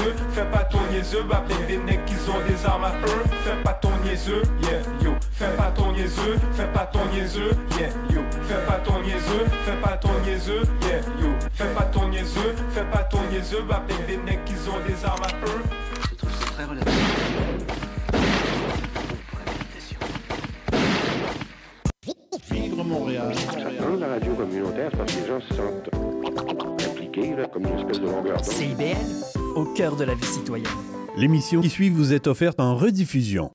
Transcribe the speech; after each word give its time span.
niaiseux, 0.00 0.14
fais 0.32 0.44
pas 0.44 0.64
ton 0.64 0.78
niaiseux, 0.90 1.22
va 1.28 1.44
des 1.66 1.78
mecs 1.78 2.04
qui 2.04 2.14
ont 2.28 2.40
des 2.46 2.66
armes 2.66 2.84
à 2.84 2.90
feu, 2.90 3.22
fais 3.44 3.62
pas 3.62 3.74
ton 3.74 3.90
niaiseux, 4.04 4.42
yeah, 4.62 4.80
yo, 5.04 5.12
fais 5.32 5.56
pas 5.56 5.72
ton 5.74 5.92
niaiseux, 5.92 6.38
fais 6.52 6.66
pas 6.66 6.86
ton 6.86 7.04
niaiseux, 7.12 7.50
yeah, 7.78 7.88
yo, 8.14 8.20
fais 8.42 8.66
pas 8.66 8.80
ton 8.84 9.00
niaiseux, 9.02 9.46
fais 9.64 9.76
pas 9.80 9.96
ton 9.96 10.20
niaiseux, 10.24 10.62
yeah, 10.82 11.00
yo, 11.20 11.28
fais 11.52 11.74
pas 11.74 11.84
ton 11.84 12.08
niaiseux, 12.08 12.54
fais 12.70 12.84
pas 12.84 13.04
ton 13.04 13.22
niaiseux, 13.30 13.62
va 13.68 13.82
des 14.06 14.16
mecs 14.16 14.44
qui 14.44 14.54
ont 14.68 14.80
des 14.86 15.04
armes 15.04 15.22
à 15.22 15.28
feu. 15.28 15.60
Je 16.10 16.14
trouve 16.16 16.30
ça 16.30 16.46
très 16.54 16.64
relatif. 16.64 16.94
Vivre 22.50 22.84
Montréal. 22.84 23.32
Dans 23.80 23.96
la 23.96 24.14
radio 24.14 24.34
communautaire, 24.34 24.88
c'est 24.90 24.96
parce 24.96 25.12
que 25.12 25.20
les 25.20 25.26
gens 25.26 25.40
se 25.40 25.54
sentent 25.54 25.90
impliqués, 26.88 27.36
là, 27.36 27.46
comme 27.46 27.66
une 27.66 27.78
espèce 27.78 28.00
de 28.00 28.06
longueur 28.06 28.36
d'onde. 28.36 28.44
CIBL, 28.44 28.96
au 29.54 29.64
cœur 29.64 29.96
de 29.96 30.04
la 30.04 30.14
vie 30.14 30.24
citoyenne. 30.26 30.68
L'émission 31.16 31.60
qui 31.60 31.70
suit 31.70 31.90
vous 31.90 32.12
est 32.12 32.26
offerte 32.26 32.60
en 32.60 32.76
rediffusion. 32.76 33.50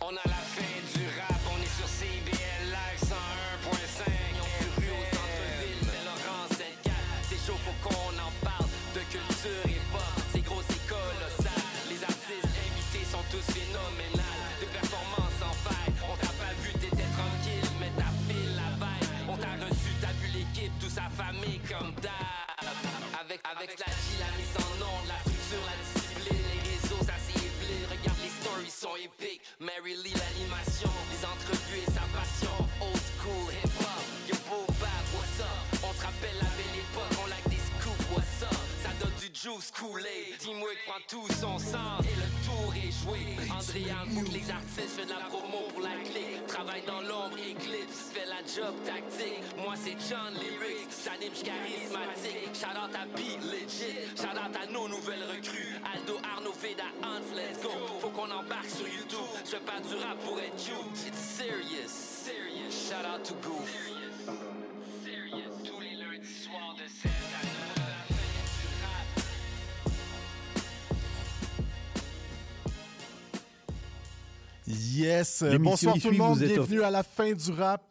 On 0.00 0.08
a 0.08 0.24
la 0.24 0.42
fin 0.54 0.80
du 0.94 1.04
rap, 1.18 1.40
on 1.48 1.58
est 1.62 1.74
sur 1.76 1.88
CBL 1.88 2.68
Live 2.68 3.00
101.5 3.00 3.12
On 3.64 3.72
est 3.72 4.70
rue 4.76 4.92
au 4.92 5.04
centre-ville, 5.14 5.80
Saint-Laurent, 5.88 6.46
Sainte-Cat 6.50 7.04
C'est 7.28 7.40
chaud, 7.46 7.58
faut 7.64 7.88
qu'on 7.88 8.12
en 8.20 8.32
parle. 8.44 8.68
De 8.94 9.00
culture 9.10 9.64
et 9.66 9.80
pop 9.90 10.02
C'est 10.32 10.44
gros, 10.44 10.62
c'est 10.68 10.84
colossal. 10.86 11.62
Les 11.88 12.02
artistes 12.04 12.52
invités 12.52 13.04
sont 13.08 13.24
tous 13.30 13.46
phénoménales. 13.52 14.52
De 14.60 14.66
performances 14.68 15.36
sans 15.40 15.56
faille 15.64 15.92
On 16.04 16.16
t'a 16.20 16.32
pas 16.36 16.52
vu, 16.60 16.72
t'étais 16.76 17.08
tranquille, 17.16 17.70
mais 17.80 17.90
t'as 17.96 18.12
fil 18.28 18.52
la 18.54 18.68
vibe 18.76 19.32
On 19.32 19.36
t'a 19.36 19.56
reçu, 19.64 19.90
t'as 20.00 20.12
vu 20.20 20.28
l'équipe, 20.36 20.72
toute 20.78 20.90
sa 20.92 21.08
famille 21.08 21.60
comme 21.66 21.92
d'hab. 22.02 22.12
Avec, 23.22 23.40
avec 23.44 23.78
la 23.78 23.86
épiques 29.84 30.12
Mary 30.14 30.21
juice 39.42 39.72
coulé 39.72 40.36
Teamwork 40.38 40.78
prend 40.86 41.02
tout 41.08 41.26
son 41.34 41.58
sens 41.58 42.06
et 42.06 42.14
le 42.14 42.28
tour 42.46 42.72
est 42.78 42.94
joué. 43.02 43.18
André 43.50 43.90
Hambouk, 43.90 44.28
les 44.32 44.48
artistes 44.50 44.94
fait 44.94 45.04
de 45.04 45.10
la 45.10 45.26
promo 45.26 45.66
pour 45.74 45.82
la 45.82 45.98
clique 46.04 46.46
Travaille 46.46 46.82
dans 46.86 47.00
l'ombre, 47.00 47.38
éclipse, 47.38 48.14
fait 48.14 48.26
la 48.26 48.38
job 48.46 48.74
tactique. 48.86 49.42
Moi 49.58 49.74
c'est 49.74 49.98
John 50.06 50.30
Lyrics, 50.38 50.94
j'anime, 51.02 51.34
charismatique 51.34 52.54
Shout 52.54 52.78
out 52.78 52.94
à 52.94 53.06
Beat 53.16 53.42
Legit, 53.50 54.14
shout 54.14 54.38
out 54.38 54.54
à 54.54 54.66
nos 54.70 54.86
nouvelles 54.86 55.26
recrues. 55.26 55.74
Aldo, 55.90 56.18
Arnaud, 56.22 56.54
Feda, 56.54 56.86
Hans, 57.02 57.26
let's 57.34 57.58
go. 57.62 57.70
Faut 58.00 58.10
qu'on 58.10 58.30
embarque 58.30 58.70
sur 58.70 58.86
YouTube, 58.86 59.26
je 59.42 59.58
pas 59.58 59.80
du 59.82 59.94
rap 59.98 60.18
pour 60.22 60.38
être 60.38 60.54
cute. 60.54 61.06
It's 61.06 61.18
serious, 61.18 61.90
serious, 61.90 62.70
shout 62.70 63.02
out 63.02 63.24
to 63.24 63.34
Goof. 63.42 63.66
Serious, 65.02 65.50
tous 65.64 65.80
les 65.80 65.96
lundis 65.98 66.46
soirs 66.46 66.76
de 66.78 66.86
7 66.86 67.10
à 67.10 67.51
Yes. 74.72 75.44
Bonsoir 75.60 75.96
tout 75.98 76.10
le 76.10 76.16
monde. 76.16 76.38
Bienvenue 76.38 76.82
à 76.82 76.90
la 76.90 77.02
fin 77.02 77.32
du 77.32 77.50
rap. 77.52 77.82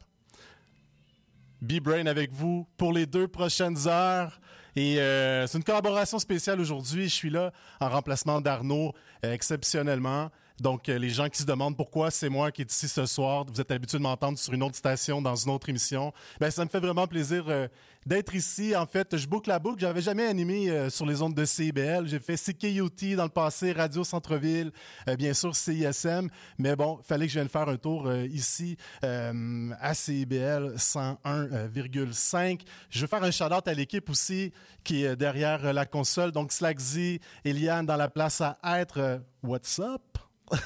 B-Brain 1.60 2.06
avec 2.06 2.32
vous 2.32 2.66
pour 2.76 2.92
les 2.92 3.06
deux 3.06 3.28
prochaines 3.28 3.86
heures. 3.86 4.40
Et 4.74 4.98
euh, 4.98 5.46
c'est 5.46 5.58
une 5.58 5.64
collaboration 5.64 6.18
spéciale 6.18 6.60
aujourd'hui. 6.60 7.04
Je 7.04 7.14
suis 7.14 7.30
là 7.30 7.52
en 7.80 7.88
remplacement 7.88 8.40
d'Arnaud, 8.40 8.92
euh, 9.24 9.32
exceptionnellement. 9.32 10.30
Donc, 10.60 10.88
euh, 10.88 10.98
les 10.98 11.10
gens 11.10 11.28
qui 11.28 11.38
se 11.38 11.46
demandent 11.46 11.76
pourquoi 11.76 12.10
c'est 12.10 12.28
moi 12.28 12.50
qui 12.52 12.62
est 12.62 12.72
ici 12.72 12.88
ce 12.88 13.06
soir, 13.06 13.44
vous 13.46 13.60
êtes 13.60 13.70
habitués 13.70 13.98
de 13.98 14.02
m'entendre 14.02 14.38
sur 14.38 14.52
une 14.52 14.62
autre 14.62 14.76
station, 14.76 15.22
dans 15.22 15.34
une 15.34 15.50
autre 15.50 15.68
émission, 15.68 16.12
ben, 16.40 16.50
ça 16.50 16.64
me 16.64 16.70
fait 16.70 16.80
vraiment 16.80 17.06
plaisir 17.06 17.44
euh, 17.48 17.68
d'être 18.06 18.34
ici. 18.34 18.76
En 18.76 18.86
fait, 18.86 19.16
je 19.16 19.26
boucle 19.26 19.48
la 19.48 19.58
boucle. 19.58 19.80
J'avais 19.80 20.02
jamais 20.02 20.26
animé 20.26 20.70
euh, 20.70 20.90
sur 20.90 21.06
les 21.06 21.22
ondes 21.22 21.34
de 21.34 21.44
CIBL. 21.44 22.06
J'ai 22.06 22.18
fait 22.18 22.36
CKUT 22.36 23.16
dans 23.16 23.24
le 23.24 23.28
passé, 23.28 23.72
Radio 23.72 24.04
Centre-Ville, 24.04 24.72
bien 25.18 25.34
sûr 25.34 25.54
CISM. 25.54 26.28
Mais 26.58 26.76
bon, 26.76 27.00
fallait 27.02 27.26
que 27.26 27.32
je 27.32 27.38
vienne 27.38 27.48
faire 27.48 27.68
un 27.68 27.76
tour 27.76 28.12
ici 28.14 28.76
à 29.02 29.94
CIBL 29.94 30.74
101,5. 30.76 32.60
Je 32.90 33.00
veux 33.00 33.06
faire 33.06 33.22
un 33.22 33.30
shout-out 33.30 33.66
à 33.66 33.74
l'équipe 33.74 34.08
aussi 34.10 34.52
qui 34.84 35.04
est 35.04 35.16
derrière 35.16 35.72
la 35.72 35.86
console. 35.86 36.32
Donc, 36.32 36.52
Slackzy, 36.52 37.20
Eliane 37.44 37.86
dans 37.86 37.96
la 37.96 38.08
place 38.08 38.40
à 38.40 38.58
être. 38.80 39.20
What's 39.42 39.78
up? 39.80 40.18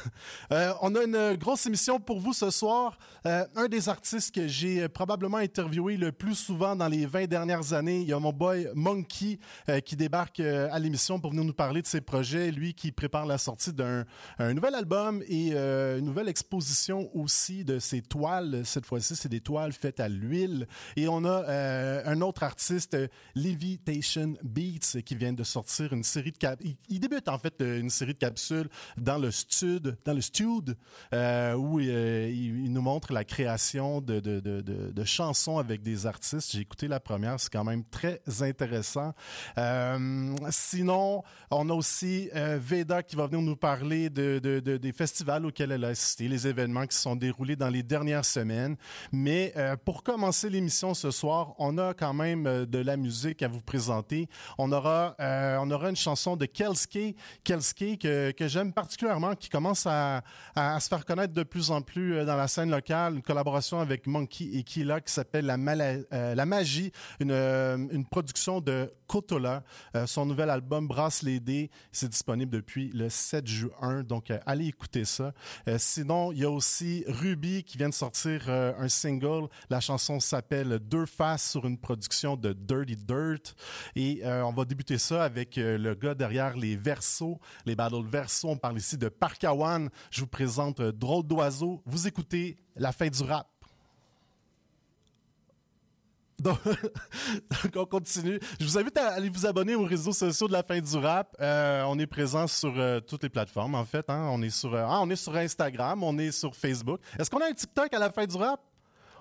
Euh, 0.52 0.72
on 0.80 0.94
a 0.94 1.02
une 1.02 1.34
grosse 1.36 1.66
émission 1.66 1.98
pour 1.98 2.20
vous 2.20 2.32
ce 2.32 2.50
soir. 2.50 2.96
Euh, 3.26 3.44
un 3.56 3.66
des 3.66 3.88
artistes 3.88 4.32
que 4.32 4.46
j'ai 4.46 4.82
euh, 4.82 4.88
probablement 4.88 5.38
interviewé 5.38 5.96
le 5.96 6.12
plus 6.12 6.36
souvent 6.36 6.76
dans 6.76 6.86
les 6.86 7.04
20 7.04 7.26
dernières 7.26 7.72
années, 7.72 8.00
il 8.00 8.08
y 8.08 8.12
a 8.12 8.18
mon 8.20 8.32
boy 8.32 8.68
Monkey 8.74 9.38
qui 9.84 9.96
débarque 9.96 10.38
à 10.40 10.78
l'émission 10.78 11.18
pour 11.18 11.30
venir 11.30 11.44
nous 11.44 11.52
parler 11.52 11.82
de 11.82 11.86
ses 11.86 12.00
projets. 12.00 12.52
Lui 12.52 12.74
qui 12.74 12.92
prépare 12.92 13.26
la 13.26 13.38
sortie 13.38 13.72
d'un 13.72 14.04
un 14.38 14.54
nouvel 14.54 14.74
album 14.74 15.22
et 15.26 15.52
une 15.52 16.04
nouvelle 16.04 16.28
exposition 16.28 17.10
aussi 17.14 17.64
de 17.64 17.78
ses 17.78 18.02
toiles. 18.02 18.62
Cette 18.64 18.86
fois-ci, 18.86 19.16
c'est 19.16 19.28
des 19.28 19.40
toiles 19.40 19.72
faites 19.72 19.98
à 20.00 20.08
l'huile. 20.08 20.68
Et 20.96 21.08
on 21.08 21.24
a 21.24 22.02
un 22.04 22.20
autre 22.20 22.42
artiste, 22.44 22.96
Levitation 23.34 24.34
Beats, 24.42 25.00
qui 25.04 25.16
vient 25.16 25.32
de 25.32 25.44
sortir 25.44 25.92
une 25.92 26.04
série 26.04 26.32
de 26.32 26.38
cap- 26.38 26.60
il, 26.88 27.00
débute 27.00 27.28
en 27.28 27.38
fait 27.38 27.54
une 27.60 27.90
série 27.90 28.14
de 28.14 28.18
capsules 28.18 28.68
dans 28.96 29.18
le 29.18 29.30
dans 29.78 30.12
le 30.14 30.20
stud, 30.20 30.76
euh, 31.12 31.54
où 31.54 31.78
euh, 31.80 32.30
il, 32.32 32.72
nous 32.72 32.80
montre 32.82 33.12
la 33.12 33.24
création 33.24 34.00
de, 34.00 34.20
de, 34.20 34.40
de, 34.40 34.60
de, 34.60 35.04
chansons 35.04 35.58
avec 35.58 35.82
des 35.82 36.06
artistes. 36.06 36.52
J'ai 36.52 36.60
écouté 36.60 36.88
la 36.88 37.00
première, 37.00 37.38
c'est 37.38 37.52
quand 37.52 37.64
même 37.64 37.84
très 37.84 38.20
intéressant. 38.40 39.12
Euh, 39.58 40.34
sinon, 40.50 41.22
on 41.50 41.68
a 41.70 41.72
aussi 41.72 42.28
euh, 42.34 42.58
Veda 42.60 43.02
qui 43.02 43.16
va 43.16 43.26
venir 43.26 43.42
nous 43.42 43.56
parler 43.56 44.10
de, 44.10 44.38
de, 44.42 44.60
de- 44.60 44.76
des 44.76 44.92
festivals 44.92 45.46
auxquels 45.46 45.72
elle 45.72 45.84
a 45.84 45.88
assisté, 45.88 46.28
les 46.28 46.46
événements 46.46 46.86
qui 46.86 46.96
se 46.96 47.02
sont 47.02 47.16
déroulés 47.16 47.56
dans 47.56 47.68
les 47.70 47.82
dernières 47.82 48.24
semaines. 48.24 48.76
Mais 49.12 49.54
pour 49.84 50.02
commencer 50.02 50.50
l'émission 50.50 50.94
ce 50.94 51.10
soir, 51.10 51.54
on 51.58 51.78
a 51.78 51.94
quand 51.94 52.14
même 52.14 52.66
de 52.66 52.78
la 52.78 52.96
musique 52.96 53.42
à 53.42 53.48
vous 53.48 53.60
présenter. 53.62 54.28
On 54.58 54.72
aura, 54.72 55.14
on 55.18 55.70
aura 55.70 55.90
une 55.90 55.96
chanson 55.96 56.36
de 56.36 56.46
Kelske, 56.46 57.14
Kelske 57.44 57.98
que, 57.98 58.30
que 58.32 58.48
j'aime 58.48 58.72
particulièrement, 58.72 59.34
qui 59.34 59.48
commence 59.48 59.65
à, 59.86 60.22
se 60.80 60.88
faire 60.88 61.04
connaître 61.04 61.32
de 61.32 61.42
plus 61.42 61.70
en 61.70 61.82
plus 61.82 62.14
euh, 62.14 62.24
dans 62.24 62.36
la 62.36 62.48
scène 62.48 62.70
locale. 62.70 63.16
Une 63.16 63.22
collaboration 63.22 63.80
avec 63.80 64.06
Monkey 64.06 64.50
et 64.52 64.62
Kila 64.62 65.00
qui 65.00 65.12
s'appelle 65.12 65.46
la, 65.46 65.56
euh, 65.56 66.44
Magie, 66.44 66.92
une, 67.20 67.30
euh, 67.30 67.76
une 67.76 68.06
production 68.06 68.60
de 68.60 68.92
Kotola. 69.06 69.62
Son 70.06 70.26
nouvel 70.26 70.50
album 70.50 70.88
Brasse 70.88 71.22
les 71.22 71.38
dés, 71.38 71.70
c'est 71.92 72.08
disponible 72.08 72.50
depuis 72.50 72.90
le 72.92 73.08
7 73.08 73.46
juin. 73.46 74.02
Donc, 74.02 74.32
allez 74.46 74.66
écouter 74.66 75.04
ça. 75.04 75.32
Sinon, 75.78 76.32
il 76.32 76.38
y 76.38 76.44
a 76.44 76.50
aussi 76.50 77.04
Ruby 77.06 77.62
qui 77.62 77.78
vient 77.78 77.88
de 77.88 77.94
sortir 77.94 78.50
un 78.50 78.88
single. 78.88 79.48
La 79.70 79.80
chanson 79.80 80.18
s'appelle 80.18 80.80
Deux 80.80 81.06
faces 81.06 81.52
sur 81.52 81.66
une 81.66 81.78
production 81.78 82.36
de 82.36 82.52
Dirty 82.52 82.96
Dirt. 82.96 83.54
Et 83.94 84.22
on 84.24 84.52
va 84.52 84.64
débuter 84.64 84.98
ça 84.98 85.22
avec 85.22 85.54
le 85.54 85.94
gars 85.94 86.16
derrière 86.16 86.56
les 86.56 86.74
versos, 86.74 87.38
les 87.64 87.76
battles 87.76 88.04
versos. 88.04 88.48
On 88.48 88.56
parle 88.56 88.78
ici 88.78 88.98
de 88.98 89.08
Je 90.10 90.20
vous 90.20 90.26
présente 90.26 90.80
euh, 90.80 90.92
Drôle 90.92 91.26
d'oiseau. 91.26 91.82
Vous 91.86 92.06
écoutez 92.06 92.56
la 92.76 92.92
fin 92.92 93.08
du 93.08 93.22
rap. 93.22 93.48
Donc, 96.38 96.58
on 97.76 97.86
continue. 97.86 98.38
Je 98.60 98.64
vous 98.66 98.78
invite 98.78 98.96
à 98.98 99.12
aller 99.12 99.30
vous 99.30 99.46
abonner 99.46 99.74
aux 99.74 99.84
réseaux 99.84 100.12
sociaux 100.12 100.46
de 100.46 100.52
la 100.52 100.62
fin 100.62 100.78
du 100.78 100.96
rap. 100.98 101.34
Euh, 101.40 101.82
on 101.86 101.98
est 101.98 102.06
présent 102.06 102.46
sur 102.46 102.74
euh, 102.76 103.00
toutes 103.00 103.22
les 103.22 103.30
plateformes, 103.30 103.74
en 103.74 103.84
fait. 103.84 104.04
hein. 104.10 104.28
On, 104.30 104.42
est 104.42 104.50
sur, 104.50 104.74
ah, 104.74 105.00
on 105.00 105.08
est 105.08 105.16
sur 105.16 105.34
Instagram, 105.34 106.02
on 106.02 106.18
est 106.18 106.32
sur 106.32 106.54
Facebook. 106.54 107.00
Est-ce 107.18 107.30
qu'on 107.30 107.40
a 107.40 107.46
un 107.46 107.54
TikTok 107.54 107.92
à 107.94 107.98
la 107.98 108.10
fin 108.10 108.26
du 108.26 108.36
rap? 108.36 108.60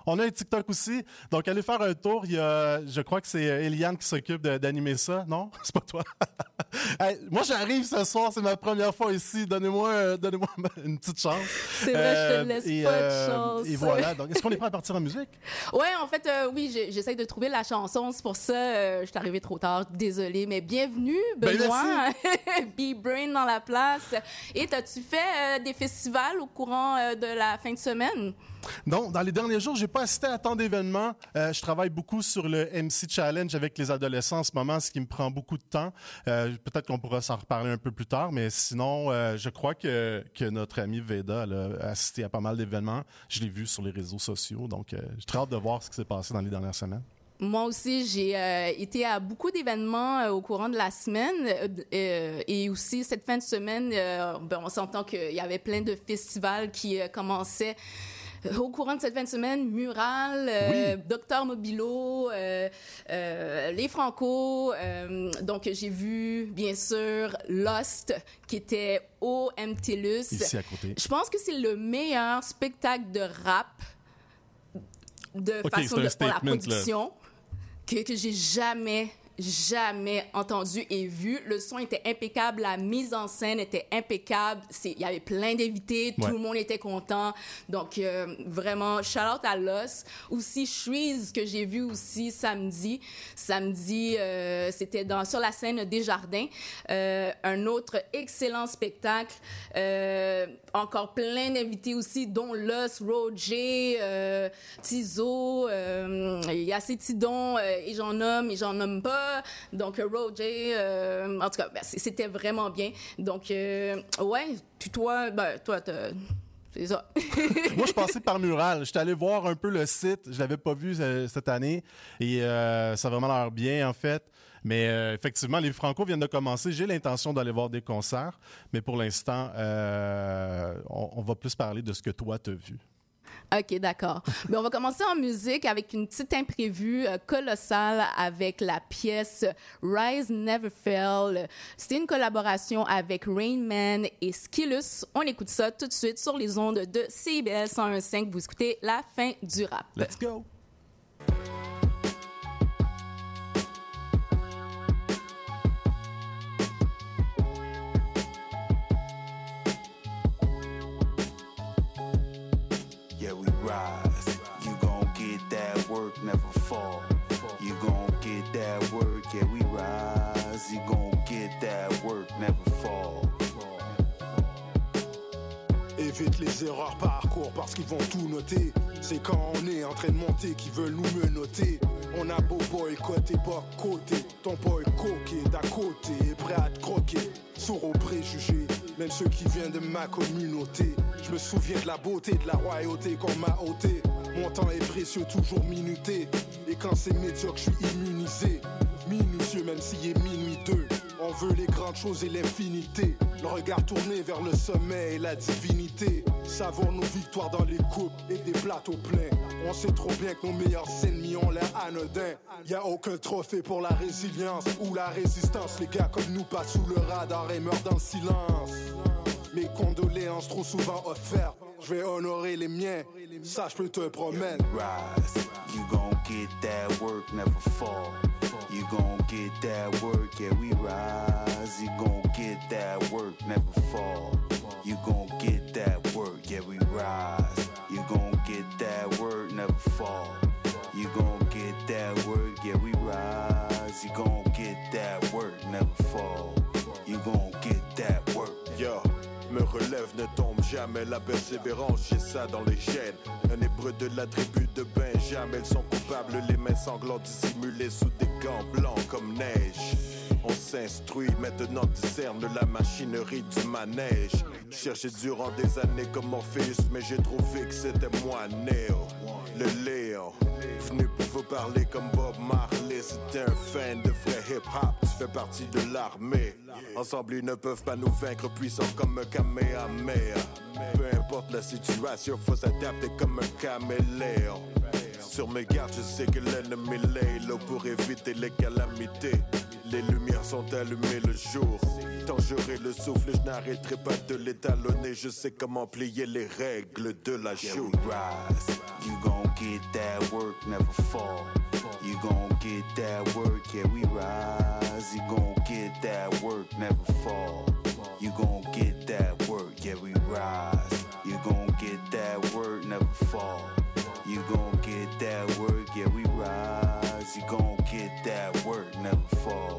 On 0.06 0.18
a 0.18 0.24
un 0.24 0.30
TikTok 0.30 0.68
aussi. 0.68 1.02
Donc, 1.30 1.46
allez 1.48 1.62
faire 1.62 1.80
un 1.82 1.94
tour. 1.94 2.22
Il 2.24 2.32
y 2.32 2.38
a, 2.38 2.80
je 2.86 3.00
crois 3.00 3.20
que 3.20 3.26
c'est 3.26 3.50
euh, 3.50 3.62
Eliane 3.64 3.96
qui 3.96 4.06
s'occupe 4.06 4.42
d'animer 4.42 4.96
ça. 4.96 5.24
Non? 5.26 5.50
C'est 5.62 5.74
pas 5.74 5.80
toi? 5.80 6.02
Hey, 7.00 7.18
moi, 7.30 7.42
j'arrive 7.42 7.84
ce 7.84 8.04
soir. 8.04 8.30
C'est 8.32 8.40
ma 8.42 8.56
première 8.56 8.94
fois 8.94 9.12
ici. 9.12 9.46
Donnez-moi 9.46 9.88
euh, 9.90 10.16
donnez-moi 10.16 10.48
une 10.84 10.98
petite 10.98 11.18
chance. 11.20 11.38
C'est 11.80 11.92
vrai, 11.92 12.14
je 12.14 12.32
Euh, 12.32 12.42
te 12.42 12.48
laisse 12.48 12.66
et, 12.66 12.82
pas 12.82 12.90
euh, 12.90 13.26
de 13.28 13.32
chance. 13.32 13.66
Et 13.68 13.76
voilà. 13.76 14.14
Donc, 14.14 14.30
est-ce 14.30 14.42
qu'on 14.42 14.50
est 14.50 14.56
prêt 14.56 14.66
à 14.66 14.70
partir 14.70 14.94
en 14.96 15.00
musique? 15.00 15.28
Ouais, 15.72 15.86
en 16.02 16.06
fait, 16.06 16.26
euh, 16.26 16.50
oui, 16.54 16.70
j'essaie 16.90 17.14
de 17.14 17.24
trouver 17.24 17.48
la 17.48 17.62
chanson. 17.62 18.10
C'est 18.12 18.22
pour 18.22 18.36
ça, 18.36 18.54
euh, 18.54 19.00
je 19.02 19.06
suis 19.06 19.18
arrivée 19.18 19.40
trop 19.40 19.58
tard. 19.58 19.84
Désolée, 19.90 20.46
mais 20.46 20.60
bienvenue, 20.60 21.16
Ben, 21.38 21.56
Benoît. 21.56 22.08
B-Brain 22.76 23.28
dans 23.32 23.44
la 23.44 23.60
place. 23.60 24.14
Et 24.54 24.62
as-tu 24.72 25.00
fait 25.00 25.16
euh, 25.16 25.58
des 25.60 25.72
festivals 25.72 26.40
au 26.40 26.46
courant 26.46 26.96
euh, 26.96 27.14
de 27.14 27.26
la 27.38 27.58
fin 27.58 27.72
de 27.72 27.78
semaine? 27.78 28.32
Non, 28.86 29.10
dans 29.10 29.22
les 29.22 29.32
derniers 29.32 29.60
jours, 29.60 29.76
j'ai 29.76 29.88
pas 29.88 30.02
assisté 30.02 30.26
à 30.26 30.38
tant 30.38 30.54
d'événements. 30.54 31.12
Euh, 31.36 31.52
je 31.52 31.60
travaille 31.60 31.90
beaucoup 31.90 32.22
sur 32.22 32.48
le 32.48 32.66
MC 32.72 33.08
Challenge 33.08 33.54
avec 33.54 33.76
les 33.78 33.90
adolescents 33.90 34.38
en 34.38 34.44
ce 34.44 34.52
moment, 34.54 34.78
ce 34.80 34.90
qui 34.90 35.00
me 35.00 35.06
prend 35.06 35.30
beaucoup 35.30 35.58
de 35.58 35.64
temps. 35.64 35.92
Euh, 36.28 36.52
peut-être 36.64 36.86
qu'on 36.86 36.98
pourra 36.98 37.20
s'en 37.20 37.36
reparler 37.36 37.70
un 37.70 37.78
peu 37.78 37.90
plus 37.90 38.06
tard, 38.06 38.32
mais 38.32 38.50
sinon, 38.50 39.10
euh, 39.10 39.36
je 39.36 39.48
crois 39.48 39.74
que, 39.74 40.24
que 40.34 40.44
notre 40.44 40.80
ami 40.80 41.00
Veda 41.00 41.42
a 41.42 41.86
assisté 41.86 42.24
à 42.24 42.28
pas 42.28 42.40
mal 42.40 42.56
d'événements. 42.56 43.02
Je 43.28 43.40
l'ai 43.40 43.48
vu 43.48 43.66
sur 43.66 43.82
les 43.82 43.90
réseaux 43.90 44.18
sociaux, 44.18 44.68
donc 44.68 44.88
j'ai 44.90 45.24
très 45.26 45.38
hâte 45.38 45.50
de 45.50 45.56
voir 45.56 45.82
ce 45.82 45.90
qui 45.90 45.96
s'est 45.96 46.04
passé 46.04 46.32
dans 46.32 46.40
les 46.40 46.50
dernières 46.50 46.74
semaines. 46.74 47.02
Moi 47.38 47.64
aussi, 47.64 48.06
j'ai 48.06 48.80
été 48.80 49.04
à 49.04 49.20
beaucoup 49.20 49.50
d'événements 49.50 50.26
au 50.28 50.40
courant 50.40 50.70
de 50.70 50.76
la 50.76 50.90
semaine 50.90 51.34
et 51.92 52.70
aussi 52.70 53.04
cette 53.04 53.26
fin 53.26 53.36
de 53.36 53.42
semaine, 53.42 53.90
ben, 53.90 54.60
on 54.62 54.68
s'entend 54.70 55.04
qu'il 55.04 55.32
y 55.32 55.40
avait 55.40 55.58
plein 55.58 55.82
de 55.82 55.96
festivals 56.06 56.70
qui 56.70 56.98
commençaient. 57.12 57.76
Euh, 58.52 58.58
Au 58.58 58.68
courant 58.70 58.96
de 58.96 59.00
cette 59.00 59.14
fin 59.14 59.24
de 59.24 59.28
semaine, 59.28 59.70
Mural, 59.70 60.48
euh, 60.48 60.96
Docteur 61.08 61.44
Mobilo, 61.44 62.30
euh, 62.30 62.68
les 63.08 63.88
Franco. 63.88 64.72
donc, 65.42 65.68
j'ai 65.72 65.88
vu, 65.88 66.46
bien 66.46 66.74
sûr, 66.74 67.36
Lost, 67.48 68.14
qui 68.46 68.56
était 68.56 69.00
au 69.20 69.50
MTLUS. 69.58 70.32
Ici 70.32 70.56
à 70.56 70.62
côté. 70.62 70.94
Je 70.98 71.08
pense 71.08 71.30
que 71.30 71.38
c'est 71.38 71.58
le 71.58 71.76
meilleur 71.76 72.42
spectacle 72.42 73.10
de 73.12 73.20
rap 73.44 73.66
de 75.34 75.52
façon 75.70 75.96
de 75.96 76.08
pour 76.16 76.26
la 76.26 76.32
là. 76.32 76.40
production 76.40 77.12
que, 77.86 78.02
que 78.02 78.16
j'ai 78.16 78.32
jamais 78.32 79.10
jamais 79.38 80.24
entendu 80.32 80.84
et 80.88 81.06
vu. 81.06 81.38
Le 81.46 81.60
son 81.60 81.78
était 81.78 82.02
impeccable, 82.06 82.62
la 82.62 82.76
mise 82.76 83.12
en 83.14 83.28
scène 83.28 83.60
était 83.60 83.86
impeccable. 83.92 84.62
Il 84.84 84.98
y 84.98 85.04
avait 85.04 85.20
plein 85.20 85.54
d'invités, 85.54 86.14
Ouais. 86.18 86.24
tout 86.26 86.32
le 86.32 86.38
monde 86.38 86.56
était 86.56 86.78
content. 86.78 87.32
Donc, 87.68 87.98
euh, 87.98 88.26
vraiment, 88.46 89.02
shout 89.02 89.18
out 89.18 89.40
à 89.44 89.56
Los. 89.56 90.04
Aussi, 90.30 90.66
Shreeze, 90.66 91.32
que 91.32 91.44
j'ai 91.44 91.64
vu 91.66 91.82
aussi 91.82 92.30
samedi. 92.30 93.00
Samedi, 93.34 94.16
euh, 94.18 94.70
c'était 94.72 95.04
dans 95.04 95.24
sur 95.24 95.40
la 95.40 95.52
scène 95.52 95.84
des 95.84 96.02
Jardins. 96.02 96.46
Euh, 96.90 97.30
un 97.42 97.66
autre 97.66 97.96
excellent 98.12 98.66
spectacle. 98.66 99.34
Euh, 99.76 100.46
encore 100.72 101.14
plein 101.14 101.50
d'invités 101.50 101.94
aussi, 101.94 102.26
dont 102.26 102.52
Los, 102.54 103.02
Roger, 103.04 103.98
euh, 104.00 104.48
Tizo, 104.82 105.68
euh, 105.68 106.40
il 106.48 106.62
y 106.64 106.72
a 106.72 106.80
ces 106.80 106.96
Tidons, 106.96 107.56
euh, 107.58 107.78
et 107.86 107.94
j'en 107.94 108.12
nomme, 108.12 108.50
et 108.50 108.56
j'en 108.56 108.72
nomme 108.72 109.02
pas. 109.02 109.25
Donc, 109.72 109.98
euh, 109.98 110.08
Roger, 110.12 110.72
euh, 110.74 111.40
en 111.40 111.50
tout 111.50 111.56
cas, 111.56 111.68
ben, 111.68 111.80
c'était 111.82 112.28
vraiment 112.28 112.70
bien. 112.70 112.90
Donc, 113.18 113.50
euh, 113.50 114.00
ouais, 114.20 114.56
puis 114.78 114.90
toi, 114.90 115.30
ben, 115.30 115.58
toi, 115.64 115.80
c'est 116.76 116.86
ça. 116.88 117.08
Moi, 117.76 117.86
je 117.86 117.92
passais 117.92 118.20
par 118.20 118.38
Mural. 118.38 118.84
J'étais 118.84 118.98
allé 118.98 119.14
voir 119.14 119.46
un 119.46 119.54
peu 119.54 119.70
le 119.70 119.86
site. 119.86 120.30
Je 120.30 120.38
l'avais 120.38 120.58
pas 120.58 120.74
vu 120.74 120.94
euh, 121.00 121.26
cette 121.26 121.48
année. 121.48 121.82
Et 122.20 122.42
euh, 122.42 122.96
ça 122.96 123.08
a 123.08 123.10
vraiment 123.10 123.28
l'air 123.28 123.50
bien, 123.50 123.88
en 123.88 123.92
fait. 123.92 124.22
Mais 124.62 124.88
euh, 124.88 125.14
effectivement, 125.14 125.58
les 125.58 125.72
Franco 125.72 126.04
viennent 126.04 126.20
de 126.20 126.26
commencer. 126.26 126.72
J'ai 126.72 126.86
l'intention 126.86 127.32
d'aller 127.32 127.52
voir 127.52 127.70
des 127.70 127.80
concerts. 127.80 128.38
Mais 128.72 128.80
pour 128.82 128.96
l'instant, 128.96 129.50
euh, 129.56 130.74
on, 130.90 131.10
on 131.16 131.22
va 131.22 131.34
plus 131.34 131.54
parler 131.54 131.82
de 131.82 131.92
ce 131.92 132.02
que 132.02 132.10
toi, 132.10 132.38
t'as 132.38 132.52
vu. 132.52 132.78
OK, 133.52 133.78
d'accord. 133.78 134.22
Mais 134.48 134.56
on 134.56 134.62
va 134.62 134.70
commencer 134.70 135.04
en 135.04 135.14
musique 135.14 135.64
avec 135.64 135.92
une 135.92 136.06
petite 136.06 136.32
imprévue 136.34 137.06
euh, 137.06 137.18
colossale 137.26 138.02
avec 138.16 138.60
la 138.60 138.80
pièce 138.80 139.44
Rise 139.82 140.30
Never 140.30 140.70
Fell. 140.70 141.48
C'était 141.76 141.98
une 141.98 142.06
collaboration 142.06 142.84
avec 142.84 143.24
Rain 143.26 143.58
Man 143.58 144.06
et 144.20 144.32
Skillus. 144.32 145.04
On 145.14 145.22
écoute 145.22 145.48
ça 145.48 145.70
tout 145.70 145.86
de 145.86 145.92
suite 145.92 146.18
sur 146.18 146.36
les 146.36 146.58
ondes 146.58 146.80
de 146.80 147.04
CBL 147.08 147.68
101.5. 147.68 148.30
Vous 148.30 148.44
écoutez 148.44 148.78
la 148.82 149.02
fin 149.14 149.32
du 149.42 149.64
rap. 149.64 149.86
Let's 149.96 150.18
go! 150.18 150.44
Never 166.22 166.50
fall. 166.68 167.02
You 167.60 167.74
gon' 167.80 168.06
get 168.20 168.44
that 168.52 168.92
work, 168.92 169.24
yeah, 169.34 169.44
we 169.52 169.60
rise. 169.72 170.72
You 170.72 170.80
gon' 170.86 171.18
get 171.26 171.60
that 171.60 171.92
work, 172.04 172.28
never 172.38 172.70
fall. 172.82 173.22
Évite 175.98 176.38
les 176.38 176.64
erreurs 176.64 176.96
parcours 176.98 177.50
parce 177.52 177.74
qu'ils 177.74 177.86
vont 177.86 177.98
tout 178.10 178.28
noter. 178.28 178.72
C'est 179.00 179.22
quand 179.22 179.52
on 179.54 179.66
est 179.66 179.82
en 179.84 179.94
train 179.94 180.08
de 180.08 180.18
monter 180.18 180.54
qu'ils 180.54 180.72
veulent 180.72 180.94
nous 180.94 181.20
menotter. 181.20 181.80
On 182.18 182.28
a 182.30 182.40
beau 182.40 182.58
boycotter, 182.70 183.34
pas 183.44 183.64
côté. 183.80 184.16
Ton 184.42 184.54
boy 184.62 184.84
coqué 184.96 185.42
d'à 185.50 185.60
côté 185.68 186.12
est 186.30 186.34
prêt 186.34 186.54
à 186.54 186.68
te 186.68 186.80
croquer. 186.80 187.30
Sourd 187.56 187.84
aux 187.84 187.92
préjugés, 187.92 188.66
même 188.98 189.10
ceux 189.10 189.28
qui 189.28 189.44
viennent 189.48 189.72
de 189.72 189.80
ma 189.80 190.06
communauté. 190.06 190.94
Je 191.22 191.32
me 191.32 191.38
souviens 191.38 191.80
de 191.80 191.86
la 191.86 191.96
beauté, 191.96 192.32
de 192.32 192.46
la 192.46 192.54
royauté 192.54 193.16
qu'on 193.16 193.34
m'a 193.36 193.56
ôté. 193.66 194.02
Mon 194.36 194.50
temps 194.50 194.70
est 194.70 194.86
précieux, 194.86 195.24
toujours 195.30 195.64
minuté. 195.64 196.28
Et 196.68 196.74
quand 196.74 196.94
c'est 196.94 197.14
médiocre, 197.14 197.56
je 197.56 197.62
suis 197.62 197.94
immunisé. 197.94 198.60
Minutieux, 199.08 199.64
même 199.64 199.80
s'il 199.80 200.10
est 200.10 200.18
minuit 200.22 200.58
deux. 200.66 200.86
On 201.20 201.32
veut 201.32 201.54
les 201.54 201.66
grandes 201.66 201.96
choses 201.96 202.22
et 202.24 202.28
l'infinité. 202.28 203.16
Le 203.40 203.48
regard 203.48 203.84
tourné 203.86 204.20
vers 204.20 204.42
le 204.42 204.52
sommet 204.52 205.14
et 205.14 205.18
la 205.18 205.34
divinité. 205.34 206.24
Savons 206.44 206.92
nos 206.92 207.02
victoires 207.02 207.50
dans 207.50 207.64
les 207.64 207.78
coupes 207.94 208.12
et 208.28 208.38
des 208.38 208.52
plateaux 208.52 208.96
pleins. 209.04 209.30
On 209.66 209.72
sait 209.72 209.92
trop 209.92 210.12
bien 210.20 210.34
que 210.34 210.46
nos 210.46 210.52
meilleurs 210.52 210.88
ennemis 211.04 211.36
ont 211.36 211.50
l'air 211.50 211.70
anodins. 211.86 212.34
Y 212.68 212.74
a 212.74 212.84
aucun 212.84 213.16
trophée 213.16 213.62
pour 213.62 213.80
la 213.80 213.90
résilience 213.90 214.64
ou 214.80 214.94
la 214.94 215.08
résistance. 215.08 215.80
Les 215.80 215.86
gars 215.86 216.10
comme 216.12 216.30
nous 216.32 216.44
passent 216.44 216.72
sous 216.72 216.86
le 216.86 217.00
radar 217.00 217.50
et 217.52 217.60
meurent 217.60 217.82
dans 217.84 217.94
le 217.94 218.00
silence. 218.00 218.72
Mes 219.54 219.68
condoléances 219.74 220.48
trop 220.48 220.64
souvent 220.64 221.02
offertes. 221.06 221.65
Je 221.80 221.94
vais 221.94 222.02
honorer 222.02 222.56
les 222.56 222.68
miens. 222.68 223.02
Ça, 223.42 223.68
je 223.68 223.76
peux 223.76 223.88
te 223.88 224.08
promettre. 224.08 224.64
Rise. 224.72 225.48
You 225.74 225.84
gon' 225.90 226.10
get 226.28 226.48
that 226.62 227.00
work, 227.00 227.32
never 227.32 227.50
fall. 227.78 228.12
You 228.70 228.84
gon' 228.90 229.18
get 229.28 229.50
that 229.62 230.02
work, 230.02 230.38
yeah, 230.40 230.52
we 230.60 230.72
rise. 230.74 231.80
You 231.80 231.88
gon' 231.98 232.22
get 232.36 232.58
that 232.70 233.10
work, 233.10 233.34
never 233.46 233.80
fall. 233.92 234.32
You 234.84 234.96
gon' 235.04 235.28
get 235.38 235.74
that 235.74 236.14
work, 236.14 236.50
yeah, 236.50 236.60
we 236.60 236.78
rise. 236.92 237.68
You 237.90 238.02
gon' 238.08 238.40
get 238.46 238.64
that 238.78 239.18
work, 239.20 239.52
never 239.52 239.72
fall. 239.96 240.28
You 240.94 241.08
gon' 241.14 241.38
get 241.50 241.74
that 241.88 242.26
work, 242.26 242.56
yeah, 242.64 242.76
we 242.76 242.92
rise. 242.92 244.04
You 244.04 244.10
gon' 244.14 244.44
get 244.56 244.76
that 244.92 245.32
work, 245.32 245.54
never 245.70 246.02
fall. 246.12 246.54
You 247.06 247.18
gon' 247.18 247.52
get 247.60 247.96
that 247.96 248.34
work. 248.34 248.50
Yo, 248.78 249.02
me 249.50 249.60
relève, 249.72 250.12
ne 250.16 250.24
tombe 250.24 250.25
jamais 250.70 251.04
la 251.04 251.20
persévérance, 251.20 252.08
j'ai 252.10 252.18
ça 252.18 252.46
dans 252.46 252.62
les 252.62 252.76
gènes. 252.76 253.14
Un 253.50 253.64
hébreu 253.64 253.92
de 253.98 254.08
la 254.16 254.26
tribu 254.26 254.68
de 254.74 254.84
Benjamin, 254.94 255.52
elles 255.54 255.66
sont 255.66 255.82
coupables, 255.82 256.42
les 256.48 256.56
mains 256.56 256.74
sanglantes 256.74 257.22
dissimulées 257.22 257.90
sous 257.90 258.10
des 258.18 258.26
gants 258.42 258.64
blancs 258.72 259.06
comme 259.08 259.34
neige. 259.34 260.05
On 260.48 260.52
s'instruit, 260.52 261.30
maintenant 261.40 261.84
discerne 261.86 262.48
la 262.54 262.64
machinerie 262.66 263.42
du 263.42 263.66
manège. 263.66 264.44
Cherché 264.70 265.08
durant 265.20 265.50
des 265.52 265.78
années 265.78 266.06
comme 266.12 266.26
Morpheus, 266.26 266.76
mais 266.92 267.00
j'ai 267.00 267.16
trouvé 267.16 267.62
que 267.66 267.74
c'était 267.74 268.08
moi, 268.24 268.46
Néo, 268.48 269.08
le 269.58 269.66
Léon. 269.84 270.32
Venu 270.88 271.08
pour 271.08 271.26
vous 271.26 271.42
parler 271.42 271.84
comme 271.86 272.08
Bob 272.12 272.36
Marley, 272.38 273.02
c'était 273.02 273.40
un 273.50 273.54
fan 273.72 274.02
de 274.02 274.10
vrai 274.10 274.56
hip-hop, 274.56 274.94
tu 275.00 275.08
fais 275.18 275.32
partie 275.32 275.66
de 275.66 275.92
l'armée. 275.92 276.54
Ensemble, 276.94 277.34
ils 277.34 277.44
ne 277.44 277.54
peuvent 277.54 277.82
pas 277.82 277.96
nous 277.96 278.12
vaincre, 278.20 278.48
puissants 278.54 278.84
comme 278.94 279.18
un 279.18 279.24
Kamehameha. 279.24 280.38
Peu 280.94 281.06
importe 281.16 281.52
la 281.52 281.62
situation, 281.62 282.38
faut 282.46 282.54
s'adapter 282.54 283.10
comme 283.18 283.40
un 283.40 283.60
caméléon. 283.60 284.62
Sur 285.20 285.48
mes 285.48 285.66
gardes, 285.66 285.92
je 285.94 286.02
sais 286.02 286.26
que 286.26 286.38
l'ennemi 286.38 286.98
l'est 287.12 287.46
là 287.48 287.56
pour 287.66 287.84
éviter 287.84 288.32
les 288.34 288.50
calamités. 288.50 289.42
Les 289.90 290.02
lumières 290.02 290.44
sont 290.44 290.64
allumées 290.74 291.20
le 291.24 291.32
jour. 291.32 291.78
Tant 292.26 292.36
j'aurai 292.38 292.76
le 292.78 292.92
souffle, 292.92 293.30
je 293.32 293.40
n'arrêterai 293.48 293.96
pas 293.96 294.16
de 294.28 294.34
l'étalonner. 294.34 295.14
Je 295.14 295.28
sais 295.28 295.52
comment 295.52 295.86
plier 295.86 296.26
les 296.26 296.46
règles 296.46 297.14
de 297.24 297.36
la 297.36 297.50
rise. 297.50 298.80
You 299.04 299.16
gon' 299.22 299.44
get 299.56 299.80
that 299.92 300.32
work, 300.32 300.56
never 300.66 300.92
fall. 301.10 301.46
You 302.02 302.16
gon' 302.20 302.48
get 302.60 302.84
that 302.96 303.34
work, 303.36 303.62
yeah, 303.72 303.86
we 303.94 304.02
rise. 304.06 305.14
You 305.14 305.22
gon' 305.28 305.54
get 305.68 305.92
that 306.02 306.42
work, 306.42 306.66
never 306.78 307.12
fall. 307.22 307.66
You 308.20 308.32
gon' 308.36 308.62
get 308.72 309.06
that 309.06 309.48
work, 309.48 309.84
yeah, 309.84 309.94
we 310.02 310.12
rise. 310.28 311.04
You 311.24 311.38
gon' 311.44 311.66
get 311.80 312.10
that 312.10 312.44
work, 312.54 312.84
never 312.84 313.04
fall. 313.30 313.60
You 314.26 314.42
gon' 314.48 314.78
get 314.82 315.08
that 315.20 315.58
work, 315.58 315.86
yeah, 315.94 316.08
we 316.08 316.24
rise. 316.24 317.36
You 317.36 317.42
gon' 317.48 317.76
get 317.90 318.10
that 318.24 318.64
work, 318.64 318.86
never 319.00 319.36
fall. 319.44 319.75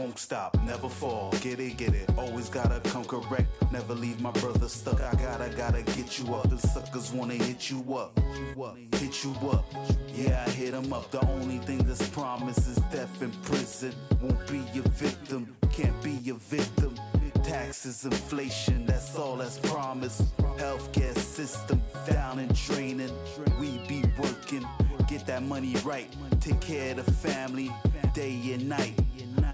Won't 0.00 0.18
stop, 0.18 0.56
never 0.62 0.88
fall. 0.88 1.30
Get 1.42 1.60
it, 1.60 1.76
get 1.76 1.94
it. 1.94 2.08
Always 2.16 2.48
gotta 2.48 2.80
come 2.90 3.04
correct. 3.04 3.48
Never 3.70 3.94
leave 3.94 4.20
my 4.20 4.30
brother 4.32 4.68
stuck. 4.68 5.00
I 5.00 5.12
gotta, 5.14 5.50
gotta 5.54 5.82
get 5.82 6.18
you 6.18 6.34
up. 6.34 6.48
The 6.48 6.56
suckers 6.56 7.12
wanna 7.12 7.34
hit 7.34 7.70
you 7.70 7.80
up. 7.94 8.18
Hit 8.94 9.24
you 9.24 9.34
up. 9.50 9.64
Yeah, 10.14 10.44
I 10.46 10.50
hit 10.50 10.72
'em 10.74 10.92
up. 10.92 11.10
The 11.10 11.20
only 11.28 11.58
thing 11.58 11.78
that's 11.78 12.08
promised 12.08 12.66
is 12.66 12.76
death 12.90 13.22
in 13.22 13.30
prison. 13.42 13.92
Won't 14.22 14.46
be 14.48 14.62
your 14.72 14.88
victim. 15.04 15.54
Can't 15.70 16.02
be 16.02 16.12
your 16.12 16.38
victim. 16.38 16.94
Taxes, 17.42 18.04
inflation, 18.04 18.86
that's 18.86 19.16
all 19.16 19.36
that's 19.36 19.58
promised. 19.58 20.36
Healthcare 20.58 21.16
system 21.16 21.82
down 22.06 22.38
in 22.38 22.52
training. 22.54 23.10
We 23.58 23.78
be 23.88 24.04
working, 24.18 24.64
get 25.08 25.26
that 25.26 25.42
money 25.42 25.74
right. 25.84 26.08
Take 26.40 26.60
care 26.60 26.90
of 26.92 27.04
the 27.04 27.12
family, 27.12 27.70
day 28.14 28.52
and 28.52 28.68
night. 28.68 28.94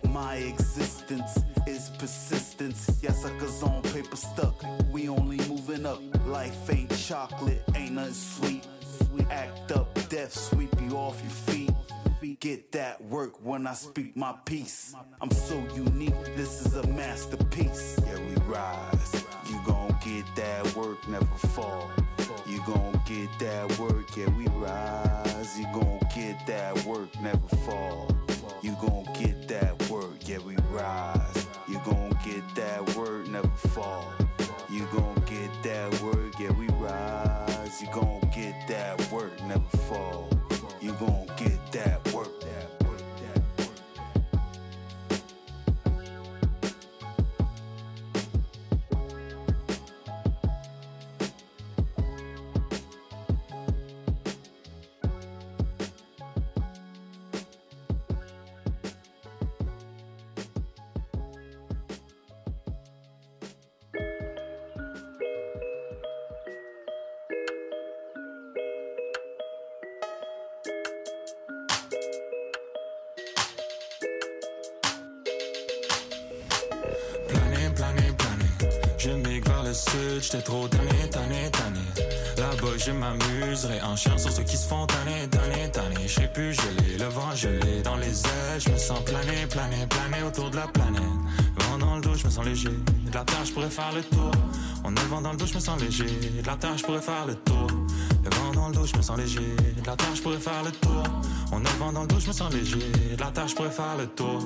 My 0.05 0.37
existence 0.37 1.39
is 1.67 1.91
persistence. 1.99 3.01
Yeah, 3.03 3.13
suckers 3.13 3.63
on 3.63 3.83
paper 3.83 4.17
stuck. 4.17 4.63
We 4.91 5.09
only 5.09 5.39
moving 5.49 5.87
up. 5.87 6.01
Life 6.27 6.71
ain't 6.71 6.97
chocolate, 6.97 7.63
ain't 7.75 7.93
nothing 7.93 8.13
sweet. 8.15 8.67
We 9.13 9.23
act 9.31 9.73
up, 9.73 9.95
death 10.09 10.33
sweep 10.33 10.75
you 10.81 10.97
off 10.97 11.21
your 11.23 11.31
feet. 11.31 11.71
Get 12.41 12.71
that 12.73 13.03
work 13.07 13.45
when 13.45 13.67
I 13.67 13.73
speak 13.73 14.17
my 14.17 14.33
piece. 14.45 14.95
I'm 15.21 15.31
so 15.31 15.57
unique, 15.75 16.15
this 16.37 16.65
is 16.65 16.77
a 16.77 16.87
masterpiece. 16.87 17.99
Yeah, 18.07 18.19
we 18.19 18.35
rise. 18.45 19.25
You 19.49 19.61
gon' 19.67 19.97
get 20.05 20.25
that 20.37 20.77
work, 20.77 21.09
never 21.09 21.25
fall. 21.25 21.91
You 22.47 22.63
gon' 22.67 23.01
get 23.07 23.29
that 23.41 23.79
work, 23.81 24.17
yeah, 24.17 24.29
we 24.37 24.47
rise. 24.49 25.59
You 25.59 25.67
gon' 25.73 25.99
get 26.15 26.47
that 26.47 26.85
work, 26.85 27.09
never 27.21 27.49
fall. 27.65 28.15
You 28.63 28.77
gon' 28.81 29.09
get 29.19 29.49
that 29.49 29.86
yeah, 30.27 30.39
we 30.39 30.57
rise. 30.71 31.47
You 31.69 31.81
gon' 31.85 32.17
get 32.25 32.43
that 32.55 32.97
work, 32.97 33.27
never 33.29 33.49
fall. 33.49 34.13
You 34.69 34.87
gon' 34.93 35.15
get 35.27 35.51
that 35.63 36.03
work, 36.03 36.39
yeah, 36.39 36.51
we 36.53 36.69
rise. 36.69 37.81
You 37.81 37.89
gon' 37.93 38.16
sud, 79.77 80.23
j'étais 80.23 80.43
trop 80.43 80.67
tanné, 80.69 81.09
tanné, 81.11 81.51
tanné. 81.53 81.81
Là-bas, 82.37 82.77
je 82.79 82.91
m'amuserai 82.91 83.81
en 83.83 83.95
chien 83.97 84.17
sur 84.19 84.33
ceux 84.33 84.43
qui 84.43 84.57
se 84.57 84.67
font 84.67 84.87
tanner, 84.87 85.29
tanner, 85.31 85.71
tanner. 85.71 86.09
Je 86.09 86.15
serai 86.15 86.33
plus 86.33 86.55
gelé, 86.55 86.97
le 86.99 87.07
vent 87.07 87.35
gelé 87.35 87.83
dans 87.83 87.97
les 87.97 88.23
ailes. 88.25 88.61
Je 88.61 88.71
me 88.71 88.79
sens 88.79 89.01
planer, 89.05 89.47
planer, 89.49 89.87
planer 89.87 90.23
autour 90.27 90.51
de 90.51 90.57
la 90.57 90.67
planète. 90.67 91.03
Vent 91.59 91.79
dans 91.79 91.97
le 91.97 92.01
dos, 92.01 92.15
je 92.15 92.25
me 92.27 92.31
sens 92.31 92.45
léger. 92.45 92.71
De 92.71 93.15
la 93.15 93.25
terre, 93.25 93.45
je 93.45 93.53
pourrais 93.53 93.71
faire 93.71 93.93
le 93.95 94.03
tour. 94.03 94.31
On 94.85 94.91
le 94.91 95.01
vent 95.09 95.21
dans 95.21 95.33
le 95.33 95.37
dos, 95.37 95.47
je 95.47 95.55
me 95.55 95.61
sens 95.61 95.81
léger. 95.81 96.05
De 96.05 96.47
la 96.47 96.57
terre, 96.57 96.77
je 96.77 96.85
pourrais 96.85 97.01
faire 97.01 97.27
le 97.27 97.35
tour. 97.35 97.67
Le 98.25 98.31
vent 98.31 98.53
dans 98.53 98.69
le 98.69 98.75
dos, 98.75 98.87
je 98.87 98.97
me 98.97 99.03
sens 99.03 99.17
léger. 99.19 99.57
De 99.81 99.87
la 99.87 99.97
terre, 99.97 100.15
je 100.15 100.23
pourrais 100.23 100.39
faire 100.39 100.63
le 100.65 100.73
tour. 100.73 101.03
On 101.53 101.59
le 101.59 101.69
vent 101.79 101.93
dans 101.93 102.03
le 102.03 102.09
dos, 102.09 102.21
je 102.21 102.29
me 102.29 102.33
sens 102.33 102.53
léger. 102.53 102.79
De 103.17 103.21
la 103.21 103.31
terre, 103.31 103.49
je 103.49 103.55
pourrais 103.55 103.71
faire 103.71 103.97
le 103.99 104.07
tour. 104.07 104.41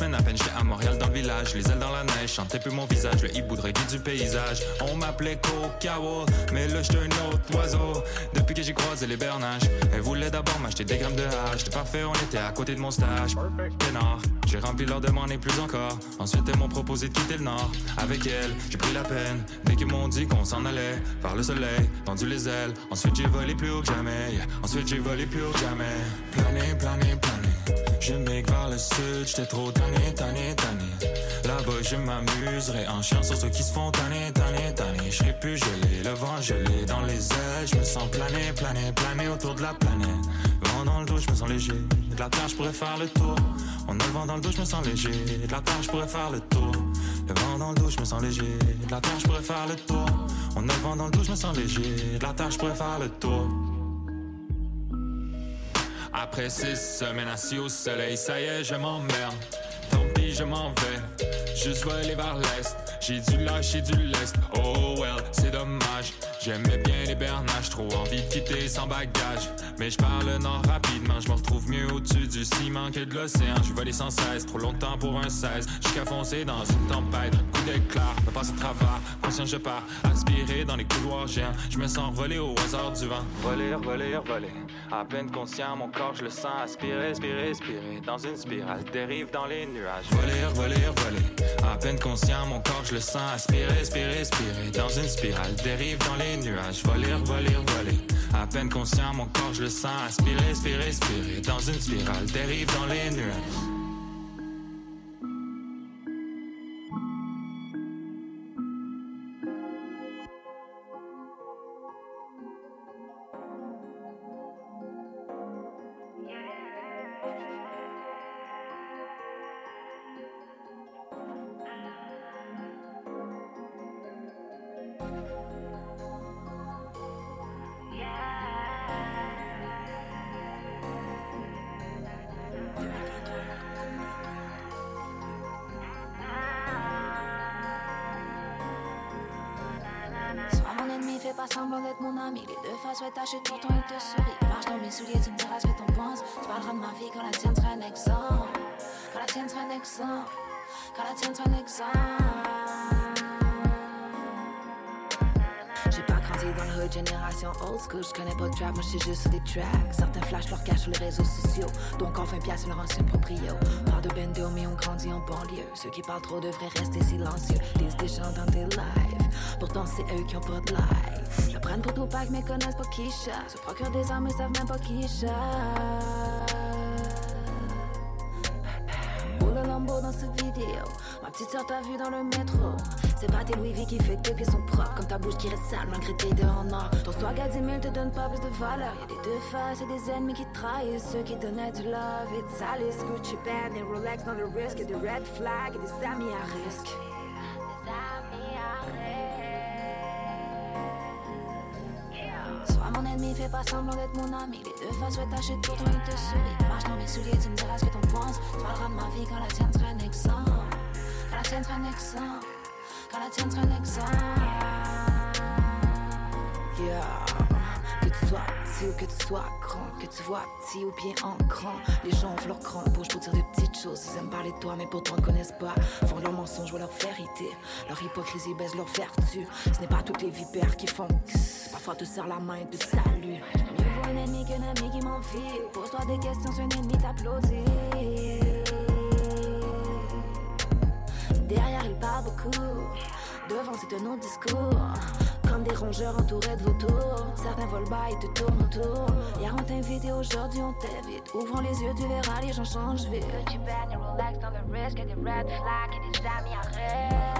À 0.00 0.22
peine 0.22 0.36
j'étais 0.36 0.50
à 0.56 0.62
Montréal 0.62 0.96
dans 0.96 1.08
le 1.08 1.12
village 1.12 1.54
Les 1.54 1.68
ailes 1.68 1.78
dans 1.80 1.90
la 1.90 2.04
neige, 2.04 2.32
chantais 2.32 2.60
plus 2.60 2.70
mon 2.70 2.84
visage 2.86 3.20
Le 3.20 3.36
hibou 3.36 3.56
de 3.56 3.62
du 3.62 3.98
paysage. 3.98 4.62
On 4.80 4.94
m'appelait 4.96 5.40
Cocawa 5.42 6.24
Mais 6.52 6.68
là 6.68 6.82
j'étais 6.82 6.98
un 6.98 7.28
autre 7.28 7.56
oiseau. 7.56 8.04
Depuis 8.32 8.54
que 8.54 8.62
j'ai 8.62 8.74
croisé 8.74 9.08
les 9.08 9.16
bernages 9.16 9.62
Elle 9.92 10.02
voulait 10.02 10.30
d'abord 10.30 10.58
m'acheter 10.60 10.84
des 10.84 10.98
grammes 10.98 11.16
de 11.16 11.24
hache. 11.24 11.58
J'étais 11.58 11.72
parfait, 11.72 12.04
on 12.04 12.14
était 12.14 12.38
à 12.38 12.52
côté 12.52 12.76
de 12.76 12.80
mon 12.80 12.92
stage. 12.92 13.34
Pénard, 13.78 14.22
j'ai 14.46 14.60
rempli 14.60 14.86
leur 14.86 15.00
demande 15.00 15.32
et 15.32 15.38
plus 15.38 15.58
encore. 15.58 15.98
Ensuite 16.20 16.48
elles 16.48 16.58
m'ont 16.58 16.68
proposé 16.68 17.08
de 17.08 17.14
quitter 17.14 17.36
le 17.36 17.44
nord. 17.44 17.70
Avec 17.96 18.24
elle, 18.24 18.52
j'ai 18.70 18.78
pris 18.78 18.94
la 18.94 19.02
peine. 19.02 19.42
Dès 19.64 19.74
qu'ils 19.74 19.88
m'ont 19.88 20.06
dit 20.06 20.28
qu'on 20.28 20.44
s'en 20.44 20.64
allait 20.64 21.02
Vers 21.22 21.34
le 21.34 21.42
soleil, 21.42 21.90
tendu 22.04 22.26
les 22.26 22.48
ailes. 22.48 22.72
Ensuite 22.92 23.16
j'ai 23.16 23.26
volé 23.26 23.56
plus 23.56 23.70
haut 23.70 23.80
que 23.80 23.88
jamais. 23.88 24.38
Ensuite 24.62 24.86
j'ai 24.86 25.00
volé 25.00 25.26
plus 25.26 25.42
haut 25.42 25.50
que 25.50 25.58
jamais. 25.58 25.84
Planer, 26.30 26.74
planer, 26.78 27.16
planer 27.20 27.47
je 28.00 28.14
migre 28.14 28.50
vers 28.50 28.68
le 28.68 28.78
sud, 28.78 29.26
j'étais 29.26 29.46
trop 29.46 29.70
tanné, 29.72 30.14
tanné, 30.14 30.54
tanné. 30.56 31.10
Là-bas, 31.44 31.82
je 31.82 31.96
m'amuserai 31.96 32.86
en 32.88 33.02
chien 33.02 33.22
sur 33.22 33.36
ceux 33.36 33.48
qui 33.48 33.62
se 33.62 33.72
font 33.72 33.90
tanner, 33.90 34.32
tanner, 34.32 34.74
tanner. 34.74 35.10
Je 35.10 35.16
serai 35.16 35.38
plus 35.40 35.56
gelé, 35.56 36.02
le 36.04 36.10
vent 36.10 36.40
gelé 36.40 36.84
dans 36.86 37.02
les 37.02 37.32
ailes. 37.32 37.66
Je 37.66 37.76
me 37.76 37.84
sens 37.84 38.08
planer, 38.10 38.52
planer, 38.54 38.92
planer 38.92 39.28
autour 39.28 39.54
de 39.54 39.62
la 39.62 39.74
planète. 39.74 40.08
Vent 40.62 40.84
dans 40.84 41.00
le 41.00 41.06
dos, 41.06 41.18
je 41.18 41.30
me 41.30 41.36
sens 41.36 41.48
léger. 41.48 41.72
De 41.72 42.18
la 42.18 42.28
terre, 42.28 42.46
pourrais 42.56 42.72
faire 42.72 42.98
le 42.98 43.08
tour. 43.08 43.36
On 43.88 43.92
a 43.98 44.04
le 44.04 44.12
vent 44.12 44.26
dans 44.26 44.36
le 44.36 44.40
dos, 44.40 44.52
je 44.52 44.60
me 44.60 44.64
sens 44.64 44.84
léger. 44.86 45.10
De 45.10 45.50
la 45.50 45.60
terre, 45.60 45.80
pourrais 45.90 46.08
faire 46.08 46.30
le 46.30 46.40
tour. 46.40 46.72
Le 47.28 47.34
vent 47.34 47.58
dans 47.58 47.70
le 47.70 47.74
dos, 47.76 47.90
je 47.90 48.00
me 48.00 48.04
sens 48.04 48.22
léger. 48.22 48.58
De 48.86 48.90
la 48.90 49.00
terre, 49.00 49.18
je 49.18 49.24
pourrais 49.24 49.42
faire 49.42 49.66
le 49.68 49.76
tour. 49.76 50.06
On 50.56 50.68
a 50.68 50.72
le 50.72 50.80
vent 50.82 50.96
dans 50.96 51.06
le 51.06 51.10
dos, 51.10 51.24
je 51.24 51.30
me 51.30 51.36
sens 51.36 51.56
léger. 51.56 52.18
De 52.18 52.22
la 52.24 52.32
terre, 52.32 52.48
pourrais 52.58 52.74
faire 52.74 52.98
le 53.00 53.08
tour. 53.08 53.48
Après 56.12 56.48
six 56.48 56.76
semaines 56.76 57.28
assis 57.28 57.58
au 57.58 57.68
soleil, 57.68 58.16
ça 58.16 58.40
y 58.40 58.44
est, 58.44 58.64
je 58.64 58.74
m'emmerde. 58.74 59.34
Tant 59.90 60.04
pis, 60.14 60.32
je 60.34 60.44
m'en 60.44 60.70
vais. 60.70 61.26
Juste 61.54 61.84
voler 61.84 62.14
vers 62.14 62.36
l'est. 62.36 62.76
J'ai 63.00 63.20
dû 63.20 63.44
lâcher 63.44 63.80
du 63.80 63.96
lest. 64.06 64.36
Oh 64.54 64.94
well, 64.98 65.22
c'est 65.32 65.50
dommage. 65.50 66.12
J'aimais 66.40 66.78
bien 66.78 67.04
les 67.06 67.16
bernages, 67.16 67.68
trop 67.68 67.88
envie 67.94 68.22
de 68.22 68.28
quitter 68.28 68.68
sans 68.68 68.86
bagage. 68.86 69.50
Mais 69.78 69.90
je 69.90 69.96
parle 69.96 70.24
le 70.26 70.38
nord 70.38 70.62
rapidement, 70.68 71.18
je 71.18 71.28
me 71.28 71.34
retrouve 71.34 71.68
mieux 71.68 71.92
au-dessus 71.92 72.28
du 72.28 72.44
ciment 72.44 72.90
que 72.92 73.00
de 73.00 73.14
l'océan. 73.14 73.56
Je 73.66 73.72
volé 73.72 73.92
sans 73.92 74.10
cesse, 74.10 74.46
trop 74.46 74.58
longtemps 74.58 74.96
pour 74.98 75.18
un 75.18 75.28
16. 75.28 75.66
Jusqu'à 75.82 76.04
foncer 76.04 76.44
dans 76.44 76.64
une 76.64 76.86
tempête, 76.86 77.34
coup 77.52 77.62
d'éclat, 77.66 78.14
me 78.24 78.30
passe 78.30 78.50
au 78.50 78.56
travers. 78.56 79.00
Conscient, 79.20 79.46
je 79.46 79.56
pars, 79.56 79.82
aspiré 80.04 80.64
dans 80.64 80.76
les 80.76 80.84
couloirs 80.84 81.26
géants. 81.26 81.52
Je 81.70 81.78
me 81.78 81.88
sens 81.88 82.14
volé 82.14 82.38
au 82.38 82.54
hasard 82.64 82.92
du 82.92 83.06
vent. 83.06 83.24
Voler, 83.42 83.74
voler, 83.74 84.18
voler. 84.24 84.52
À 84.92 85.04
peine 85.04 85.30
conscient, 85.30 85.76
mon 85.76 85.88
corps, 85.88 86.14
je 86.14 86.24
le 86.24 86.30
sens 86.30 86.62
aspirer, 86.62 87.10
aspirer, 87.10 87.50
aspirer. 87.50 88.00
Dans 88.06 88.18
une 88.18 88.36
spirale, 88.36 88.84
dérive 88.92 89.30
dans 89.32 89.46
les 89.46 89.66
nuages. 89.66 90.06
Voler, 90.10 90.54
voler, 90.54 90.86
voler. 90.96 91.68
À 91.72 91.76
peine 91.76 91.98
conscient, 91.98 92.46
mon 92.46 92.60
corps, 92.60 92.84
je 92.84 92.94
le 92.94 93.00
sens 93.00 93.34
aspirer, 93.34 93.80
aspirer, 93.80 94.20
aspirer. 94.20 94.70
Dans 94.72 94.88
une 94.88 95.08
spirale, 95.08 95.54
dérive 95.64 95.98
dans 95.98 96.16
les 96.16 96.27
nuages. 96.36 96.82
Voler, 96.84 97.14
voler, 97.24 97.56
voler. 97.66 97.98
À 98.34 98.46
peine 98.46 98.68
conscient, 98.68 99.14
mon 99.14 99.26
corps, 99.26 99.54
je 99.54 99.62
le 99.62 99.70
sens 99.70 99.90
aspirer, 100.06 100.50
aspirer, 100.50 100.88
aspirer. 100.88 101.40
Dans 101.46 101.58
une 101.58 101.80
spirale, 101.80 102.26
dérive 102.26 102.68
dans 102.78 102.86
les 102.86 103.10
nuages. 103.10 103.77
Suis 158.88 159.00
juste 159.00 159.28
des 159.28 159.40
tracks. 159.40 159.92
Certains 159.92 160.22
flash 160.22 160.48
leur 160.50 160.62
cachent 160.64 160.80
sur 160.80 160.92
les 160.92 160.98
réseaux 160.98 161.24
sociaux. 161.24 161.66
Donc 161.98 162.18
enfin 162.18 162.38
pièce 162.38 162.66
leur 162.66 162.80
ancien 162.80 163.04
proprio. 163.04 163.54
Pas 163.84 164.00
de 164.00 164.08
bendo, 164.08 164.48
mais 164.54 164.66
on 164.66 164.74
grandit 164.74 165.12
en 165.12 165.20
banlieue. 165.20 165.68
Ceux 165.74 165.90
qui 165.90 166.02
parlent 166.02 166.22
trop 166.22 166.40
devraient 166.40 166.68
rester 166.76 167.02
silencieux. 167.02 167.58
Lisent 167.78 167.96
des 167.96 168.08
gens 168.08 168.32
dans 168.34 168.46
tes 168.50 168.64
lives. 168.64 169.28
Pourtant 169.60 169.84
c'est 169.86 170.02
eux 170.14 170.24
qui 170.26 170.36
ont 170.36 170.40
pas 170.40 170.60
de 170.60 170.72
life. 170.72 171.50
Je 171.52 171.58
prenne 171.58 171.80
pour 171.80 171.92
tout 171.92 172.06
pack, 172.06 172.30
mais 172.30 172.42
connaissent 172.42 172.76
pas 172.76 172.84
qui 172.84 173.10
chasse. 173.10 173.52
Se 173.52 173.58
procurent 173.58 173.90
des 173.90 174.10
armes, 174.10 174.24
mais 174.24 174.30
savent 174.30 174.52
même 174.52 174.66
pas 174.66 174.78
qui 174.78 175.02
Ma 181.22 181.30
petite 181.30 181.50
soeur 181.50 181.66
t'a 181.66 181.80
vu 181.82 181.96
dans 181.96 182.10
le 182.10 182.24
métro 182.24 182.76
C'est 183.16 183.30
pas 183.30 183.44
tes 183.44 183.56
Louis 183.56 183.72
V 183.72 183.86
qui 183.86 183.98
fait 183.98 184.16
tes 184.16 184.32
pieds 184.34 184.44
sont 184.44 184.62
propres 184.66 184.94
Comme 184.94 185.06
ta 185.06 185.18
bouche 185.18 185.36
qui 185.36 185.48
reste 185.48 185.64
sale 185.70 185.88
malgré 185.90 186.16
tes 186.16 186.32
deux 186.34 186.44
en 186.44 186.70
or 186.72 186.90
Ton 187.04 187.12
swag 187.12 187.40
à 187.40 187.48
10 187.48 187.58
000 187.58 187.80
te 187.80 187.88
donne 187.88 188.10
pas 188.12 188.28
plus 188.28 188.40
de 188.40 188.54
valeur 188.56 188.94
Y'a 189.00 189.06
des 189.06 189.22
deux 189.22 189.40
faces 189.50 189.80
et 189.82 189.86
des 189.86 190.10
ennemis 190.10 190.34
qui 190.34 190.46
trahissent 190.52 191.10
Ceux 191.12 191.22
qui 191.22 191.36
donnaient 191.36 191.72
du 191.72 191.82
love 191.84 192.30
et 192.38 192.42
de 192.42 192.58
salissent 192.58 193.04
Gucci 193.04 193.36
et 193.44 193.82
Rolex 193.82 194.24
dans 194.24 194.34
le 194.34 194.46
risque 194.46 194.80
Et 194.80 194.84
des 194.84 194.94
red 194.94 195.24
flags 195.24 195.74
et 195.74 195.78
des 195.78 196.06
amis 196.06 196.32
à 196.32 196.44
risque 196.54 196.96
Sois 202.66 202.90
mon 202.94 203.04
ennemi, 203.04 203.34
fais 203.34 203.48
pas 203.48 203.62
semblant 203.64 203.94
d'être 203.94 204.14
mon 204.14 204.36
ami. 204.36 204.58
Les 204.58 204.86
deux 204.86 204.92
faces, 204.94 205.16
ouais, 205.16 205.26
t'achètes 205.30 205.60
pour 205.62 205.76
toi, 205.76 205.86
te 205.86 206.10
sourit. 206.10 206.68
Marche 206.68 206.84
dans 206.84 206.96
mes 206.96 207.06
souliers, 207.06 207.38
tu 207.42 207.48
me 207.48 207.56
diras 207.56 207.78
ce 207.78 207.84
que 207.86 207.90
t'en 207.90 208.00
penses. 208.12 208.40
Tu 208.52 208.62
parleras 208.62 208.88
de 208.88 208.94
ma 208.94 209.08
vie 209.14 209.26
quand 209.28 209.40
la 209.40 209.46
tienne 209.46 209.72
serait 209.72 209.92
un 209.92 209.98
exemple. 209.98 210.67
La 211.38 211.44
tienne 211.44 211.62
serait 211.62 211.74
un 211.74 211.84
exemple. 211.84 212.46
Quand 213.12 213.20
la 213.20 213.30
tienne 213.30 213.48
serait 213.48 213.62
un 213.62 213.78
exemple. 213.78 214.16
Yeah. 216.80 217.00
Que 218.02 218.08
tu 218.08 218.26
sois 218.26 218.40
petit 218.64 218.86
ou 218.88 218.92
que 218.94 219.04
tu 219.04 219.26
sois 219.26 219.44
grand, 219.62 219.86
que 220.00 220.06
tu 220.06 220.22
vois 220.24 220.42
petit 220.60 220.84
ou 220.84 220.92
bien 221.00 221.14
en 221.22 221.36
grand. 221.44 221.76
Les 222.02 222.10
gens 222.10 222.32
ouvrent 222.32 222.48
leur 222.48 222.58
cran 222.58 222.82
pour 222.92 223.04
je 223.04 223.18
dire 223.18 223.32
de 223.32 223.42
petites 223.54 223.78
choses. 223.78 224.04
Ils 224.12 224.18
aiment 224.18 224.30
parler 224.30 224.50
de 224.50 224.58
toi, 224.58 224.74
mais 224.76 224.86
pourtant 224.86 225.14
ne 225.14 225.20
connaissent 225.20 225.54
pas. 225.60 225.76
Font 226.08 226.18
leurs 226.18 226.32
mensonges 226.32 226.72
ou 226.72 226.76
leur 226.76 226.90
vérité. 226.90 227.56
Leur 227.88 228.02
hypocrisie 228.02 228.54
baisse 228.54 228.74
leur 228.74 228.86
vertu. 228.86 229.46
Ce 229.72 229.80
n'est 229.80 229.86
pas 229.86 230.02
toutes 230.02 230.22
les 230.22 230.30
vipères 230.30 230.76
qui 230.76 230.88
font. 230.88 231.06
Parfois 231.70 231.94
te 231.94 232.04
serre 232.04 232.26
la 232.26 232.40
main 232.40 232.56
et 232.56 232.66
te 232.66 232.84
salue. 232.84 233.38
Mieux 233.78 234.10
un 234.10 234.16
ennemi 234.24 234.44
qu'un 234.44 234.54
ami 234.54 234.90
qui 234.90 235.06
m'envie. 235.06 235.60
Pose-toi 235.72 236.00
des 236.06 236.18
questions, 236.18 236.50
un 236.58 236.68
ennemi 236.68 236.98
t'applaudit. 236.98 238.37
Derrière, 241.48 241.84
il 241.84 241.94
parle 241.94 242.24
beaucoup. 242.24 242.50
Devant, 243.48 243.72
c'est 243.80 243.96
un 243.96 244.04
autre 244.06 244.20
discours. 244.20 244.78
Comme 245.48 245.62
des 245.62 245.74
rongeurs 245.74 246.14
entourés 246.18 246.56
de 246.56 246.62
vautours. 246.62 247.26
Certains 247.36 247.66
volent 247.66 247.88
bas 247.88 248.10
et 248.10 248.18
te 248.18 248.26
tournent 248.38 248.60
autour. 248.60 249.06
Hier, 249.40 249.54
on 249.58 249.62
t'invitait, 249.62 250.12
aujourd'hui, 250.12 250.60
on 250.60 250.74
t'évite. 250.74 251.32
Ouvrons 251.34 251.60
les 251.60 251.80
yeux, 251.80 251.94
tu 251.96 252.06
verras, 252.06 252.42
les 252.42 252.52
gens 252.52 252.64
changent 252.64 253.06
vite. 253.06 253.26
Band 253.26 253.90
et 253.90 253.96
Rolex 253.96 254.38
dans 254.40 254.50
le 254.50 254.60
risque. 254.74 254.96
Des 254.96 255.14
red 255.14 255.48
flags 255.48 255.94
et 255.94 256.00
des 256.12 256.18
amis 256.26 256.54
à 256.54 256.60
rêve. 256.76 257.38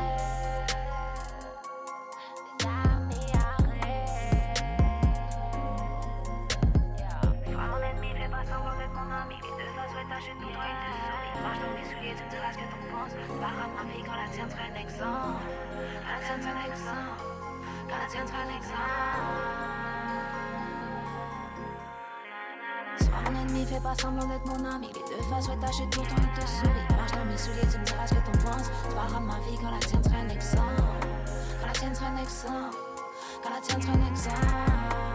À 7.47 7.67
mon 7.67 7.77
ennemi, 7.77 8.11
pas 8.31 8.45
semblant 8.45 8.77
d'être 8.79 8.95
mon 8.95 9.11
ami. 9.13 9.37
Les 9.43 9.65
deux 9.69 10.07
t'achètes 10.09 10.41
pour 10.41 10.51
toi, 10.51 10.65
il 10.65 10.77
te 10.81 10.89
sourit. 10.97 11.33
Marche 11.43 11.61
dans 11.61 11.73
mes 11.77 11.85
souliers, 11.85 12.17
tu 12.17 12.25
ce 12.25 12.57
que 12.57 12.65
t'en 12.71 12.78
de 13.07 13.39
ma 13.39 13.85
vie 13.93 14.03
quand 14.05 14.17
la 14.17 14.29
tienne 14.31 14.51
serait 14.51 14.71
un 14.73 14.81
exemple. 14.81 15.45
Quand 16.03 16.13
la 16.13 16.21
tienne. 16.25 16.41
Quand 17.89 17.99
la 17.99 18.09
tienne. 18.09 18.29
Sois 22.99 23.21
mon 23.25 23.41
ennemi, 23.41 23.67
fais 23.67 23.81
pas 23.81 23.95
semblant 23.95 24.27
d'être 24.27 24.47
mon 24.47 24.65
ami. 24.65 24.89
Les 24.89 25.17
deux 25.17 25.23
faces, 25.31 25.49
ouais, 25.49 25.57
t'achètes 25.61 25.91
pour 25.91 26.07
toi, 26.07 26.17
il 26.19 26.41
te 26.41 26.47
sourit. 26.47 26.97
Marche 26.97 27.13
dans 27.13 27.25
mes 27.25 27.39
souliers, 27.39 27.69
tu 27.71 27.79
me 27.79 27.85
diras 27.85 28.07
ce 28.07 28.15
que 28.15 28.21
t'en 28.21 28.39
penses. 28.51 28.71
Parleras 28.95 29.21
de 29.21 29.27
ma 29.27 29.39
vie 29.41 29.59
quand 29.61 29.71
la 29.71 29.79
tienne 29.79 30.05
serait 30.05 30.21
un 30.21 30.29
exemple. 30.29 30.83
Quand 31.61 31.67
la 31.67 31.73
tienne 31.73 31.95
serait 31.95 32.07
un 32.07 32.17
exemple. 32.17 32.77
Quand 33.43 33.51
la 33.51 33.61
tienne 33.61 33.83
serait 33.83 33.93
un 33.93 34.07
exemple. 34.11 35.08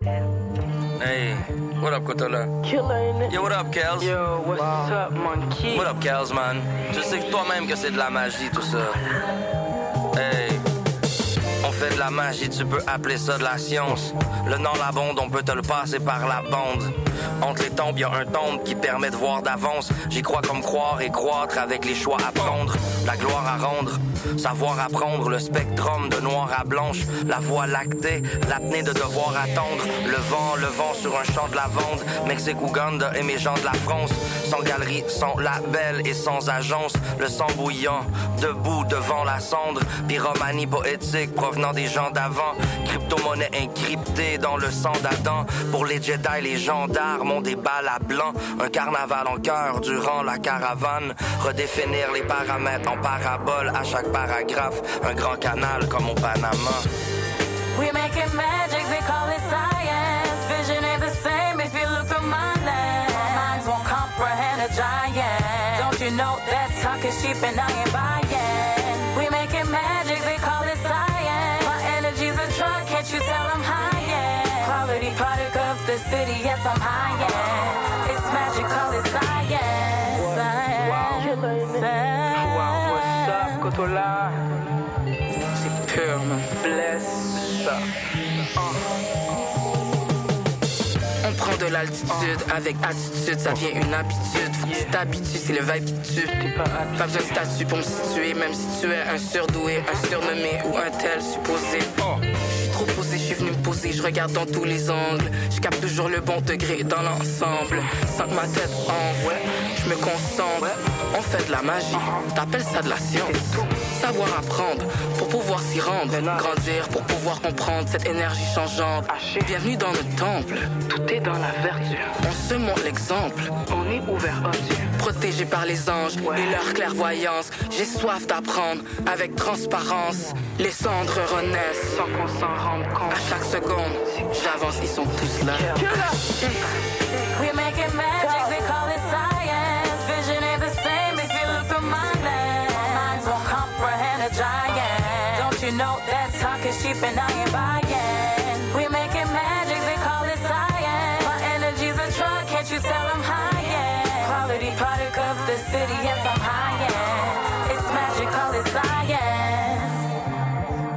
Hey, 0.00 1.34
what 1.80 1.92
up, 1.92 2.04
Kotola? 2.04 2.46
Yo, 3.32 3.42
what 3.42 3.52
up, 3.52 3.72
Kels? 3.72 4.02
Yo, 4.02 4.42
what's 4.46 4.62
up, 4.62 5.12
monkey? 5.12 5.76
What 5.76 5.88
up, 5.88 6.00
Kels, 6.00 6.32
man? 6.32 6.62
Je 6.92 7.00
sais 7.02 7.18
que 7.18 7.30
toi-même 7.30 7.66
que 7.66 7.74
c'est 7.74 7.90
de 7.90 7.98
la 7.98 8.08
magie, 8.08 8.48
tout 8.52 8.62
ça. 8.62 8.92
Hey. 10.16 10.58
On 11.66 11.72
fait 11.72 11.92
de 11.94 11.98
la 11.98 12.10
magie, 12.10 12.48
tu 12.48 12.64
peux 12.64 12.80
appeler 12.86 13.18
ça 13.18 13.38
de 13.38 13.42
la 13.42 13.58
science. 13.58 14.14
Le 14.46 14.56
nom 14.58 14.70
la 14.78 14.92
bonde, 14.92 15.18
on 15.20 15.28
peut 15.28 15.42
te 15.42 15.52
le 15.52 15.62
passer 15.62 15.98
par 15.98 16.26
la 16.28 16.42
bande. 16.48 16.92
Entre 17.42 17.62
les 17.62 17.70
tombes, 17.70 17.98
y 17.98 18.04
a 18.04 18.10
un 18.10 18.24
tombe 18.24 18.62
qui 18.64 18.74
permet 18.74 19.10
de 19.10 19.16
voir 19.16 19.42
d'avance. 19.42 19.90
J'y 20.10 20.22
crois 20.22 20.42
comme 20.42 20.60
croire 20.60 21.00
et 21.00 21.10
croître 21.10 21.58
avec 21.58 21.84
les 21.84 21.94
choix 21.94 22.18
à 22.26 22.32
prendre. 22.32 22.74
La 23.06 23.16
gloire 23.16 23.46
à 23.46 23.64
rendre, 23.64 23.98
savoir 24.36 24.78
apprendre 24.80 25.28
le 25.28 25.38
spectrum 25.38 26.08
de 26.08 26.20
noir 26.20 26.50
à 26.56 26.64
blanche. 26.64 27.00
La 27.26 27.38
voie 27.38 27.66
lactée, 27.66 28.22
l'apnée 28.48 28.82
de 28.82 28.92
devoir 28.92 29.34
attendre. 29.36 29.84
Le 30.06 30.16
vent, 30.30 30.56
le 30.56 30.66
vent 30.66 30.94
sur 30.94 31.18
un 31.18 31.24
champ 31.24 31.48
de 31.48 31.56
lavande. 31.56 32.04
Mexique, 32.26 32.60
Ouganda 32.60 33.12
et 33.16 33.22
mes 33.22 33.38
gens 33.38 33.54
de 33.54 33.64
la 33.64 33.74
France. 33.74 34.10
Sans 34.44 34.60
galerie, 34.60 35.04
sans 35.08 35.36
label 35.38 36.06
et 36.06 36.14
sans 36.14 36.48
agence. 36.48 36.92
Le 37.18 37.28
sang 37.28 37.46
bouillant, 37.56 38.04
debout 38.40 38.84
devant 38.84 39.24
la 39.24 39.40
cendre. 39.40 39.80
Pyromanie 40.06 40.66
poétique 40.66 41.34
provenant 41.34 41.72
des 41.72 41.86
gens 41.86 42.10
d'avant. 42.10 42.54
Crypto-monnaie 42.86 43.50
encryptée 43.62 44.38
dans 44.38 44.56
le 44.56 44.70
sang 44.70 44.92
d'Adam. 45.02 45.46
Pour 45.70 45.84
les 45.84 46.02
Jedi, 46.02 46.42
les 46.42 46.58
gendarmes 46.58 47.07
ont 47.16 47.40
des 47.40 47.56
balles 47.56 47.88
à 47.88 47.98
blanc. 47.98 48.32
Un 48.60 48.68
carnaval 48.68 49.26
en 49.26 49.38
cœur 49.38 49.80
durant 49.80 50.22
la 50.22 50.38
caravane. 50.38 51.14
Redéfinir 51.40 52.12
les 52.12 52.22
paramètres 52.22 52.90
en 52.90 52.96
parabole 52.98 53.72
à 53.74 53.82
chaque 53.84 54.10
paragraphe. 54.12 54.80
Un 55.02 55.14
grand 55.14 55.36
canal 55.36 55.88
comme 55.88 56.10
au 56.10 56.14
Panama. 56.14 56.76
We 57.78 57.92
make 57.92 58.16
it 58.16 58.34
magic, 58.34 58.84
they 58.90 59.02
call 59.06 59.28
it 59.30 59.40
science. 59.48 60.40
Vision 60.48 60.84
ain't 60.84 61.00
the 61.00 61.14
same 61.22 61.60
if 61.60 61.72
you 61.72 61.86
look 61.88 62.06
through 62.08 62.26
my 62.26 62.54
lens. 62.66 63.12
Our 63.14 63.30
minds 63.38 63.66
won't 63.68 63.84
comprehend 63.84 64.62
a 64.62 64.68
giant. 64.74 65.78
Don't 65.78 66.00
you 66.00 66.10
know 66.16 66.38
that 66.50 66.70
talk 66.82 67.04
is 67.04 67.14
cheap 67.22 67.40
and 67.42 67.60
I 67.60 67.70
ain't 67.70 67.92
buying? 67.92 69.16
We 69.16 69.28
make 69.30 69.54
it 69.54 69.68
magic, 69.70 70.20
they 70.24 70.38
call 70.38 70.64
it 70.64 70.78
science. 70.78 71.64
My 71.64 71.78
energy's 71.98 72.34
a 72.34 72.48
drug, 72.58 72.86
can't 72.88 73.12
you 73.12 73.20
tell 73.20 73.47
avec 92.54 92.76
attitude, 92.82 93.38
ça 93.38 93.52
devient 93.52 93.72
une 93.74 93.94
habitude. 93.94 94.54
Faut 94.60 94.66
que 94.66 95.16
tu 95.16 95.24
c'est 95.24 95.52
le 95.52 95.60
vibe 95.60 95.84
qui 96.02 96.14
tue. 96.14 96.26
Pas 96.56 97.04
besoin 97.04 97.20
de 97.20 97.26
statut 97.26 97.66
pour 97.66 97.78
me 97.78 97.82
situer, 97.82 98.34
même 98.34 98.52
si 98.52 98.80
tu 98.80 98.90
es 98.90 99.02
un 99.02 99.18
surdoué, 99.18 99.82
un 99.90 100.08
surnommé 100.08 100.60
ou 100.66 100.76
un 100.76 100.90
tel 100.98 101.20
supposé. 101.22 101.78
Je 101.78 102.62
suis 102.62 102.70
trop 102.72 102.84
posé, 102.84 103.18
je 103.18 103.22
suis 103.22 103.34
venu 103.34 103.50
me 103.50 103.62
poser, 103.62 103.92
je 103.92 104.02
regarde 104.02 104.32
dans 104.32 104.46
tous 104.46 104.64
les 104.64 104.90
angles. 104.90 105.30
Je 105.50 105.60
capte 105.60 105.80
toujours 105.80 106.08
le 106.08 106.20
bon 106.20 106.40
degré 106.40 106.82
dans 106.84 107.02
l'ensemble. 107.02 107.82
Sans 108.16 108.24
que 108.24 108.34
ma 108.34 108.46
tête 108.48 108.70
envoie, 108.72 109.34
je 109.76 109.88
me 109.88 109.96
concentre. 109.96 110.66
On 111.16 111.22
fait 111.22 111.46
de 111.46 111.52
la 111.52 111.62
magie, 111.62 111.96
t'appelles 112.34 112.64
ça 112.64 112.82
de 112.82 112.88
la 112.88 112.98
science. 112.98 113.56
Savoir 114.00 114.28
apprendre 114.38 114.84
pour 115.18 115.28
pouvoir 115.28 115.60
s'y 115.60 115.80
rendre. 115.80 116.12
Grandir 116.38 116.88
pour 116.88 117.02
pouvoir 117.02 117.40
comprendre 117.40 117.88
cette 117.88 118.06
énergie 118.06 118.44
changeante. 118.54 119.06
Bienvenue 119.46 119.76
dans 119.76 119.90
le 119.90 120.16
temple. 120.16 120.56
Tout 120.88 121.02
est 121.12 121.20
dans 121.20 121.32
la 121.32 121.50
verdure. 121.62 121.98
On 122.26 122.48
se 122.48 122.54
montre 122.54 122.82
l'exemple. 122.84 123.42
On 123.72 123.90
est 123.90 124.02
ouvert 124.08 124.42
à 124.46 124.50
Dieu. 124.50 124.76
Protégé 124.98 125.44
par 125.44 125.66
les 125.66 125.90
anges 125.90 126.16
et 126.16 126.50
leur 126.50 126.72
clairvoyance. 126.74 127.50
J'ai 127.70 127.84
soif 127.84 128.26
d'apprendre 128.26 128.82
avec 129.10 129.34
transparence. 129.36 130.32
Les 130.58 130.70
cendres 130.72 131.20
renaissent 131.36 131.96
sans 131.96 132.04
qu'on 132.04 132.28
s'en 132.28 132.54
rende 132.54 132.84
compte. 132.94 133.12
À 133.12 133.28
chaque 133.28 133.44
seconde, 133.44 133.92
j'avance, 134.44 134.76
ils 134.82 134.88
sont 134.88 135.04
tous 135.04 135.44
là. 135.46 135.54
We 137.40 137.52
make 137.54 137.78
it 137.78 137.94
magic, 137.94 138.47
and 147.02 147.18
I 147.18 147.30
ain't 147.40 147.52
buying. 147.52 148.58
We 148.76 148.88
making 148.88 149.30
magic, 149.32 149.80
they 149.88 149.98
call 150.02 150.24
it 150.24 150.38
science. 150.38 151.24
My 151.24 151.38
energy's 151.54 151.94
a 151.94 152.08
drug, 152.16 152.46
can't 152.48 152.70
you 152.70 152.78
tell 152.80 153.06
I'm 153.14 153.22
high 153.22 153.62
end? 153.62 154.26
Quality 154.30 154.70
product 154.76 155.18
of 155.18 155.36
the 155.46 155.56
city, 155.70 155.98
yes 156.02 156.20
I'm 156.26 156.40
high 156.40 156.78
end. 156.86 157.72
It's 157.72 157.88
magic, 157.98 158.28
call 158.36 158.52
it 158.60 158.66
science. 158.74 159.98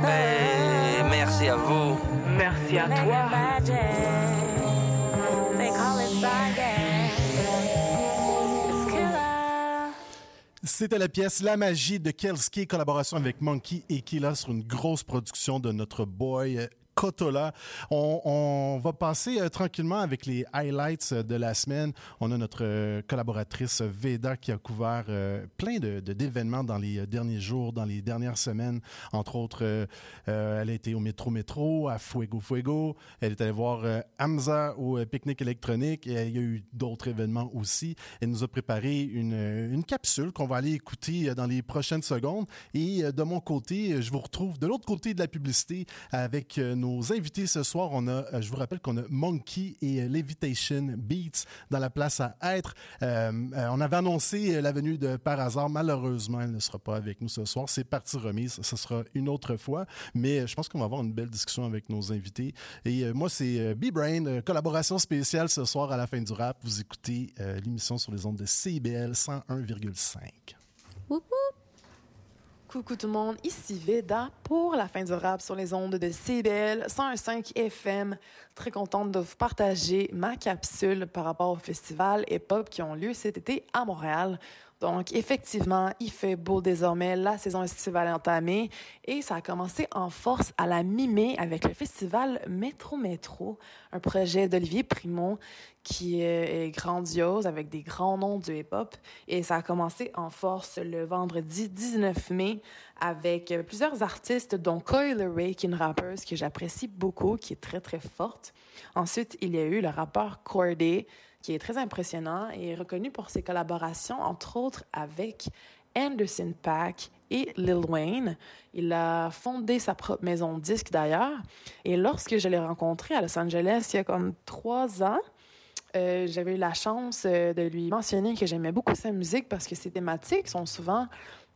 Hey, 0.06 1.04
merci 1.10 1.50
à 1.50 1.56
vous. 1.56 2.00
Merci 2.38 2.80
à 2.80 2.88
toi. 2.88 3.51
C'était 10.74 10.98
la 10.98 11.10
pièce 11.10 11.44
La 11.44 11.58
magie 11.58 12.00
de 12.00 12.12
Kelski, 12.12 12.66
collaboration 12.66 13.18
avec 13.18 13.42
Monkey 13.42 13.84
et 13.90 14.02
Killa 14.02 14.36
sur 14.36 14.52
une 14.52 14.64
grosse 14.64 15.04
production 15.04 15.60
de 15.60 15.74
notre 15.74 16.06
boy 16.06 16.70
On, 17.90 18.22
on 18.26 18.80
va 18.80 18.94
passer 18.94 19.42
euh, 19.42 19.50
tranquillement 19.50 20.00
avec 20.00 20.26
les 20.26 20.46
highlights 20.54 21.10
euh, 21.14 21.24
de 21.24 21.36
la 21.36 21.54
semaine. 21.54 21.94
On 22.20 22.32
a 22.32 22.38
notre 22.38 22.64
euh, 22.64 23.02
collaboratrice 23.08 23.82
Veda 23.82 24.38
qui 24.38 24.52
a 24.52 24.58
couvert 24.58 25.06
plein 25.58 25.80
de, 25.80 26.00
d'événements 26.00 26.64
dans 26.64 26.78
les 26.78 27.06
derniers 27.08 27.40
jours, 27.40 27.74
dans 27.74 27.86
les 27.86 28.02
dernières 28.02 28.38
semaines. 28.38 28.82
Entre 29.14 29.36
autres, 29.36 29.88
elle 30.26 30.70
a 30.70 30.74
été 30.74 30.94
au 30.94 31.00
Métro 31.00 31.30
Métro, 31.30 31.90
à 31.90 31.98
Fuego 31.98 32.40
Fuego. 32.40 32.96
Elle 33.20 33.34
est 33.34 33.42
allée 33.42 33.52
voir 33.52 33.84
Hamza 34.20 34.76
au 34.78 35.04
pique-nique 35.06 35.42
électronique. 35.42 36.06
Il 36.06 36.14
y 36.14 36.18
a 36.18 36.26
eu 36.26 36.64
d'autres 36.74 37.08
événements 37.08 37.50
aussi. 37.54 37.96
Elle 38.22 38.30
nous 38.30 38.44
a 38.44 38.48
préparé 38.48 39.02
une, 39.02 39.34
une 39.72 39.84
capsule 39.84 40.32
qu'on 40.32 40.48
va 40.48 40.58
aller 40.58 40.74
écouter 40.74 41.34
dans 41.36 41.48
les 41.48 41.62
prochaines 41.62 42.04
secondes. 42.04 42.46
Et 42.74 43.04
de 43.04 43.24
mon 43.24 43.40
côté, 43.40 44.02
je 44.02 44.12
vous 44.12 44.20
retrouve 44.20 44.60
de 44.60 44.68
l'autre 44.68 44.86
côté 44.86 45.14
de 45.14 45.20
la 45.20 45.28
publicité 45.28 45.86
avec 46.12 46.58
euh, 46.58 46.76
nos 46.92 47.14
invités 47.14 47.48
ce 47.48 47.64
soir. 47.64 47.90
On 47.92 48.08
a, 48.08 48.12
euh, 48.34 48.42
je 48.42 48.50
vous 48.50 48.58
rappelle 48.58 48.80
qu'on 48.80 48.98
a 48.98 49.04
Monkey 49.10 49.76
et 49.82 50.02
euh, 50.02 50.08
Levitation 50.08 50.96
Beats 50.98 51.46
dans 51.70 51.80
la 51.80 51.90
place 51.90 52.20
à 52.20 52.36
être. 52.42 52.74
Euh, 53.02 53.32
on 53.72 53.82
avait 53.82 53.98
annoncé 53.98 54.62
la 54.62 54.72
venue 54.72 54.98
de 54.98 55.18
Par 55.18 55.40
hasard. 55.40 55.70
Malheureusement, 55.70 56.42
elle 56.42 56.52
ne 56.52 56.60
sera 56.60 56.80
pas 56.80 56.96
avec 56.96 57.22
nous 57.22 57.30
ce 57.30 57.46
soir. 57.46 57.70
C'est 57.70 57.84
partie 57.84 58.18
remise. 58.18 58.60
Ce 58.62 58.76
sera 58.76 59.04
une 59.14 59.30
autre 59.30 59.56
fois. 59.58 59.86
Mais 60.14 60.46
je 60.48 60.56
pense 60.56 60.68
qu'on 60.68 60.80
va 60.80 60.86
avoir 60.86 61.02
une 61.02 61.14
belle 61.14 61.30
discussion 61.30 61.66
avec 61.66 61.90
nos 61.90 62.12
invités. 62.12 62.54
Et 62.86 63.12
moi, 63.14 63.30
c'est 63.30 63.76
B-Brain, 63.76 64.42
collaboration 64.42 64.98
spéciale 64.98 65.50
ce 65.50 65.66
soir 65.66 65.92
à 65.92 65.98
la 65.98 66.08
fin 66.08 66.22
du 66.22 66.34
rap. 66.34 66.58
Vous 66.64 66.80
écoutez 66.80 67.34
l'émission 67.64 67.98
sur 67.98 68.12
les 68.12 68.26
ondes 68.26 68.38
de 68.38 68.46
CIBL 68.46 69.12
101,5. 69.12 70.56
Coucou 72.72 72.96
tout 72.96 73.08
le 73.08 73.12
monde, 73.12 73.36
ici 73.44 73.78
Veda 73.78 74.30
pour 74.44 74.76
la 74.76 74.88
fin 74.88 75.04
du 75.04 75.12
rap 75.12 75.42
sur 75.42 75.56
les 75.56 75.74
ondes 75.74 75.96
de 75.96 76.10
CBL 76.10 76.86
101.5 76.88 77.52
FM. 77.54 78.16
Très 78.56 78.72
contente 78.72 79.12
de 79.12 79.20
vous 79.20 79.36
partager 79.36 80.10
ma 80.14 80.38
capsule 80.38 81.06
par 81.06 81.26
rapport 81.26 81.50
au 81.50 81.58
festival 81.58 82.24
hip-hop 82.30 82.70
qui 82.70 82.82
ont 82.82 82.96
lieu 82.96 83.14
cet 83.14 83.38
été 83.38 83.66
à 83.74 83.84
Montréal. 83.84 84.40
Donc, 84.82 85.14
effectivement, 85.14 85.92
il 86.00 86.10
fait 86.10 86.36
beau 86.36 86.60
désormais. 86.60 87.16
La 87.16 87.38
saison 87.38 87.62
estivale 87.62 88.08
est 88.08 88.12
entamée 88.12 88.72
et 89.06 89.22
ça 89.22 89.36
a 89.36 89.42
commencé 89.42 89.88
en 89.94 90.10
force 90.10 90.54
à 90.58 90.66
la 90.66 90.82
mi-mai 90.82 91.36
avec 91.38 91.66
le 91.66 91.74
festival 91.76 92.42
Métro 92.50 92.98
Métro, 92.98 93.60
un 93.92 94.00
projet 94.00 94.50
d'Olivier 94.50 94.82
Primo 94.82 95.38
qui 95.84 96.22
est 96.22 96.76
grandiose 96.76 97.46
avec 97.46 97.70
des 97.70 97.82
grands 97.84 98.18
noms 98.18 98.40
du 98.40 98.58
hip-hop. 98.58 98.96
Et 99.28 99.44
ça 99.44 99.58
a 99.58 99.62
commencé 99.62 100.12
en 100.16 100.32
force 100.32 100.80
le 100.80 101.06
vendredi 101.06 101.70
19 101.70 102.32
mai 102.32 102.62
avec 103.00 103.52
euh, 103.52 103.64
plusieurs 103.64 104.02
artistes, 104.04 104.56
dont 104.56 104.80
Coyle 104.80 105.28
Ray, 105.36 105.56
qui 105.56 105.68
une 105.68 105.76
rappeuse 105.76 106.26
que 106.26 106.36
j'apprécie 106.36 106.88
beaucoup, 106.88 107.36
qui 107.36 107.54
est 107.54 107.62
très, 107.62 107.82
très 107.82 108.00
forte. 108.00 108.54
Ensuite, 108.96 109.38
il 109.42 109.56
y 109.56 109.60
a 109.60 109.64
eu 109.64 109.82
le 109.82 109.90
rappeur 109.90 110.42
Corday, 110.44 111.08
qui 111.42 111.54
est 111.54 111.60
très 111.60 111.78
impressionnant 111.78 112.50
et 112.50 112.76
reconnu 112.76 113.12
pour 113.12 113.30
ses 113.30 113.42
collaborations, 113.42 114.22
entre 114.22 114.58
autres 114.58 114.84
avec 114.94 115.48
Anderson 115.96 116.54
Paak 116.62 117.10
et 117.30 117.54
Lil 117.58 117.86
Wayne. 117.88 118.38
Il 118.74 118.92
a 118.94 119.30
fondé 119.32 119.80
sa 119.80 119.96
propre 119.96 120.24
maison 120.24 120.58
de 120.58 120.62
disques 120.62 120.92
d'ailleurs. 120.92 121.38
Et 121.86 121.98
lorsque 121.98 122.38
je 122.38 122.48
l'ai 122.48 122.60
rencontré 122.60 123.16
à 123.16 123.22
Los 123.22 123.38
Angeles 123.38 123.90
il 123.94 123.98
y 123.98 124.00
a 124.00 124.04
comme 124.04 124.34
trois 124.46 125.04
ans, 125.04 125.20
euh, 125.96 126.26
j'avais 126.28 126.56
eu 126.56 126.58
la 126.58 126.74
chance 126.74 127.24
euh, 127.26 127.54
de 127.54 127.64
lui 127.64 127.90
mentionner 127.90 128.36
que 128.36 128.46
j'aimais 128.46 128.72
beaucoup 128.72 128.96
sa 128.96 129.12
musique 129.12 129.50
parce 129.50 129.68
que 129.68 129.76
ses 129.76 129.92
thématiques 129.92 130.48
sont 130.48 130.66
souvent, 130.66 131.08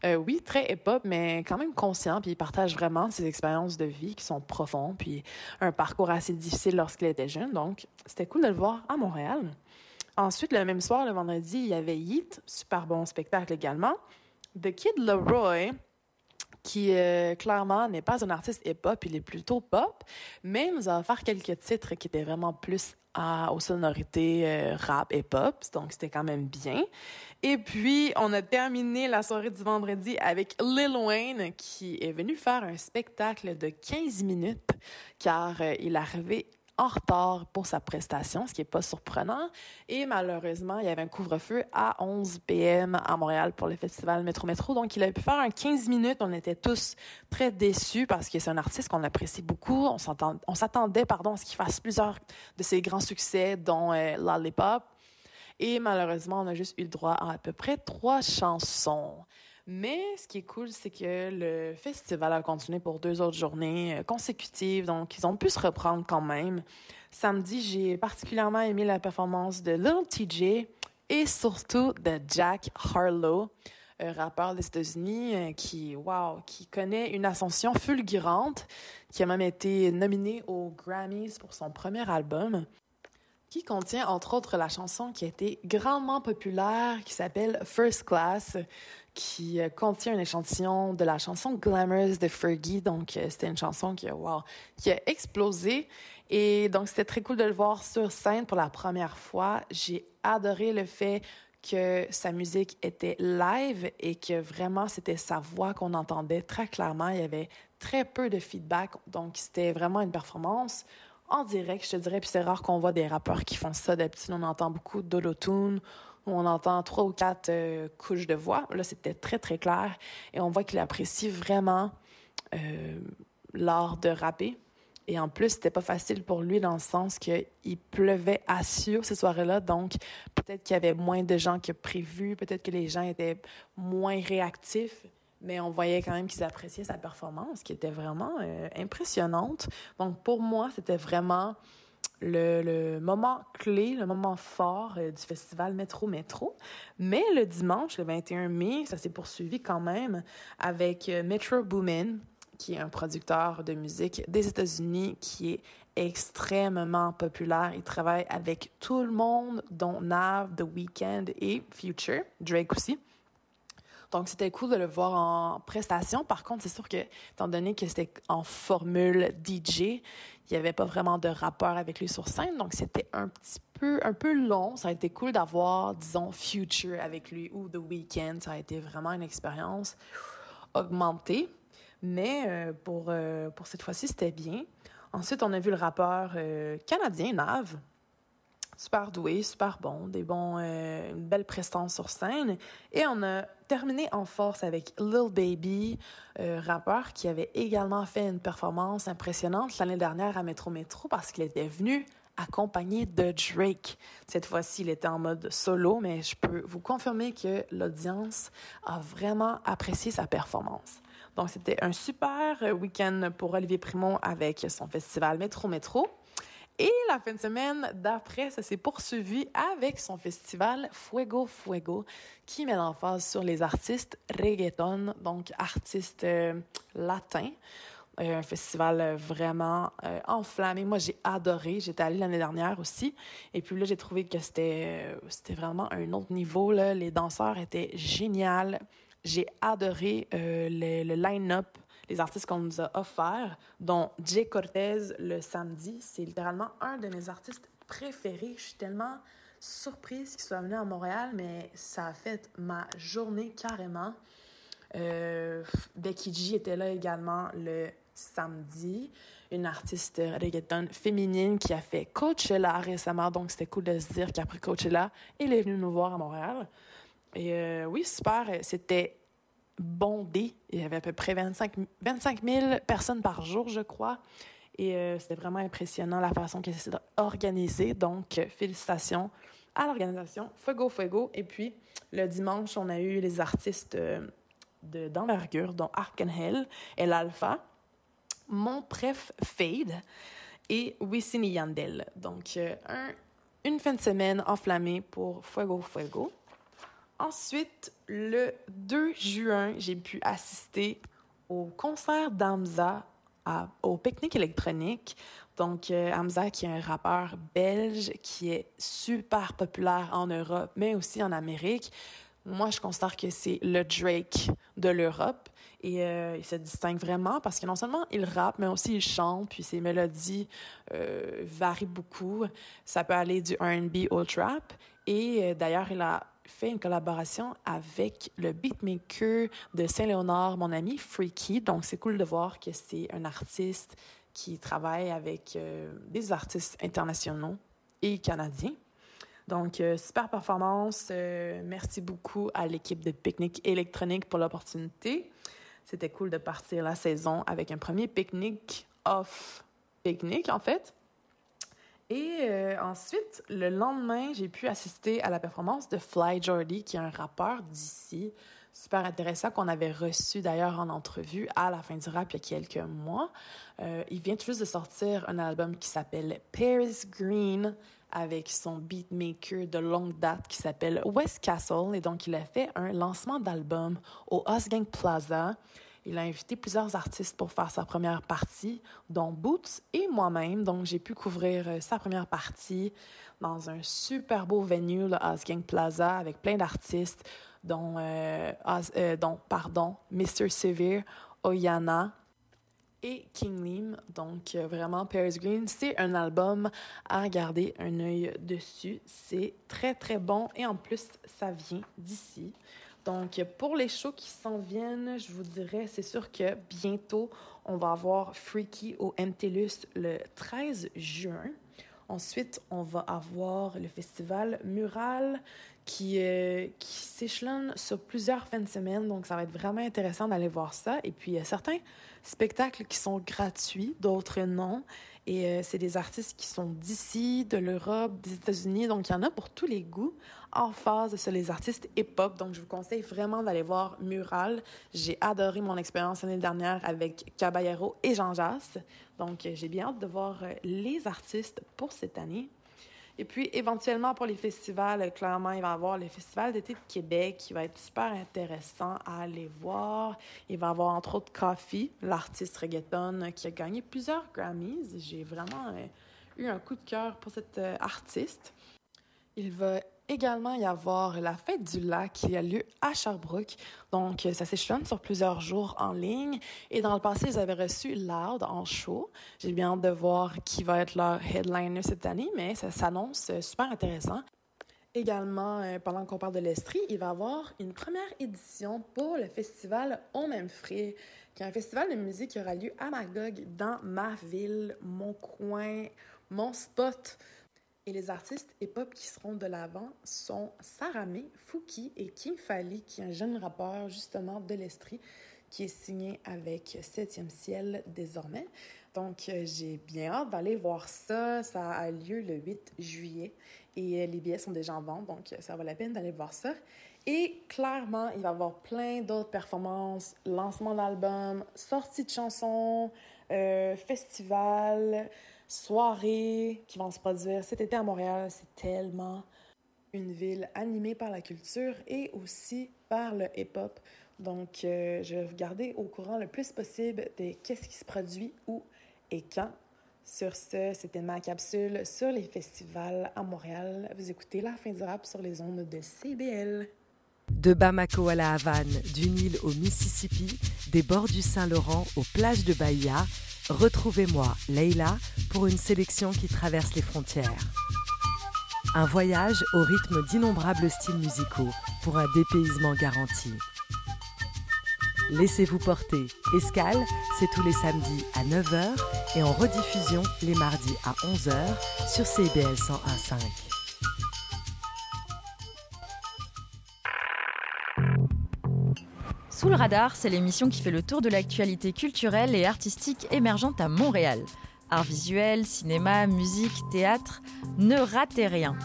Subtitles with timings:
[0.04, 2.20] euh, oui, très hip-hop, mais quand même conscients.
[2.20, 5.24] Puis il partage vraiment ses expériences de vie qui sont profondes, puis
[5.62, 7.54] un parcours assez difficile lorsqu'il était jeune.
[7.54, 9.52] Donc, c'était cool de le voir à Montréal.
[10.18, 13.96] Ensuite, le même soir, le vendredi, il y avait Yeet, super bon spectacle également.
[14.60, 15.72] The Kid Leroy,
[16.64, 20.04] qui euh, clairement n'est pas un artiste hip-hop, il est plutôt pop,
[20.44, 24.76] mais il nous a offert quelques titres qui étaient vraiment plus à- aux sonorités euh,
[24.78, 26.84] rap hip-hop, donc c'était quand même bien.
[27.44, 32.36] Et puis, on a terminé la soirée du vendredi avec Lil Wayne, qui est venu
[32.36, 34.70] faire un spectacle de 15 minutes,
[35.20, 39.50] car euh, il est arrivé en retard pour sa prestation, ce qui n'est pas surprenant.
[39.88, 43.00] Et malheureusement, il y avait un couvre-feu à 11 p.m.
[43.06, 44.74] à Montréal pour le festival Métro Métro.
[44.74, 46.18] Donc, il a pu faire un 15 minutes.
[46.20, 46.96] On était tous
[47.30, 49.88] très déçus parce que c'est un artiste qu'on apprécie beaucoup.
[49.88, 49.98] On
[50.56, 52.18] s'attendait à ce qu'il fasse plusieurs
[52.58, 54.84] de ses grands succès, dont euh, Lollipop.
[55.60, 59.26] Et malheureusement, on a juste eu le droit à à peu près trois chansons.
[59.68, 63.98] Mais ce qui est cool, c'est que le festival a continué pour deux autres journées
[63.98, 66.62] euh, consécutives, donc ils ont pu se reprendre quand même.
[67.10, 70.68] Samedi, j'ai particulièrement aimé la performance de Lil TJ
[71.10, 73.50] et surtout de Jack Harlow,
[74.00, 78.68] un rappeur des États-Unis euh, qui, wow, qui connaît une ascension fulgurante,
[79.12, 82.68] qui a même été nominé aux Grammys pour son premier album
[83.56, 88.58] qui contient entre autres la chanson qui a été grandement populaire, qui s'appelle First Class,
[89.16, 92.82] qui euh, contient un échantillon de la chanson Glamorous de Fergie.
[92.82, 94.42] Donc, euh, c'était une chanson qui, wow,
[94.78, 95.88] qui a explosé.
[96.30, 99.62] Et donc, c'était très cool de le voir sur scène pour la première fois.
[99.72, 101.22] J'ai adoré le fait
[101.68, 107.10] que sa musique était live et que vraiment c'était sa voix qu'on entendait très clairement.
[107.10, 107.50] Il y avait
[107.80, 110.86] très peu de feedback, donc c'était vraiment une performance
[111.28, 112.20] en direct, je te dirais.
[112.20, 113.96] Puis c'est rare qu'on voit des rappeurs qui font ça.
[113.96, 115.80] D'habitude, on entend beaucoup d'autotune
[116.26, 118.68] on entend trois ou quatre euh, couches de voix.
[118.72, 119.98] Là, c'était très, très clair.
[120.34, 121.92] Et on voit qu'il apprécie vraiment
[122.54, 123.00] euh,
[123.54, 124.58] l'art de rapper.
[125.08, 129.04] Et en plus, c'était pas facile pour lui dans le sens qu'il pleuvait à Sio
[129.04, 129.60] ces soirées-là.
[129.60, 129.94] Donc,
[130.34, 132.36] peut-être qu'il y avait moins de gens que prévu.
[132.36, 133.40] Peut-être que les gens étaient
[133.78, 135.06] moins réactifs.
[135.42, 139.70] Mais on voyait quand même qu'ils appréciaient sa performance, qui était vraiment euh, impressionnante.
[140.00, 141.56] Donc, pour moi, c'était vraiment
[142.22, 146.56] le, moment clé, le moment fort euh, du festival Métro Métro.
[147.00, 150.24] Mais le dimanche, le 21 mai, ça s'est poursuivi quand même
[150.60, 152.18] avec euh, Metro Boomin,
[152.58, 155.62] qui est un producteur de musique des États-Unis qui est
[155.96, 157.72] extrêmement populaire.
[157.76, 163.00] Il travaille avec tout le monde, dont Nav, The Weeknd et Future, Drake aussi.
[164.12, 166.24] Donc, c'était cool de le voir en prestation.
[166.24, 166.98] Par contre, c'est sûr que,
[167.34, 170.02] étant donné que c'était en formule DJ,
[170.50, 172.58] il n'y avait pas vraiment de rappeur avec lui sur scène.
[172.58, 174.76] Donc, c'était un petit peu, un peu long.
[174.76, 178.38] Ça a été cool d'avoir, disons, Future avec lui ou The Weeknd.
[178.42, 179.98] Ça a été vraiment une expérience
[180.74, 181.50] augmentée.
[182.02, 184.64] Mais euh, pour, euh, pour cette fois-ci, c'était bien.
[185.14, 187.76] Ensuite, on a vu le rappeur euh, canadien, Nav.
[188.78, 192.58] Super doué, super bon, des bons, euh, une belle prestance sur scène.
[192.92, 195.98] Et on a terminé en force avec Lil Baby,
[196.40, 201.32] euh, rappeur qui avait également fait une performance impressionnante l'année dernière à Metro Metro parce
[201.32, 202.06] qu'il était venu
[202.38, 203.98] accompagné de Drake.
[204.28, 208.52] Cette fois-ci, il était en mode solo, mais je peux vous confirmer que l'audience
[208.86, 211.02] a vraiment apprécié sa performance.
[211.38, 216.08] Donc, c'était un super week-end pour Olivier Primo avec son festival Métro Métro.
[216.78, 222.04] Et la fin de semaine d'après, ça s'est poursuivi avec son festival Fuego Fuego,
[222.46, 226.60] qui met l'emphase sur les artistes reggaeton, donc artistes euh,
[226.94, 227.52] latins.
[228.20, 230.84] Euh, un festival vraiment euh, enflammé.
[230.84, 231.80] Moi, j'ai adoré.
[231.80, 233.16] J'étais allée l'année dernière aussi.
[233.54, 236.74] Et puis là, j'ai trouvé que c'était c'était vraiment un autre niveau.
[236.74, 238.78] Les danseurs étaient géniaux.
[239.24, 241.78] J'ai adoré le, le line-up
[242.10, 245.98] les artistes qu'on nous a offerts, dont Jay Cortez le samedi.
[246.00, 248.56] C'est littéralement un de mes artistes préférés.
[248.58, 249.18] Je suis tellement
[249.60, 254.14] surprise qu'il soit venu à Montréal, mais ça a fait ma journée carrément.
[254.96, 255.64] Euh,
[255.96, 259.12] Becky G était là également le samedi,
[259.52, 264.32] une artiste reggaeton féminine qui a fait Coachella récemment, donc c'était cool de se dire
[264.32, 266.68] qu'après Coachella, elle est venue nous voir à Montréal.
[267.34, 269.18] Et euh, oui, super, c'était
[269.80, 270.56] bondé.
[270.70, 274.20] Il y avait à peu près 25, 25 000 personnes par jour, je crois.
[274.78, 277.94] Et euh, c'était vraiment impressionnant la façon qu'elle s'est organisée.
[277.94, 279.30] Donc, euh, félicitations
[279.74, 280.50] à l'organisation.
[280.56, 281.32] Fuego, fuego.
[281.34, 281.74] Et puis,
[282.12, 284.28] le dimanche, on a eu les artistes euh,
[284.84, 287.64] de, d'envergure, dont Arkenhell et l'Alpha,
[288.48, 290.02] Mon Pref Fade
[290.70, 292.06] et Wisin Yandel.
[292.16, 293.12] Donc, un,
[293.64, 296.32] une fin de semaine enflammée pour Fuego, fuego.
[297.20, 301.02] Ensuite, le 2 juin, j'ai pu assister
[301.48, 303.06] au concert d'Amza
[303.84, 305.16] au pique-nique électronique.
[305.58, 310.96] Donc, euh, Hamza, qui est un rappeur belge qui est super populaire en Europe, mais
[310.96, 311.92] aussi en Amérique.
[312.46, 315.50] Moi, je considère que c'est le Drake de l'Europe.
[315.82, 319.02] Et euh, il se distingue vraiment parce que non seulement il rappe, mais aussi il
[319.02, 320.48] chante, puis ses mélodies
[320.94, 322.46] euh, varient beaucoup.
[322.84, 324.74] Ça peut aller du RB au trap.
[325.06, 331.62] Et d'ailleurs, il a fait une collaboration avec le beatmaker de Saint-Léonard, mon ami Freaky.
[331.62, 333.96] Donc, c'est cool de voir que c'est un artiste
[334.34, 337.58] qui travaille avec euh, des artistes internationaux
[338.02, 338.74] et canadiens.
[339.48, 341.08] Donc, euh, super performance.
[341.12, 345.30] Euh, merci beaucoup à l'équipe de Picnic électronique pour l'opportunité.
[345.86, 349.64] C'était cool de partir la saison avec un premier pique-nique off
[350.04, 350.94] pique-nique, en fait.
[352.10, 356.98] Et euh, ensuite, le lendemain, j'ai pu assister à la performance de Fly Jordy, qui
[356.98, 358.32] est un rappeur d'ici,
[358.74, 362.38] super intéressant, qu'on avait reçu d'ailleurs en entrevue à la fin du rap il y
[362.38, 363.32] a quelques mois.
[363.82, 367.76] Euh, il vient tout juste de sortir un album qui s'appelle Paris Green
[368.12, 371.96] avec son beatmaker de longue date qui s'appelle West Castle.
[371.96, 375.56] Et donc, il a fait un lancement d'album au Osgang Plaza.
[376.08, 380.64] Il a invité plusieurs artistes pour faire sa première partie, dont Boots et moi-même.
[380.64, 382.94] Donc, j'ai pu couvrir euh, sa première partie
[383.42, 387.28] dans un super beau venue, le Osgang Plaza, avec plein d'artistes,
[387.64, 388.52] dont, euh,
[388.96, 390.50] euh, dont, pardon, Mr.
[390.50, 391.02] Severe,
[391.44, 392.12] Oyana,
[393.02, 393.98] et King Lim.
[394.14, 396.70] Donc, vraiment, Paris Green, c'est un album
[397.08, 399.00] à garder un œil dessus.
[399.06, 402.52] C'est très, très bon et en plus, ça vient d'ici.
[403.06, 407.30] Donc, pour les shows qui s'en viennent, je vous dirais, c'est sûr que bientôt,
[407.64, 411.52] on va avoir Freaky au MTLUS le 13 juin.
[412.10, 415.40] Ensuite, on va avoir le festival Mural
[415.86, 419.08] qui, euh, qui s'échelonne sur plusieurs fins de semaine.
[419.08, 421.00] Donc, ça va être vraiment intéressant d'aller voir ça.
[421.04, 421.78] Et puis, il y a certains
[422.24, 424.84] spectacles qui sont gratuits, d'autres non.
[425.28, 428.88] Et euh, c'est des artistes qui sont d'ici, de l'Europe, des États-Unis.
[428.88, 430.14] Donc, il y en a pour tous les goûts
[430.52, 432.38] en phase sur les artistes hip-hop.
[432.38, 434.62] Donc, je vous conseille vraiment d'aller voir Mural.
[434.94, 438.78] J'ai adoré mon expérience l'année dernière avec Caballero et Jean Jass.
[439.18, 442.50] Donc, j'ai bien hâte de voir euh, les artistes pour cette année.
[443.18, 446.80] Et puis, éventuellement, pour les festivals, clairement, il va y avoir le Festival d'été de
[446.88, 450.18] Québec qui va être super intéressant à aller voir.
[450.50, 454.98] Il va y avoir, entre autres, Coffee, l'artiste reggaeton qui a gagné plusieurs Grammys.
[454.98, 455.86] J'ai vraiment euh,
[456.38, 458.54] eu un coup de cœur pour cet euh, artiste.
[459.38, 463.56] Il va également y avoir la fête du lac qui a lieu à Sherbrooke.
[463.92, 466.40] Donc, ça s'échelonne sur plusieurs jours en ligne.
[466.72, 469.12] Et dans le passé, ils avaient reçu Loud en show.
[469.40, 473.32] J'ai bien hâte de voir qui va être leur headliner cette année, mais ça s'annonce
[473.42, 474.22] super intéressant.
[474.96, 479.18] Également, euh, pendant qu'on parle de l'Estrie, il va y avoir une première édition pour
[479.18, 480.96] le festival On Même Free,
[481.36, 485.12] qui est un festival de musique qui aura lieu à Magog, dans ma ville, mon
[485.12, 485.88] coin,
[486.30, 487.18] mon spot.
[487.88, 493.02] Et les artistes hip-hop qui seront de l'avant sont Saramé, Fouki et King Fali, qui
[493.02, 495.00] est un jeune rappeur justement de l'Estrie,
[495.52, 498.48] qui est signé avec Septième Ciel désormais.
[498.96, 501.44] Donc, euh, j'ai bien hâte d'aller voir ça.
[501.44, 503.36] Ça a lieu le 8 juillet
[503.76, 506.12] et euh, les billets sont déjà en vente, donc euh, ça vaut la peine d'aller
[506.12, 506.56] voir ça.
[507.06, 512.90] Et clairement, il va y avoir plein d'autres performances, lancement d'albums, sorties de chansons,
[513.30, 515.08] festivals,
[515.48, 518.30] soirées qui vont se produire cet été à Montréal.
[518.30, 519.24] C'est tellement
[519.94, 523.80] une ville animée par la culture et aussi par le hip-hop.
[524.20, 527.86] Donc, euh, je vais vous garder au courant le plus possible de qu'est-ce qui se
[527.86, 528.64] produit, où
[529.12, 529.52] et quand.
[530.06, 533.92] Sur ce, c'était ma capsule sur les festivals à Montréal.
[533.98, 536.68] Vous écoutez La fin du rap sur les ondes de CBL.
[537.32, 540.40] De Bamako à la Havane, du Nil au Mississippi,
[540.72, 543.06] des bords du Saint-Laurent aux plages de Bahia,
[543.50, 544.98] retrouvez-moi, Leila,
[545.30, 547.32] pour une sélection qui traverse les frontières.
[548.74, 551.50] Un voyage au rythme d'innombrables styles musicaux
[551.84, 553.34] pour un dépaysement garanti.
[555.12, 556.08] Laissez-vous porter.
[556.36, 556.84] Escale,
[557.20, 558.68] c'est tous les samedis à 9h
[559.16, 561.36] et en rediffusion les mardis à 11h
[561.88, 563.55] sur CBL 101.5.
[569.46, 573.62] Sous le radar, c'est l'émission qui fait le tour de l'actualité culturelle et artistique émergente
[573.62, 574.18] à Montréal.
[574.72, 577.22] Art visuel, cinéma, musique, théâtre,
[577.60, 578.56] ne ratez rien.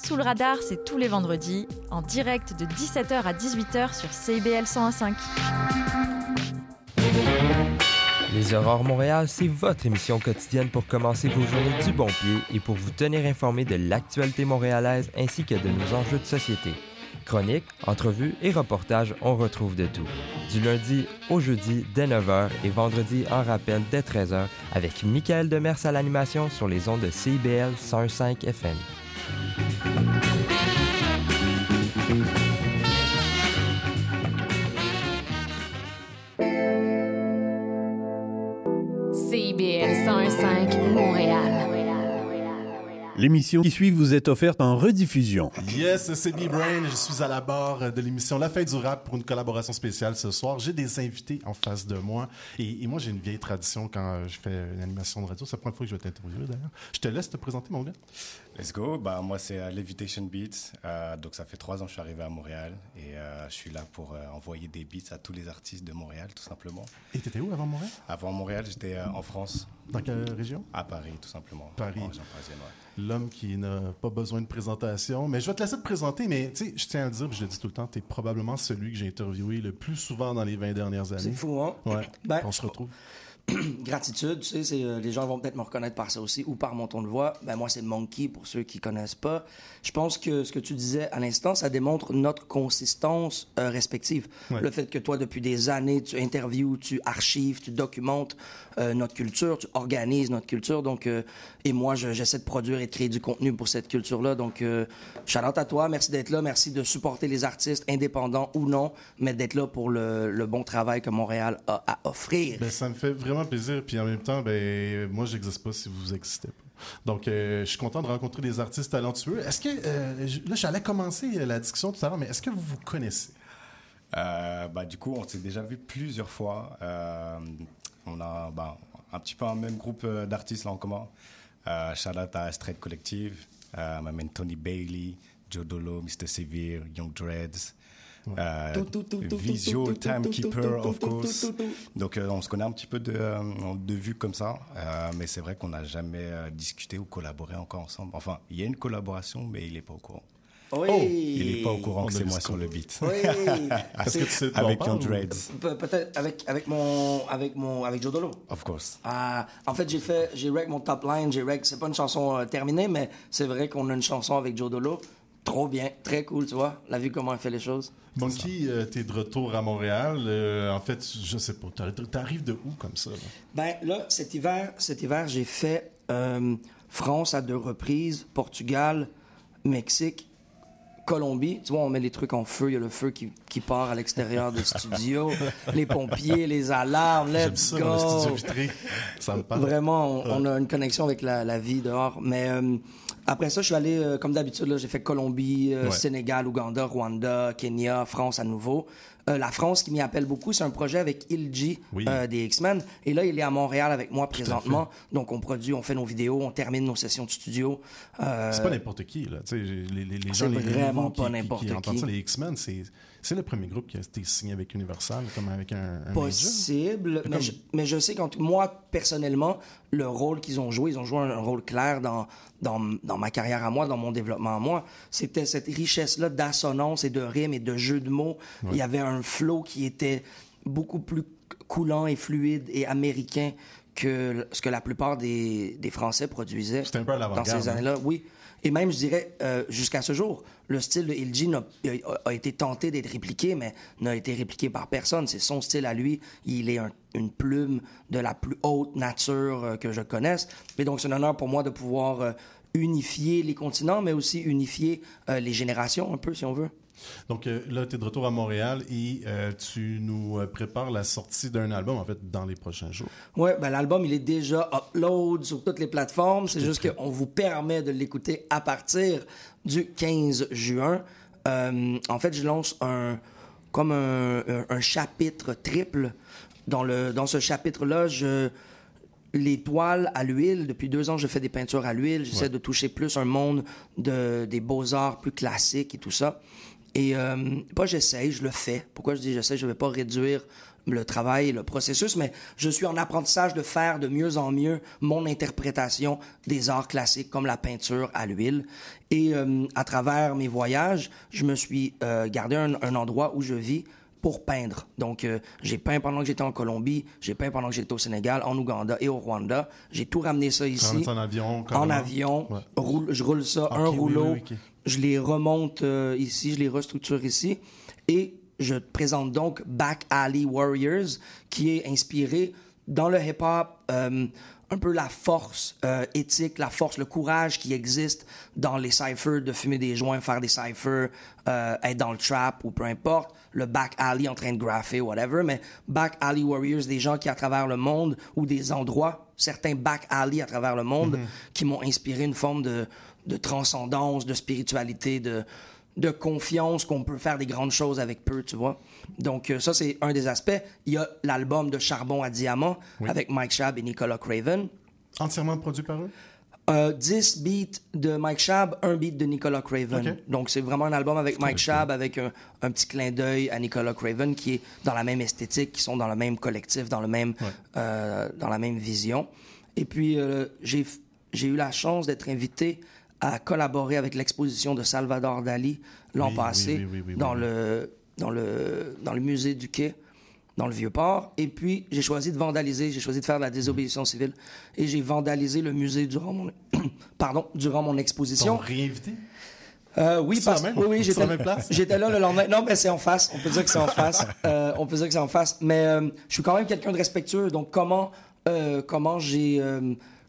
[0.00, 4.62] Sous le radar, c'est tous les vendredis, en direct de 17h à 18h sur CIBL
[4.62, 5.14] 101.5.
[8.32, 12.60] Les Aurores Montréal, c'est votre émission quotidienne pour commencer vos journées du bon pied et
[12.60, 16.70] pour vous tenir informé de l'actualité montréalaise ainsi que de nos enjeux de société.
[17.28, 20.06] Chroniques, entrevues et reportages, on retrouve de tout.
[20.50, 25.84] Du lundi au jeudi dès 9h et vendredi en rappel dès 13h avec Michael Demers
[25.84, 28.76] à l'animation sur les ondes de CIBL 105 FM.
[43.18, 45.50] L'émission qui suit vous est offerte en rediffusion.
[45.76, 46.84] Yes, c'est B-Brain.
[46.88, 50.14] Je suis à la barre de l'émission La Fête du Rap pour une collaboration spéciale
[50.14, 50.60] ce soir.
[50.60, 52.28] J'ai des invités en face de moi.
[52.60, 55.44] Et, et moi, j'ai une vieille tradition quand je fais une animation de radio.
[55.44, 56.70] C'est la première fois que je vais t'interviewer d'ailleurs.
[56.92, 57.92] Je te laisse te présenter, mon gars.
[58.56, 58.98] Let's go.
[58.98, 60.72] Bah, moi, c'est euh, Levitation Beats.
[60.84, 62.72] Euh, donc, ça fait trois ans que je suis arrivé à Montréal.
[62.96, 65.92] Et euh, je suis là pour euh, envoyer des beats à tous les artistes de
[65.92, 66.86] Montréal, tout simplement.
[67.12, 67.90] Et t'étais où avant Montréal?
[68.06, 69.66] Avant Montréal, j'étais euh, en France.
[69.90, 70.64] Dans quelle région?
[70.72, 71.72] À Paris, tout simplement.
[71.76, 71.98] Paris.
[72.00, 72.87] En région parisienne, ouais.
[72.98, 75.28] L'homme qui n'a pas besoin de présentation.
[75.28, 77.32] Mais je vais te laisser te présenter, mais tu sais, je tiens à le dire,
[77.32, 79.96] je le dis tout le temps, tu es probablement celui que j'ai interviewé le plus
[79.96, 81.22] souvent dans les 20 dernières années.
[81.22, 81.76] C'est fou, hein?
[81.86, 82.08] Ouais.
[82.24, 82.88] Ben, on se retrouve.
[83.82, 86.74] Gratitude, tu sais, euh, les gens vont peut-être me reconnaître par ça aussi ou par
[86.74, 87.32] mon ton de voix.
[87.42, 89.46] Ben moi, c'est Monkey pour ceux qui connaissent pas.
[89.82, 94.28] Je pense que ce que tu disais à l'instant, ça démontre notre consistance euh, respective.
[94.50, 94.60] Ouais.
[94.60, 98.36] Le fait que toi, depuis des années, tu interviews, tu archives, tu documentes
[98.94, 100.82] notre culture, tu organises notre culture.
[100.82, 101.22] Donc, euh,
[101.64, 104.34] et moi, je- j'essaie de produire et de créer du contenu pour cette culture-là.
[104.34, 104.86] Donc, euh,
[105.26, 108.92] shout out à toi, merci d'être là, merci de supporter les artistes indépendants ou non,
[109.18, 112.58] mais d'être là pour le, le bon travail que Montréal a à offrir.
[112.60, 113.82] Ben, ça me fait vraiment plaisir.
[113.86, 116.64] Puis en même temps, ben, moi, j'existe pas si vous existez pas.
[117.04, 119.40] Donc, euh, je suis content de rencontrer des artistes talentueux.
[119.40, 122.60] Est-ce que, euh, là, j'allais commencer la discussion tout à l'heure, mais est-ce que vous
[122.60, 123.30] vous connaissez?
[124.16, 126.78] Euh, bah, du coup, on s'est déjà vu plusieurs fois.
[128.14, 128.76] On a bah,
[129.12, 131.06] un petit peu un même groupe euh, d'artistes là en commun.
[131.66, 135.16] Euh, out à Straight Collective, euh, ma main Tony Bailey,
[135.50, 136.26] Joe Dolo, Mr.
[136.26, 137.74] Severe, Young Dreads.
[138.36, 141.46] Euh, tout, Timekeeper, of course.
[141.96, 145.10] Donc, euh, on se connaît un petit peu de, euh, de vue comme ça, euh,
[145.16, 148.10] mais c'est vrai qu'on n'a jamais discuté ou collaboré encore ensemble.
[148.14, 150.22] Enfin, il y a une collaboration, mais il n'est pas au courant.
[150.72, 150.88] Oui.
[150.90, 152.98] Oh, il n'est pas au courant On que c'est moi sur le beat.
[153.02, 153.08] Oui.
[153.22, 155.50] Que tu sais Avec Young ou- Dreads.
[155.60, 158.30] Pe- Peut-être avec, avec mon avec mon avec Joe Dolo.
[158.50, 158.98] Of course.
[159.04, 161.94] Ah, en fait, j'ai fait j'ai rec mon top line, j'ai rec c'est pas une
[161.94, 164.98] chanson euh, terminée mais c'est vrai qu'on a une chanson avec Joe Dolo.
[165.44, 166.82] Trop bien, très cool, tu vois.
[166.90, 167.90] La vue comment elle fait les choses.
[168.16, 170.18] Monkey, euh, t'es de retour à Montréal?
[170.26, 173.10] Euh, en fait, je sais pas, t'arri- t'arrives de où comme ça?
[173.10, 173.16] là?
[173.54, 176.56] Ben là, cet hiver, cet hiver, j'ai fait euh,
[176.90, 179.08] France à deux reprises, Portugal,
[179.64, 180.27] Mexique,
[181.08, 181.60] Colombie.
[181.64, 182.68] Tu vois, on met les trucs en feu.
[182.68, 185.30] Il y a le feu qui, qui part à l'extérieur des studios.
[185.74, 187.92] les pompiers, les alarmes, let's ça, go.
[187.92, 188.70] le studio vitré.
[189.18, 189.62] Ça me parle.
[189.62, 192.18] Vraiment, on, on a une connexion avec la, la vie dehors.
[192.20, 192.76] Mais euh,
[193.28, 195.90] après ça, je suis allé, euh, comme d'habitude, j'ai fait Colombie, euh, Ouais.
[195.90, 198.86] Sénégal, Ouganda, Rwanda, Kenya, France à nouveau.
[199.28, 202.06] Euh, la France qui m'y appelle beaucoup, c'est un projet avec Ilji Oui.
[202.30, 202.82] des X-Men.
[203.04, 204.88] Et là, il est à Montréal avec moi présentement.
[205.12, 207.80] Donc, on produit, on fait nos vidéos, on termine nos sessions de studio.
[208.18, 209.38] C'est pas n'importe qui, là.
[209.52, 209.58] Les,
[210.04, 211.98] les, les gens, les, vraiment pas n'importe qui qui.
[211.98, 212.82] ça, les X-Men, c'est,
[213.22, 217.30] c'est le premier groupe qui a été signé avec Universal, comme avec un, possible, mais,
[217.32, 219.58] comme- je, mais je sais tout moi, personnellement,
[219.90, 222.26] le rôle qu'ils ont joué, ils ont joué un, un rôle clair dans,
[222.62, 224.84] dans, dans ma carrière à moi, dans mon développement à moi.
[225.10, 228.38] C'était cette richesse-là d'assonance et de rimes et de jeux de mots.
[228.62, 228.70] Ouais.
[228.72, 230.22] Il y avait un flow qui était
[230.64, 231.22] beaucoup plus
[231.66, 233.52] coulant et fluide et américain
[233.94, 237.68] que ce que la plupart des, des Français produisaient C'était un peu à dans ces
[237.68, 237.72] hein?
[237.72, 237.96] années-là.
[238.04, 238.22] Oui.
[238.64, 241.62] Et même, je dirais, euh, jusqu'à ce jour, le style de Ilji a,
[242.24, 245.26] a été tenté d'être répliqué, mais n'a été répliqué par personne.
[245.26, 246.20] C'est son style à lui.
[246.44, 247.80] Il est un- une plume
[248.10, 250.48] de la plus haute nature euh, que je connaisse.
[250.78, 252.32] Et donc, c'est un honneur pour moi de pouvoir euh,
[252.74, 255.00] unifier les continents, mais aussi unifier
[255.30, 256.68] euh, les générations, un peu, si on veut.
[257.28, 260.90] Donc euh, là, tu es de retour à Montréal et euh, tu nous euh, prépares
[260.90, 263.08] la sortie d'un album, en fait, dans les prochains jours.
[263.36, 266.48] Ouais, ben l'album il est déjà upload sur toutes les plateformes.
[266.48, 269.24] C'est juste qu'on vous permet de l'écouter à partir
[269.64, 271.02] du 15 juin.
[271.46, 273.18] Euh, en fait, je lance un
[273.70, 276.12] comme un, un- un chapitre triple.
[276.66, 278.48] Dans le dans ce chapitre-là, je
[279.34, 280.66] les toiles à l'huile.
[280.66, 282.24] Depuis deux ans, je fais des peintures à l'huile.
[282.24, 282.48] J'essaie Ouais.
[282.48, 283.62] de toucher plus un monde
[283.98, 286.40] de, des beaux-arts plus classiques et tout ça.
[286.94, 287.36] Et euh,
[287.74, 288.84] pas j'essaye, je le fais.
[288.94, 289.56] Pourquoi je dis j'essaie?
[289.56, 290.44] Je ne vais pas réduire
[290.86, 294.80] le travail, le processus, mais je suis en apprentissage de faire de mieux en mieux
[295.02, 298.64] mon interprétation des arts classiques comme la peinture à l'huile.
[299.10, 303.42] Et euh, à travers mes voyages, je me suis euh, gardé un, un endroit où
[303.42, 303.84] je vis
[304.22, 304.88] pour peindre.
[304.96, 307.98] Donc, euh, j'ai peint pendant que j'étais en Colombie, j'ai peint pendant que j'étais au
[307.98, 309.68] Sénégal, en Ouganda et au Rwanda.
[309.92, 311.04] J'ai tout ramené ça ici.
[311.06, 312.50] en avion, En avion.
[312.52, 312.60] Ouais.
[312.76, 314.32] Roule- je roule ça, un oui, rouleau.
[314.32, 314.56] oui.
[314.88, 317.58] Je les remonte euh, ici, je les restructure ici.
[318.08, 321.18] Et je te présente donc Back Alley Warriors,
[321.50, 322.54] qui est inspiré
[322.86, 324.26] dans le hip-hop, euh,
[324.70, 328.26] un peu la force euh, éthique, la force, le courage qui existe
[328.56, 331.08] dans les cyphers, de fumer des joints, faire des cyphers,
[331.48, 335.00] euh, être dans le trap ou peu importe, le back alley en train de graffer,
[335.02, 339.30] whatever, mais back alley warriors, des gens qui à travers le monde ou des endroits,
[339.36, 341.26] certains back alley à travers le monde, Mhm.
[341.52, 342.86] qui m'ont inspiré une forme de,
[343.28, 345.44] de transcendance, de spiritualité, de,
[345.96, 348.80] de confiance qu'on peut faire des grandes choses avec peu, tu vois.
[349.18, 350.60] Donc, euh, ça, c'est un des aspects.
[350.86, 353.08] Il y a l'album de Charbon à Diamant Oui.
[353.10, 354.68] avec Mike Shab et Nicolas Craven.
[355.20, 356.10] Entièrement produit par eux?
[356.70, 360.18] Euh, 10 beats de Mike Shab, un beat de Nicolas Craven.
[360.28, 363.58] Donc, c'est vraiment un album avec Mike Shab, avec un, un petit clin d'œil à
[363.58, 367.00] Nicolas Craven, qui est dans la même esthétique, qui sont dans le même collectif, dans,
[367.00, 367.32] le même,
[367.78, 369.26] euh, dans la même vision.
[369.76, 370.84] Et puis, euh, j'ai
[371.34, 372.80] j'ai eu la chance d'être invité
[373.20, 375.80] à collaborer avec l'exposition de Salvador Dali
[376.14, 377.34] l'an Oui, passé oui, oui, dans.
[377.34, 379.94] Le, dans, le, dans le musée du Quai
[380.58, 381.32] dans le Vieux-Port.
[381.36, 384.32] Et puis, j'ai choisi de vandaliser, j'ai choisi de faire de la désobéissance civile.
[384.76, 386.50] Et j'ai vandalisé le musée durant mon,
[387.18, 388.56] pardon, durant mon exposition.
[388.56, 389.14] sont réinvités?
[389.96, 390.76] Euh, oui, parce même?
[390.76, 391.26] oui, oui, j'étais
[391.70, 392.46] j'étais là le lendemain.
[392.48, 393.30] Non, mais c'est en face.
[393.34, 394.26] On peut dire que c'est en face.
[394.44, 395.58] Euh, on peut dire que c'est en face.
[395.60, 397.50] Mais euh, je suis quand même quelqu'un de respectueux.
[397.50, 398.10] Donc, comment,
[398.48, 399.62] euh, comment j'ai.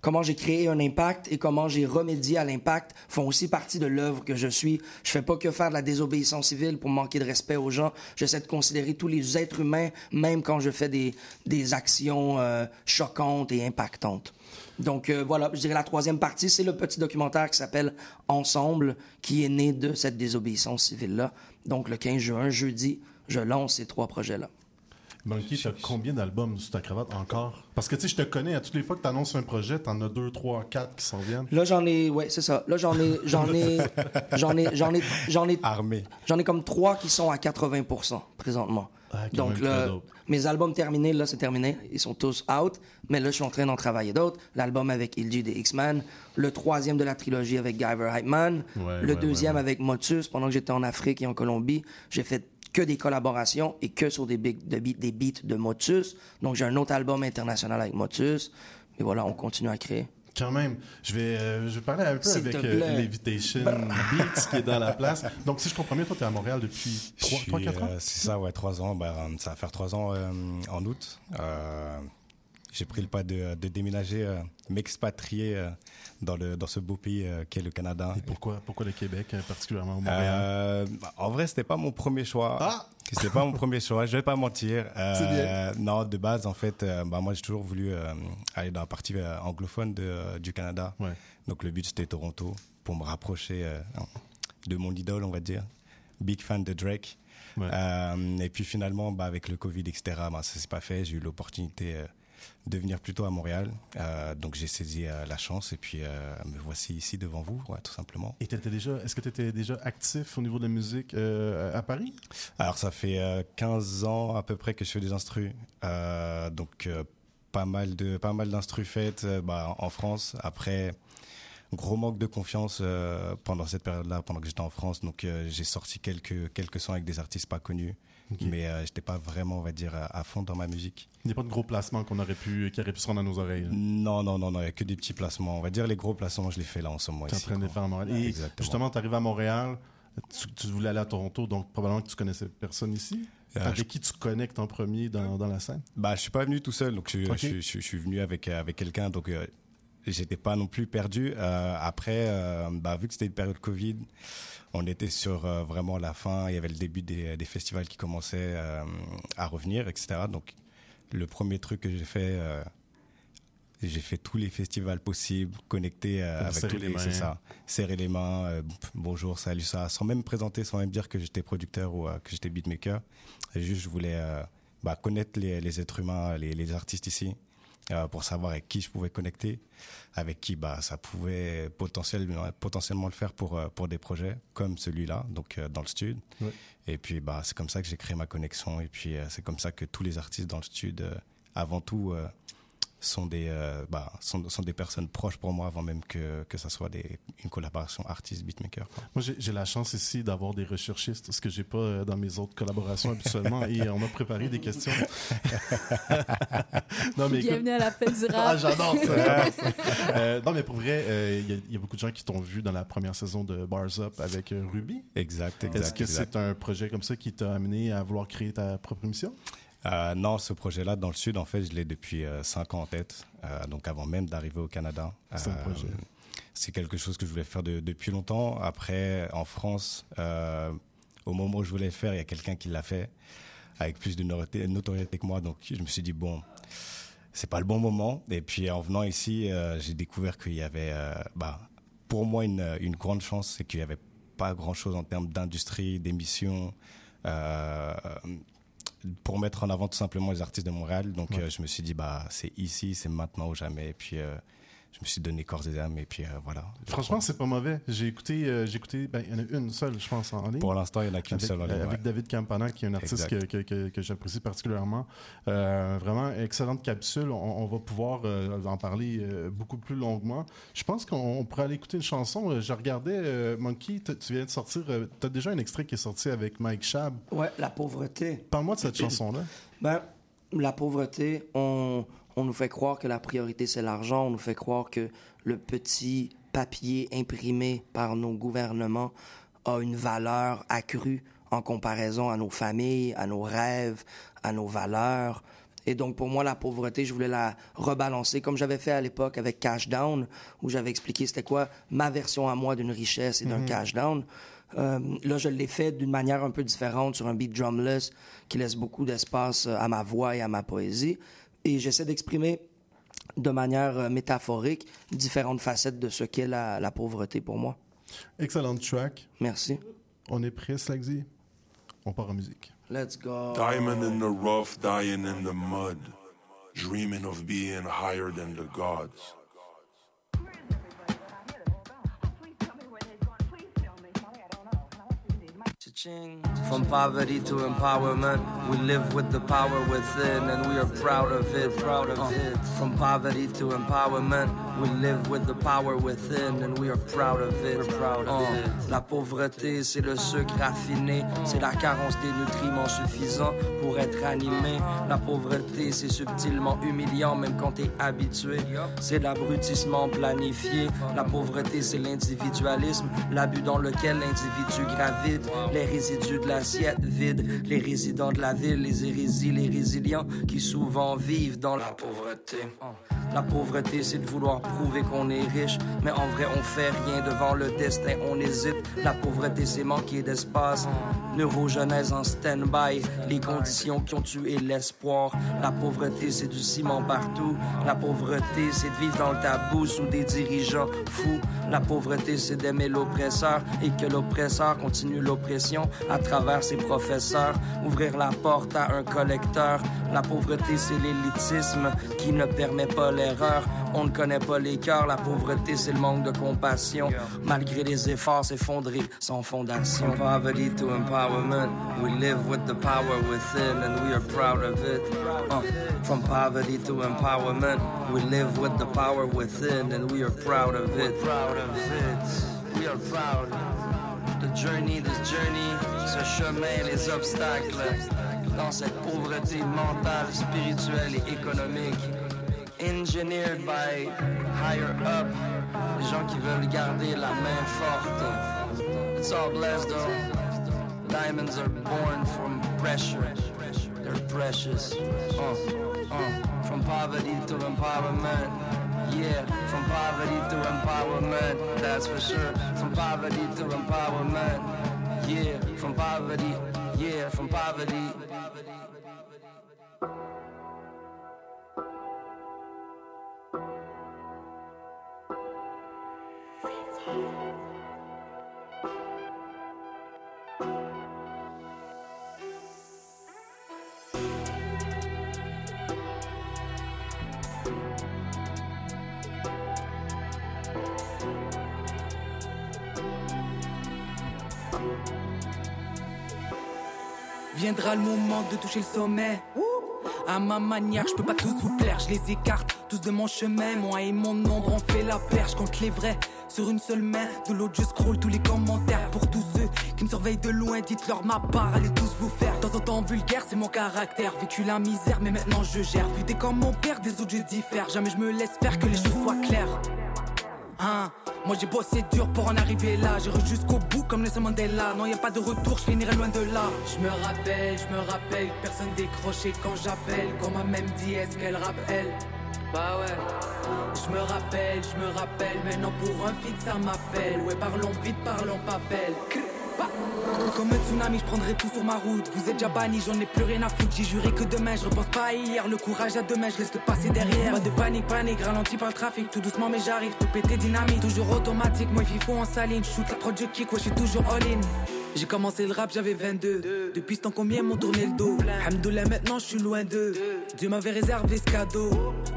[0.02, 3.86] Comment j'ai créé un impact et comment j'ai remédié à l'impact font aussi partie de
[3.86, 4.82] l'œuvre que je suis.
[5.04, 7.92] Je fais pas que faire de la désobéissance civile pour manquer de respect aux gens.
[8.16, 11.14] J'essaie de considérer tous les êtres humains, même quand je fais des,
[11.46, 14.34] des actions euh, choquantes et impactantes.
[14.80, 17.94] Donc euh, voilà, je dirais la troisième partie, c'est le petit documentaire qui s'appelle
[18.30, 21.34] Ensemble, qui est né de cette désobéissance civile-là.
[21.66, 24.50] Donc le 15 juin, jeudi, je lance ces trois projets-là.
[25.30, 27.64] Monkey, t'as combien d'albums sous ta cravate encore?
[27.76, 29.44] Parce que tu sais, je te connais, à toutes les fois que tu annonces un
[29.44, 31.46] projet, t'en as deux, trois, quatre qui s'en viennent.
[31.52, 32.64] Là j'en ai, ouais c'est ça.
[32.68, 33.78] Là j'en ai, j'en ai,
[34.34, 36.04] j'en ai, j'en ai, j'en ai, Armé.
[36.26, 38.90] j'en ai comme trois qui sont à 80% présentement.
[39.12, 39.88] Ah, Donc là,
[40.28, 41.78] mes albums terminés, là, c'est terminé.
[41.92, 42.80] Ils sont tous out.
[43.10, 44.40] Mais là, je suis en train d'en travailler d'autres.
[44.56, 46.04] L'album avec Ilji des X-Men.
[46.36, 48.64] Le troisième de la trilogie avec Guyver Hype Man.
[48.76, 49.68] Ouais, le ouais, deuxième ouais, ouais.
[49.68, 50.28] avec Motus.
[50.28, 52.44] Pendant que j'étais en Afrique et en Colombie, j'ai fait
[52.74, 56.16] que des collaborations et que sur des, big- de beat- des beats de Motus.
[56.42, 58.52] Donc, j'ai un autre album international avec Motus.
[59.00, 60.08] Et voilà, on continue à créer.
[60.38, 62.98] Quand même, je vais, euh, je vais parler un peu avec euh.
[62.98, 65.26] Levitation Beats qui est dans la place.
[65.46, 67.84] Donc, si je comprends bien, toi, tu es à Montréal depuis Je 3, suis, 4
[67.84, 67.88] ans?
[67.90, 68.98] euh, C'est ça, ouais, 3 ans.
[69.02, 70.30] Euh, ça va faire 3 ans euh,
[70.72, 71.20] en août.
[72.70, 74.40] Euh, j'ai pris le pas de, de déménager, euh,
[74.70, 75.70] m'expatrier euh,
[76.22, 78.14] dans, le, dans ce beau pays euh, qu'est le Canada.
[78.18, 80.24] Et pourquoi, pourquoi le Québec, euh, particulièrement au Montréal?
[80.26, 80.86] Euh,
[81.18, 82.88] en vrai, c'était pas mon premier choix.
[83.12, 84.06] C'était pas mon premier choix.
[84.06, 84.86] Je vais pas mentir.
[84.96, 85.84] Euh, C'est bien.
[85.84, 88.14] Non, de base, en fait, euh, bah, moi, j'ai toujours voulu euh,
[88.54, 90.94] aller dans la partie euh, anglophone de, euh, du Canada.
[91.00, 91.14] Ouais.
[91.48, 93.80] Donc, le but, c'était Toronto pour me rapprocher euh,
[94.68, 95.64] de mon idole, on va dire.
[96.22, 97.18] Big fan de Drake.
[97.58, 100.02] Euh, et puis finalement, bah, avec le Covid, etc.,
[100.32, 101.04] bah, ça s'est pas fait.
[101.04, 102.06] J'ai eu l'opportunité euh,
[102.68, 103.72] de venir plutôt à Montréal.
[103.96, 107.62] Euh, donc j'ai saisi euh, la chance et puis euh, me voici ici devant vous,
[107.70, 108.36] ouais, tout simplement.
[108.40, 111.82] Et t'étais déjà, est-ce que tu étais déjà actif au niveau de la musique à
[111.82, 112.14] Paris?
[112.58, 115.52] Alors ça fait euh, 15 ans à peu près que je fais des instrus.
[116.52, 116.90] Donc
[117.52, 120.36] pas mal de pas mal d'instrus faites bah, en France.
[120.42, 120.94] Après
[121.74, 122.82] gros manque de confiance
[123.44, 125.02] pendant cette période-là, pendant que j'étais en France.
[125.02, 127.96] Donc j'ai sorti quelques quelques sons avec des artistes pas connus,
[128.42, 131.10] Mais euh, j'étais pas vraiment on va dire à, à fond dans ma musique.
[131.26, 133.22] Il n'y a pas de gros placements qu'on aurait pu, qui auraient pu se rendre
[133.22, 133.64] à nos oreilles.
[133.64, 133.70] là?
[133.72, 135.58] Non non non non, il y a que des petits placements.
[135.58, 137.26] On va dire les gros placements, je les fais là en ce moment.
[137.28, 138.16] Tu es en train de les faire à Montréal.
[138.18, 138.56] Et Exactement.
[138.64, 139.78] justement, tu arrives à Montréal,
[140.38, 143.28] tu, tu voulais aller à Toronto, donc probablement que tu connaissais personne ici.
[143.58, 145.82] Euh, Avec je- qui tu connectes en premier dans, dans la scène?
[145.96, 147.38] Bah, je suis pas venu tout seul, donc je, Ok.
[147.40, 149.48] je, je- je suis venu avec euh, avec quelqu'un, donc euh,
[150.06, 151.34] j'étais pas non plus perdu.
[151.36, 153.96] Euh, après, euh, bah, vu que c'était une période Covid,
[154.74, 156.50] on était sur euh, vraiment la fin.
[156.50, 158.84] Il y avait le début des, des festivals qui commençaient euh,
[159.38, 160.26] à revenir, etc.
[160.30, 160.54] Donc,
[161.12, 162.64] le premier truc que j'ai fait, euh,
[163.82, 168.08] j'ai fait tous les festivals possibles, connecté avec tous les les, c'est ça, serrer les
[168.08, 168.62] mains,
[168.94, 172.30] bonjour, salut ça, sans même me présenter, sans même dire que j'étais producteur ou que
[172.30, 173.02] j'étais beatmaker.
[173.56, 174.22] Juste, je voulais
[174.84, 177.34] bah, connaître les, les êtres humains, les, les artistes ici,
[177.92, 179.60] euh, pour savoir avec qui je pouvais connecter,
[180.14, 184.78] avec qui bah, ça pouvait potentiellement, potentiellement le faire pour, euh, pour des projets comme
[184.78, 185.88] celui-là, donc euh, dans le.
[186.42, 186.52] Ouais.
[186.88, 188.80] Et puis, bah, c'est comme ça que j'ai créé ma connexion.
[188.82, 190.64] Et puis, c'est comme ça que tous les artistes dans le
[191.02, 191.16] euh,
[191.56, 192.14] avant tout,
[193.02, 196.58] sont, des, euh, bah, sont, sont des personnes proches pour moi avant même que, que
[196.58, 198.88] ça soit des, une collaboration artiste-beatmaker.
[199.16, 202.40] Moi, j'ai la chance ici d'avoir des recherchistes, ce que j'ai pas euh, dans mes
[202.40, 204.92] autres collaborations habituellement, et on m'a préparé des questions.
[207.18, 208.36] non, mais écoute- Bienvenue à la fête du rap.
[208.36, 209.46] Ah, j'adore ça.
[210.16, 212.12] Euh, non, mais pour vrai, euh, il y a- il y, a beaucoup de gens
[212.12, 215.04] qui t'ont vu dans la première saison de Bars Up avec euh, Ruby.
[215.16, 215.98] Exact, Est-ce exact.
[215.98, 216.30] que exact.
[216.34, 219.34] c'est un projet comme ça qui t'a amené à vouloir créer ta propre émission?
[219.86, 222.86] Euh, non, ce projet-là, dans le Sud, en fait, je l'ai depuis 5 ans en
[222.86, 223.26] tête.
[223.46, 225.14] Euh, donc, avant même d'arriver au Canada.
[225.36, 225.88] C'est un Euh, projet.
[226.54, 228.60] C'est quelque chose que je voulais faire de- depuis longtemps.
[228.60, 230.74] Après, en France, euh,
[231.26, 233.10] au moment où je voulais le faire, il y a quelqu'un qui l'a fait
[233.80, 235.40] avec plus de notoriété, que moi.
[235.40, 236.42] Donc, je me suis dit, bon,
[237.32, 238.22] c'est pas le bon moment.
[238.30, 241.62] Et puis, en venant ici, euh, j'ai découvert qu'il y avait, euh, bah,
[242.10, 243.98] pour moi, une, une grande chance, c'est qu'il n'y avait
[244.36, 246.74] pas grand-chose en termes d'industrie, d'émissions.
[249.24, 251.12] Pour mettre en avant tout simplement les artistes de Montréal.
[251.14, 251.42] Donc Ouais.
[251.44, 253.90] euh, je me suis dit, bah, c'est ici, c'est maintenant ou jamais.
[253.90, 254.36] Et puis euh,
[254.92, 255.98] je me suis donné corps et âme.
[255.98, 256.66] Et puis euh, voilà.
[256.88, 257.80] Franchement, c'est pas mauvais.
[257.88, 260.50] J'ai écouté, euh, j'ai écouté, ben, il y en a une seule, je pense, en
[260.50, 260.60] ligne.
[260.60, 261.88] Pour l'instant, il n'y en a qu'une avec, seule en ligne, euh, ouais.
[261.88, 263.52] Avec David Campana, qui est un artiste que, Exact.
[263.52, 265.06] que, que, que j'apprécie particulièrement.
[265.48, 267.32] Euh, vraiment, excellente capsule.
[267.32, 270.46] On, on va pouvoir euh, en parler euh, beaucoup plus longuement.
[270.74, 272.60] Je pense qu'on on pourrait aller écouter une chanson.
[272.60, 276.00] Je regardais, euh, Monkey, tu viens de sortir, tu as déjà un extrait qui est
[276.00, 277.16] sorti avec Mike Shab.
[277.32, 278.36] Ouais, la pauvreté.
[278.50, 279.44] Parle-moi de cette chanson-là.
[279.82, 280.02] Ben,
[280.52, 284.28] la pauvreté, on, on nous fait croire que la priorité, c'est l'argent.
[284.28, 285.10] On nous fait croire que
[285.44, 289.12] le petit papier imprimé par nos gouvernements
[289.66, 294.04] a une valeur accrue en comparaison à nos familles, à nos rêves,
[294.44, 295.44] à nos valeurs.
[295.86, 299.38] Et donc, pour moi, la pauvreté, je voulais la rebalancer, comme j'avais fait à l'époque
[299.38, 300.28] avec Cash Down,
[300.62, 303.66] où j'avais expliqué c'était quoi ma version à moi d'une richesse et d'un Mhm.
[303.66, 304.24] cash down.
[304.78, 308.12] Euh, là, je l'ai fait d'une manière un peu différente sur un beat drumless
[308.50, 311.18] qui laisse beaucoup d'espace euh, à ma voix et à ma poésie.
[311.70, 312.60] Et j'essaie d'exprimer
[313.38, 317.78] de manière euh, métaphorique différentes facettes de ce qu'est la, la pauvreté pour moi.
[318.40, 319.28] Excellente track.
[319.40, 319.78] Merci.
[320.32, 321.24] On est prêt, Slagsy?
[322.06, 322.74] On part en musique.
[322.90, 323.54] Let's go.
[323.54, 326.00] Diamond in the rough, dying in the mud,
[326.74, 329.36] dreaming of being higher than the gods.
[336.02, 338.40] From poverty to empowerment,
[338.70, 341.76] we live with the power within, and we are proud of it.
[341.76, 342.58] Proud of it.
[342.78, 347.54] From poverty to empowerment, we live with the power within, and we are proud of
[347.66, 347.86] it.
[347.98, 348.90] proud of it.
[348.90, 354.80] La pauvreté, c'est le sucre raffiné, c'est la carence des nutriments suffisants pour être animé.
[355.10, 358.60] La pauvreté, c'est subtilement humiliant, même quand t'es habitué.
[359.02, 360.88] C'est l'abrutissement planifié.
[361.16, 365.50] La pauvreté, c'est l'individualisme, l'abus dans lequel l'individu gravite.
[365.74, 370.60] Les résidus de l'assiette vide, les résidents de la ville, les hérésies, les résilients qui
[370.60, 372.58] souvent vivent dans la pauvreté.
[373.34, 377.22] La pauvreté, c'est de vouloir prouver qu'on est riche, mais en vrai, on fait rien
[377.22, 378.76] devant le destin, on hésite.
[379.04, 380.88] La pauvreté, c'est manquer d'espace.
[381.38, 385.32] Neurogenèse en stand-by, les conditions qui ont tué l'espoir.
[385.62, 387.56] La pauvreté, c'est du ciment partout.
[387.86, 391.40] La pauvreté, c'est de vivre dans le tabou sous des dirigeants fous.
[391.70, 395.79] La pauvreté, c'est d'aimer l'oppresseur et que l'oppresseur continue l'oppression
[396.10, 397.54] à travers ses professeurs.
[397.86, 399.80] Ouvrir la porte à un collecteur.
[400.14, 403.64] La pauvreté, c'est l'élitisme qui ne permet pas l'erreur.
[403.94, 405.08] On ne connaît pas les cœurs.
[405.08, 407.10] La pauvreté, c'est le manque de compassion.
[407.44, 410.08] Malgré les efforts s'effondrer sans fondation.
[410.08, 411.70] From poverty to empowerment,
[412.02, 415.02] we live with the power within and we are proud of it.
[416.04, 417.80] From poverty to empowerment,
[418.12, 421.20] we live with the power within and we are proud of it.
[421.22, 422.80] Proud of it.
[422.80, 423.79] We are proud.
[424.40, 425.70] The journey, this journey,
[426.08, 427.84] ce chemin, les obstacles
[428.56, 432.00] dans cette pauvreté mentale, spirituelle et économique.
[432.82, 434.08] Engineered by
[434.62, 435.28] higher up,
[436.00, 439.18] les gens qui veulent garder la main forte.
[439.18, 440.08] It's all blessed though.
[441.10, 443.34] Diamonds are born from pressure.
[444.04, 444.94] They're precious.
[444.94, 445.56] Uh,
[446.12, 448.79] uh, from poverty to empowerment.
[449.12, 451.82] Yeah, from poverty to empowerment.
[451.82, 452.54] That's for sure.
[452.76, 454.60] From poverty to empowerment.
[455.28, 456.54] Yeah, from poverty.
[456.98, 458.14] Yeah, from poverty.
[487.60, 489.42] Viendra le moment de toucher le sommet.
[490.30, 493.28] À ma manière, je peux pas tous vous plaire, je les écarte tous de mon
[493.28, 493.76] chemin.
[493.76, 497.02] Moi et mon ombre, on fait la paire, je compte les vrais sur une seule
[497.02, 497.28] main.
[497.50, 500.80] De l'autre, je scroll tous les commentaires pour tous ceux qui me surveillent de loin.
[500.80, 502.58] Dites-leur ma part, allez tous vous faire.
[502.62, 504.32] Temps en temps vulgaire, c'est mon caractère.
[504.40, 506.08] Vécu la misère, mais maintenant je gère.
[506.16, 507.90] Vu des comme mon père, des autres je diffère.
[507.90, 509.82] Jamais je me laisse faire que les choses soient claires.
[510.80, 511.12] Hein?
[511.46, 514.94] Moi j'ai bossé dur pour en arriver là, j'irai jusqu'au bout comme Nelson Mandela.
[514.98, 516.64] Non y a pas de retour, je finirai loin de là.
[516.88, 520.30] Je me rappelle, je me rappelle, personne décroché quand j'appelle.
[520.42, 522.08] Qu'on m'a même dit est-ce qu'elle rappelle
[522.74, 523.16] Bah ouais.
[523.94, 527.42] Je me rappelle, je me rappelle, maintenant pour un feat ça m'appelle.
[527.42, 529.14] Ouais parlons vite, parlons papel.
[530.56, 532.30] Comme un tsunami, je prendrai tout sur ma route.
[532.36, 533.96] Vous êtes déjà banni, j'en ai plus rien à foutre.
[533.96, 535.68] J'ai juré que demain, je repense pas à hier.
[535.68, 537.54] Le courage à demain, je reste passer derrière.
[537.54, 539.32] Pas de panique, panique, ralenti par le trafic.
[539.32, 540.14] Tout doucement, mais j'arrive.
[540.20, 541.90] Tout pété dynamique, toujours automatique.
[541.92, 542.84] Moi, il faut en saline.
[542.84, 544.60] Shoot la prod, kick, ouais, je suis toujours all-in.
[545.16, 546.92] J'ai commencé le rap, j'avais 22.
[546.96, 548.38] Depuis ce temps, combien m'ont tourné le dos?
[548.68, 550.14] Hamdoullah, maintenant, je suis loin d'eux.
[550.58, 551.90] Dieu m'avait réservé ce cadeau.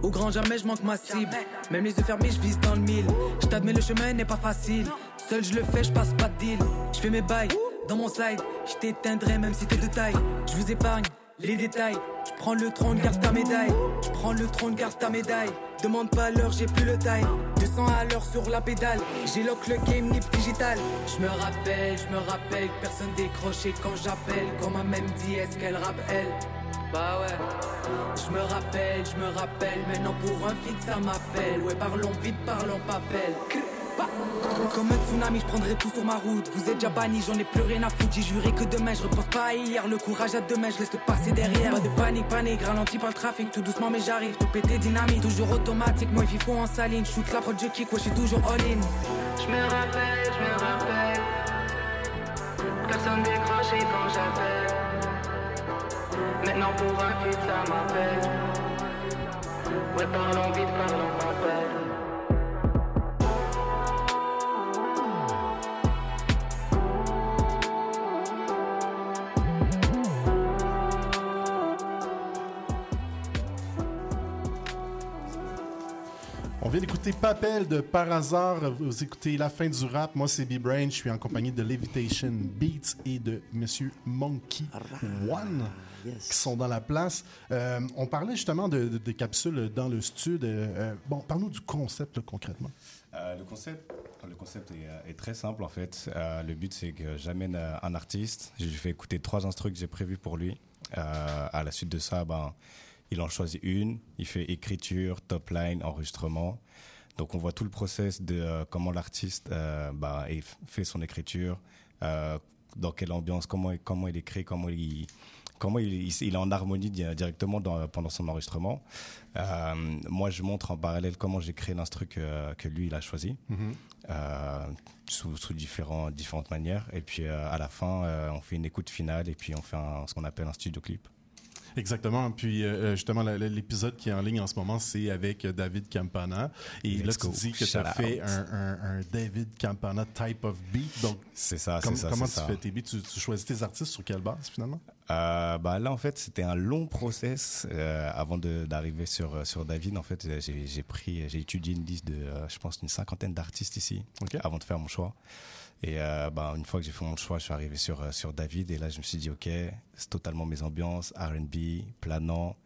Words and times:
Au 0.02 0.10
grand 0.10 0.30
jamais, 0.30 0.58
je 0.58 0.66
manque 0.66 0.82
ma 0.82 0.96
cible. 0.96 1.30
Même 1.70 1.84
les 1.84 1.96
yeux 1.96 2.04
fermés, 2.04 2.30
je 2.30 2.40
vise 2.40 2.58
dans 2.60 2.74
le 2.74 2.80
mille. 2.80 3.06
Je 3.40 3.46
t'admets, 3.46 3.72
le 3.72 3.80
chemin 3.80 4.12
n'est 4.12 4.24
pas 4.24 4.36
facile. 4.36 4.86
Seul, 5.28 5.44
je 5.44 5.54
le 5.54 5.62
fais, 5.62 5.84
je 5.84 5.92
passe 5.92 6.14
pas 6.14 6.28
de 6.28 6.38
deal. 6.38 6.58
Je 6.92 6.98
fais 6.98 7.10
mes 7.10 7.22
bails 7.22 7.48
dans 7.88 7.96
mon 7.96 8.08
side. 8.08 8.40
Je 8.66 8.74
t'éteindrai 8.80 9.38
même 9.38 9.54
si 9.54 9.66
t'es 9.66 9.76
de 9.76 9.86
taille. 9.86 10.14
Je 10.46 10.56
vous 10.56 10.70
épargne 10.70 11.04
les 11.42 11.56
détails. 11.56 11.96
Je 12.26 12.32
prends 12.38 12.54
le 12.54 12.70
trône, 12.70 12.98
garde 12.98 13.20
ta 13.20 13.32
médaille. 13.32 13.72
Je 14.04 14.10
prends 14.10 14.32
le 14.32 14.46
trône, 14.46 14.74
garde 14.74 14.96
ta 14.98 15.10
médaille. 15.10 15.50
Demande 15.82 16.10
pas 16.10 16.30
l'heure, 16.30 16.52
j'ai 16.52 16.66
plus 16.66 16.84
le 16.84 16.98
time. 16.98 17.26
200 17.58 17.86
à 17.86 18.04
l'heure 18.04 18.24
sur 18.24 18.48
la 18.48 18.60
pédale. 18.60 19.00
J'ai 19.32 19.42
lock 19.42 19.66
le 19.66 19.76
game 19.90 20.08
nip 20.10 20.24
digital. 20.32 20.78
Je 21.06 21.22
me 21.22 21.28
rappelle, 21.28 21.98
je 21.98 22.14
me 22.14 22.18
rappelle, 22.18 22.68
personne 22.80 23.12
décroché 23.16 23.74
quand 23.82 23.96
j'appelle. 23.96 24.46
Qu'on 24.60 24.70
m'a 24.70 24.84
même 24.84 25.06
dit, 25.24 25.34
est-ce 25.34 25.58
qu'elle 25.58 25.76
rappe 25.76 26.00
elle? 26.08 26.28
Bah 26.92 27.20
ouais. 27.20 27.34
Je 28.14 28.30
me 28.30 28.40
rappelle, 28.40 29.02
je 29.04 29.16
me 29.16 29.28
rappelle, 29.34 29.78
maintenant 29.88 30.14
pour 30.20 30.46
un 30.46 30.54
feat 30.64 30.80
ça 30.82 30.96
m'appelle. 30.96 31.60
Ouais, 31.62 31.74
parlons 31.74 32.12
vite, 32.22 32.36
parlons 32.44 32.80
papel. 32.86 33.34
Comme 34.74 34.90
un 34.90 35.06
tsunami, 35.06 35.40
je 35.40 35.46
prendrai 35.46 35.74
tout 35.74 35.90
sur 35.90 36.04
ma 36.04 36.16
route. 36.16 36.50
Vous 36.54 36.70
êtes 36.70 36.76
déjà 36.76 36.88
banni, 36.88 37.22
j'en 37.26 37.34
ai 37.34 37.44
plus 37.44 37.60
rien 37.62 37.82
à 37.82 37.90
foutre. 37.90 38.12
J'ai 38.12 38.22
juré 38.22 38.52
que 38.52 38.64
demain, 38.64 38.94
je 38.94 39.02
repense 39.02 39.26
pas 39.26 39.46
à 39.48 39.54
hier. 39.54 39.86
Le 39.86 39.98
courage 39.98 40.34
à 40.34 40.40
demain, 40.40 40.70
je 40.70 40.78
reste 40.78 40.98
passer 41.06 41.32
derrière. 41.32 41.72
Pas 41.72 41.80
de 41.80 41.88
panique, 41.90 42.28
panique, 42.28 42.62
ralenti 42.62 42.98
par 42.98 43.08
le 43.08 43.14
trafic. 43.14 43.50
Tout 43.50 43.60
doucement, 43.60 43.90
mais 43.90 44.00
j'arrive. 44.00 44.36
Tout 44.38 44.46
pété, 44.46 44.78
dynamique, 44.78 45.20
toujours 45.20 45.50
automatique. 45.50 46.10
Moi, 46.12 46.24
faut 46.44 46.52
en 46.52 46.66
saline. 46.66 47.04
Shoot 47.04 47.30
la 47.32 47.40
prod, 47.40 47.56
je 47.60 47.66
kick, 47.66 47.92
ouais, 47.92 47.98
je 47.98 48.04
suis 48.04 48.10
toujours 48.12 48.40
all-in. 48.50 48.80
Je 49.38 49.46
me 49.46 49.62
rappelle, 49.62 50.24
je 50.24 50.40
me 50.40 50.52
rappelle. 50.58 51.20
Personne 52.88 53.22
décroché 53.22 53.78
quand 53.78 54.08
j'appelle. 54.08 54.72
Maintenant 56.46 56.72
pour 56.76 57.04
un 57.04 57.12
feat, 57.22 57.38
ça 57.46 57.72
m'appelle. 57.72 58.30
Ouais, 59.96 60.06
parlons 60.12 60.50
vite, 60.52 60.68
parlons 60.76 61.10
papel. 61.18 61.71
On 76.64 76.68
vient 76.68 76.80
d'écouter 76.80 77.12
Papel 77.12 77.66
de 77.66 77.80
Par 77.80 78.10
hasard. 78.12 78.72
Vous 78.74 79.02
écoutez 79.02 79.36
La 79.36 79.48
fin 79.50 79.68
du 79.68 79.84
rap. 79.86 80.14
Moi, 80.14 80.28
c'est 80.28 80.44
B-Brain. 80.44 80.84
Je 80.86 80.94
suis 80.94 81.10
en 81.10 81.18
compagnie 81.18 81.50
de 81.50 81.62
Levitation 81.62 82.30
Beats 82.32 82.94
et 83.04 83.18
de 83.18 83.42
Monsieur 83.52 83.90
Monkey 84.06 84.64
One 85.28 85.64
qui 86.04 86.34
sont 86.36 86.56
dans 86.56 86.66
la 86.68 86.80
place. 86.80 87.24
Euh, 87.52 87.80
on 87.96 88.06
parlait 88.06 88.34
justement 88.34 88.68
de, 88.68 88.88
de- 88.88 88.98
des 88.98 89.14
capsules 89.14 89.70
dans 89.74 89.88
le 89.88 90.00
studio. 90.00 90.38
Euh, 90.48 90.94
bon, 91.08 91.20
parle-nous 91.20 91.50
du 91.50 91.60
concept 91.60 92.16
là, 92.16 92.22
concrètement. 92.26 92.70
Euh, 93.14 93.38
le 93.38 93.44
concept, 93.44 93.92
le 94.28 94.34
concept 94.34 94.72
est, 94.72 95.10
est 95.10 95.14
très 95.14 95.34
simple 95.34 95.62
en 95.62 95.68
fait. 95.68 96.10
Euh, 96.16 96.42
le 96.42 96.54
but 96.54 96.74
c'est 96.74 96.90
que 96.92 97.16
j'amène 97.16 97.54
un 97.56 97.94
artiste, 97.94 98.52
je 98.58 98.64
lui 98.64 98.72
fais 98.72 98.90
écouter 98.90 99.20
trois 99.20 99.46
instrus 99.46 99.72
que 99.72 99.78
j'ai 99.78 99.86
prévus 99.86 100.16
pour 100.18 100.36
lui. 100.36 100.58
Euh, 100.98 101.48
à 101.52 101.62
la 101.62 101.70
suite 101.70 101.88
de 101.90 101.98
ça, 102.00 102.24
ben, 102.24 102.52
il 103.12 103.20
en 103.20 103.28
choisit 103.28 103.60
une, 103.62 103.98
il 104.18 104.26
fait 104.26 104.44
écriture, 104.50 105.20
top 105.20 105.50
line, 105.50 105.82
enregistrement. 105.84 106.60
Donc 107.18 107.34
on 107.34 107.38
voit 107.38 107.52
tout 107.52 107.64
le 107.64 107.70
process 107.70 108.22
de 108.22 108.40
euh, 108.40 108.64
comment 108.68 108.90
l'artiste 108.90 109.50
euh, 109.52 109.92
f- 109.92 110.42
fait 110.66 110.84
son 110.84 111.02
écriture, 111.02 111.60
euh, 112.02 112.38
dans 112.76 112.90
quelle 112.92 113.12
ambiance, 113.12 113.46
comment, 113.46 113.70
il- 113.72 113.78
comment 113.80 114.08
il 114.08 114.16
écrit, 114.16 114.44
comment 114.44 114.68
il, 114.70 115.06
comment 115.58 115.78
il, 115.78 115.92
il- 115.92 116.22
il 116.22 116.34
est 116.34 116.36
en 116.38 116.50
harmonie 116.50 116.90
di- 116.90 117.14
directement 117.14 117.60
dans- 117.60 117.86
pendant 117.86 118.08
son 118.08 118.26
enregistrement. 118.28 118.82
Moi, 120.08 120.30
je 120.30 120.42
montre 120.42 120.70
en 120.70 120.76
parallèle 120.76 121.16
comment 121.16 121.38
j'ai 121.40 121.52
créé 121.52 121.74
l'instru 121.74 122.06
que, 122.06 122.54
que 122.54 122.68
lui, 122.68 122.86
il 122.86 122.94
a 122.94 123.00
choisi, 123.00 123.36
Mhm. 123.50 123.74
sous, 125.08 125.36
sous 125.36 125.54
différents, 125.54 126.10
différentes 126.10 126.50
manières. 126.50 126.88
Et 126.92 127.00
puis, 127.02 127.26
à 127.26 127.58
la 127.58 127.68
fin, 127.68 128.30
on 128.32 128.40
fait 128.40 128.56
une 128.56 128.64
écoute 128.64 128.88
finale 128.90 129.28
et 129.28 129.34
puis 129.34 129.54
on 129.54 129.62
fait 129.62 129.76
un- 129.76 130.06
ce 130.06 130.14
qu'on 130.14 130.24
appelle 130.24 130.48
un 130.48 130.52
studio 130.52 130.80
clip. 130.80 131.06
Exactement. 131.76 132.30
Puis 132.30 132.64
euh, 132.64 132.94
justement, 132.96 133.22
la- 133.22 133.38
la- 133.38 133.48
l'épisode 133.48 133.96
qui 133.96 134.08
est 134.08 134.12
en 134.12 134.22
ligne 134.22 134.40
en 134.40 134.46
ce 134.46 134.54
moment, 134.56 134.78
c'est 134.78 135.10
avec 135.10 135.44
euh, 135.44 135.52
David 135.52 135.88
Campana. 135.88 136.50
Et 136.84 136.96
Let's 136.98 137.06
là, 137.06 137.12
tu 137.20 137.26
go. 137.28 137.32
dis 137.34 137.52
que 137.52 137.64
tu 137.64 137.76
as 137.76 137.84
fait 137.92 138.20
un, 138.20 138.46
un- 138.52 138.78
un 138.82 139.00
David 139.12 139.48
Campana 139.58 140.04
type 140.14 140.44
of 140.44 140.56
beat. 140.72 141.02
Donc, 141.02 141.18
c'est 141.34 141.58
ça, 141.58 141.80
c'est 141.82 141.96
ça, 141.96 142.08
Comment 142.10 142.26
tu 142.26 142.32
ça. 142.32 142.46
fais 142.46 142.56
tes 142.56 142.70
beats? 142.70 142.82
Tu, 142.82 143.00
tu 143.00 143.20
choisis 143.20 143.44
tes 143.46 143.62
artistes 143.62 143.92
sur 143.92 144.04
quelle 144.04 144.20
base 144.20 144.48
finalement? 144.50 144.80
Euh, 145.10 145.58
bah 145.58 145.78
là 145.80 145.92
en 145.92 145.96
fait 145.96 146.16
c'était 146.16 146.44
un 146.44 146.54
long 146.54 146.86
process 146.86 147.66
euh, 147.70 148.08
avant 148.14 148.38
d'arriver 148.38 149.04
sur 149.04 149.34
euh, 149.34 149.44
sur 149.44 149.64
David 149.64 149.98
en 149.98 150.02
fait 150.02 150.26
j'ai 150.40 150.82
pris 150.84 151.28
j'ai 151.28 151.40
étudié 151.40 151.74
une 151.74 151.84
liste 151.84 152.06
de 152.06 152.14
euh, 152.14 152.48
je 152.48 152.56
pense 152.58 152.78
une 152.80 152.88
cinquantaine 152.88 153.34
d'artistes 153.34 153.76
ici 153.76 154.04
avant 154.42 154.58
de 154.58 154.64
faire 154.64 154.78
mon 154.78 154.86
choix 154.86 155.12
et 155.82 156.00
euh, 156.00 156.30
bah, 156.30 156.54
une 156.56 156.64
fois 156.64 156.80
que 156.80 156.86
j'ai 156.86 156.92
fait 156.92 157.04
mon 157.04 157.16
choix 157.16 157.38
je 157.38 157.44
suis 157.44 157.52
arrivé 157.52 157.76
sur 157.76 158.00
euh, 158.00 158.12
sur 158.12 158.32
David 158.32 158.70
et 158.70 158.78
là 158.78 158.88
je 158.88 158.98
me 158.98 159.02
suis 159.02 159.18
dit 159.18 159.30
ok 159.30 159.48
c'est 159.94 160.10
totalement 160.10 160.46
mes 160.46 160.62
ambiances 160.62 161.12
R&B 161.16 161.84
planant 162.00 162.56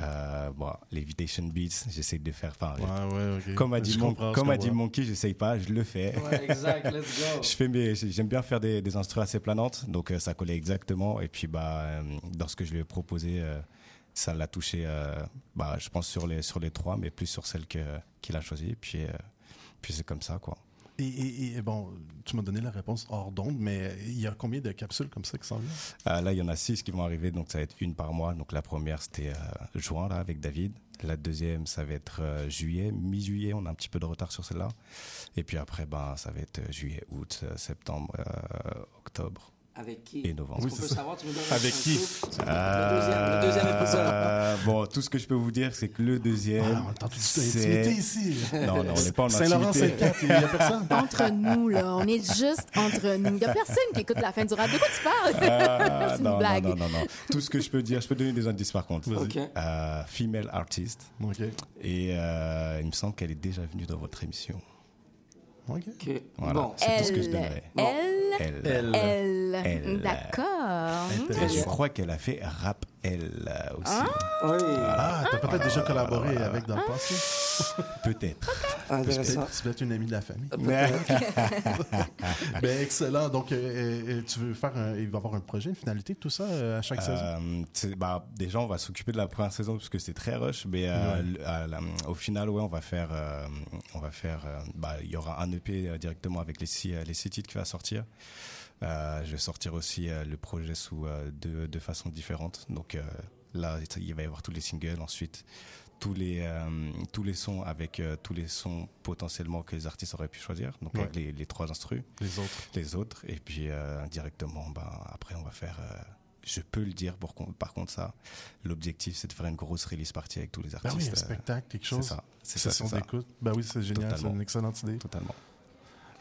euh, 0.00 0.50
bon, 0.50 0.72
Levitation 0.90 1.44
Beats, 1.44 1.84
j'essaye 1.88 2.18
de 2.18 2.32
faire. 2.32 2.52
Enfin, 2.60 2.74
Ouais, 2.80 3.14
ouais, 3.14 3.36
ok. 3.38 3.54
Comme 3.54 3.74
a 3.74 3.80
dit, 3.80 3.96
Mon- 3.96 4.14
comme 4.32 4.50
a 4.50 4.56
dit. 4.56 4.70
Monkey, 4.70 5.04
j'essaye 5.04 5.34
pas, 5.34 5.58
je 5.58 5.68
le 5.68 5.84
fais. 5.84 6.16
Ouais, 6.18 6.44
exact, 6.50 6.92
let's 6.92 7.20
go. 7.20 7.42
je 7.42 7.48
fais 7.50 7.68
mes, 7.68 7.94
j'aime 7.94 8.26
bien 8.26 8.42
faire 8.42 8.58
des, 8.58 8.82
des 8.82 8.96
instruments 8.96 9.22
assez 9.22 9.38
planantes, 9.38 9.88
donc 9.88 10.10
euh, 10.10 10.18
ça 10.18 10.34
collait 10.34 10.56
exactement. 10.56 11.20
Et 11.20 11.28
puis, 11.28 11.46
bah, 11.46 11.82
euh, 11.82 12.02
dans 12.32 12.48
ce 12.48 12.56
que 12.56 12.64
je 12.64 12.72
lui 12.72 12.80
ai 12.80 12.84
proposé, 12.84 13.40
euh, 13.40 13.60
ça 14.12 14.34
l'a 14.34 14.48
touché, 14.48 14.82
euh, 14.84 15.14
bah, 15.54 15.76
je 15.78 15.88
pense 15.88 16.08
sur 16.08 16.26
les, 16.26 16.42
sur 16.42 16.58
les 16.58 16.72
trois, 16.72 16.96
mais 16.96 17.10
plus 17.10 17.26
sur 17.26 17.46
celle 17.46 17.66
que, 17.66 17.78
qu'il 18.20 18.36
a 18.36 18.40
choisie. 18.40 18.70
Et 18.70 18.76
puis, 18.76 19.04
euh, 19.04 19.08
puis 19.80 19.92
c'est 19.92 20.04
comme 20.04 20.22
ça, 20.22 20.38
quoi. 20.40 20.56
Et, 20.98 21.60
bon, 21.62 21.92
tu 22.24 22.36
m'as 22.36 22.42
donné 22.42 22.60
la 22.60 22.70
réponse 22.70 23.06
hors 23.10 23.32
d'onde, 23.32 23.56
mais 23.58 23.96
il 24.06 24.20
y 24.20 24.26
a 24.28 24.32
combien 24.32 24.60
de 24.60 24.70
capsules 24.70 25.08
comme 25.08 25.24
ça 25.24 25.38
qui 25.38 25.46
s'en 25.46 25.58
viennent? 25.58 25.72
Euh, 26.06 26.20
là, 26.20 26.32
il 26.32 26.38
y 26.38 26.42
en 26.42 26.48
a 26.48 26.54
six 26.54 26.82
qui 26.82 26.92
vont 26.92 27.02
arriver, 27.02 27.32
donc 27.32 27.50
ça 27.50 27.58
va 27.58 27.64
être 27.64 27.74
une 27.80 27.94
par 27.94 28.12
mois. 28.12 28.34
Donc 28.34 28.52
la 28.52 28.62
première, 28.62 29.02
c'était 29.02 29.30
euh, 29.30 29.78
juin, 29.78 30.08
là, 30.08 30.16
avec 30.16 30.38
David. 30.38 30.72
La 31.02 31.16
deuxième, 31.16 31.66
ça 31.66 31.84
va 31.84 31.94
être 31.94 32.20
euh, 32.22 32.48
juillet, 32.48 32.92
mi-juillet. 32.92 33.54
On 33.54 33.66
a 33.66 33.70
un 33.70 33.74
petit 33.74 33.88
peu 33.88 33.98
de 33.98 34.06
retard 34.06 34.30
sur 34.30 34.44
celle-là. 34.44 34.68
Et 35.36 35.42
puis 35.42 35.56
après, 35.56 35.84
ben, 35.84 36.14
ça 36.16 36.30
va 36.30 36.40
être 36.40 36.60
juillet, 36.72 37.02
août, 37.10 37.44
septembre, 37.56 38.14
octobre. 38.98 39.53
Avec 39.76 40.04
qui 40.04 40.22
Et 40.24 40.32
novembre. 40.34 40.66
Est-ce 40.66 40.76
qu'on 40.76 40.82
peut 40.82 40.86
savoir, 40.94 41.16
tu 41.16 41.26
me 41.26 41.32
donnes 41.32 41.42
Avec 41.50 41.72
qui? 41.74 41.94
Le 41.94 42.94
deuxième, 42.94 43.24
le 43.34 43.46
deuxième 43.46 43.76
épisode. 43.76 44.00
Euh, 44.06 44.56
Bon, 44.64 44.86
tout 44.86 45.02
ce 45.02 45.10
que 45.10 45.18
je 45.18 45.26
peux 45.26 45.34
vous 45.34 45.50
dire, 45.50 45.74
c'est 45.74 45.88
que 45.88 46.00
le 46.00 46.18
deuxième. 46.20 46.64
Ah, 46.64 46.82
on 47.02 47.06
est 47.08 47.18
c'est- 47.18 47.90
ici. 47.90 48.36
Non, 48.52 48.84
non, 48.84 48.94
on 48.96 49.02
n'est 49.02 49.12
pas 49.12 49.24
en 49.24 49.28
Saint-Laurent. 49.28 49.72
Saint-Cat, 49.72 50.12
il 50.22 50.28
y 50.28 50.32
a 50.32 50.42
personne? 50.42 50.86
Entre 50.90 51.28
nous, 51.32 51.68
là. 51.70 51.96
On 51.96 52.06
est 52.06 52.18
juste 52.36 52.66
entre 52.76 53.16
nous. 53.16 53.30
Il 53.30 53.34
n'y 53.34 53.44
a 53.44 53.52
personne 53.52 53.76
qui 53.94 54.00
écoute 54.00 54.20
la 54.20 54.32
fin 54.32 54.44
du 54.44 54.54
rap. 54.54 54.70
De 54.70 54.78
quoi 54.78 54.86
tu 54.96 55.02
parles? 55.02 55.34
Ah, 55.50 56.06
C'est 56.12 56.18
une 56.18 56.24
non, 56.24 56.38
blague. 56.38 56.62
non, 56.64 56.70
non, 56.76 56.88
non, 56.88 56.98
non. 57.00 57.06
Tout 57.32 57.40
ce 57.40 57.50
que 57.50 57.58
je 57.60 57.68
peux 57.68 57.82
dire, 57.82 58.00
je 58.00 58.06
peux 58.08 58.14
donner 58.14 58.32
des 58.32 58.46
indices 58.46 58.70
par 58.72 58.86
contre. 58.86 59.10
Vas-y. 59.10 59.24
Ok. 59.24 59.38
Euh, 59.56 60.04
female 60.06 60.48
artist. 60.52 61.00
Et 61.82 62.14
euh, 62.16 62.78
il 62.80 62.86
me 62.86 62.92
semble 62.92 63.14
qu'elle 63.16 63.32
est 63.32 63.34
déjà 63.34 63.62
venue 63.62 63.86
dans 63.86 63.98
votre 63.98 64.22
émission. 64.22 64.60
Ok. 65.68 66.10
Voilà, 66.36 66.52
Bon. 66.54 66.72
c'est 66.76 66.98
tout 66.98 67.04
ce 67.04 67.12
que 67.12 67.22
je 67.22 67.26
Elle, 67.28 67.32
donnerai. 67.32 67.62
elle, 67.76 68.60
Elle. 68.64 68.94
elle. 68.94 69.62
Elle. 69.64 70.00
D'accord. 70.00 71.08
Et 71.30 71.48
je 71.48 71.64
crois 71.64 71.88
qu'elle 71.88 72.10
a 72.10 72.18
fait 72.18 72.40
rap 72.44 72.84
elle 73.04 73.46
euh, 73.46 73.76
aussi. 73.80 74.02
Ah, 74.42 75.24
t'as 75.30 75.38
peut-être 75.38 75.64
déjà 75.64 75.82
collaboré 75.82 76.36
avec 76.36 76.66
dans 76.66 76.76
le 76.76 76.82
passé. 76.86 77.14
Peut-être. 78.04 78.50
Intéressant. 78.90 79.46
C'est 79.50 79.62
peut-être 79.62 79.80
une 79.82 79.92
amie 79.92 80.06
de 80.06 80.12
la 80.12 80.20
famille. 80.20 80.48
ben, 82.62 82.80
excellent. 82.82 83.28
Donc, 83.28 83.52
euh, 83.52 84.02
euh, 84.08 84.22
tu 84.26 84.40
veux 84.40 84.54
faire 84.54 84.76
un, 84.76 84.94
il 84.96 85.08
va 85.08 85.16
y 85.18 85.20
avoir 85.20 85.34
un 85.34 85.40
projet, 85.40 85.70
une 85.70 85.76
finalité 85.76 86.14
de 86.14 86.18
tout 86.18 86.30
ça 86.30 86.44
euh, 86.44 86.78
à 86.78 86.82
chaque 86.82 87.02
saison? 87.02 87.22
Euh, 87.22 87.94
bah, 87.96 88.26
déjà, 88.34 88.58
on 88.60 88.66
va 88.66 88.78
s'occuper 88.78 89.12
de 89.12 89.16
la 89.18 89.26
première 89.28 89.52
saison 89.52 89.76
parce 89.76 89.88
que 89.88 89.98
c'est 89.98 90.14
très 90.14 90.34
rush. 90.36 90.66
Mais 90.66 90.88
euh, 90.88 91.22
à 91.46 91.66
la- 91.66 91.80
au 92.08 92.14
final, 92.14 92.50
ouais, 92.50 92.62
on 92.62 92.66
va 92.66 92.80
faire, 92.80 93.08
euh, 93.12 93.46
on 93.94 94.00
va 94.00 94.10
faire. 94.10 94.40
euh, 94.46 94.58
bah, 94.74 94.96
il 95.02 95.10
y 95.10 95.16
aura 95.16 95.42
un 95.42 95.50
EP 95.52 95.96
directement 95.98 96.40
avec 96.40 96.60
les 96.60 96.66
six, 96.66 96.92
les 97.06 97.14
six 97.14 97.30
titres 97.30 97.48
qui 97.50 97.56
va 97.58 97.64
sortir. 97.64 98.04
Euh, 98.82 99.24
je 99.24 99.32
vais 99.32 99.38
sortir 99.38 99.72
aussi 99.74 100.08
euh, 100.10 100.24
le 100.24 100.36
projet 100.36 100.74
sous 100.74 101.06
euh, 101.06 101.30
deux, 101.30 101.66
deux 101.68 101.78
façons 101.80 102.08
différentes. 102.10 102.66
Donc 102.68 102.98
là, 103.54 103.78
il 103.96 104.14
va 104.14 104.22
y 104.22 104.26
avoir 104.26 104.42
tous 104.42 104.50
les 104.50 104.60
singles. 104.60 105.00
Ensuite, 105.00 105.44
tous 106.00 106.12
les 106.12 106.40
euh, 106.40 106.90
tous 107.12 107.22
les 107.22 107.34
sons 107.34 107.62
avec 107.62 108.00
euh, 108.00 108.16
tous 108.22 108.34
les 108.34 108.48
sons 108.48 108.88
potentiellement 109.04 109.62
que 109.62 109.74
les 109.76 109.86
artistes 109.86 110.12
auraient 110.14 110.28
pu 110.28 110.40
choisir. 110.40 110.76
Donc 110.82 110.94
Ouais. 110.94 111.00
avec 111.02 111.14
les, 111.16 111.32
les 111.32 111.46
trois 111.46 111.70
instrus. 111.70 112.02
Les 112.20 112.38
autres. 112.38 112.62
Les 112.74 112.94
autres. 112.94 113.24
Et 113.28 113.36
puis 113.36 113.70
euh, 113.70 114.04
directement, 114.08 114.68
bah, 114.70 115.06
après, 115.12 115.34
on 115.36 115.42
va 115.42 115.50
faire. 115.52 115.78
je 116.42 116.60
peux 116.60 116.82
le 116.84 116.92
dire, 116.92 117.16
pour 117.16 117.32
par 117.58 117.72
contre, 117.72 117.90
ça. 117.92 118.12
L'objectif, 118.64 119.16
c'est 119.16 119.28
de 119.28 119.32
faire 119.32 119.46
une 119.46 119.56
grosse 119.56 119.86
release 119.86 120.12
party 120.12 120.40
avec 120.40 120.52
tous 120.52 120.60
les 120.62 120.70
Ben 120.70 120.80
artistes. 120.84 120.96
oui, 120.98 121.08
un 121.12 121.16
spectacle, 121.16 121.66
quelque 121.70 121.84
c'est 121.84 121.88
chose. 121.96 122.06
ça. 122.08 122.22
C'est 122.42 122.58
ça. 122.58 122.70
C'est 122.70 122.86
ça. 122.86 122.96
d'écoute. 123.00 123.26
Ben 123.40 123.52
oui, 123.56 123.62
c'est 123.64 123.80
génial. 123.82 124.18
C'est 124.18 124.26
une 124.26 124.40
excellente 124.42 124.82
idée. 124.82 124.98
Totalement. 124.98 125.34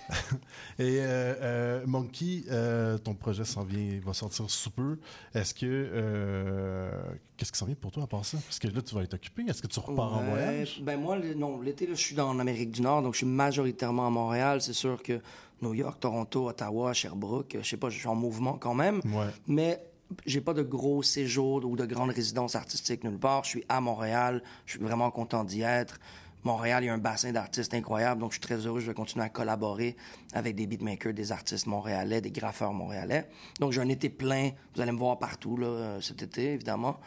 Et 0.80 0.98
euh, 1.00 1.36
euh, 1.42 1.84
Monkey, 1.86 2.44
euh, 2.50 2.98
ton 2.98 3.14
projet 3.14 3.46
s'en 3.46 3.64
vient, 3.64 4.00
va 4.04 4.14
sortir 4.14 4.50
sous 4.50 4.72
peu. 4.72 4.98
Est-ce 5.34 5.54
que 5.54 6.90
qu'est-ce 7.38 7.52
qui 7.52 7.58
s'en 7.58 7.66
vient 7.66 7.76
pour 7.76 7.92
toi 7.92 8.04
à 8.04 8.08
part 8.08 8.26
ça? 8.26 8.38
Parce 8.46 8.60
que 8.60 8.68
là, 8.68 8.82
tu 8.82 8.96
vas 8.96 9.02
être 9.04 9.14
occupé. 9.14 9.44
Est-ce 9.48 9.62
que 9.62 9.68
tu 9.68 9.80
repars 9.80 10.14
en 10.18 10.24
voyage? 10.24 10.82
Ben 10.84 11.00
moi, 11.00 11.18
le- 11.18 11.34
non, 11.34 11.62
l'été, 11.62 11.88
je 11.90 11.94
suis 11.96 12.20
en 12.20 12.40
Amérique 12.40 12.72
du 12.72 12.82
Nord, 12.82 13.02
donc 13.02 13.14
je 13.14 13.20
suis 13.20 13.26
majoritairement 13.28 14.08
à 14.08 14.10
Montréal. 14.10 14.62
C'est 14.62 14.74
sûr 14.74 15.02
que 15.02 15.22
New 15.62 15.74
York, 15.74 16.00
Toronto, 16.00 16.48
Ottawa, 16.50 16.94
Sherbrooke, 16.94 17.58
je 17.62 17.68
sais 17.68 17.78
pas, 17.78 17.90
je 17.90 17.98
suis 18.00 18.08
en 18.08 18.16
mouvement 18.16 18.54
quand 18.58 18.74
même. 18.74 18.98
Ouais. 19.06 19.28
Mais 19.48 19.84
j'ai 20.26 20.42
pas 20.42 20.54
de 20.54 20.62
gros 20.62 21.02
séjours 21.02 21.64
ou 21.66 21.76
de 21.76 21.86
grandes 21.86 22.12
résidences 22.12 22.56
artistiques 22.56 23.04
nulle 23.04 23.18
part. 23.18 23.44
Je 23.46 23.50
suis 23.50 23.64
à 23.70 23.80
Montréal. 23.82 24.44
Je 24.66 24.74
suis 24.74 24.82
vraiment 24.82 25.10
content 25.12 25.44
d'y 25.44 25.62
être. 25.62 26.00
Montréal, 26.44 26.84
il 26.84 26.88
y 26.88 26.90
a 26.90 26.94
un 26.94 26.98
bassin 26.98 27.32
d'artistes 27.32 27.74
incroyable, 27.74 28.20
donc 28.20 28.32
je 28.32 28.36
suis 28.36 28.42
très 28.42 28.58
heureux. 28.58 28.82
Je 28.82 28.88
vais 28.88 28.94
continuer 28.94 29.24
à 29.24 29.30
collaborer 29.30 29.96
avec 30.34 30.56
des 30.56 30.68
beatmakers, 30.68 31.14
des 31.14 31.32
artistes 31.32 31.68
montréalais, 31.68 32.20
des 32.20 32.32
graffeurs 32.32 32.74
montréalais. 32.74 33.30
Donc 33.60 33.72
j'ai 33.72 33.82
un 33.82 33.88
été 33.88 34.10
plein. 34.10 34.52
Vous 34.76 34.82
allez 34.82 34.92
me 34.92 34.98
voir 34.98 35.20
partout 35.20 35.58
euh, 35.62 36.02
cet 36.02 36.22
été, 36.22 36.54
évidemment. 36.54 36.98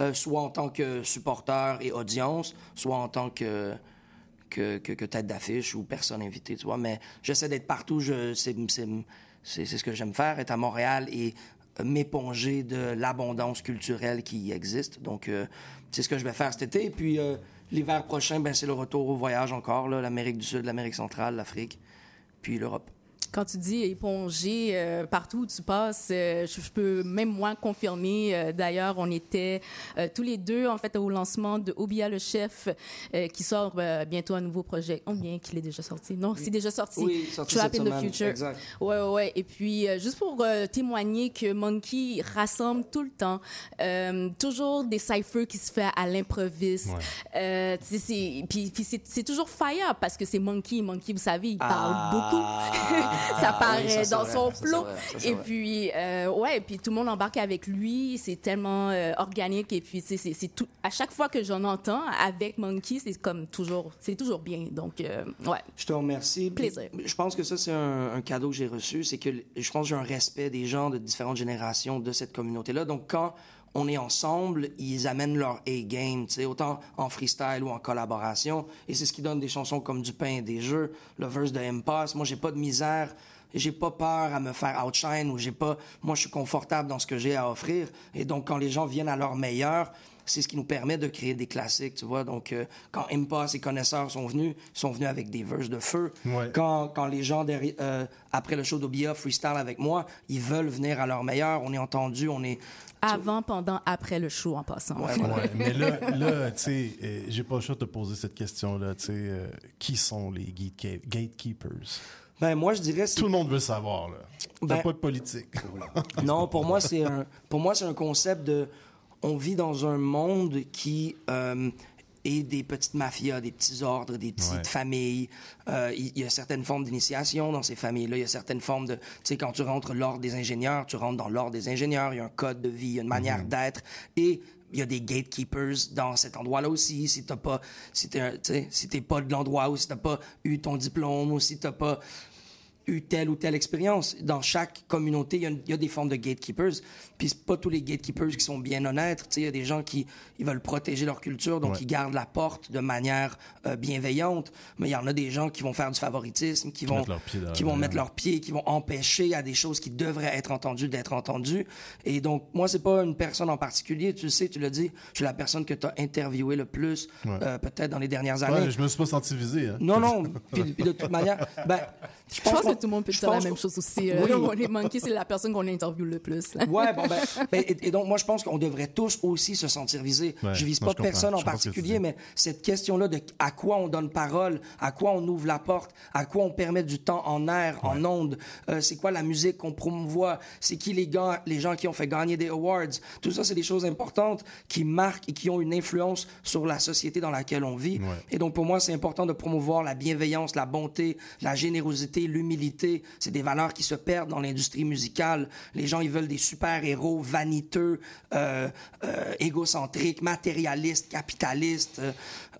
Euh, 0.00 0.12
soit 0.12 0.42
en 0.42 0.50
tant 0.50 0.68
que 0.68 1.02
supporter 1.02 1.78
et 1.80 1.92
audience, 1.92 2.54
soit 2.74 2.96
en 2.96 3.08
tant 3.08 3.30
que 3.30 3.74
tête 4.50 5.26
d'affiche 5.26 5.74
ou 5.74 5.84
personne 5.84 6.22
invitée, 6.22 6.56
tu 6.56 6.66
vois. 6.66 6.78
Mais 6.78 7.00
j'essaie 7.22 7.48
d'être 7.48 7.66
partout. 7.66 8.00
C'est, 9.44 9.64
ce 9.64 9.84
que 9.84 9.92
j'aime 9.92 10.14
faire, 10.14 10.38
être 10.38 10.50
à 10.50 10.56
Montréal 10.56 11.08
et 11.10 11.34
euh, 11.80 11.84
m'éponger 11.84 12.62
de 12.62 12.92
l'abondance 12.92 13.62
culturelle 13.62 14.22
qui 14.22 14.52
existe. 14.52 15.00
Donc, 15.00 15.30
c'est 15.90 16.02
ce 16.02 16.08
que 16.10 16.18
je 16.18 16.24
vais 16.24 16.34
faire 16.34 16.52
cet 16.52 16.62
été. 16.74 16.90
Puis, 16.90 17.18
l'hiver 17.72 18.04
prochain, 18.04 18.38
ben, 18.38 18.54
c'est 18.54 18.66
le 18.66 18.74
retour 18.74 19.08
au 19.08 19.16
voyage 19.16 19.52
encore, 19.52 19.88
l'Amérique 19.88 20.38
du 20.38 20.46
Sud, 20.46 20.64
l'Amérique 20.64 20.94
centrale, 20.94 21.34
l'Afrique, 21.34 21.78
puis 22.42 22.58
l'Europe. 22.58 22.90
Quand 23.32 23.46
tu 23.46 23.56
dis 23.56 23.82
éponger 23.84 24.72
euh, 24.74 25.06
partout 25.06 25.38
où 25.38 25.46
tu 25.46 25.62
passes, 25.62 26.08
euh, 26.10 26.46
je, 26.46 26.60
je 26.60 26.70
peux 26.70 27.02
même 27.02 27.30
moi 27.30 27.54
confirmer. 27.56 28.34
euh, 28.34 28.52
D'ailleurs, 28.52 28.96
on 28.98 29.10
était 29.10 29.62
euh, 29.96 30.06
tous 30.14 30.22
les 30.22 30.36
deux 30.36 30.66
en 30.68 30.76
fait 30.76 30.94
au 30.96 31.08
lancement 31.08 31.58
de 31.58 31.72
Obia 31.78 32.10
le 32.10 32.18
chef, 32.18 32.68
euh, 33.14 33.26
qui 33.28 33.42
sort 33.42 33.72
euh, 33.78 34.04
bientôt 34.04 34.34
un 34.34 34.42
nouveau 34.42 34.62
projet. 34.62 35.02
Oh 35.06 35.14
bien 35.14 35.38
qu'il 35.38 35.56
est 35.58 35.62
déjà 35.62 35.82
sorti. 35.82 36.14
Non, 36.14 36.34
c'est 36.36 36.50
déjà 36.50 36.70
sorti. 36.70 37.00
Oui, 37.00 37.26
sorti 37.32 37.54
Trap 37.56 37.74
in 37.74 37.78
the 37.78 37.86
semaine. 37.86 38.00
Future. 38.04 38.26
Exact. 38.28 38.58
Ouais, 38.80 38.98
ouais, 39.00 39.08
ouais. 39.12 39.32
Et 39.34 39.42
puis, 39.44 39.88
euh, 39.88 39.98
juste 39.98 40.18
pour 40.18 40.36
euh, 40.40 40.66
témoigner 40.66 41.30
que 41.30 41.52
Monkey 41.54 42.22
rassemble 42.34 42.84
tout 42.92 43.02
le 43.02 43.10
temps, 43.10 43.40
euh, 43.80 44.28
toujours 44.38 44.84
des 44.84 44.98
cyphers 44.98 45.46
qui 45.46 45.56
se 45.56 45.72
fait 45.72 45.88
à 45.96 46.06
l'improviste. 46.06 46.90
Euh, 47.34 47.76
tu 47.78 47.84
sais, 47.86 47.98
c'est- 47.98 48.44
puis, 48.48 48.70
puis 48.70 48.84
c'est, 48.84 49.00
c'est 49.04 49.22
toujours 49.22 49.48
fire 49.48 49.94
parce 50.00 50.18
que 50.18 50.26
c'est 50.26 50.38
Monkey. 50.38 50.82
Monkey, 50.82 51.14
vous 51.14 51.18
savez, 51.18 51.48
il 51.48 51.58
parle 51.58 52.10
beaucoup. 52.12 52.42
ça 53.40 53.50
oui, 53.52 53.56
paraît 53.58 53.88
ça, 53.88 54.04
c'est 54.04 54.10
dans 54.10 54.22
vrai. 54.24 54.32
son 54.32 54.52
c'est 55.18 55.28
Et 55.28 55.34
vrai. 55.34 55.42
puis, 55.44 55.90
euh, 55.94 56.28
ouais, 56.30 56.60
puis 56.60 56.78
tout 56.78 56.90
le 56.90 56.96
monde 56.96 57.08
embarque 57.08 57.36
avec 57.36 57.66
lui. 57.66 58.18
C'est 58.18 58.36
tellement 58.36 58.90
euh, 58.90 59.12
organique. 59.18 59.72
Et 59.72 59.80
puis, 59.80 60.02
tu 60.02 60.08
sais, 60.08 60.16
c'est, 60.16 60.32
c'est 60.34 60.48
tout. 60.54 60.66
À 60.82 60.90
chaque 60.90 61.12
fois 61.12 61.28
que 61.28 61.42
j'en 61.42 61.62
entends 61.64 62.02
avec 62.20 62.58
Monkey, 62.58 62.98
c'est 63.02 63.20
comme 63.20 63.46
toujours, 63.46 63.90
c'est 64.00 64.14
toujours 64.16 64.38
bien. 64.38 64.66
Donc, 64.70 65.00
euh, 65.00 65.24
ouais. 65.46 65.58
Je 65.76 65.86
te 65.86 65.92
remercie. 65.92 66.50
Plaisir. 66.50 66.88
Je 67.04 67.14
pense 67.14 67.34
que 67.36 67.42
ça, 67.42 67.56
c'est 67.56 67.72
un, 67.72 68.14
un 68.14 68.20
cadeau 68.20 68.50
que 68.50 68.56
j'ai 68.56 68.66
reçu. 68.66 69.04
C'est 69.04 69.18
que 69.18 69.30
je 69.56 69.70
pense 69.70 69.84
que 69.84 69.88
j'ai 69.90 70.00
un 70.00 70.02
respect 70.02 70.50
des 70.50 70.66
gens 70.66 70.90
de 70.90 70.98
différentes 70.98 71.36
générations 71.36 72.00
de 72.00 72.12
cette 72.12 72.32
communauté-là. 72.32 72.84
Donc, 72.84 73.04
quand 73.08 73.34
on 73.74 73.88
est 73.88 73.96
ensemble, 73.96 74.70
ils 74.78 75.08
amènent 75.08 75.36
leur 75.36 75.60
A-game, 75.66 76.26
tu 76.26 76.34
sais, 76.34 76.44
autant 76.44 76.80
en 76.96 77.08
freestyle 77.08 77.62
ou 77.62 77.70
en 77.70 77.78
collaboration. 77.78 78.66
Et 78.88 78.94
c'est 78.94 79.06
ce 79.06 79.12
qui 79.12 79.22
donne 79.22 79.40
des 79.40 79.48
chansons 79.48 79.80
comme 79.80 80.02
Du 80.02 80.12
pain 80.12 80.36
et 80.36 80.42
des 80.42 80.60
jeux, 80.60 80.92
le 81.18 81.26
verse 81.26 81.52
de 81.52 81.60
Impasse. 81.60 82.14
Moi, 82.14 82.24
j'ai 82.24 82.36
pas 82.36 82.50
de 82.50 82.58
misère. 82.58 83.14
J'ai 83.54 83.72
pas 83.72 83.90
peur 83.90 84.34
à 84.34 84.40
me 84.40 84.52
faire 84.52 84.82
outshine 84.86 85.30
ou 85.30 85.36
j'ai 85.36 85.52
pas. 85.52 85.76
Moi, 86.02 86.14
je 86.14 86.22
suis 86.22 86.30
confortable 86.30 86.88
dans 86.88 86.98
ce 86.98 87.06
que 87.06 87.18
j'ai 87.18 87.36
à 87.36 87.50
offrir. 87.50 87.88
Et 88.14 88.24
donc, 88.24 88.46
quand 88.46 88.56
les 88.56 88.70
gens 88.70 88.86
viennent 88.86 89.10
à 89.10 89.16
leur 89.16 89.36
meilleur, 89.36 89.92
c'est 90.24 90.40
ce 90.40 90.48
qui 90.48 90.56
nous 90.56 90.64
permet 90.64 90.96
de 90.96 91.08
créer 91.08 91.34
des 91.34 91.46
classiques, 91.46 91.96
tu 91.96 92.04
vois. 92.04 92.24
Donc, 92.24 92.52
euh, 92.52 92.64
quand 92.90 93.04
Impasse 93.12 93.54
et 93.54 93.60
Connaisseurs 93.60 94.10
sont 94.10 94.26
venus, 94.26 94.54
ils 94.56 94.78
sont 94.78 94.90
venus 94.90 95.08
avec 95.08 95.30
des 95.30 95.42
verses 95.42 95.68
de 95.68 95.80
feu. 95.80 96.12
Ouais. 96.24 96.50
Quand, 96.54 96.88
quand 96.88 97.06
les 97.06 97.22
gens, 97.22 97.44
euh, 97.48 98.06
après 98.32 98.56
le 98.56 98.62
show 98.62 98.78
d'Obia 98.78 99.14
freestyle 99.14 99.56
avec 99.56 99.78
moi, 99.78 100.06
ils 100.28 100.40
veulent 100.40 100.68
venir 100.68 101.00
à 101.00 101.06
leur 101.06 101.24
meilleur. 101.24 101.62
On 101.62 101.72
est 101.72 101.78
entendu, 101.78 102.28
on 102.28 102.42
est... 102.42 102.58
Avant, 103.02 103.42
pendant, 103.42 103.80
après 103.84 104.18
le 104.20 104.28
show, 104.28 104.56
en 104.56 104.62
passant. 104.62 104.96
Ouais. 105.00 105.12
Ouais, 105.20 105.50
mais 105.54 105.72
là, 105.72 106.10
là 106.10 106.50
tu 106.52 106.58
sais, 106.62 106.90
euh, 107.02 107.22
j'ai 107.28 107.42
pas 107.42 107.56
le 107.56 107.60
choix 107.60 107.74
de 107.74 107.80
te 107.80 107.84
poser 107.84 108.14
cette 108.14 108.34
question-là. 108.34 108.94
Tu 108.94 109.06
sais, 109.06 109.12
euh, 109.14 109.46
qui 109.78 109.96
sont 109.96 110.30
les 110.30 110.44
gate- 110.52 111.02
gatekeepers? 111.08 112.00
Ben, 112.40 112.54
moi, 112.54 112.74
je 112.74 112.80
dirais... 112.80 113.04
Tout 113.14 113.24
le 113.24 113.30
monde 113.30 113.48
veut 113.48 113.58
savoir, 113.60 114.08
là. 114.08 114.16
T'as 114.60 114.66
Ben- 114.66 114.82
pas 114.82 114.92
de 114.92 114.98
politique. 114.98 115.48
Non, 116.24 116.46
pour 116.48 116.64
moi, 116.64 116.80
c'est 116.80 117.04
un, 117.04 117.26
pour 117.48 117.60
moi, 117.60 117.74
c'est 117.74 117.84
un 117.84 117.94
concept 117.94 118.44
de. 118.44 118.68
On 119.22 119.36
vit 119.36 119.54
dans 119.54 119.86
un 119.86 119.98
monde 119.98 120.60
qui 120.72 121.14
euh, 121.30 121.70
est 122.24 122.42
des 122.42 122.62
petites 122.62 122.94
mafias, 122.94 123.40
des 123.40 123.52
petits 123.52 123.82
ordres, 123.82 124.16
des 124.16 124.32
petites 124.32 124.52
Ouais. 124.52 124.64
familles. 124.64 125.28
Euh, 125.68 125.92
Il 125.96 126.18
y, 126.18 126.24
a 126.24 126.30
certaines 126.30 126.64
formes 126.64 126.84
d'initiation 126.84 127.52
dans 127.52 127.62
ces 127.62 127.74
familles-là. 127.76 128.16
Il 128.16 128.20
y 128.20 128.24
a 128.24 128.28
certaines 128.28 128.60
formes 128.60 128.86
de. 128.86 128.94
Tu 128.94 129.00
sais, 129.24 129.36
quand 129.36 129.52
tu 129.52 129.62
rentres 129.62 129.92
l'ordre 129.94 130.20
des 130.20 130.34
ingénieurs, 130.34 130.86
tu 130.86 130.96
rentres 130.96 131.16
dans 131.16 131.28
l'ordre 131.28 131.52
des 131.52 131.68
ingénieurs. 131.68 132.12
Il 132.14 132.18
y 132.18 132.20
a 132.20 132.24
un 132.24 132.28
code 132.28 132.60
de 132.62 132.68
vie, 132.68 132.86
il 132.88 132.94
y 132.94 132.98
a 132.98 133.02
une 133.02 133.08
manière 133.08 133.44
d'être. 133.44 133.82
Et 134.16 134.40
il 134.72 134.78
y 134.78 134.82
a 134.82 134.86
des 134.86 135.00
gatekeepers 135.00 135.76
dans 135.92 136.16
cet 136.16 136.36
endroit-là 136.36 136.68
aussi. 136.70 137.06
Si 137.08 137.24
t'as 137.24 137.36
pas, 137.36 137.60
si 137.92 138.08
t'es, 138.08 138.40
si 138.70 138.88
t'es 138.88 139.00
pas 139.00 139.20
de 139.20 139.30
l'endroit 139.30 139.68
ou 139.68 139.76
si 139.76 139.88
t'as 139.88 139.96
pas 139.96 140.18
eu 140.44 140.58
ton 140.60 140.76
diplôme 140.76 141.32
ou 141.32 141.40
si 141.40 141.58
t'as 141.58 141.72
pas 141.72 142.00
eu 142.86 143.02
telle 143.02 143.28
ou 143.30 143.36
telle 143.36 143.54
expérience. 143.54 144.16
Dans 144.20 144.42
chaque 144.42 144.84
communauté, 144.88 145.38
y 145.38 145.44
il 145.44 145.60
y 145.68 145.72
a 145.72 145.76
des 145.76 145.88
formes 145.88 146.08
de 146.08 146.16
gatekeepers. 146.16 146.80
Puis 147.22 147.28
c'est 147.28 147.44
pas 147.46 147.56
tous 147.56 147.68
les 147.68 147.82
gatekeepers 147.82 148.30
qui 148.36 148.44
sont 148.44 148.58
bien 148.58 148.84
honnêtes. 148.84 149.28
Tu 149.28 149.34
sais, 149.34 149.40
il 149.42 149.44
y 149.44 149.46
a 149.46 149.52
des 149.52 149.64
gens 149.64 149.84
qui 149.84 150.08
ils 150.40 150.44
veulent 150.44 150.58
protéger 150.60 151.06
leur 151.06 151.20
culture, 151.20 151.60
donc 151.60 151.74
Ouais. 151.74 151.78
ils 151.82 151.86
gardent 151.86 152.14
la 152.14 152.26
porte 152.26 152.72
de 152.72 152.80
manière 152.80 153.38
euh, 153.64 153.76
bienveillante. 153.76 154.50
Mais 154.78 154.88
il 154.88 154.90
y 154.90 154.96
en 154.96 155.06
a 155.06 155.12
des 155.12 155.30
gens 155.30 155.48
qui 155.48 155.62
vont 155.62 155.72
faire 155.72 155.88
du 155.92 156.00
favoritisme, 156.00 156.72
qui 156.72 156.84
vont 156.84 156.96
Mettre 156.96 157.10
leurs 157.10 157.20
pieds 157.20 157.38
dans- 157.40 157.52
qui 157.52 157.62
vont 157.62 157.76
mettre 157.76 157.94
leurs 157.94 158.10
pieds, 158.10 158.40
qui 158.40 158.50
vont 158.50 158.64
empêcher 158.66 159.34
à 159.36 159.42
des 159.42 159.54
choses 159.54 159.78
qui 159.78 159.90
devraient 159.90 160.36
être 160.36 160.50
entendues 160.50 160.88
d'être 160.88 161.12
entendues. 161.12 161.64
Et 162.04 162.20
donc 162.20 162.42
moi 162.54 162.66
c'est 162.66 162.82
pas 162.82 163.04
une 163.04 163.14
personne 163.14 163.50
en 163.50 163.56
particulier. 163.56 164.12
Tu 164.14 164.24
le 164.24 164.30
sais, 164.30 164.48
tu 164.48 164.58
l'as 164.58 164.68
dit. 164.70 164.90
Je 165.12 165.18
suis 165.18 165.24
la 165.24 165.32
personne 165.32 165.64
que 165.64 165.74
tu 165.74 165.86
as 165.86 165.94
interviewé 165.98 166.56
le 166.56 166.64
plus, 166.64 167.06
Ouais. 167.24 167.38
euh, 167.40 167.58
peut-être 167.58 167.92
dans 167.92 168.00
les 168.00 168.08
dernières 168.08 168.42
années. 168.42 168.66
Ouais, 168.66 168.70
je 168.72 168.82
me 168.82 168.88
suis 168.88 168.98
pas 168.98 169.06
senti 169.06 169.36
visé. 169.36 169.68
Hein. 169.68 169.76
Non, 169.78 170.00
non. 170.00 170.24
Puis, 170.52 170.64
puis 170.72 170.82
de 170.84 170.90
toute 170.90 171.10
manière, 171.10 171.46
ben, 171.68 171.78
je 172.28 172.34
Je 172.36 172.40
pense, 172.40 172.62
que 172.62 172.72
tout 172.72 172.78
le 172.82 172.88
monde 172.88 173.04
peut 173.04 173.12
dire 173.12 173.30
la 173.30 173.38
même 173.40 173.56
chose 173.56 173.78
aussi. 173.78 174.10
euh, 174.10 174.24
Oui. 174.24 174.32
on 174.34 174.52
est 174.52 174.66
manqué, 174.66 174.98
c'est 174.98 175.10
la 175.10 175.24
personne 175.24 175.52
qu'on 175.52 175.68
interviewe 175.68 176.04
le 176.06 176.18
plus. 176.18 176.54
là. 176.54 176.64
Ouais, 176.64 176.92
bon, 176.94 177.06
ben, 177.12 177.46
ben, 177.50 177.64
et, 177.66 177.88
et 177.88 177.90
donc, 177.90 178.06
moi, 178.06 178.18
je 178.18 178.24
pense 178.24 178.42
qu'on 178.42 178.58
devrait 178.58 178.88
tous 178.88 179.18
aussi 179.22 179.56
se 179.56 179.68
sentir 179.68 180.02
visés. 180.02 180.34
Ouais, 180.42 180.54
je 180.54 180.64
vise 180.64 180.80
pas 180.80 180.92
je 180.96 181.02
personne 181.02 181.34
en 181.34 181.42
particulier, 181.42 181.98
mais 181.98 182.16
cette 182.34 182.62
question-là 182.62 183.08
de 183.08 183.20
à 183.38 183.50
quoi 183.50 183.78
on 183.78 183.88
donne 183.88 184.10
parole, 184.10 184.60
à 184.80 184.92
quoi 184.92 185.12
on 185.12 185.26
ouvre 185.28 185.46
la 185.46 185.58
porte, 185.58 185.92
à 186.14 186.24
quoi 186.24 186.44
on 186.44 186.50
permet 186.50 186.82
du 186.82 186.98
temps 186.98 187.22
en 187.26 187.48
air, 187.48 187.78
en 187.82 188.04
ondes, 188.04 188.38
euh, 188.68 188.80
c'est 188.80 188.96
quoi 188.96 189.10
la 189.10 189.22
musique 189.22 189.58
qu'on 189.58 189.72
promouvoit, 189.72 190.38
c'est 190.60 190.76
qui 190.76 190.92
les, 190.92 191.06
gars, 191.06 191.42
les 191.46 191.60
gens 191.60 191.76
qui 191.76 191.88
ont 191.88 191.92
fait 191.92 192.08
gagner 192.08 192.36
des 192.36 192.48
awards. 192.48 193.00
Tout 193.20 193.30
ça, 193.30 193.44
c'est 193.44 193.54
des 193.54 193.62
choses 193.62 193.84
importantes 193.84 194.44
qui 194.68 194.84
marquent 194.84 195.28
et 195.28 195.32
qui 195.32 195.50
ont 195.50 195.60
une 195.60 195.74
influence 195.74 196.28
sur 196.42 196.66
la 196.66 196.78
société 196.78 197.20
dans 197.20 197.30
laquelle 197.30 197.64
on 197.64 197.76
vit. 197.76 198.00
Et 198.30 198.38
donc, 198.38 198.54
pour 198.54 198.64
moi, 198.64 198.80
c'est 198.80 198.92
important 198.92 199.26
de 199.26 199.32
promouvoir 199.32 199.82
la 199.82 199.94
bienveillance, 199.94 200.54
la 200.54 200.66
bonté, 200.66 201.16
la 201.40 201.54
générosité, 201.54 202.26
l'humilité. 202.26 203.02
C'est 203.18 203.30
des 203.30 203.42
valeurs 203.42 203.72
qui 203.72 203.82
se 203.82 203.94
perdent 203.94 204.30
dans 204.30 204.40
l'industrie 204.40 204.84
musicale. 204.84 205.48
Les 205.74 205.86
gens, 205.86 206.00
ils 206.00 206.10
veulent 206.10 206.28
des 206.28 206.38
super-héros 206.38 207.01
vaniteux, 207.20 208.00
euh, 208.34 208.68
euh, 209.04 209.34
égocentriques, 209.40 210.22
matérialistes, 210.22 211.08
capitalistes. 211.08 212.00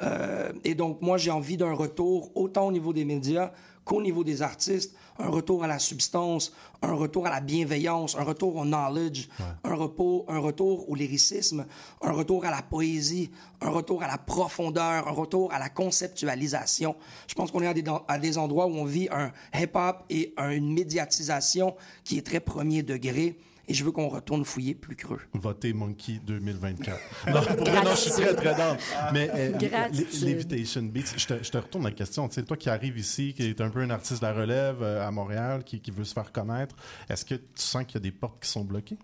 euh, 0.02 0.52
et 0.64 0.74
donc, 0.74 1.00
moi, 1.02 1.18
j'ai 1.18 1.30
envie 1.30 1.56
d'un 1.56 1.72
retour, 1.74 2.30
autant 2.34 2.66
au 2.66 2.72
niveau 2.72 2.92
des 2.92 3.04
médias 3.04 3.52
qu'au 3.84 4.00
niveau 4.00 4.22
des 4.24 4.42
artistes, 4.42 4.94
un 5.18 5.28
retour 5.28 5.64
à 5.64 5.66
la 5.66 5.78
substance, 5.80 6.52
un 6.82 6.92
retour 6.94 7.26
à 7.26 7.30
la 7.30 7.40
bienveillance, 7.40 8.16
un 8.16 8.22
retour 8.22 8.54
au 8.56 8.64
knowledge, 8.64 9.28
un, 9.64 9.74
repos, 9.74 10.24
un 10.28 10.38
retour 10.38 10.88
au 10.88 10.94
lyricisme, 10.94 11.66
un 12.00 12.12
retour 12.12 12.44
à 12.44 12.50
la 12.50 12.62
poésie, 12.62 13.30
un 13.60 13.70
retour 13.70 14.02
à 14.04 14.06
la 14.06 14.18
profondeur, 14.18 15.08
un 15.08 15.10
retour 15.10 15.52
à 15.52 15.58
la 15.58 15.68
conceptualisation. 15.68 16.94
Je 17.26 17.34
pense 17.34 17.50
qu'on 17.50 17.60
est 17.62 17.66
à 17.66 17.74
des, 17.74 17.84
à 18.08 18.18
des 18.18 18.38
endroits 18.38 18.66
où 18.66 18.74
on 18.74 18.84
vit 18.84 19.08
un 19.10 19.32
hip-hop 19.54 20.04
et 20.10 20.32
un- 20.36 20.50
une 20.50 20.72
médiatisation 20.72 21.74
qui 22.04 22.18
est 22.18 22.22
très 22.26 22.40
premier 22.40 22.82
degré. 22.82 23.36
Et 23.72 23.74
je 23.74 23.84
veux 23.84 23.90
qu'on 23.90 24.08
retourne 24.10 24.44
fouiller 24.44 24.74
plus 24.74 24.96
creux. 24.96 25.20
Votez 25.32 25.72
Monkey 25.72 26.20
2024. 26.26 26.98
non, 27.32 27.40
pour 27.56 27.66
non, 27.66 27.90
je 27.92 27.96
suis 27.96 28.10
très, 28.10 28.34
très 28.34 28.54
dans. 28.54 28.76
Mais 29.14 29.30
euh, 29.34 29.58
Levitation 30.20 30.82
Beats, 30.82 31.14
je 31.16 31.26
te, 31.26 31.42
je 31.42 31.50
te 31.50 31.56
retourne 31.56 31.84
la 31.84 31.92
question. 31.92 32.28
Tu 32.28 32.34
sais, 32.34 32.42
toi 32.42 32.58
qui 32.58 32.68
arrives 32.68 32.98
ici, 32.98 33.32
qui 33.34 33.44
est 33.44 33.60
un 33.62 33.70
peu 33.70 33.80
un 33.80 33.88
artiste 33.88 34.20
de 34.20 34.26
la 34.26 34.34
relève 34.34 34.82
euh, 34.82 35.06
à 35.08 35.10
Montréal, 35.10 35.64
qui, 35.64 35.80
qui 35.80 35.90
veut 35.90 36.04
se 36.04 36.12
faire 36.12 36.30
connaître, 36.32 36.76
est-ce 37.08 37.24
que 37.24 37.36
tu 37.36 37.42
sens 37.54 37.84
qu'il 37.86 37.94
y 37.94 37.96
a 37.96 38.00
des 38.00 38.12
portes 38.12 38.42
qui 38.42 38.48
sont 38.50 38.62
bloquées? 38.64 38.98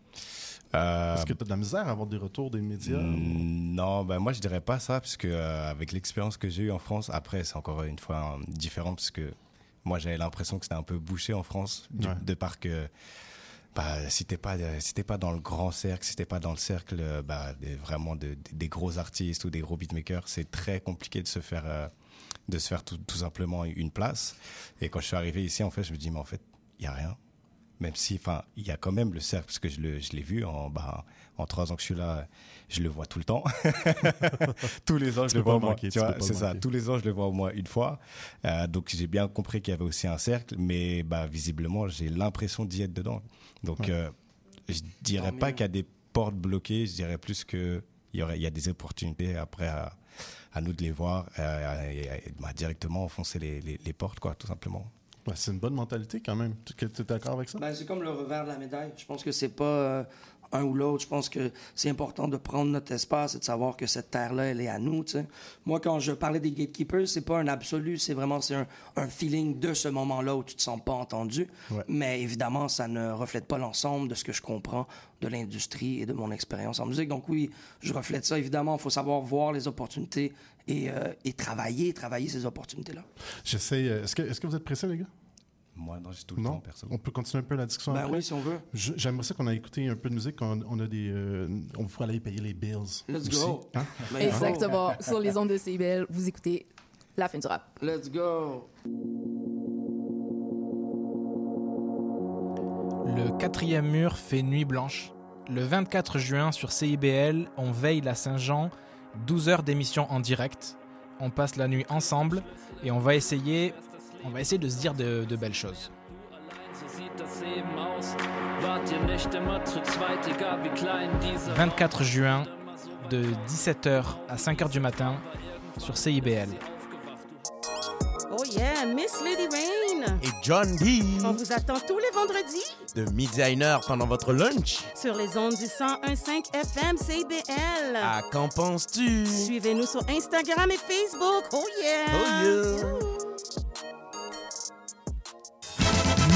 Est-ce 0.75 1.25
que 1.25 1.33
tu 1.33 1.43
as 1.43 1.45
de 1.47 1.49
la 1.51 1.57
misère 1.57 1.89
à 1.89 1.93
avoir 1.93 2.07
des 2.07 2.19
retours 2.19 2.51
des 2.51 2.61
médias? 2.61 2.99
Mm, 2.99 3.75
Non, 3.75 4.05
ben 4.05 4.19
moi 4.19 4.35
je 4.35 4.41
dirais 4.41 4.61
pas 4.61 4.79
ça, 4.79 5.01
parce 5.01 5.17
que 5.17 5.29
euh, 5.29 5.71
avec 5.71 5.93
l'expérience 5.93 6.37
que 6.37 6.51
j'ai 6.51 6.65
eue 6.65 6.71
en 6.71 6.79
France, 6.79 7.09
après 7.11 7.43
c'est 7.45 7.57
encore 7.57 7.85
une 7.85 7.99
fois 7.99 8.37
euh, 8.39 8.45
différent, 8.49 8.95
parce 8.95 9.11
que 9.11 9.33
moi 9.87 9.99
j'avais 9.99 10.19
l'impression 10.19 10.59
que 10.59 10.67
c'était 10.67 10.75
un 10.75 10.83
peu 10.83 10.99
bouché 10.99 11.33
en 11.33 11.43
France, 11.43 11.89
du- 11.91 12.07
Ouais. 12.07 12.15
de 12.23 12.35
par 12.35 12.61
que 12.61 12.87
bah, 13.75 14.09
si 14.11 14.25
t'es 14.25 14.37
pas, 14.37 14.57
euh, 14.57 14.77
si 14.81 14.93
t'es 14.95 15.05
pas 15.05 15.19
dans 15.19 15.31
le 15.33 15.41
grand 15.41 15.71
cercle, 15.71 16.05
si 16.05 16.17
t'es 16.17 16.25
pas 16.27 16.41
dans 16.41 16.51
le 16.51 16.57
cercle 16.57 16.97
euh, 16.99 17.23
bah, 17.23 17.55
des- 17.61 17.77
vraiment 17.77 18.17
de- 18.17 18.29
de- 18.35 18.37
des 18.53 18.69
gros 18.69 18.99
artistes 18.99 19.45
ou 19.45 19.51
des 19.51 19.61
gros 19.61 19.77
beatmakers, 19.77 20.27
c'est 20.29 20.51
très 20.51 20.81
compliqué 20.81 21.23
de 21.23 21.29
se 21.29 21.41
faire, 21.41 21.63
euh, 21.67 21.89
de 22.49 22.59
se 22.59 22.69
faire 22.69 22.83
tout, 22.83 22.99
tout 22.99 23.19
simplement 23.19 23.65
une 23.65 23.91
place. 23.91 24.35
Et 24.81 24.89
quand 24.89 25.01
je 25.01 25.07
suis 25.07 25.17
arrivé 25.17 25.45
ici, 25.45 25.63
en 25.63 25.71
fait, 25.71 25.83
je 25.85 25.93
me 25.93 25.97
dis, 25.99 26.11
mais 26.11 26.19
en 26.19 26.25
fait, 26.25 26.41
il 26.81 26.85
y 26.85 26.89
a 26.89 26.93
rien 26.93 27.17
même 27.81 27.95
si, 27.95 28.17
enfin, 28.17 28.43
il 28.57 28.67
y 28.67 28.73
a 28.73 28.77
quand 28.77 28.91
même 28.91 29.15
le 29.15 29.21
cercle, 29.21 29.47
parce 29.47 29.61
que 29.61 29.69
je, 29.69 29.81
le, 29.81 30.01
je 30.01 30.11
l'ai 30.11 30.23
vu 30.23 30.45
en, 30.45 30.69
bah, 30.69 31.05
en 31.37 31.47
trois 31.47 31.71
ans 31.71 31.77
que 31.77 31.81
je 31.81 31.85
suis 31.87 31.95
là, 31.95 32.27
je 32.69 32.83
le 32.83 32.89
vois 32.89 33.07
tout 33.07 33.21
le 33.21 33.25
temps. 33.25 33.45
tous 34.85 34.97
les 34.97 35.17
ans, 35.19 35.29
je 35.29 35.35
le 35.37 35.43
vois 35.43 35.55
au 35.55 35.61
moins. 35.61 35.77
c'est 36.21 36.35
ça. 36.35 36.55
Tous 36.61 36.71
les 36.71 36.91
ans, 36.91 36.99
je 36.99 37.05
le 37.05 37.13
vois 37.13 37.27
au 37.27 37.33
moins 37.33 37.51
une 37.53 37.69
fois. 37.69 38.01
Euh, 38.45 38.67
donc, 38.67 38.89
j'ai 38.93 39.07
bien 39.07 39.29
compris 39.29 39.63
qu'il 39.63 39.71
y 39.71 39.75
avait 39.75 39.85
aussi 39.85 40.09
un 40.09 40.19
cercle, 40.19 40.57
mais 40.59 41.05
bah, 41.05 41.27
visiblement, 41.29 41.87
j'ai 41.87 42.09
l'impression 42.09 42.65
d'y 42.65 42.83
être 42.83 42.93
dedans. 42.93 43.23
Donc, 43.63 43.81
Ouais. 43.81 43.91
euh, 43.91 44.11
je 44.69 44.81
dirais 45.03 45.33
pas 45.33 45.53
qu'il 45.53 45.63
y 45.63 45.65
a 45.65 45.69
des 45.69 45.87
portes 46.13 46.35
bloquées, 46.35 46.87
je 46.87 46.95
dirais 46.95 47.19
plus 47.19 47.45
que 47.45 47.83
il 48.15 48.21
y 48.21 48.23
aurait, 48.23 48.39
il 48.39 48.43
y 48.43 48.47
a 48.47 48.51
des 48.51 48.69
opportunités 48.69 49.37
après 49.37 49.69
à, 49.69 49.93
à 50.53 50.61
nous 50.61 50.73
de 50.73 50.83
les 50.83 50.91
voir 50.91 51.27
et, 51.39 52.01
et, 52.07 52.33
bah, 52.41 52.53
directement 52.55 53.05
enfoncer 53.05 53.39
les, 53.39 53.61
les, 53.61 53.79
les 53.85 53.93
portes, 53.93 54.19
quoi, 54.19 54.35
tout 54.35 54.47
simplement. 54.47 54.91
Ouais, 55.27 55.35
c'est 55.37 55.51
une 55.51 55.59
bonne 55.59 55.75
mentalité 55.75 56.21
quand 56.23 56.37
même. 56.37 56.55
Tu 56.65 56.85
es 56.87 57.05
d'accord 57.05 57.35
avec 57.35 57.51
ça? 57.51 57.59
Ben, 57.59 57.75
c'est 57.75 57.85
comme 57.85 58.03
le 58.03 58.11
revers 58.11 58.45
de 58.45 58.49
la 58.49 58.57
médaille. 58.57 58.93
Je 58.97 59.05
pense 59.05 59.23
que 59.23 59.31
c'est 59.33 59.51
pas. 59.51 59.65
euh, 59.65 60.05
un 60.53 60.63
ou 60.65 60.75
l'autre. 60.75 61.03
Je 61.03 61.09
pense 61.09 61.29
que 61.29 61.51
c'est 61.75 61.91
important 61.91 62.29
de 62.29 62.37
prendre 62.37 62.71
notre 62.71 62.93
espace 62.93 63.35
et 63.35 63.39
de 63.39 63.45
savoir 63.45 63.77
que 63.77 63.87
cette 63.87 64.11
terre-là, 64.11 64.45
elle 64.45 64.61
est 64.61 64.69
à 64.69 64.79
nous. 64.79 65.05
Moi, 65.67 65.81
quand 65.81 65.99
je 66.01 66.13
parlais 66.13 66.41
des 66.41 66.53
gatekeepers, 66.53 67.07
c'est 67.09 67.21
pas 67.25 67.39
un 67.39 67.49
absolu, 67.49 67.99
c'est 67.99 68.15
vraiment 68.15 68.41
c'est 68.41 68.55
un, 68.55 68.67
un 68.97 69.09
feeling 69.09 69.59
de 69.59 69.75
ce 69.75 69.89
moment-là 69.89 70.37
où 70.37 70.43
tu 70.43 70.55
te 70.55 70.63
sens 70.63 70.81
pas 70.85 70.93
entendu. 70.93 71.47
Ouais. 71.71 71.85
Mais 71.89 72.21
évidemment, 72.23 72.69
ça 72.69 72.89
ne 72.89 73.11
reflète 73.13 73.47
pas 73.47 73.59
l'ensemble 73.59 74.09
de 74.09 74.15
ce 74.15 74.25
que 74.25 74.33
je 74.33 74.43
comprends 74.43 74.87
de 75.21 75.29
l'industrie 75.29 76.01
et 76.01 76.07
de 76.07 76.13
mon 76.13 76.31
expérience 76.31 76.81
en 76.81 76.87
musique. 76.87 77.09
Donc 77.09 77.29
oui, 77.29 77.51
je 77.81 77.93
reflète 77.93 78.25
ça. 78.25 78.39
Évidemment, 78.39 78.77
il 78.77 78.81
faut 78.81 78.91
savoir 78.91 79.21
voir 79.21 79.53
les 79.53 79.67
opportunités 79.69 80.33
et, 80.67 80.91
euh, 80.91 81.13
et 81.25 81.33
travailler, 81.33 81.93
travailler 81.93 82.29
ces 82.29 82.47
opportunités-là. 82.47 83.03
J'essaie. 83.45 83.89
euh, 83.89 84.05
Est-ce 84.05 84.15
que, 84.15 84.23
est-ce 84.23 84.41
que 84.41 84.47
vous 84.47 84.55
êtes 84.57 84.65
pressés, 84.65 84.87
les 84.87 84.99
gars? 84.99 85.07
Moi, 85.81 86.01
non, 86.01 86.11
j'ai 86.11 86.25
tout 86.25 86.35
le 86.37 86.43
Non? 86.43 86.55
temps, 86.55 86.61
perso. 86.61 86.87
On 86.91 86.99
peut 86.99 87.13
continuer 87.13 87.43
un 87.45 87.47
peu 87.47 87.55
la 87.55 87.65
discussion 87.65 87.93
Ben 87.93 88.01
après? 88.01 88.17
oui, 88.17 88.23
si 88.23 88.33
on 88.33 88.41
veut. 88.41 88.59
Je- 88.75 88.93
J'aimerais 88.97 89.23
ça 89.23 89.33
qu'on 89.35 89.47
a 89.47 89.55
écouté 89.55 89.87
un 89.89 89.95
peu 89.95 90.09
de 90.09 90.15
musique. 90.15 90.37
On, 90.43 90.61
on 90.69 90.81
a 90.81 90.87
des, 90.89 91.09
euh, 91.11 91.47
on 91.79 91.85
pourrait 91.85 92.09
aller 92.09 92.19
payer 92.21 92.41
les 92.41 92.53
bills. 92.53 93.05
Let's 93.09 93.29
aussi. 93.29 93.41
go. 93.41 93.61
Hein? 93.77 93.85
Exactement. 94.19 94.93
Sur 95.01 95.21
les 95.21 95.37
ondes 95.37 95.49
de 95.51 95.57
CIBL, 95.57 96.07
vous 96.11 96.27
écoutez 96.29 96.67
La 97.17 97.29
fin 97.29 97.39
du 97.39 97.47
rap. 97.47 97.79
Let's 97.81 98.11
go. 98.11 98.69
Le 103.07 103.37
quatrième 103.39 103.87
mur 103.89 104.17
fait 104.17 104.43
nuit 104.43 104.65
blanche. 104.65 105.13
Le 105.51 105.63
24 105.63 106.19
juin 106.19 106.53
sur 106.53 106.73
CIBL, 106.73 107.49
on 107.57 107.71
veille 107.73 108.01
la 108.03 108.15
Saint-Jean, 108.15 108.71
12 109.27 109.49
heures 109.49 109.63
d'émission 109.63 110.07
en 110.11 110.21
direct. 110.21 110.77
On 111.21 111.31
passe 111.31 111.57
la 111.57 111.67
nuit 111.69 111.85
ensemble 111.89 112.43
et 112.85 112.91
on 112.91 112.99
va 113.01 113.15
essayer, 113.15 113.73
on 114.25 114.31
va 114.31 114.41
essayer 114.41 114.59
de 114.59 114.69
se 114.69 114.79
dire 114.81 114.95
de, 114.95 115.25
de 115.25 115.37
belles 115.37 115.55
choses. 115.55 115.91
sieht 116.97 117.13
das 117.19 117.41
Leben 117.41 117.79
aus. 117.79 118.15
Wart 118.63 118.91
ihr 118.91 119.01
nicht 119.01 119.33
immer 119.35 119.65
zu 119.65 119.81
zweit, 119.83 120.27
egal 120.27 120.63
wie 120.65 120.71
klein 120.71 121.11
dieser 121.21 121.55
24 121.55 122.07
juin, 122.15 122.47
de 123.11 123.25
17h 123.49 124.05
à 124.29 124.37
5h 124.37 124.71
du 124.71 124.81
matin, 124.81 125.15
sur 125.79 125.97
CIBL. 125.97 126.49
Oh 128.31 128.45
yeah, 128.45 128.85
Miss 128.85 129.21
Lady 129.23 129.49
Rain. 129.51 130.19
Et 130.23 130.29
John 130.43 130.77
B. 130.77 131.03
On 131.25 131.33
vous 131.33 131.51
attend 131.53 131.79
tous 131.87 131.99
les 131.99 132.11
vendredis 132.13 132.65
De 132.95 133.11
midi 133.13 133.41
à 133.43 133.49
une 133.49 133.63
heure 133.63 133.81
pendant 133.87 134.07
votre 134.07 134.33
lunch. 134.33 134.81
sur 134.95 135.15
les 135.15 135.37
ondes 135.37 135.55
du 135.57 135.65
101.5 135.65 136.55
FM 136.55 136.97
CBL. 136.99 137.97
À 137.97 138.21
qu'en 138.31 138.49
penses-tu? 138.49 139.27
Suivez-nous 139.27 139.87
sur 139.87 140.03
Instagram 140.11 140.71
et 140.71 140.77
Facebook. 140.77 141.45
Oh 141.53 141.65
yeah. 141.83 142.05
Oh 142.13 142.45
yeah. 142.45 142.99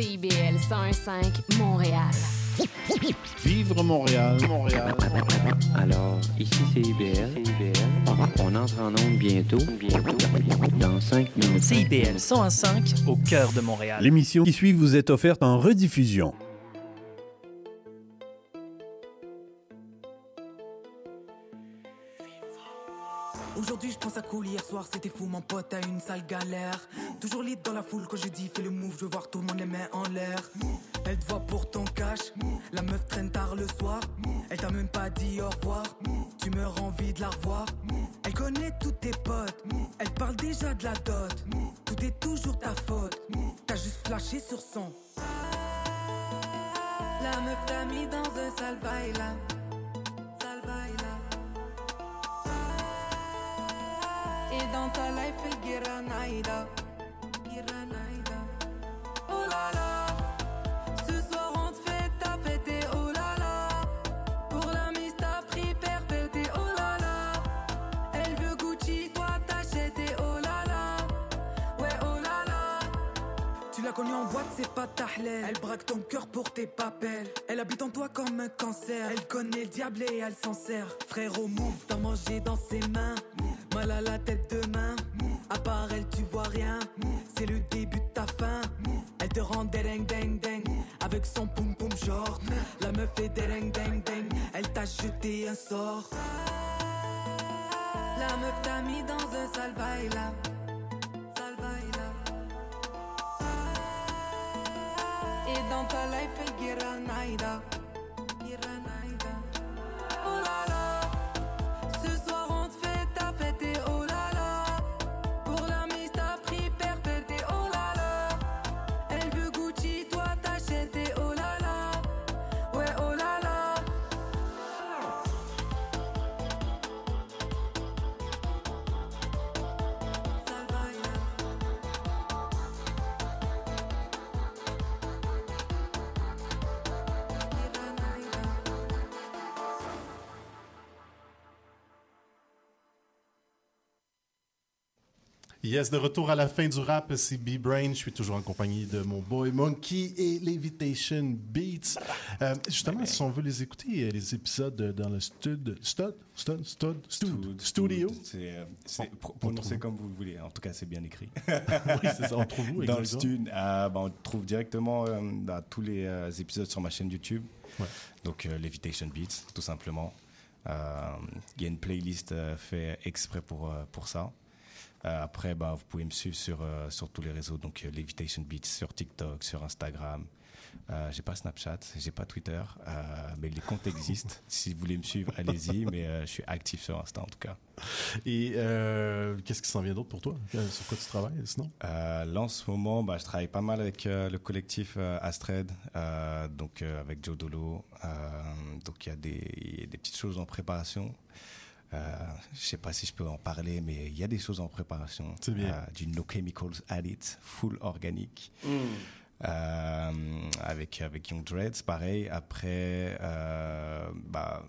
CIBL 0.00 0.56
101.5 0.56 1.58
Montréal. 1.58 2.10
Vivre 3.44 3.82
Montréal, 3.82 4.38
Montréal. 4.48 4.94
Alors, 5.76 6.18
ici 6.38 6.56
c'est 6.72 6.80
IBL. 6.80 7.42
On 8.42 8.54
entre 8.54 8.80
en 8.80 8.88
onde 8.88 9.18
bientôt. 9.18 9.58
Bientôt. 9.78 10.16
Dans 10.78 10.98
5 10.98 11.36
minutes. 11.36 11.62
CIBL 11.62 12.16
101.5 12.16 13.08
au 13.08 13.16
cœur 13.16 13.52
de 13.52 13.60
Montréal. 13.60 14.02
L'émission 14.02 14.44
qui 14.44 14.54
suit 14.54 14.72
vous 14.72 14.96
est 14.96 15.10
offerte 15.10 15.42
en 15.42 15.58
rediffusion. 15.58 16.32
C'était 24.90 25.08
fou, 25.08 25.26
mon 25.26 25.40
pote 25.40 25.72
a 25.74 25.80
une 25.86 26.00
sale 26.00 26.24
galère. 26.26 26.88
Toujours 27.20 27.42
lit 27.42 27.56
dans 27.56 27.72
la 27.72 27.82
foule 27.82 28.06
quand 28.08 28.16
je 28.16 28.28
dis 28.28 28.50
fais 28.54 28.62
le 28.62 28.70
move, 28.70 28.94
je 28.98 29.04
veux 29.04 29.10
voir 29.10 29.28
tout 29.28 29.40
le 29.40 29.46
monde 29.46 29.58
les 29.58 29.66
mains 29.66 29.88
en 29.92 30.02
l'air. 30.08 30.38
Elle 31.06 31.18
te 31.18 31.26
voit 31.26 31.40
pour 31.40 31.70
ton 31.70 31.84
cash, 31.84 32.32
la 32.72 32.82
meuf 32.82 33.04
traîne 33.06 33.30
tard 33.30 33.54
le 33.54 33.66
soir. 33.78 34.00
Elle 34.48 34.58
t'a 34.58 34.70
même 34.70 34.88
pas 34.88 35.10
dit 35.10 35.40
au 35.40 35.48
revoir, 35.48 35.82
tu 36.38 36.50
meurs 36.50 36.82
envie 36.82 37.12
de 37.12 37.20
la 37.20 37.30
revoir. 37.30 37.66
Elle 38.24 38.34
connaît 38.34 38.72
tous 38.80 38.92
tes 38.92 39.10
potes, 39.10 39.64
elle 39.98 40.10
parle 40.10 40.36
déjà 40.36 40.74
de 40.74 40.84
la 40.84 40.92
dot. 40.92 41.34
Tout 41.84 42.04
est 42.04 42.20
toujours 42.20 42.58
ta 42.58 42.74
faute, 42.86 43.20
t'as 43.66 43.76
juste 43.76 44.06
flashé 44.06 44.40
sur 44.40 44.60
son. 44.60 44.92
La 47.22 47.40
meuf 47.40 47.58
t'a 47.66 47.84
mis 47.86 48.06
dans 48.06 48.18
un 48.18 48.56
sale 48.56 48.78
bail 48.80 49.12
Et 54.52 54.72
dans 54.72 54.88
ta 54.90 55.10
life, 55.10 55.34
elle 55.44 55.60
guiranaïda. 55.60 56.66
Guiranaïda. 57.44 58.38
Oh 59.28 59.44
là 59.48 59.70
là. 59.72 60.06
Ce 61.06 61.32
soir, 61.32 61.52
on 61.54 61.70
te 61.70 61.88
fait 61.88 62.10
ta 62.18 62.36
fête 62.42 62.86
oh 62.92 63.12
là 63.12 63.36
là. 63.38 63.68
Pour 64.48 64.66
la 64.72 64.90
mise, 64.98 65.14
t'as 65.16 65.42
pris 65.50 65.74
oh 66.56 66.66
là 66.76 66.96
là. 66.98 67.32
Elle 68.12 68.34
veut 68.42 68.56
Gucci, 68.56 69.10
toi 69.14 69.28
t'achètes 69.46 69.92
oh 70.18 70.40
là 70.42 70.64
là. 70.66 70.96
Ouais, 71.78 71.96
oh 72.02 72.16
là 72.20 72.44
là. 72.46 72.80
Tu 73.72 73.82
l'as 73.82 73.92
connue 73.92 74.14
en 74.14 74.24
boîte, 74.24 74.46
c'est 74.56 74.68
pas 74.72 74.88
ta 74.88 75.04
halal. 75.16 75.44
Elle 75.48 75.60
braque 75.60 75.86
ton 75.86 75.98
cœur 75.98 76.26
pour 76.26 76.50
tes 76.52 76.66
papels. 76.66 77.28
Elle 77.48 77.60
habite 77.60 77.82
en 77.82 77.88
toi 77.88 78.08
comme 78.08 78.40
un 78.40 78.48
cancer. 78.48 79.10
Elle 79.12 79.26
connaît 79.28 79.60
le 79.62 79.66
diable 79.66 80.02
et 80.02 80.18
elle 80.18 80.34
s'en 80.34 80.54
sert. 80.54 80.88
Frérot, 81.06 81.46
move, 81.46 81.84
t'as 81.86 81.96
mangé 81.96 82.40
dans 82.40 82.56
ses 82.56 82.80
mains. 82.88 83.14
Mal 83.86 84.04
la 84.04 84.18
tête 84.18 84.50
de 84.50 84.60
main. 84.76 84.94
À 85.48 85.58
part 85.58 85.88
elle, 85.90 86.06
tu 86.10 86.22
vois 86.30 86.48
rien. 86.48 86.78
C'est 87.34 87.46
le 87.46 87.60
début 87.70 87.98
de 87.98 88.12
ta 88.12 88.26
fin. 88.26 88.60
Elle 89.18 89.30
te 89.30 89.40
rend 89.40 89.64
deng 89.64 90.04
deng 90.04 90.38
deng. 90.38 90.64
Avec 91.02 91.24
son 91.24 91.46
poum 91.46 91.74
poum 91.74 91.88
short. 91.96 92.42
La 92.82 92.92
meuf 92.92 93.08
est 93.22 93.30
deng 93.30 93.72
deng 93.72 94.02
deng. 94.04 94.28
Elle 94.52 94.70
t'a 94.74 94.84
jeté 94.84 95.48
un 95.48 95.54
sort. 95.54 96.10
La 98.18 98.36
meuf 98.36 98.60
t'a 98.62 98.82
mis 98.82 99.02
dans 99.04 99.14
un 99.14 99.48
sale 99.54 99.74
bail. 99.74 100.10
Et 105.48 105.70
dans 105.70 105.84
ta 105.86 106.06
life, 106.06 106.36
elle 106.44 106.54
guiranaïda. 106.62 107.62
Guiranaïda. 108.44 109.32
Oh. 110.26 110.99
Yes, 145.70 145.88
de 145.88 145.98
retour 145.98 146.30
à 146.30 146.34
la 146.34 146.48
fin 146.48 146.66
du 146.66 146.80
rap, 146.80 147.12
c'est 147.14 147.36
B-Brain. 147.38 147.90
Je 147.90 147.98
suis 147.98 148.10
toujours 148.12 148.34
en 148.34 148.42
compagnie 148.42 148.86
de 148.86 149.02
mon 149.02 149.20
boy 149.20 149.52
Monkey 149.52 150.12
et 150.16 150.40
Levitation 150.40 151.22
Beats. 151.38 151.96
Euh, 152.42 152.56
justement, 152.66 153.06
si 153.06 153.22
on 153.22 153.30
veut 153.30 153.42
les 153.42 153.62
écouter, 153.62 154.02
euh, 154.02 154.10
les 154.10 154.34
épisodes 154.34 154.80
euh, 154.80 154.92
dans 154.92 155.08
le 155.08 155.20
stud, 155.20 155.78
stud, 155.80 156.14
stud, 156.34 156.64
stud, 156.66 156.96
stud, 157.08 157.60
studio. 157.60 158.10
C'est 158.24 158.66
c'est 158.84 159.02
On- 159.12 159.16
pro- 159.16 159.32
on 159.36 159.38
prononcé 159.38 159.78
comme 159.78 159.94
vous 159.94 160.08
voulez. 160.08 160.40
En 160.40 160.50
tout 160.50 160.60
cas, 160.60 160.72
c'est 160.72 160.88
bien 160.88 161.04
écrit. 161.04 161.28
Oui, 161.46 162.08
c'est 162.16 162.26
ça. 162.26 162.36
On 162.36 162.44
trouve 162.46 162.68
où 162.70 162.84
Dans 162.84 162.98
le 162.98 163.04
stud, 163.04 163.48
euh, 163.54 163.88
ben, 163.90 164.00
on 164.00 164.10
trouve 164.24 164.44
directement 164.44 165.06
euh, 165.06 165.20
dans 165.44 165.62
tous 165.70 165.82
les 165.82 166.40
épisodes 166.40 166.66
sur 166.66 166.80
ma 166.80 166.90
chaîne 166.90 167.10
YouTube. 167.10 167.44
Ouais. 167.78 167.86
Donc, 168.24 168.42
Levitation 168.44 169.06
Beats, 169.06 169.44
tout 169.54 169.62
simplement. 169.62 170.12
Il 170.66 171.62
y 171.62 171.64
a 171.64 171.68
une 171.68 171.78
playlist 171.78 172.32
euh, 172.32 172.56
fait 172.56 172.98
exprès 173.04 173.40
pour, 173.40 173.72
pour 173.92 174.08
ça. 174.08 174.32
Euh, 175.04 175.22
après, 175.22 175.54
bah, 175.54 175.74
vous 175.76 175.84
pouvez 175.84 176.04
me 176.04 176.10
suivre 176.10 176.36
sur, 176.36 176.60
euh, 176.62 176.90
sur 176.90 177.08
tous 177.10 177.22
les 177.22 177.32
réseaux, 177.32 177.56
donc 177.58 177.82
euh, 177.84 177.90
Levitation 177.90 178.42
Beats 178.42 178.66
sur 178.66 178.92
TikTok, 178.92 179.42
sur 179.42 179.64
Instagram. 179.64 180.26
Euh, 180.90 181.10
j'ai 181.12 181.22
pas 181.22 181.36
Snapchat, 181.36 181.78
j'ai 181.96 182.10
pas 182.10 182.24
Twitter, 182.24 182.60
euh, 182.86 183.02
mais 183.38 183.48
les 183.48 183.60
comptes 183.60 183.86
existent. 183.86 184.34
si 184.48 184.72
vous 184.72 184.80
voulez 184.80 184.98
me 184.98 185.02
suivre, 185.02 185.32
allez-y, 185.36 185.84
mais 185.86 186.06
euh, 186.06 186.20
je 186.22 186.26
suis 186.26 186.42
actif 186.46 186.82
sur 186.82 187.00
Insta 187.00 187.22
en 187.22 187.26
tout 187.26 187.38
cas. 187.38 187.56
Et 188.26 188.50
qu'est-ce 189.44 189.62
qui 189.62 189.70
s'en 189.70 189.80
vient 189.82 189.94
d'autre 189.94 190.08
pour 190.08 190.20
toi? 190.20 190.36
Sur 190.50 190.86
quoi 190.86 190.98
tu 190.98 191.06
travailles 191.06 191.40
sinon? 191.44 191.70
Là, 191.82 192.40
en 192.40 192.48
ce 192.48 192.68
moment, 192.70 193.02
bah, 193.02 193.18
je 193.18 193.24
travaille 193.24 193.48
pas 193.48 193.62
mal 193.62 193.80
avec 193.80 194.04
le 194.04 194.36
collectif 194.36 194.96
Astred, 194.96 195.70
donc 196.50 196.82
avec 196.82 197.24
Joe 197.24 197.38
Dolo. 197.38 197.84
Donc 198.84 199.06
y, 199.06 199.10
il 199.10 199.80
y 199.80 199.84
a 199.84 199.86
des 199.86 199.98
petites 199.98 200.16
choses 200.16 200.38
en 200.38 200.44
préparation. 200.44 201.14
Euh, 201.92 202.16
je 202.52 202.58
sais 202.60 202.76
pas 202.76 202.92
si 202.92 203.06
je 203.06 203.12
peux 203.12 203.26
en 203.28 203.36
parler, 203.38 203.80
mais 203.80 204.06
il 204.06 204.16
y 204.18 204.22
a 204.24 204.28
des 204.28 204.38
choses 204.38 204.60
en 204.60 204.68
préparation. 204.68 205.34
C'est 205.40 205.54
bien. 205.54 205.74
Euh, 205.74 205.86
du 205.94 206.06
No 206.06 206.24
Chemicals 206.30 206.80
Added, 206.88 207.22
full 207.40 207.78
organique. 207.80 208.52
Mm. 208.64 208.68
Euh, 209.42 210.12
avec, 210.60 211.00
avec 211.00 211.30
Young 211.30 211.42
Dreads, 211.44 211.82
pareil. 211.84 212.28
Après, 212.28 213.16
euh, 213.20 214.08
bah, 214.28 214.64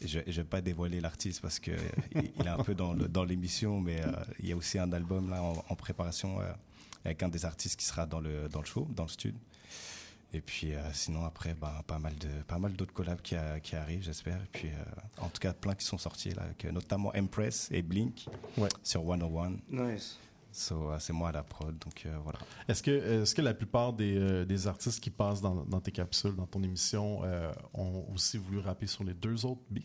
je 0.00 0.20
ne 0.20 0.32
vais 0.32 0.44
pas 0.44 0.60
dévoiler 0.60 1.00
l'artiste 1.00 1.40
parce 1.42 1.58
qu'il 1.58 1.76
il 2.14 2.46
est 2.46 2.48
un 2.48 2.62
peu 2.62 2.74
dans, 2.74 2.92
le- 2.94 3.08
dans 3.08 3.24
l'émission, 3.24 3.80
mais 3.80 4.00
euh, 4.00 4.12
il 4.40 4.48
y 4.48 4.52
a 4.52 4.56
aussi 4.56 4.78
un 4.78 4.92
album 4.92 5.28
là 5.28 5.42
en, 5.42 5.64
en 5.68 5.74
préparation 5.74 6.40
euh, 6.40 6.50
avec 7.04 7.22
un 7.22 7.28
des 7.28 7.44
artistes 7.44 7.78
qui 7.78 7.84
sera 7.84 8.06
dans 8.06 8.20
le, 8.20 8.48
dans 8.48 8.60
le 8.60 8.66
show, 8.66 8.86
dans 8.94 9.02
le 9.04 9.08
studio. 9.08 9.38
Et 10.34 10.40
puis 10.42 10.74
euh, 10.74 10.82
sinon 10.92 11.24
après, 11.24 11.54
bah, 11.54 11.82
pas 11.86 11.98
mal 11.98 12.14
de 12.16 12.28
pas 12.46 12.58
mal 12.58 12.72
d'autres 12.74 12.92
collabs 12.92 13.22
qui, 13.22 13.34
a- 13.34 13.60
qui 13.60 13.76
arrivent, 13.76 14.02
j'espère. 14.02 14.36
Et 14.36 14.48
puis 14.52 14.68
euh, 14.68 15.22
en 15.22 15.28
tout 15.28 15.40
cas 15.40 15.52
plein 15.54 15.74
qui 15.74 15.86
sont 15.86 15.96
sortis 15.98 16.30
là, 16.30 16.42
avec, 16.42 16.64
notamment 16.72 17.12
Empress 17.16 17.68
et 17.70 17.80
Blink 17.82 18.26
sur 18.82 19.02
101. 19.02 19.52
Nice. 19.70 20.18
So, 20.50 20.90
euh, 20.90 20.96
c'est 20.98 21.12
moi 21.12 21.28
à 21.28 21.32
la 21.32 21.42
prod, 21.42 21.78
donc 21.78 22.04
euh, 22.06 22.16
voilà. 22.24 22.38
Est-ce 22.68 22.82
que, 22.82 22.90
est-ce 23.22 23.34
que 23.34 23.42
la 23.42 23.54
plupart 23.54 23.92
des, 23.92 24.16
euh, 24.18 24.44
des 24.44 24.66
artistes 24.66 24.98
qui 25.00 25.10
passent 25.10 25.40
dans, 25.42 25.54
dans 25.66 25.80
tes 25.80 25.92
capsules, 25.92 26.34
dans 26.34 26.46
ton 26.46 26.62
émission, 26.62 27.20
euh, 27.24 27.52
ont 27.74 28.04
aussi 28.14 28.38
voulu 28.38 28.58
rapper 28.58 28.86
sur 28.86 29.04
les 29.04 29.12
deux 29.14 29.44
autres 29.46 29.60
beats? 29.70 29.82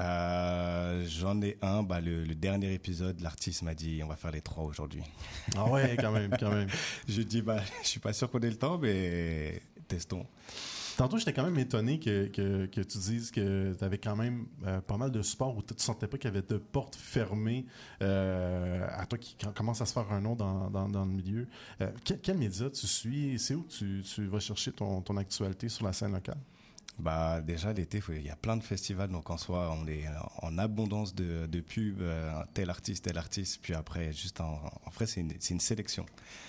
Euh, 0.00 1.04
J'en 1.06 1.40
ai 1.42 1.58
un, 1.62 1.82
bah, 1.82 2.00
le, 2.00 2.24
le 2.24 2.34
dernier 2.34 2.72
épisode, 2.72 3.20
l'artiste 3.20 3.62
m'a 3.62 3.74
dit 3.74 4.00
on 4.02 4.08
va 4.08 4.16
faire 4.16 4.30
les 4.30 4.40
trois 4.40 4.64
aujourd'hui. 4.64 5.02
Ah 5.56 5.68
ouais, 5.68 5.96
quand 6.00 6.12
même, 6.12 6.30
quand 6.38 6.50
même. 6.50 6.68
je 7.08 7.22
dis 7.22 7.42
bah, 7.42 7.60
je 7.82 7.88
suis 7.88 8.00
pas 8.00 8.12
sûr 8.12 8.30
qu'on 8.30 8.40
ait 8.40 8.50
le 8.50 8.56
temps, 8.56 8.78
mais 8.78 9.60
testons. 9.88 10.26
Tantôt, 10.96 11.16
j'étais 11.16 11.32
quand 11.32 11.44
même 11.44 11.58
étonné 11.58 11.98
que, 11.98 12.26
que, 12.26 12.66
que 12.66 12.80
tu 12.82 12.98
dises 12.98 13.30
que 13.30 13.74
tu 13.78 13.82
avais 13.84 13.96
quand 13.96 14.14
même 14.14 14.46
euh, 14.66 14.80
pas 14.82 14.98
mal 14.98 15.10
de 15.10 15.22
support 15.22 15.56
où 15.56 15.62
tu 15.62 15.72
ne 15.72 15.78
sentais 15.78 16.06
pas 16.06 16.18
qu'il 16.18 16.28
y 16.30 16.32
avait 16.36 16.46
de 16.46 16.58
portes 16.58 16.96
fermées 16.96 17.64
euh, 18.02 18.86
à 18.90 19.06
toi 19.06 19.18
qui 19.18 19.34
com- 19.42 19.54
commence 19.54 19.80
à 19.80 19.86
se 19.86 19.92
faire 19.94 20.10
un 20.12 20.20
nom 20.20 20.36
dans, 20.36 20.68
dans, 20.68 20.88
dans 20.90 21.04
le 21.06 21.10
milieu. 21.10 21.46
Euh, 21.80 21.90
quel, 22.04 22.20
quel 22.20 22.36
média 22.36 22.68
tu 22.68 22.86
suis? 22.86 23.38
C'est 23.38 23.54
où 23.54 23.64
tu, 23.66 24.02
tu 24.04 24.26
vas 24.26 24.38
chercher 24.38 24.70
ton, 24.72 25.00
ton 25.00 25.16
actualité 25.16 25.70
sur 25.70 25.86
la 25.86 25.94
scène 25.94 26.12
locale? 26.12 26.36
Bah 26.98 27.40
déjà 27.40 27.72
l'été, 27.72 28.00
il 28.10 28.22
y 28.22 28.30
a 28.30 28.36
plein 28.36 28.56
de 28.56 28.62
festivals, 28.62 29.08
donc 29.10 29.30
en 29.30 29.38
soi, 29.38 29.74
on 29.76 29.86
est 29.88 30.04
en 30.42 30.56
abondance 30.58 31.14
de, 31.14 31.46
de 31.46 31.60
pubs, 31.60 32.00
euh, 32.02 32.32
tel 32.54 32.68
artiste, 32.70 33.04
tel 33.04 33.16
artiste, 33.18 33.60
puis 33.62 33.74
après, 33.74 34.12
juste 34.12 34.40
en, 34.40 34.60
en 34.84 34.90
vrai, 34.90 35.06
c'est 35.06 35.20
une, 35.22 35.32
une 35.50 35.58
sélection. 35.60 36.04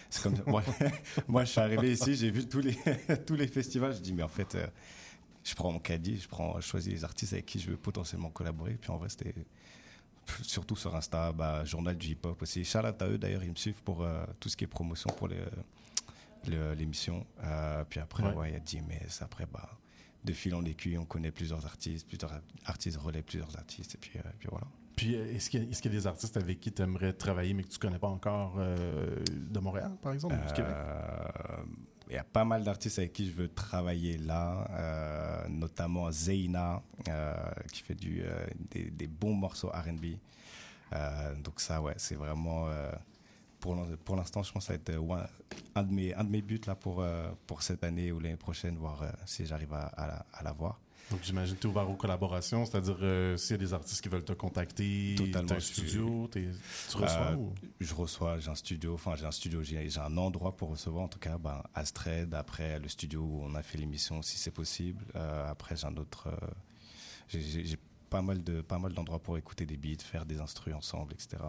C'est 0.09 0.21
comme 0.21 0.35
moi, 0.45 0.61
moi, 1.27 1.45
je 1.45 1.51
suis 1.51 1.61
arrivé 1.61 1.93
ici, 1.93 2.15
j'ai 2.15 2.29
vu 2.29 2.45
tous 2.47 2.59
les 2.59 2.77
tous 3.25 3.35
les 3.35 3.47
festivals, 3.47 3.95
je 3.95 3.99
dis 4.01 4.13
mais 4.13 4.21
en 4.23 4.27
fait, 4.27 4.53
euh, 4.55 4.67
je 5.45 5.55
prends 5.55 5.71
mon 5.71 5.79
caddie, 5.79 6.19
je 6.19 6.27
prends, 6.27 6.59
je 6.59 6.67
choisis 6.67 6.91
les 6.93 7.03
artistes 7.05 7.33
avec 7.33 7.45
qui 7.45 7.59
je 7.59 7.71
veux 7.71 7.77
potentiellement 7.77 8.29
collaborer, 8.29 8.73
puis 8.73 8.91
en 8.91 8.97
vrai, 8.97 9.07
c'était 9.09 9.33
surtout 10.43 10.75
sur 10.75 10.93
Insta, 10.95 11.31
bah, 11.31 11.63
journal 11.65 11.97
du 11.97 12.09
hip-hop 12.09 12.41
aussi. 12.41 12.61
Out 12.75 13.01
à 13.01 13.07
eux 13.07 13.17
d'ailleurs, 13.17 13.43
ils 13.43 13.49
me 13.51 13.55
suivent 13.55 13.81
pour 13.81 14.03
euh, 14.03 14.25
tout 14.41 14.49
ce 14.49 14.57
qui 14.57 14.65
est 14.65 14.67
promotion 14.67 15.09
pour 15.17 15.29
le- 15.29 15.37
le- 16.47 16.73
l'émission. 16.73 17.25
Puis 17.89 17.99
après, 18.01 18.23
Ouais. 18.23 18.33
ouais, 18.35 18.49
il 18.51 18.53
y 18.53 18.57
a 18.57 18.59
DMS. 18.59 19.21
Après, 19.21 19.45
bah, 19.51 19.69
de 20.23 20.33
fil 20.33 20.55
en 20.55 20.63
aiguille, 20.65 20.97
on 20.97 21.05
connaît 21.05 21.31
plusieurs 21.31 21.65
artistes, 21.65 22.07
plusieurs 22.07 22.31
artistes 22.65 22.97
relèvent 22.97 23.23
plusieurs 23.23 23.55
artistes, 23.57 23.95
et 23.95 23.97
puis, 23.97 24.11
euh, 24.17 24.21
puis 24.39 24.47
voilà. 24.49 24.67
Puis, 24.95 25.15
euh, 25.15 25.33
est-ce 25.35 25.49
qu'il 25.49 25.61
y, 25.63 25.65
a- 25.67 25.85
y 25.85 25.89
des 25.89 26.07
artistes 26.07 26.37
avec 26.37 26.59
qui 26.59 26.71
tu 26.71 26.81
aimerais 26.81 27.13
travailler 27.13 27.53
mais 27.53 27.63
que 27.63 27.69
tu 27.69 27.79
connais 27.79 27.97
pas 27.99 28.07
encore 28.07 28.55
euh, 28.59 29.23
de 29.29 29.59
Montréal, 29.59 29.91
par 30.01 30.13
exemple, 30.13 30.35
ou 30.35 30.47
du 30.47 30.53
Québec? 30.53 30.75
Il 32.09 32.13
y 32.15 32.17
a 32.17 32.23
pas 32.23 32.43
mal 32.45 32.63
d'artistes 32.63 32.99
avec 32.99 33.13
qui 33.13 33.25
je 33.25 33.31
veux 33.31 33.47
travailler 33.47 34.17
là, 34.17 34.67
euh, 34.71 35.47
notamment 35.49 36.11
Zeina, 36.11 36.83
euh, 37.07 37.33
qui 37.71 37.81
fait 37.81 37.95
du, 37.95 38.21
des, 38.71 38.91
des 38.91 39.07
bons 39.07 39.33
morceaux 39.33 39.69
RB. 39.69 40.17
Donc 41.43 41.59
ça, 41.59 41.81
ouais, 41.81 41.95
c'est 41.97 42.15
vraiment... 42.15 42.67
pour 43.63 43.75
l'in- 43.75 43.95
pour 44.03 44.17
l'instant, 44.17 44.43
je 44.43 44.51
pense 44.51 44.63
que 44.63 44.67
ça 44.67 44.73
va 44.73 44.75
être 44.75 44.89
euh, 44.89 45.25
un, 45.75 45.83
de 45.83 45.91
mes, 45.93 46.13
un 46.13 46.25
de 46.25 46.29
mes 46.29 46.41
buts 46.41 46.59
là, 46.67 46.75
pour, 46.75 47.01
euh, 47.01 47.31
pour 47.47 47.61
cette 47.63 47.83
année 47.85 48.11
ou 48.11 48.19
l'année 48.19 48.35
prochaine, 48.35 48.75
voir 48.77 49.01
euh, 49.03 49.09
si 49.25 49.45
j'arrive 49.45 49.73
à, 49.73 49.85
à, 49.85 50.07
la- 50.07 50.25
à 50.33 50.43
l'avoir. 50.43 50.81
Donc, 51.11 51.21
j'imagine 51.23 51.55
que 51.55 51.61
tu 51.61 51.67
es 51.67 51.69
ouvert 51.69 51.89
aux 51.89 51.95
collaborations, 51.95 52.65
c'est-à-dire 52.65 52.97
euh, 53.01 53.37
s'il 53.37 53.51
y 53.51 53.53
a 53.53 53.57
des 53.57 53.73
artistes 53.73 54.01
qui 54.01 54.09
veulent 54.09 54.23
te 54.25 54.33
contacter, 54.33 55.15
Totalement. 55.17 55.47
t'as 55.47 55.55
un 55.55 55.59
studio, 55.61 56.29
tu 56.31 56.49
reçois 56.97 57.09
Euh, 57.31 57.35
ou- 57.35 57.53
Je 57.79 57.93
reçois, 57.93 58.39
j'ai 58.39 58.49
un 58.49 58.55
studio, 58.55 58.93
enfin 58.95 59.15
j'ai 59.15 59.25
un 59.25 59.31
studio, 59.31 59.63
j'ai 59.63 59.87
un 59.99 60.17
endroit 60.17 60.55
pour 60.57 60.69
recevoir 60.71 61.05
en 61.05 61.07
tout 61.09 61.19
cas, 61.19 61.37
ben, 61.37 61.63
Astred, 61.73 62.33
après 62.33 62.79
le 62.79 62.87
studio 62.89 63.21
où 63.21 63.43
on 63.43 63.53
a 63.55 63.63
fait 63.63 63.77
l'émission 63.77 64.21
si 64.21 64.37
c'est 64.37 64.51
possible. 64.51 65.05
Euh, 65.15 65.49
après 65.49 65.75
j'ai 65.77 65.87
un 65.87 65.95
autre, 65.97 66.27
j'ai- 67.29 67.77
pas 68.09 68.21
mal 68.21 68.43
de 68.43 68.61
pas 68.61 68.77
mal 68.77 68.93
d'endroits 68.93 69.17
pour 69.19 69.37
écouter 69.39 69.65
des 69.65 69.75
beats, 69.77 70.03
faire 70.03 70.25
des 70.25 70.39
instrus 70.39 70.75
ensemble, 70.75 71.13
etc. 71.13 71.41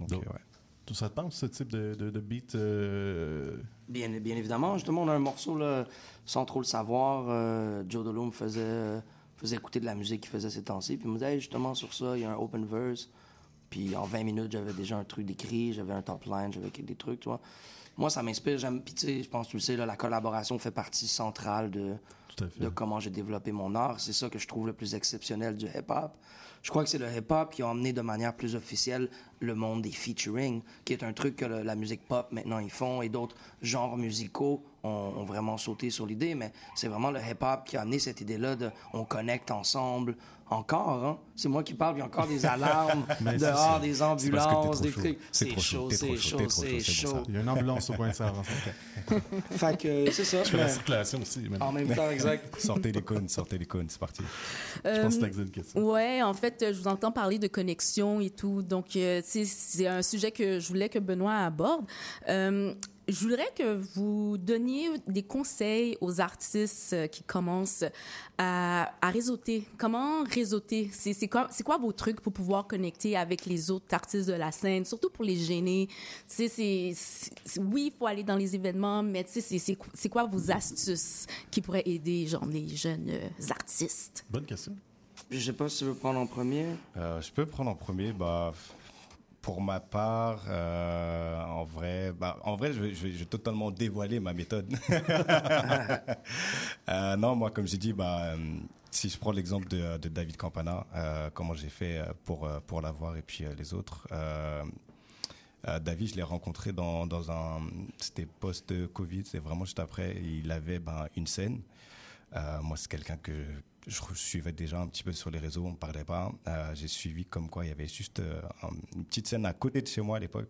Donc, 0.00 0.08
Donc, 0.10 0.22
ouais. 0.24 0.40
Tout 0.88 0.94
ça 0.94 1.10
te 1.10 1.16
tente, 1.16 1.34
ce 1.34 1.44
type 1.44 1.70
de, 1.70 1.94
de, 1.94 2.08
de 2.08 2.18
beat? 2.18 2.54
euh, 2.54 3.58
Bien, 3.90 4.08
bien 4.20 4.36
évidemment. 4.36 4.72
Justement, 4.78 5.02
on 5.02 5.08
a 5.08 5.12
un 5.12 5.18
morceau, 5.18 5.54
là, 5.58 5.84
sans 6.24 6.46
trop 6.46 6.60
le 6.60 6.64
savoir. 6.64 7.26
euh, 7.28 7.84
Joe 7.86 8.02
Dolo 8.04 8.24
me 8.24 8.30
faisait, 8.30 8.60
euh, 8.62 9.00
faisait 9.36 9.56
écouter 9.56 9.80
de 9.80 9.84
la 9.84 9.94
musique 9.94 10.22
qu'il 10.22 10.30
faisait 10.30 10.48
ces 10.48 10.62
temps-ci. 10.62 10.96
Puis 10.96 11.06
il 11.06 11.10
me 11.12 11.18
disait, 11.18 11.34
Hey, 11.34 11.40
justement, 11.40 11.74
sur 11.74 11.92
ça, 11.92 12.16
il 12.16 12.22
y 12.22 12.24
a 12.24 12.30
un 12.30 12.36
open 12.36 12.64
verse. 12.64 13.10
Puis 13.68 13.94
en 13.94 14.04
20 14.04 14.24
minutes, 14.24 14.50
j'avais 14.50 14.72
déjà 14.72 14.96
un 14.96 15.04
truc 15.04 15.26
d'écrit, 15.26 15.74
j'avais 15.74 15.92
un 15.92 16.00
top 16.00 16.24
line, 16.24 16.50
j'avais 16.54 16.70
des 16.70 16.94
trucs, 16.96 17.20
tu 17.20 17.28
vois. 17.28 17.40
Moi, 17.98 18.08
ça 18.08 18.22
m'inspire. 18.22 18.56
J'aime, 18.56 18.80
puis 18.80 18.94
tu 18.94 19.06
sais, 19.06 19.22
je 19.22 19.28
pense 19.28 19.48
que 19.48 19.50
tu 19.50 19.56
le 19.58 19.62
sais, 19.62 19.76
là, 19.76 19.84
la 19.84 19.96
collaboration 19.96 20.58
fait 20.58 20.70
partie 20.70 21.06
centrale 21.06 21.70
de, 21.70 21.96
de 22.58 22.68
comment 22.70 22.98
j'ai 22.98 23.10
développé 23.10 23.52
mon 23.52 23.74
art. 23.74 24.00
C'est 24.00 24.14
ça 24.14 24.30
que 24.30 24.38
je 24.38 24.48
trouve 24.48 24.66
le 24.68 24.72
plus 24.72 24.94
exceptionnel 24.94 25.54
du 25.54 25.66
hip-hop. 25.66 26.12
Je 26.62 26.70
crois 26.70 26.84
que 26.84 26.90
c'est 26.90 26.98
le 26.98 27.08
hip-hop 27.10 27.52
qui 27.52 27.62
a 27.62 27.68
emmené 27.68 27.92
de 27.92 28.00
manière 28.00 28.34
plus 28.34 28.56
officielle 28.56 29.08
le 29.40 29.54
monde 29.54 29.82
des 29.82 29.92
featuring, 29.92 30.62
qui 30.84 30.92
est 30.92 31.02
un 31.02 31.12
truc 31.12 31.36
que 31.36 31.44
la 31.44 31.74
musique 31.74 32.06
pop 32.06 32.28
maintenant 32.32 32.58
ils 32.58 32.70
font 32.70 33.02
et 33.02 33.08
d'autres 33.08 33.36
genres 33.62 33.96
musicaux 33.96 34.64
ont, 34.88 35.20
ont 35.20 35.24
vraiment 35.24 35.56
sauté 35.56 35.90
sur 35.90 36.06
l'idée. 36.06 36.34
Mais 36.34 36.52
c'est 36.74 36.88
vraiment 36.88 37.10
le 37.10 37.20
hip-hop 37.20 37.64
qui 37.64 37.76
a 37.76 37.82
amené 37.82 37.98
cette 37.98 38.20
idée-là 38.20 38.56
de 38.56 38.70
on 38.92 39.04
connecte 39.04 39.50
ensemble. 39.50 40.16
Encore, 40.50 41.04
hein? 41.04 41.18
C'est 41.36 41.50
moi 41.50 41.62
qui 41.62 41.74
parle, 41.74 41.96
il 41.96 41.98
y 41.98 42.02
a 42.02 42.06
encore 42.06 42.26
des 42.26 42.46
alarmes 42.46 43.04
c'est 43.18 43.36
dehors, 43.36 43.80
des 43.80 43.92
C'est 43.92 44.02
ambulances, 44.02 44.80
des 44.80 44.90
trucs. 44.90 45.18
C'est 45.30 45.44
C'est 45.44 45.50
trop 45.50 45.60
chaud, 45.60 45.88
c'est 45.90 46.16
chaud, 46.16 46.38
c'est 46.48 46.80
chaud, 46.80 47.08
c'est. 47.22 47.28
Il 47.28 47.34
y 47.34 47.36
a 47.36 47.40
une 47.42 47.48
ambulance 47.50 47.90
au 47.90 47.92
coin 47.92 48.08
de 48.08 48.14
ça. 48.14 48.32
Fait 49.50 49.76
que 49.78 50.10
c'est 50.10 50.24
ça. 50.24 50.42
Je 50.44 50.48
fais 50.48 50.56
la 50.56 50.68
circulation 50.68 51.20
aussi. 51.20 51.40
même. 51.40 51.60
En 51.60 51.70
même 51.70 51.94
temps, 51.94 52.10
exact. 52.10 52.58
sortez 52.60 52.92
les 52.92 53.02
cônes, 53.02 53.28
sortez 53.28 53.58
les 53.58 53.66
cônes, 53.66 53.90
c'est 53.90 54.00
parti. 54.00 54.22
Je 54.86 55.02
pense 55.02 55.16
que 55.16 55.20
Euh, 55.20 55.26
Laxine, 55.26 55.42
une 55.42 55.50
question. 55.50 55.82
Ouais, 55.86 56.22
en 56.22 56.32
fait, 56.32 56.62
euh, 56.62 56.72
je 56.72 56.80
vous 56.80 56.88
entends 56.88 57.12
parler 57.12 57.38
de 57.38 57.48
connexion 57.48 58.18
et 58.20 58.30
tout. 58.30 58.62
Donc, 58.62 58.96
euh, 58.96 59.20
tu 59.20 59.28
sais, 59.28 59.44
c'est 59.44 59.86
un 59.86 60.00
sujet 60.00 60.30
que 60.30 60.60
je 60.60 60.68
voulais 60.68 60.88
que 60.88 60.98
Benoît 60.98 61.34
aborde. 61.34 61.84
Je 63.08 63.20
voudrais 63.20 63.48
que 63.56 63.74
vous 63.94 64.36
donniez 64.36 64.90
des 65.06 65.22
conseils 65.22 65.96
aux 66.02 66.20
artistes 66.20 66.92
euh, 66.92 67.06
qui 67.06 67.22
commencent 67.22 67.84
à, 68.36 68.92
à 69.00 69.10
réseauter. 69.10 69.64
Comment 69.78 70.24
réseauter? 70.24 70.90
C'est 70.92 71.26
quoi, 71.26 71.48
vos 71.80 71.92
trucs 71.92 72.20
pour 72.20 72.34
pouvoir 72.34 72.66
connecter 72.66 73.16
avec 73.16 73.46
les 73.46 73.70
autres 73.70 73.86
artistes 73.92 74.28
de 74.28 74.34
la 74.34 74.52
scène, 74.52 74.84
surtout 74.84 75.08
pour 75.08 75.24
les 75.24 75.36
gêner? 75.36 75.88
Oui, 76.38 77.86
il 77.86 77.92
faut 77.98 78.06
aller 78.06 78.24
dans 78.24 78.36
les 78.36 78.54
événements, 78.54 79.02
mais 79.02 79.24
c'est- 79.26 80.08
quoi 80.10 80.24
vos 80.24 80.50
astuces 80.50 81.26
qui 81.50 81.62
pourraient 81.62 81.84
aider, 81.86 82.26
genre, 82.26 82.44
les 82.44 82.68
jeunes 82.76 83.08
euh, 83.08 83.28
artistes? 83.50 84.26
Bonne 84.28 84.44
question. 84.44 84.76
Je 85.30 85.38
sais 85.40 85.52
pas 85.54 85.68
si 85.70 85.78
tu 85.78 85.84
veux 85.86 85.94
prendre 85.94 86.20
en 86.20 86.26
premier. 86.26 86.66
Euh, 86.96 87.20
je 87.22 87.32
peux 87.32 87.46
prendre 87.46 87.70
en 87.70 87.74
premier. 87.74 88.12
Bah, 88.12 88.52
pour 89.42 89.60
ma 89.62 89.80
part, 89.80 90.44
euh, 90.48 91.42
en 91.44 91.64
vrai, 91.64 92.12
bah, 92.12 92.36
en 92.42 92.56
vrai, 92.56 92.72
je 92.72 92.80
vais, 92.82 92.94
je 92.94 93.02
vais- 93.06 93.12
je 93.12 93.18
vais 93.18 93.24
totalement 93.24 93.70
dévoiler 93.70 94.20
ma 94.20 94.32
méthode. 94.32 94.66
Euh, 96.88 97.16
non, 97.16 97.36
moi, 97.36 97.50
comme 97.50 97.66
j'ai 97.66 97.76
dit, 97.76 97.92
bah, 97.92 98.32
si 98.90 99.08
je 99.10 99.18
prends 99.18 99.32
l'exemple 99.32 99.68
de, 99.68 99.98
de 99.98 100.08
David 100.08 100.36
Campana, 100.36 100.86
euh, 100.94 101.30
comment 101.34 101.54
j'ai 101.54 101.68
fait 101.68 102.00
pour 102.24 102.48
pour 102.66 102.80
l'avoir 102.80 103.16
et 103.16 103.22
puis 103.22 103.44
les 103.56 103.74
autres. 103.74 104.06
David, 105.82 106.08
je 106.10 106.14
l'ai 106.14 106.22
rencontré 106.22 106.72
dans, 106.72 107.06
dans 107.06 107.30
un. 107.30 107.60
C'était 107.98 108.24
post-Covid, 108.26 109.24
c'est 109.26 109.38
vraiment 109.40 109.64
juste 109.66 109.80
après. 109.80 110.16
Il 110.22 110.50
avait 110.50 110.78
ben, 110.78 111.06
une 111.16 111.26
scène. 111.26 111.60
Moi, 112.62 112.76
c'est 112.76 112.88
quelqu'un 112.90 113.16
que 113.18 113.32
je 113.88 114.00
suivais 114.14 114.52
déjà 114.52 114.80
un 114.80 114.86
petit 114.86 115.02
peu 115.02 115.12
sur 115.12 115.30
les 115.30 115.38
réseaux, 115.38 115.64
on 115.64 115.72
ne 115.72 115.76
parlait 115.76 116.04
pas. 116.04 116.30
Euh, 116.46 116.74
j'ai 116.74 116.88
suivi 116.88 117.24
comme 117.24 117.48
quoi 117.48 117.64
il 117.64 117.68
y 117.68 117.72
avait 117.72 117.88
juste 117.88 118.20
euh, 118.20 118.40
une 118.94 119.04
petite 119.04 119.26
scène 119.26 119.46
à 119.46 119.52
côté 119.52 119.80
de 119.82 119.86
chez 119.86 120.02
moi 120.02 120.18
à 120.18 120.20
l'époque. 120.20 120.48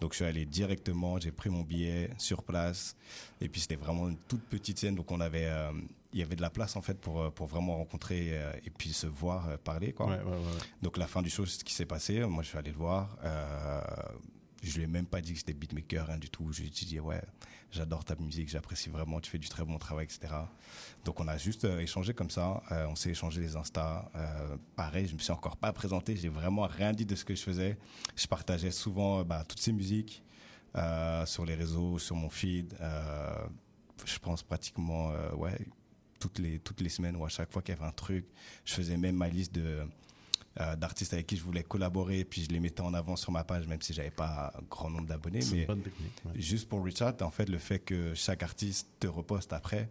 Donc 0.00 0.12
je 0.12 0.16
suis 0.16 0.24
allé 0.24 0.46
directement, 0.46 1.20
j'ai 1.20 1.30
pris 1.30 1.50
mon 1.50 1.60
billet 1.60 2.10
sur 2.16 2.42
place. 2.42 2.96
Et 3.40 3.48
puis 3.48 3.60
c'était 3.60 3.76
vraiment 3.76 4.08
une 4.08 4.16
toute 4.16 4.42
petite 4.44 4.78
scène, 4.78 4.94
donc 4.94 5.12
on 5.12 5.20
avait, 5.20 5.44
euh, 5.44 5.72
il 6.14 6.20
y 6.20 6.22
avait 6.22 6.36
de 6.36 6.40
la 6.40 6.48
place 6.48 6.74
en 6.74 6.80
fait 6.80 6.98
pour, 6.98 7.30
pour 7.32 7.46
vraiment 7.46 7.76
rencontrer 7.76 8.28
et 8.64 8.70
puis 8.70 8.94
se 8.94 9.06
voir, 9.06 9.58
parler. 9.58 9.92
Quoi. 9.92 10.18
Donc 10.80 10.96
la 10.96 11.06
fin 11.06 11.20
du 11.20 11.28
show, 11.28 11.44
c'est 11.44 11.60
ce 11.60 11.64
qui 11.64 11.74
s'est 11.74 11.86
passé. 11.86 12.20
Moi 12.20 12.42
je 12.42 12.48
suis 12.48 12.58
allé 12.58 12.70
le 12.70 12.78
voir. 12.78 13.14
Je 14.62 14.76
lui 14.76 14.84
ai 14.84 14.86
même 14.86 15.06
pas 15.06 15.20
dit 15.20 15.32
que 15.32 15.38
j'étais 15.38 15.54
beatmaker, 15.54 16.06
rien 16.06 16.18
du 16.18 16.30
tout. 16.30 16.52
Je 16.52 16.62
lui 16.62 16.68
ai 16.68 16.70
dit 16.70 17.00
ouais 17.00 17.20
j'adore 17.72 18.04
ta 18.04 18.16
musique, 18.16 18.48
j'apprécie 18.48 18.90
vraiment, 18.90 19.20
tu 19.20 19.30
fais 19.30 19.38
du 19.38 19.48
très 19.48 19.64
bon 19.64 19.78
travail, 19.78 20.04
etc. 20.04 20.34
Donc 21.04 21.20
on 21.20 21.28
a 21.28 21.36
juste 21.36 21.64
euh, 21.64 21.78
échangé 21.78 22.14
comme 22.14 22.30
ça, 22.30 22.62
euh, 22.72 22.86
on 22.88 22.96
s'est 22.96 23.10
échangé 23.10 23.40
les 23.40 23.56
Insta. 23.56 24.10
Euh, 24.14 24.56
pareil, 24.76 25.06
je 25.06 25.14
me 25.14 25.18
suis 25.18 25.32
encore 25.32 25.56
pas 25.56 25.72
présenté, 25.72 26.16
j'ai 26.16 26.28
vraiment 26.28 26.66
rien 26.66 26.92
dit 26.92 27.06
de 27.06 27.14
ce 27.14 27.24
que 27.24 27.34
je 27.34 27.42
faisais. 27.42 27.78
Je 28.16 28.26
partageais 28.26 28.70
souvent 28.70 29.24
bah, 29.24 29.44
toutes 29.46 29.60
ces 29.60 29.72
musiques 29.72 30.22
sur 31.26 31.44
les 31.44 31.54
réseaux, 31.54 31.98
sur 31.98 32.14
mon 32.14 32.30
feed. 32.30 32.76
je 34.04 34.18
pense 34.20 34.42
pratiquement, 34.42 35.12
ouais, 35.36 35.58
toutes 36.20 36.38
les, 36.38 36.60
toutes 36.60 36.80
les 36.80 36.88
semaines 36.88 37.16
ou 37.16 37.24
à 37.24 37.28
chaque 37.28 37.52
fois 37.52 37.60
qu'il 37.60 37.74
y 37.74 37.78
avait 37.78 37.88
un 37.88 37.92
truc, 37.92 38.24
je 38.64 38.74
faisais 38.74 38.96
même 38.96 39.16
ma 39.16 39.28
liste 39.28 39.52
de 39.52 39.84
euh, 40.58 40.74
d'artistes 40.74 41.14
avec 41.14 41.28
qui 41.28 41.36
je 41.36 41.44
voulais 41.44 41.62
collaborer, 41.62 42.24
puis 42.24 42.42
je 42.42 42.48
les 42.48 42.58
mettais 42.58 42.80
en 42.80 42.92
avant 42.92 43.14
sur 43.14 43.30
ma 43.30 43.44
page, 43.44 43.68
même 43.68 43.80
si 43.80 43.92
j'avais 43.92 44.10
pas 44.10 44.52
un 44.58 44.62
grand 44.68 44.90
nombre 44.90 45.06
d'abonnés. 45.06 45.40
Mais 45.52 45.68
juste 46.34 46.68
pour 46.68 46.84
Richard, 46.84 47.14
en 47.20 47.30
fait, 47.30 47.48
le 47.48 47.58
fait 47.58 47.78
que 47.78 48.14
chaque 48.14 48.42
artiste 48.42 48.88
te 48.98 49.06
reposte 49.06 49.52
après, 49.52 49.88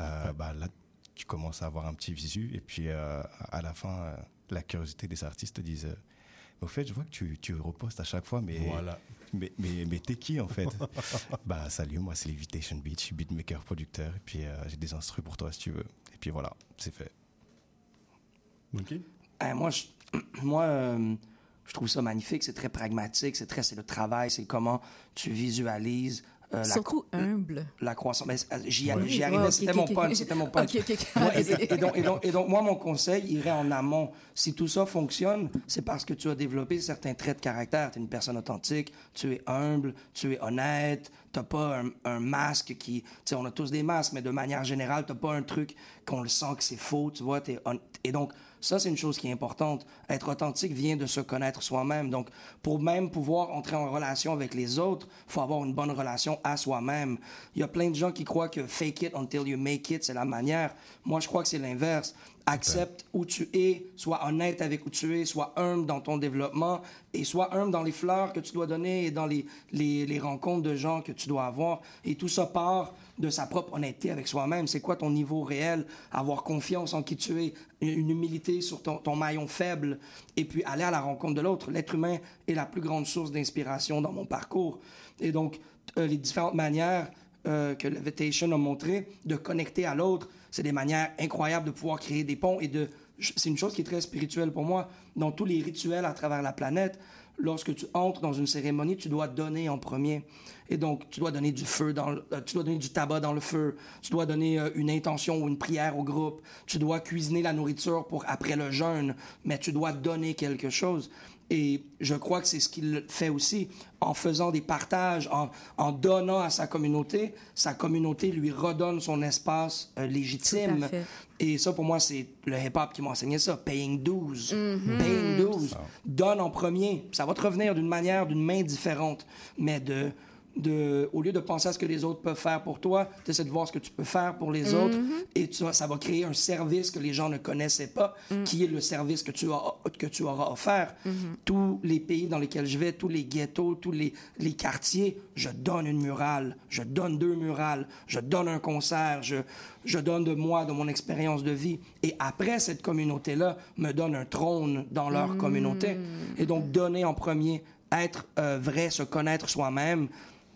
euh, 0.00 0.32
bah, 0.32 0.54
là, 0.54 0.68
tu 1.14 1.26
commences 1.26 1.62
à 1.62 1.66
avoir 1.66 1.86
un 1.86 1.92
petit 1.92 2.14
visu, 2.14 2.50
et 2.54 2.60
puis 2.60 2.88
euh, 2.88 3.22
à 3.52 3.60
la 3.60 3.74
fin, 3.74 4.16
la 4.48 4.62
curiosité 4.62 5.06
des 5.06 5.22
artistes 5.22 5.56
te 5.56 5.60
disent 5.60 5.94
au 6.62 6.66
fait, 6.66 6.86
je 6.86 6.94
vois 6.94 7.04
que 7.04 7.10
tu, 7.10 7.36
tu 7.38 7.54
repostes 7.54 8.00
à 8.00 8.04
chaque 8.04 8.24
fois, 8.24 8.40
mais 8.40 8.58
voilà. 8.58 8.98
mais, 9.34 9.52
mais, 9.58 9.84
mais 9.86 9.98
t'es 9.98 10.16
qui 10.16 10.40
en 10.40 10.48
fait? 10.48 10.68
Bah 11.44 11.68
salut, 11.68 11.98
moi 11.98 12.14
c'est 12.14 12.30
Levitation 12.30 12.76
Beat, 12.76 13.00
je 13.00 13.04
suis 13.06 13.14
beatmaker, 13.14 13.62
producteur, 13.64 14.14
et 14.16 14.20
puis 14.24 14.44
j'ai 14.66 14.76
des 14.78 14.94
instruments 14.94 15.24
pour 15.26 15.36
toi 15.36 15.52
si 15.52 15.58
tu 15.58 15.70
veux. 15.72 15.84
Et 16.14 16.16
puis 16.18 16.30
voilà, 16.30 16.54
c'est 16.78 16.92
fait. 16.94 17.12
Ok. 18.74 18.94
Eh, 19.42 19.54
moi, 19.54 19.70
je, 19.70 19.84
moi 20.42 20.64
euh, 20.64 21.14
je 21.66 21.72
trouve 21.72 21.88
ça 21.88 22.02
magnifique. 22.02 22.42
C'est 22.42 22.52
très 22.52 22.68
pragmatique. 22.68 23.36
C'est 23.36 23.46
très, 23.46 23.62
c'est 23.62 23.76
le 23.76 23.84
travail. 23.84 24.30
C'est 24.30 24.44
comment 24.44 24.80
tu 25.14 25.30
visualises. 25.30 26.22
Euh, 26.52 26.64
Surtout 26.64 27.04
humble. 27.12 27.64
La 27.80 27.94
croissance. 27.94 28.28
Euh, 28.52 28.58
j'y 28.66 28.90
arrivais, 28.90 29.50
c'était 29.52 29.72
mon 29.72 29.86
punch. 29.86 30.14
C'était 30.14 30.34
mon 30.34 30.48
punch. 30.48 30.74
et, 30.74 31.76
donc, 31.76 31.96
et, 31.96 32.02
donc, 32.02 32.24
et, 32.24 32.32
donc, 32.32 32.48
moi, 32.48 32.60
mon 32.60 32.74
conseil 32.74 33.24
irait 33.32 33.52
en 33.52 33.70
amont. 33.70 34.10
Si 34.34 34.52
tout 34.54 34.66
ça 34.66 34.84
fonctionne, 34.84 35.48
c'est 35.68 35.82
parce 35.82 36.04
que 36.04 36.12
tu 36.12 36.28
as 36.28 36.34
développé 36.34 36.80
certains 36.80 37.14
traits 37.14 37.36
de 37.36 37.42
caractère. 37.42 37.92
Tu 37.92 38.00
es 38.00 38.02
une 38.02 38.08
personne 38.08 38.36
authentique, 38.36 38.92
tu 39.14 39.34
es 39.34 39.42
humble, 39.46 39.94
tu 40.12 40.32
es 40.32 40.40
honnête, 40.40 41.12
tu 41.32 41.38
n'as 41.38 41.44
pas 41.44 41.82
un, 41.82 41.90
un, 42.04 42.18
masque 42.18 42.74
qui... 42.76 43.02
Tu 43.02 43.08
sais, 43.26 43.34
on 43.36 43.44
a 43.44 43.52
tous 43.52 43.70
des 43.70 43.84
masques, 43.84 44.12
mais 44.14 44.22
de 44.22 44.30
manière 44.30 44.64
générale, 44.64 45.06
tu 45.06 45.12
n'as 45.12 45.18
pas 45.18 45.32
un 45.32 45.42
truc 45.42 45.76
qu'on 46.04 46.22
le 46.22 46.28
sent 46.28 46.56
que 46.58 46.64
c'est 46.64 46.76
faux, 46.80 47.12
tu 47.12 47.22
vois. 47.22 47.38
Es 47.48 47.60
et 48.02 48.10
donc, 48.10 48.32
ça, 48.60 48.78
c'est 48.78 48.88
une 48.88 48.96
chose 48.96 49.18
qui 49.18 49.28
est 49.28 49.32
importante. 49.32 49.86
Être 50.08 50.28
authentique 50.28 50.72
vient 50.72 50.96
de 50.96 51.06
se 51.06 51.20
connaître 51.20 51.62
soi-même. 51.62 52.10
Donc, 52.10 52.28
pour 52.62 52.80
même 52.80 53.10
pouvoir 53.10 53.50
entrer 53.52 53.76
en 53.76 53.90
relation 53.90 54.32
avec 54.32 54.54
les 54.54 54.78
autres, 54.78 55.08
faut 55.26 55.40
avoir 55.40 55.64
une 55.64 55.72
bonne 55.72 55.90
relation 55.90 56.38
à 56.44 56.56
soi-même. 56.56 57.18
Il 57.54 57.60
y 57.60 57.62
a 57.62 57.68
plein 57.68 57.90
de 57.90 57.94
gens 57.94 58.12
qui 58.12 58.24
croient 58.24 58.48
que 58.48 58.66
fake 58.66 59.02
it 59.02 59.14
until 59.14 59.48
you 59.48 59.56
make 59.56 59.90
it, 59.90 60.04
c'est 60.04 60.14
la 60.14 60.24
manière. 60.24 60.74
Moi, 61.04 61.20
je 61.20 61.28
crois 61.28 61.42
que 61.42 61.48
c'est 61.48 61.58
l'inverse. 61.58 62.14
Accepte 62.46 63.04
où 63.12 63.24
tu 63.24 63.48
es, 63.52 63.86
sois 63.96 64.26
honnête 64.26 64.60
avec 64.60 64.84
où 64.84 64.90
tu 64.90 65.18
es, 65.18 65.24
sois 65.24 65.52
humble 65.56 65.86
dans 65.86 66.00
ton 66.00 66.18
développement 66.18 66.80
et 67.14 67.22
sois 67.22 67.54
humble 67.54 67.70
dans 67.70 67.82
les 67.82 67.92
fleurs 67.92 68.32
que 68.32 68.40
tu 68.40 68.52
dois 68.52 68.66
donner 68.66 69.06
et 69.06 69.10
dans 69.10 69.26
les, 69.26 69.46
les, 69.72 70.04
les 70.04 70.18
rencontres 70.18 70.62
de 70.62 70.74
gens 70.74 71.00
que 71.00 71.12
tu 71.12 71.28
dois 71.28 71.44
avoir. 71.44 71.80
Et 72.04 72.16
tout 72.16 72.28
ça 72.28 72.46
part 72.46 72.92
de 73.20 73.30
sa 73.30 73.46
propre 73.46 73.74
honnêteté 73.74 74.10
avec 74.10 74.26
soi-même. 74.26 74.66
C'est 74.66 74.80
quoi 74.80 74.96
ton 74.96 75.10
niveau 75.10 75.42
réel? 75.42 75.86
Avoir 76.10 76.42
confiance 76.42 76.94
en 76.94 77.02
qui 77.02 77.16
tu 77.16 77.42
es, 77.42 77.52
une 77.80 78.10
humilité 78.10 78.60
sur 78.60 78.82
ton, 78.82 78.96
ton 78.96 79.14
maillon 79.14 79.46
faible, 79.46 79.98
et 80.36 80.44
puis 80.44 80.64
aller 80.64 80.82
à 80.82 80.90
la 80.90 81.00
rencontre 81.00 81.34
de 81.34 81.40
l'autre. 81.40 81.70
L'être 81.70 81.94
humain 81.94 82.18
est 82.48 82.54
la 82.54 82.66
plus 82.66 82.80
grande 82.80 83.06
source 83.06 83.30
d'inspiration 83.30 84.00
dans 84.00 84.12
mon 84.12 84.24
parcours. 84.24 84.80
Et 85.20 85.32
donc, 85.32 85.60
euh, 85.98 86.06
les 86.06 86.16
différentes 86.16 86.54
manières 86.54 87.10
euh, 87.46 87.74
que 87.74 87.88
Levitation 87.88 88.50
a 88.52 88.56
montré 88.56 89.08
de 89.24 89.36
connecter 89.36 89.84
à 89.86 89.94
l'autre, 89.94 90.28
c'est 90.50 90.62
des 90.62 90.72
manières 90.72 91.12
incroyables 91.18 91.66
de 91.66 91.70
pouvoir 91.70 92.00
créer 92.00 92.24
des 92.24 92.36
ponts 92.36 92.58
et 92.60 92.68
de... 92.68 92.88
C'est 93.18 93.50
une 93.50 93.58
chose 93.58 93.74
qui 93.74 93.82
est 93.82 93.84
très 93.84 94.00
spirituelle 94.00 94.50
pour 94.50 94.64
moi. 94.64 94.88
Dans 95.14 95.30
tous 95.30 95.44
les 95.44 95.60
rituels 95.60 96.06
à 96.06 96.12
travers 96.12 96.40
la 96.40 96.52
planète, 96.52 96.98
lorsque 97.42 97.74
tu 97.74 97.86
entres 97.94 98.20
dans 98.20 98.32
une 98.32 98.46
cérémonie, 98.46 98.96
tu 98.96 99.08
dois 99.08 99.28
donner 99.28 99.68
en 99.68 99.78
premier. 99.78 100.24
Et 100.68 100.76
donc, 100.76 101.10
tu 101.10 101.18
dois 101.18 101.32
donner 101.32 101.50
du 101.50 101.64
feu, 101.64 101.92
dans 101.92 102.10
euh, 102.10 102.40
tu 102.46 102.54
dois 102.54 102.62
donner 102.62 102.78
du 102.78 102.90
tabac 102.90 103.20
dans 103.20 103.32
le 103.32 103.40
feu, 103.40 103.76
tu 104.02 104.12
dois 104.12 104.24
donner 104.24 104.58
euh, 104.58 104.70
une 104.76 104.88
intention 104.88 105.42
ou 105.42 105.48
une 105.48 105.58
prière 105.58 105.98
au 105.98 106.04
groupe, 106.04 106.42
tu 106.66 106.78
dois 106.78 107.00
cuisiner 107.00 107.42
la 107.42 107.52
nourriture 107.52 108.06
pour 108.06 108.24
après 108.28 108.54
le 108.54 108.70
jeûne, 108.70 109.16
mais 109.44 109.58
tu 109.58 109.72
dois 109.72 109.92
donner 109.92 110.34
quelque 110.34 110.70
chose. 110.70 111.10
Et 111.50 111.82
je 112.00 112.14
crois 112.14 112.40
que 112.40 112.46
c'est 112.46 112.60
ce 112.60 112.68
qu'il 112.68 113.04
fait 113.08 113.28
aussi 113.28 113.68
en 114.00 114.14
faisant 114.14 114.52
des 114.52 114.60
partages, 114.60 115.28
en, 115.32 115.50
en, 115.76 115.90
donnant 115.90 116.38
à 116.38 116.48
sa 116.48 116.68
communauté. 116.68 117.34
Sa 117.54 117.74
communauté 117.74 118.30
lui 118.30 118.52
redonne 118.52 119.00
son 119.00 119.20
espace 119.20 119.92
euh, 119.98 120.06
légitime. 120.06 120.88
Et 121.40 121.58
ça, 121.58 121.72
pour 121.72 121.84
moi, 121.84 121.98
c'est 121.98 122.26
le 122.44 122.56
hip-hop 122.56 122.92
qui 122.92 123.02
m'a 123.02 123.10
enseigné 123.10 123.38
ça. 123.38 123.56
Paying 123.56 124.02
dues. 124.02 124.52
Mm-hmm. 124.52 124.98
Paying 124.98 125.36
dues. 125.36 125.74
Donne 126.04 126.40
en 126.40 126.50
premier. 126.50 127.08
Ça 127.12 127.26
va 127.26 127.34
te 127.34 127.40
revenir 127.40 127.74
d'une 127.74 127.88
manière, 127.88 128.26
d'une 128.26 128.42
main 128.42 128.62
différente. 128.62 129.26
Mais 129.58 129.80
de 129.80 130.10
de, 130.56 131.08
au 131.12 131.22
lieu 131.22 131.32
de 131.32 131.38
penser 131.38 131.68
à 131.68 131.72
ce 131.72 131.78
que 131.78 131.86
les 131.86 132.04
autres 132.04 132.20
peuvent 132.20 132.38
faire 132.38 132.62
pour 132.62 132.80
toi, 132.80 133.08
tu 133.24 133.30
essaies 133.30 133.44
de 133.44 133.50
voir 133.50 133.66
ce 133.68 133.72
que 133.72 133.78
tu 133.78 133.90
peux 133.90 134.04
faire 134.04 134.36
pour 134.36 134.50
les 134.52 134.74
autres 134.74 134.98
Mm-hmm. 134.98 135.24
et 135.36 135.48
tu, 135.48 135.64
ça 135.72 135.86
va 135.86 135.96
créer 135.96 136.24
un 136.24 136.32
service 136.32 136.90
que 136.90 136.98
les 136.98 137.12
gens 137.12 137.28
ne 137.28 137.38
connaissaient 137.38 137.86
pas, 137.88 138.14
Mm. 138.30 138.44
qui 138.44 138.64
est 138.64 138.66
le 138.66 138.80
service 138.80 139.22
que 139.22 139.30
tu, 139.30 139.50
as, 139.52 139.74
que 139.98 140.06
tu 140.06 140.22
auras 140.24 140.50
offert. 140.50 140.94
Mm-hmm. 141.06 141.10
Tous 141.44 141.80
les 141.84 142.00
pays 142.00 142.26
dans 142.26 142.38
lesquels 142.38 142.66
je 142.66 142.78
vais, 142.78 142.92
tous 142.92 143.08
les 143.08 143.24
ghettos, 143.24 143.76
tous 143.76 143.92
les, 143.92 144.12
les 144.38 144.52
quartiers, 144.52 145.18
je 145.36 145.48
donne 145.50 145.86
une 145.86 146.00
murale, 146.02 146.56
je 146.68 146.82
donne 146.82 147.16
deux 147.18 147.34
murales, 147.34 147.86
je 148.06 148.20
donne 148.20 148.48
un 148.48 148.58
concert, 148.58 149.22
je, 149.22 149.36
je 149.84 149.98
donne 149.98 150.24
de 150.24 150.34
moi, 150.34 150.64
de 150.64 150.72
mon 150.72 150.88
expérience 150.88 151.42
de 151.44 151.52
vie. 151.52 151.78
Et 152.02 152.14
après, 152.18 152.58
cette 152.58 152.82
communauté-là 152.82 153.56
me 153.78 153.92
donne 153.92 154.14
un 154.14 154.24
trône 154.24 154.84
dans 154.90 155.08
leur 155.10 155.28
Mm. 155.34 155.36
communauté. 155.38 155.96
Et 156.38 156.46
donc, 156.46 156.70
donner 156.72 157.04
en 157.04 157.14
premier, 157.14 157.62
être 157.92 158.26
euh, 158.38 158.58
vrai, 158.60 158.90
se 158.90 159.02
connaître 159.02 159.48
soi-même, 159.48 160.08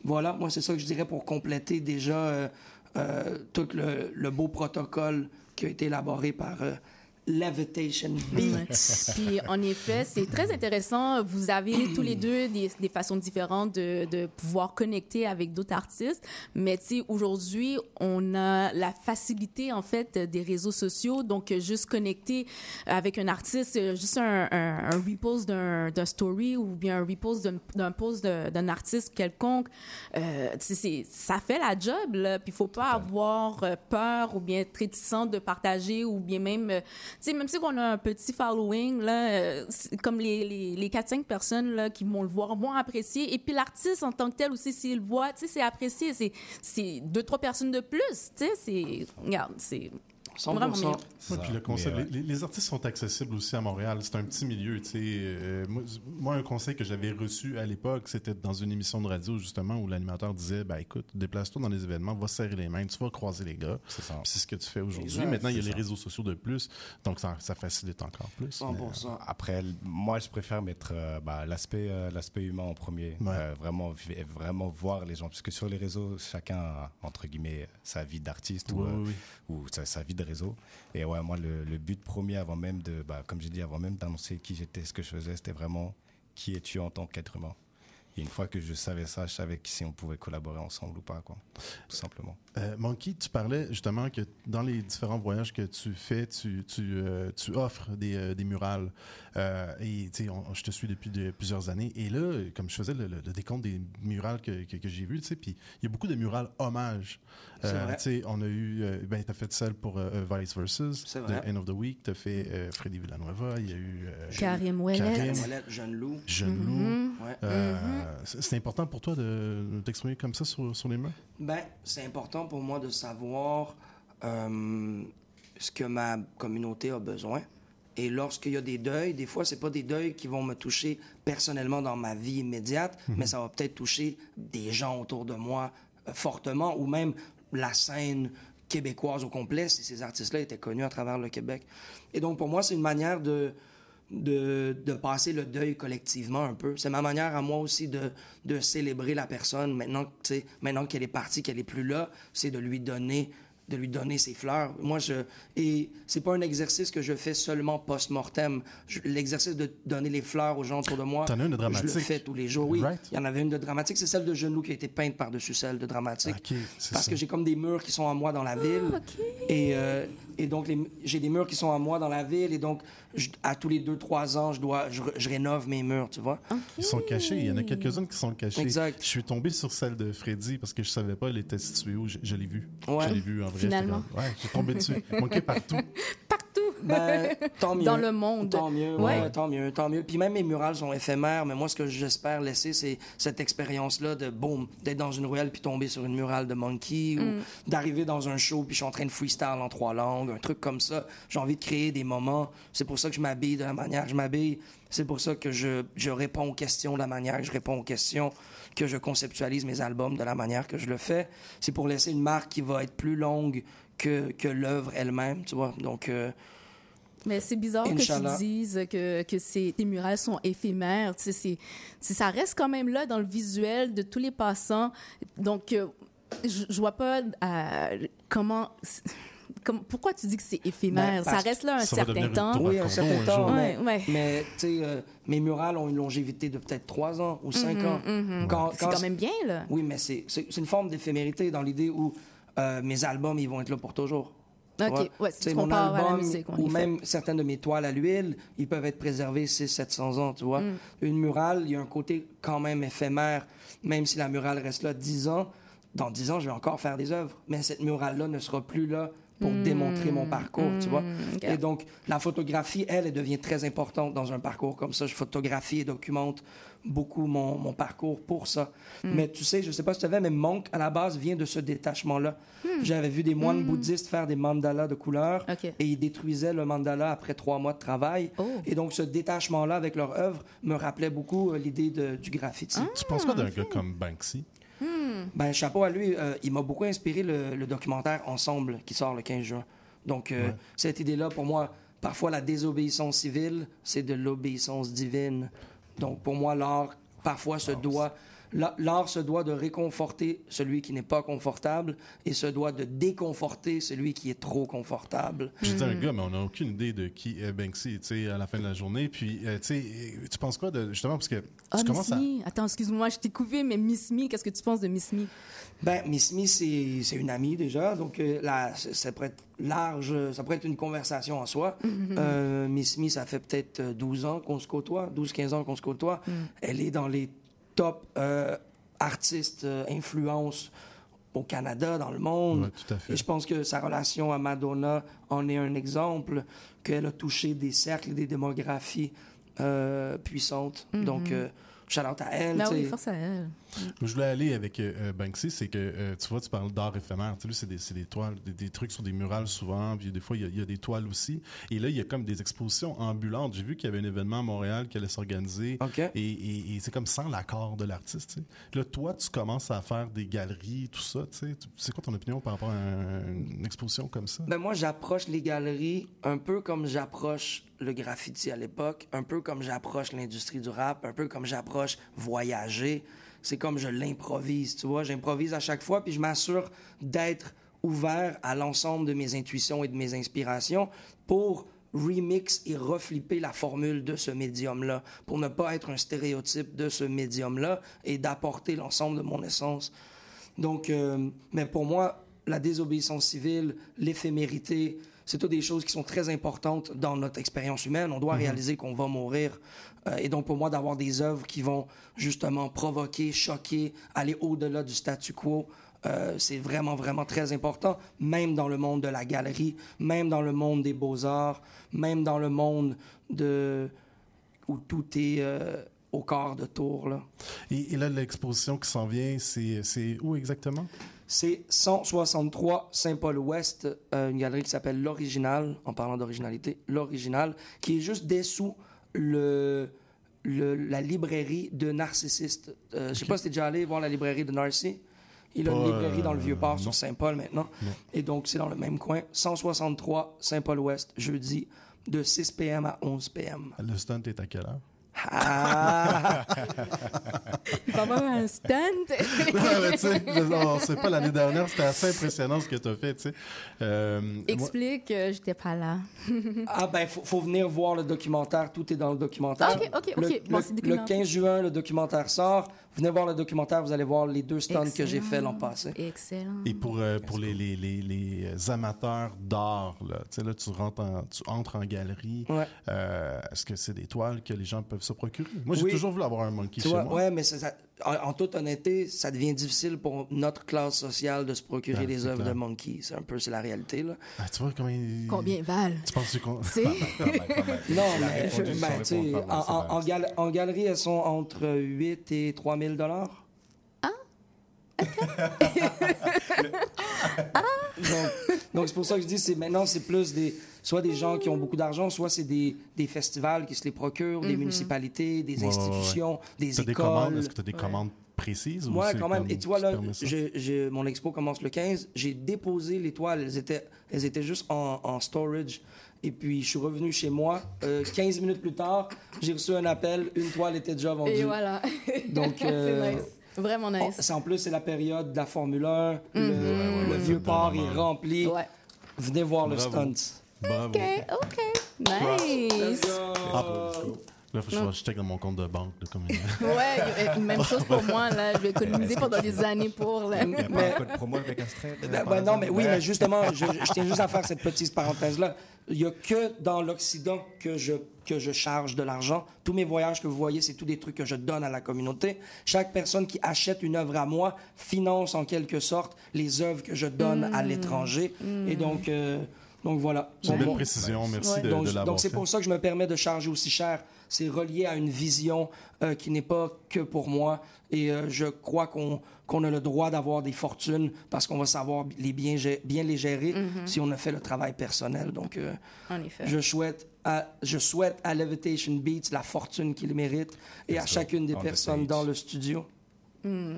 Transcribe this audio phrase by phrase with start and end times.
[0.05, 2.49] voilà, moi, c'est ça que je dirais pour compléter déjà euh,
[2.97, 6.75] euh, tout le, beau protocole qui a été élaboré par euh,
[7.27, 9.13] Levitation Beats.
[9.15, 11.23] Puis, en effet, c'est très intéressant.
[11.23, 15.73] Vous avez tous les deux des, des façons différentes de, de, pouvoir connecter avec d'autres
[15.73, 16.23] artistes.
[16.55, 21.23] Mais, tu sais, aujourd'hui, on a la facilité, en fait, des réseaux sociaux.
[21.23, 22.47] Donc, juste connecter
[22.87, 27.93] avec un artiste, juste un, un, un repost d'un story ou bien un repost d'un
[27.93, 29.69] post d'un artiste quelconque,
[30.17, 32.39] euh, ça fait la job, là.
[32.39, 36.39] Puis, il faut pas avoir euh, peur ou bien être réticent de partager ou bien
[36.39, 39.67] même tu sais, même si on a un petit following, là, euh,
[40.03, 43.33] comme les, les, les 4-5 personnes là, qui vont le voir vont apprécier.
[43.35, 46.15] Et puis l'artiste en tant que tel aussi, s'il le voit, c'est apprécié.
[46.15, 46.33] C'est,
[46.63, 48.01] c'est deux, trois personnes de plus.
[48.35, 49.07] C'est.
[49.23, 49.91] Regarde, c'est.
[50.37, 50.55] 100%.
[50.55, 50.91] Vraiment bien.
[51.31, 53.99] Ouais, puis le concept, les, les, artistes sont accessibles aussi à Montréal.
[54.03, 55.01] C'est un petit milieu, tu sais.
[55.01, 55.65] Euh,
[56.07, 59.77] moi, un conseil que j'avais reçu à l'époque, c'était dans une émission de radio, justement,
[59.77, 63.11] où l'animateur disait, ben écoute, déplace-toi dans les événements, va serrer les mains, tu vas
[63.11, 63.79] croiser les gars.
[63.89, 64.21] C'est ça.
[64.25, 65.25] c'est ce que tu fais aujourd'hui.
[65.27, 66.69] Maintenant, il y a les réseaux sociaux de plus,
[67.05, 68.61] donc ça, ça facilite encore plus.
[68.61, 68.73] 100%.
[68.73, 73.17] Mais, euh, après, moi, je préfère mettre euh, bah, l'aspect euh, l'aspect humain en premier.
[73.21, 73.55] Ouais.
[73.55, 73.93] vraiment,
[74.35, 75.29] vraiment voir les gens.
[75.29, 79.13] Parce que sur les réseaux, chacun a, entre guillemets, sa vie d'artiste oui, ou, oui.
[79.49, 80.24] ou sa, sa, vie de
[80.95, 83.97] Et ouais, moi, le, but premier, avant même de, bah, comme j'ai dit, avant même
[83.97, 85.95] d'annoncer qui j'étais, ce que je faisais, c'était vraiment
[86.35, 87.55] qui es-tu en tant qu'être humain.
[88.17, 91.03] Et une fois que je savais ça, je savais si on pouvait collaborer ensemble ou
[91.03, 91.37] pas, quoi.
[91.89, 92.37] Tout simplement.
[92.59, 96.83] Euh, Monkey, tu parlais justement que dans les différents voyages que tu fais, tu, tu,
[96.95, 98.93] euh, tu offres des, euh, des murales.
[99.37, 101.93] Euh, et tu sais, on- je te suis depuis de- plusieurs années.
[101.97, 105.05] Et là, comme je faisais le, le- le décompte des murales que, que, que j'ai
[105.07, 107.21] vues, tu sais, puis il y a beaucoup de murales hommages.
[107.63, 107.97] Vrai.
[107.97, 110.55] tu sais, on a eu, euh, ben, tu as fait celle pour euh, euh, Vice
[110.55, 111.19] Versus, The.
[111.49, 112.03] End of the Week.
[112.03, 113.55] Tu as fait euh, Freddy Villanueva.
[113.59, 114.07] Il y a eu.
[114.07, 114.99] euh, Karim Ouellet.
[114.99, 115.33] Karim.
[115.33, 116.21] Ouellet, Jeune Loup.
[116.27, 116.73] Jeune Loup.
[116.73, 117.13] Mhm.
[117.25, 117.37] Ouais.
[117.43, 121.11] Euh, c'est- C'est important pour toi de de t'exprimer comme ça sur, sur les murs?
[121.41, 123.75] Ben, c'est important pour moi de savoir
[124.25, 125.03] euh,
[125.59, 127.41] ce que ma communauté a besoin.
[127.97, 130.55] Et lorsqu'il y a des deuils, des fois, c'est pas des deuils qui vont me
[130.55, 133.15] toucher personnellement dans ma vie immédiate, Mhm.
[133.19, 135.73] mais ça va peut-être toucher des gens autour de moi
[136.09, 137.15] euh, fortement, ou même
[137.53, 138.31] la scène
[138.69, 141.63] québécoise au complet, si ces artistes-là étaient connus à travers le Québec.
[142.13, 143.53] Et donc, pour moi, c'est une manière de,
[144.11, 146.77] de, de passer le deuil collectivement un peu.
[146.77, 148.11] C'est ma manière à moi aussi de,
[148.45, 149.73] de célébrer la personne.
[149.75, 150.07] Maintenant,
[150.63, 153.31] maintenant qu'elle est partie, qu'elle est plus là, c'est de lui donner
[153.69, 154.75] de lui donner ses fleurs.
[154.81, 155.25] Moi, je
[155.57, 158.63] et c'est pas un exercice que je fais seulement post-mortem.
[159.05, 161.63] L'exercice de donner les fleurs aux gens autour de moi, T'en as une de je
[161.63, 162.01] le dramatique.
[162.01, 162.69] fais tous les jours.
[162.69, 163.01] Oui, Right.
[163.11, 163.97] il y en avait une de dramatique.
[163.97, 166.53] C'est celle de Genou qui a été peinte par-dessus celle de dramatique.
[166.93, 167.11] Parce ça.
[167.11, 169.01] que j'ai comme des murs qui sont à moi dans la ville.
[169.49, 172.53] Et, euh, et donc, les- j'ai des murs qui sont à moi dans la ville.
[172.53, 172.83] Et donc,
[173.15, 176.41] je- à tous les deux, trois ans, je, dois, je, rénove mes murs, tu vois.
[176.79, 177.37] Ils sont cachés.
[177.39, 178.61] Il y en a quelques-unes qui sont cachées.
[178.61, 178.99] Exact.
[179.03, 181.97] Je suis tombé sur celle de Freddy parce que je savais pas elle était située
[181.97, 182.07] où.
[182.09, 182.69] Je, je l'ai vue.
[182.89, 183.09] Ouais.
[183.09, 183.59] Je l'ai vue en vrai.
[183.61, 184.03] Finalement.
[184.17, 185.03] Ouais, j'ai tombé dessus.
[185.21, 185.77] Manqué partout.
[186.85, 187.85] Ben, tant mieux.
[187.85, 188.51] Dans le monde.
[188.51, 189.21] Tant mieux, Ouais.
[189.21, 190.03] ouais, tant mieux, tant mieux.
[190.03, 194.15] Puis même mes murales sont éphémères, mais moi, ce que j'espère laisser, c'est cette expérience-là
[194.15, 197.39] de, boum, d'être dans une ruelle puis tomber sur une murale de Monkey, Mm.
[197.67, 200.31] ou d'arriver dans un show puis je suis en train de freestyle en trois langues,
[200.31, 201.07] un truc comme ça.
[201.29, 202.51] J'ai envie de créer des moments.
[202.73, 204.59] C'est pour ça que je m'habille de la manière que je m'habille.
[204.91, 207.79] C'est pour ça que je, je réponds aux questions de la manière que je réponds
[207.81, 208.33] aux questions,
[208.77, 211.29] que je conceptualise mes albums de la manière que je le fais.
[211.61, 213.65] C'est pour laisser une marque qui va être plus longue
[213.99, 215.75] que, que l'œuvre elle-même, tu vois.
[215.79, 216.31] Donc, euh,
[217.27, 218.35] Mais c'est bizarre Inch'Allah.
[218.35, 221.17] que tu dises que, que ces, tes murales sont éphémères.
[221.17, 221.59] Tu sais, c'est-
[222.01, 224.93] c'est- ça reste quand même là dans le visuel de tous les passants.
[225.39, 225.87] Donc, euh,
[226.45, 228.71] je, je vois pas euh, comment,
[229.63, 231.23] comme- Pourquoi tu dis que c'est éphémère?
[231.23, 232.61] Ben, ça reste là un certain temps.
[232.61, 233.55] Oui, un certain temps.
[233.55, 234.03] Ouais, Mais, ouais.
[234.09, 237.79] mais, tu sais, euh, mes murales ont une longévité de peut-être 3 ans ou 5
[237.79, 238.01] Mhm, ans.
[238.07, 238.49] mhm.
[238.77, 239.65] C'est quand même bien, là.
[239.71, 242.13] Oui, mais c'est c'est- c'est une forme d'éphémérité dans l'idée où
[242.59, 244.33] euh, mes albums, ils vont être là pour toujours.
[244.81, 246.73] Ok, ouais, si Tu mon compares à la album, musique, on ou fait.
[246.73, 250.61] même certaines de mes toiles à l'huile, ils peuvent être préservés 600-700 ans, tu vois.
[250.63, 250.77] Mm.
[251.03, 253.47] Une murale, il y a un côté quand même éphémère,
[253.83, 255.51] même si la murale reste là 10 ans.
[255.95, 258.87] Dans 10 ans, je vais encore faire des œuvres, mais cette murale-là ne sera plus
[258.89, 259.11] là
[259.41, 259.63] pour Mm.
[259.63, 261.03] démontrer mon parcours, tu vois.
[261.03, 261.39] Mm.
[261.43, 265.07] Et donc, la photographie, elle, elle devient très importante dans un parcours comme ça.
[265.07, 266.43] Je photographie et documente
[266.85, 268.71] beaucoup mon, mon parcours pour ça.
[269.03, 269.11] Mm.
[269.15, 271.37] Mais tu sais, je sais pas si tu savais, mais Monk, à la base, vient
[271.37, 272.37] de ce détachement-là.
[272.83, 275.45] J'avais vu des moines bouddhistes faire des mandalas de couleurs
[275.79, 278.31] et ils détruisaient le mandala après trois mois de travail.
[278.67, 282.81] Et donc, ce détachement-là avec leur œuvre me rappelait beaucoup euh, l'idée de- du graffiti.
[282.97, 284.45] Tu penses quoi d'un gars comme Banksy?
[285.35, 286.15] Ben, chapeau à lui.
[286.17, 289.65] euh, il m'a beaucoup inspiré le, le documentaire Ensemble qui sort le 15 juin.
[290.05, 290.55] Donc, euh, Ouais.
[290.77, 295.51] cette idée-là, pour moi, parfois la désobéissance civile, c'est de l'obéissance divine.
[295.99, 296.91] Donc, pour moi, l'art,
[297.23, 298.15] parfois, se doit.
[298.55, 302.85] La- L'art se doit de réconforter celui qui n'est pas confortable et se doit de
[302.85, 305.53] déconforter celui qui est trop confortable.
[305.63, 308.29] Je dis un gars, mais on n'a aucune idée de qui est Banksy, tu sais,
[308.29, 309.09] à la fin de la journée.
[309.09, 312.17] Puis, euh, tu sais, euh, tu penses quoi de, justement, parce que Ah, Miss à...
[312.17, 312.47] Me.
[312.47, 315.27] Attends, excuse-moi, je t'ai coupé, mais Miss Me, qu'est-ce que tu penses de Miss Me?
[315.83, 320.15] Ben, Miss Me, c'est c'est une amie déjà, donc euh, là, ça pourrait être large,
[320.33, 321.77] ça pourrait être une conversation en soi.
[321.85, 325.77] Euh, Miss Me, ça fait peut-être euh, 12 ans qu'on se côtoie, 12-15 ans qu'on
[325.77, 326.21] se côtoie.
[326.27, 326.33] Mm.
[326.63, 327.29] Elle est dans les
[327.75, 328.57] top euh,
[329.01, 330.71] artistes, euh, influences
[331.35, 332.65] au Canada, dans le monde.
[332.65, 333.13] Ouais, tout à fait.
[333.13, 336.45] Et je pense que sa relation à Madonna en est un exemple,
[336.83, 339.13] qu'elle a touché des cercles et des démographies
[339.61, 340.87] euh, puissantes.
[340.93, 341.05] Mhm.
[341.05, 341.49] Donc, euh,
[341.89, 342.59] shout out à elle.
[342.59, 343.49] Ben oui, force à elle.
[344.03, 346.97] Je voulais aller avec euh, euh, Banksy, c'est que, euh, tu vois, tu parles d'art
[346.97, 347.37] éphémère.
[347.41, 350.21] Tu sais, c'est des, des toiles, des, des trucs sur des murales souvent, puis des
[350.21, 351.43] fois, il y a- il y, a des toiles aussi.
[351.71, 353.55] Et là, il y a comme des expositions ambulantes.
[353.55, 355.79] J'ai vu qu'il y avait un événement à Montréal qui allait s'organiser.
[355.99, 358.39] Et, et- et c'est comme sans l'accord de l'artiste.
[358.75, 361.55] Là, toi, tu commences à faire des galeries, tout ça, tu sais.
[361.55, 364.45] Tu- C'est quoi ton opinion par rapport à un- une exposition comme ça?
[364.47, 369.41] Ben moi, j'approche les galeries un peu comme j'approche le graffiti à l'époque, un peu
[369.41, 373.05] comme j'approche l'industrie du rap, un peu comme j'approche voyager.
[373.45, 375.05] C'est comme je l'improvise, tu vois.
[375.05, 379.89] J'improvise à chaque fois, puis je m'assure d'être ouvert à l'ensemble de mes intuitions et
[379.89, 380.89] de mes inspirations
[381.27, 386.75] pour remix et reflipper la formule de ce médium-là, pour ne pas être un stéréotype
[386.75, 389.93] de ce médium-là et d'apporter l'ensemble de mon essence.
[390.59, 396.03] Donc, euh, mais pour moi, la désobéissance civile, l'éphémérité, c'est toutes des choses qui sont
[396.03, 398.13] très importantes dans notre expérience humaine.
[398.13, 398.41] On doit Mhm.
[398.41, 399.59] réaliser qu'on va mourir.
[400.09, 401.87] Euh, et donc, pour moi, d'avoir des œuvres qui vont
[402.17, 405.67] justement provoquer, choquer, aller au-delà du statu quo,
[406.07, 410.43] euh, c'est vraiment, vraiment très important, même dans le monde de la galerie, même dans
[410.43, 411.63] le monde des beaux-arts,
[411.93, 412.97] même dans le monde
[413.31, 413.89] de...
[414.69, 415.83] où tout est euh,
[416.13, 417.09] au quart de tour.
[417.09, 417.23] Là.
[417.71, 420.87] Et, et là, l'exposition qui s'en vient, c'est c'est où exactement?
[421.27, 428.01] C'est 163 Saint-Paul-Ouest, euh, une galerie qui s'appelle L'Original, en parlant d'originalité, L'Original, qui est
[428.01, 428.77] juste dessous
[429.15, 429.89] le,
[430.43, 432.75] le- la librairie de Narcissiste.
[432.95, 434.99] Euh, Je sais pas si t'es déjà allé voir la librairie de Narcy.
[435.57, 437.69] Il a une librairie dans le euh, Vieux-Port sur Saint-Paul maintenant.
[437.83, 437.91] Non.
[438.13, 439.23] Et donc, c'est dans le même coin.
[439.31, 441.69] 163 Saint-Paul-Ouest, jeudi,
[442.09, 442.87] de 6 p.m.
[442.87, 443.73] à 11 p.m.
[443.79, 444.81] Le stunt est à quelle heure?
[445.31, 446.45] Ah!
[447.89, 448.75] Il va avoir un stunt.
[449.55, 450.23] non, mais tu sais,
[450.53, 453.35] on sait pas, l'année dernière, c'était assez impressionnant ce que tu as fait, tu sais.
[453.81, 455.97] Euh, moi- Explique, euh, j'étais pas là.
[456.67, 458.73] Ah ben, faut, faut venir voir le documentaire.
[458.73, 459.71] Tout est dans le documentaire.
[459.77, 460.43] Ok, ok, Le, ok.
[460.51, 461.15] Bon, le- documenté.
[461.15, 462.69] 15 juin, le documentaire sort.
[462.97, 465.93] Venez voir le documentaire, vous allez voir les deux stunts que j'ai fait l'an passé.
[465.97, 466.63] Excellent.
[466.65, 470.71] Et pour, euh, pour les, les, les, les amateurs d'art, là, tu sais, là, tu,
[470.71, 472.47] rentres en, tu entres en galerie.
[472.49, 472.69] Ouais.
[472.89, 475.49] Euh, Est-ce que c'est des toiles que les gens peuvent se procurer?
[475.65, 475.91] Moi, j'ai Oui.
[475.93, 477.15] toujours voulu avoir un monkey Tu chez vois, moi.
[477.15, 477.75] ouais, mais ça- ça-
[478.05, 482.07] en, en toute honnêteté, ça devient difficile pour notre classe sociale de se procurer Ah,
[482.07, 482.99] des œuvres de Monkey.
[483.03, 484.17] C'est un peu, c'est la réalité, là.
[484.39, 485.27] Ah, tu vois comment il...
[485.29, 485.95] Combien valent?
[486.05, 486.63] Tu penses qu'on...
[486.63, 491.11] C'est- Non, mais je- ben, tu sais, en, en- en gal- en galerie, elles sont
[491.13, 493.45] entre 8 et 3 000 dollars.
[494.99, 495.09] donc,
[498.75, 501.39] donc c'est pour ça que je dis, c'est maintenant, c'est plus des, soit des gens
[501.39, 504.59] qui ont beaucoup d'argent, soit c'est des, des festivals qui se les procurent, des Mhm.
[504.59, 505.69] municipalités, des Ouais, ouais, ouais.
[505.69, 506.95] institutions, des T'as écoles.
[506.95, 507.37] commandes?
[507.39, 508.89] Est-ce que tu as des commandes précises?
[508.89, 509.45] ou Moi, c'est quand même.
[509.49, 509.93] Et tu vois, là,
[510.91, 512.09] mon expo commence le 15.
[512.15, 513.43] J'ai déposé les toiles.
[513.43, 515.81] Elles étaient, elles étaient juste en, en storage.
[516.23, 517.61] Et puis, je suis revenu chez moi.
[517.83, 519.11] Euh, 15 minutes plus tard,
[519.43, 520.31] j'ai reçu un appel.
[520.35, 521.33] Une toile était déjà vendue.
[521.33, 521.83] Et voilà.
[522.31, 523.21] Donc, euh, nice.
[523.57, 524.17] Vraiment Oh, nice.
[524.19, 526.13] c'est en plus, c'est la période de la Formule 1.
[526.35, 527.07] Le, Mhm.
[527.09, 528.49] le Ouais, vieux port est rempli.
[529.19, 530.13] Venez voir le stunt.
[530.61, 530.87] Bravo.
[530.89, 531.01] OK,
[531.33, 531.59] OK.
[532.01, 533.01] Nice.
[533.53, 533.65] Ah,
[534.53, 535.95] Là, faut que je check dans mon compte de banque.
[536.01, 536.23] là, comme...
[536.61, 538.53] Ouais, euh, même chose pour moi, là.
[538.53, 540.29] Je vais économiser pendant des années pour.
[540.31, 540.45] Là.
[540.45, 541.95] Il y a pas un code promo avec Astrid?
[542.05, 544.61] euh, Ben, ben non, mais oui, mais justement, je, je tiens juste à faire cette
[544.63, 545.57] petite parenthèse-là.
[545.89, 547.95] Il n'y a que dans l'Occident que je,
[548.25, 549.45] que je charge de l'argent.
[549.65, 551.81] Tous mes voyages que vous voyez, c'est tous des trucs que je donne à la
[551.81, 552.39] communauté.
[552.65, 556.95] Chaque personne qui achète une œuvre à moi finance en quelque sorte les œuvres que
[556.95, 557.67] je donne à Mm.
[557.69, 558.35] l'étranger.
[558.41, 558.69] Mm.
[558.69, 559.39] Et donc, euh,
[559.85, 560.31] donc voilà.
[560.43, 561.27] C'est une belle précision.
[561.29, 563.51] Merci de, donc, de l'avoir donc c'est pour ça que je me permets de charger
[563.51, 564.03] aussi cher.
[564.35, 565.71] C'est relié à une vision
[566.03, 567.63] euh, qui n'est pas que pour moi.
[567.93, 572.05] Et euh, je crois qu'on a le droit d'avoir des fortunes parce qu'on va savoir
[572.19, 573.87] les bien, les gérer Mhm.
[573.87, 575.31] si on a fait le travail personnel.
[575.31, 575.73] Donc, euh,
[576.11, 576.45] En effet.
[576.47, 580.59] je souhaite à, je souhaite à Levitation Beats la fortune qu'il mérite
[580.89, 582.85] et à chacune des personnes dans le studio.
[583.45, 583.77] Hmm.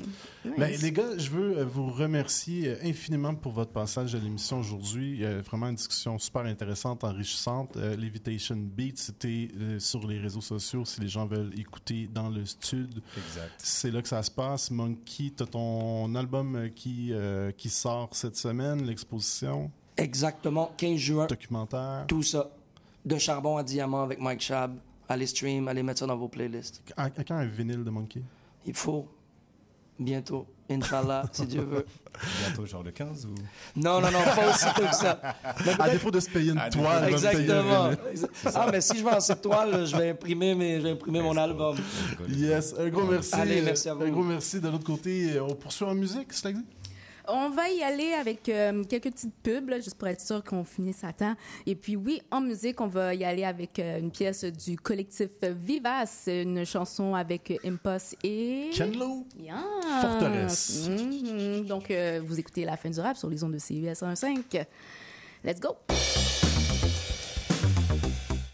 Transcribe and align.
Ben, 0.57 0.81
les 0.81 0.93
gars, 0.93 1.19
je 1.19 1.29
veux 1.29 1.59
euh, 1.59 1.65
vous 1.65 1.91
remercier 1.91 2.69
euh, 2.69 2.77
infiniment 2.85 3.35
pour 3.35 3.51
votre 3.51 3.73
passage 3.73 4.15
à 4.15 4.19
l'émission 4.19 4.61
aujourd'hui. 4.61 5.11
Il 5.15 5.21
y 5.21 5.27
a 5.27 5.41
vraiment 5.41 5.69
une 5.69 5.75
discussion 5.75 6.17
super 6.21 6.43
intéressante, 6.43 7.03
enrichissante. 7.03 7.77
Euh, 7.77 7.97
Levitation 7.97 8.57
Beats, 8.57 8.93
c'était 8.95 9.49
euh, 9.61 9.81
sur 9.81 10.07
les 10.07 10.21
réseaux 10.21 10.41
sociaux 10.41 10.85
si 10.85 11.01
les 11.01 11.09
gens 11.09 11.27
veulent 11.27 11.53
écouter 11.59 12.09
dans 12.15 12.29
le 12.29 12.45
studio. 12.47 13.03
Exact. 13.17 13.55
C'est 13.59 13.91
là 13.91 14.03
que 14.03 14.09
ça 14.09 14.23
se 14.23 14.31
passe. 14.31 14.71
Monkey, 14.71 15.33
tu 15.37 15.43
as 15.43 15.47
ton 15.47 16.15
album 16.15 16.71
qui, 16.77 17.09
euh, 17.13 17.51
qui 17.51 17.69
sort 17.69 18.11
cette 18.13 18.37
semaine, 18.37 18.87
l'exposition? 18.87 19.73
Exactement, 19.97 20.73
15 20.77 20.97
juin. 20.97 21.27
Documentaire. 21.27 22.05
Tout 22.07 22.23
ça. 22.23 22.51
De 23.05 23.19
charbon 23.19 23.57
à 23.57 23.65
diamant 23.65 24.05
avec 24.05 24.21
Mike 24.21 24.43
Shab. 24.43 24.77
Allez 25.09 25.27
stream, 25.27 25.67
allez 25.67 25.83
mettre 25.83 26.01
ça 26.01 26.07
dans 26.07 26.17
vos 26.17 26.29
playlists. 26.29 26.83
À, 26.97 27.05
à 27.05 27.11
quand 27.11 27.35
un 27.35 27.47
vinyle 27.47 27.83
de 27.83 27.91
Monkey? 27.91 28.23
Il 28.65 28.75
faut. 28.75 29.09
Bientôt. 29.99 30.47
Inch'Allah, 30.69 31.25
si 31.33 31.47
Dieu 31.47 31.63
veut. 31.63 31.87
Bientôt, 32.45 32.67
genre 32.67 32.83
le 32.83 32.91
15 32.91 33.27
ou? 33.27 33.35
Non, 33.77 34.01
non, 34.01 34.11
non, 34.11 34.19
pas 34.35 34.51
aussi 34.51 34.67
tôt 34.75 34.87
que 34.87 34.95
ça. 34.95 35.21
Mais 35.65 35.81
À 35.81 35.91
défaut 35.91 36.11
de 36.11 36.19
se 36.19 36.29
payer 36.29 36.53
une 36.53 36.59
À 36.59 36.69
toile, 36.71 37.09
Exactement. 37.11 37.91
Ah, 38.55 38.67
mais 38.73 38.81
si 38.81 38.99
je 38.99 39.05
vends 39.05 39.21
cette 39.21 39.43
toile, 39.43 39.87
je 39.87 39.97
vais 39.97 40.11
imprimer, 40.11 40.55
mes, 40.55 40.79
je 40.79 40.83
vais 40.85 40.91
imprimer 40.93 41.21
mon 41.21 41.37
album. 41.37 41.77
Yes, 42.29 42.75
un 42.79 42.89
gros 42.89 43.05
merci. 43.05 43.35
Allez, 43.35 43.61
merci 43.63 43.89
à 43.89 43.95
vous. 43.95 44.03
Un 44.03 44.11
gros 44.11 44.23
merci 44.23 44.61
de 44.61 44.69
l'autre 44.69 44.85
côté. 44.85 45.39
On 45.41 45.55
poursuit 45.55 45.85
en 45.85 45.95
musique, 45.95 46.33
c'est 46.33 46.53
ça? 46.53 46.59
On 47.29 47.51
va 47.51 47.69
y 47.69 47.83
aller 47.83 48.13
avec 48.13 48.49
euh, 48.49 48.85
quelques 48.85 49.11
petites 49.11 49.35
pubs, 49.43 49.69
là, 49.69 49.81
juste 49.81 49.97
pour 49.97 50.09
être 50.09 50.21
sûr 50.21 50.43
qu'on 50.45 50.65
finisse 50.65 51.03
à 51.05 51.13
temps. 51.13 51.35
Et 51.67 51.75
puis 51.75 51.97
oui, 51.97 52.23
en 52.31 52.41
musique, 52.41 52.81
on 52.81 52.87
va 52.87 53.15
y 53.15 53.25
aller 53.25 53.45
avec 53.45 53.79
euh, 53.79 53.99
une 53.99 54.11
pièce 54.11 54.45
du 54.45 54.77
collectif 54.77 55.29
Vivace, 55.43 56.29
une 56.29 56.65
chanson 56.65 57.15
avec 57.15 57.51
euh, 57.51 57.57
Impost 57.65 58.17
et... 58.23 58.71
Ken 58.73 58.97
Lo. 58.97 59.27
Yeah. 59.39 59.63
Forteresse. 60.01 60.89
Mhm. 60.89 61.65
Donc, 61.67 61.91
euh, 61.91 62.21
vous 62.25 62.39
écoutez 62.39 62.65
La 62.65 62.77
fin 62.77 62.91
du 62.91 63.01
rap 63.01 63.17
sur 63.17 63.29
les 63.29 63.43
ondes 63.43 63.53
de 63.53 63.59
CUS 63.59 64.03
1.5. 64.03 64.65
Let's 65.45 65.61
go! 65.61 65.77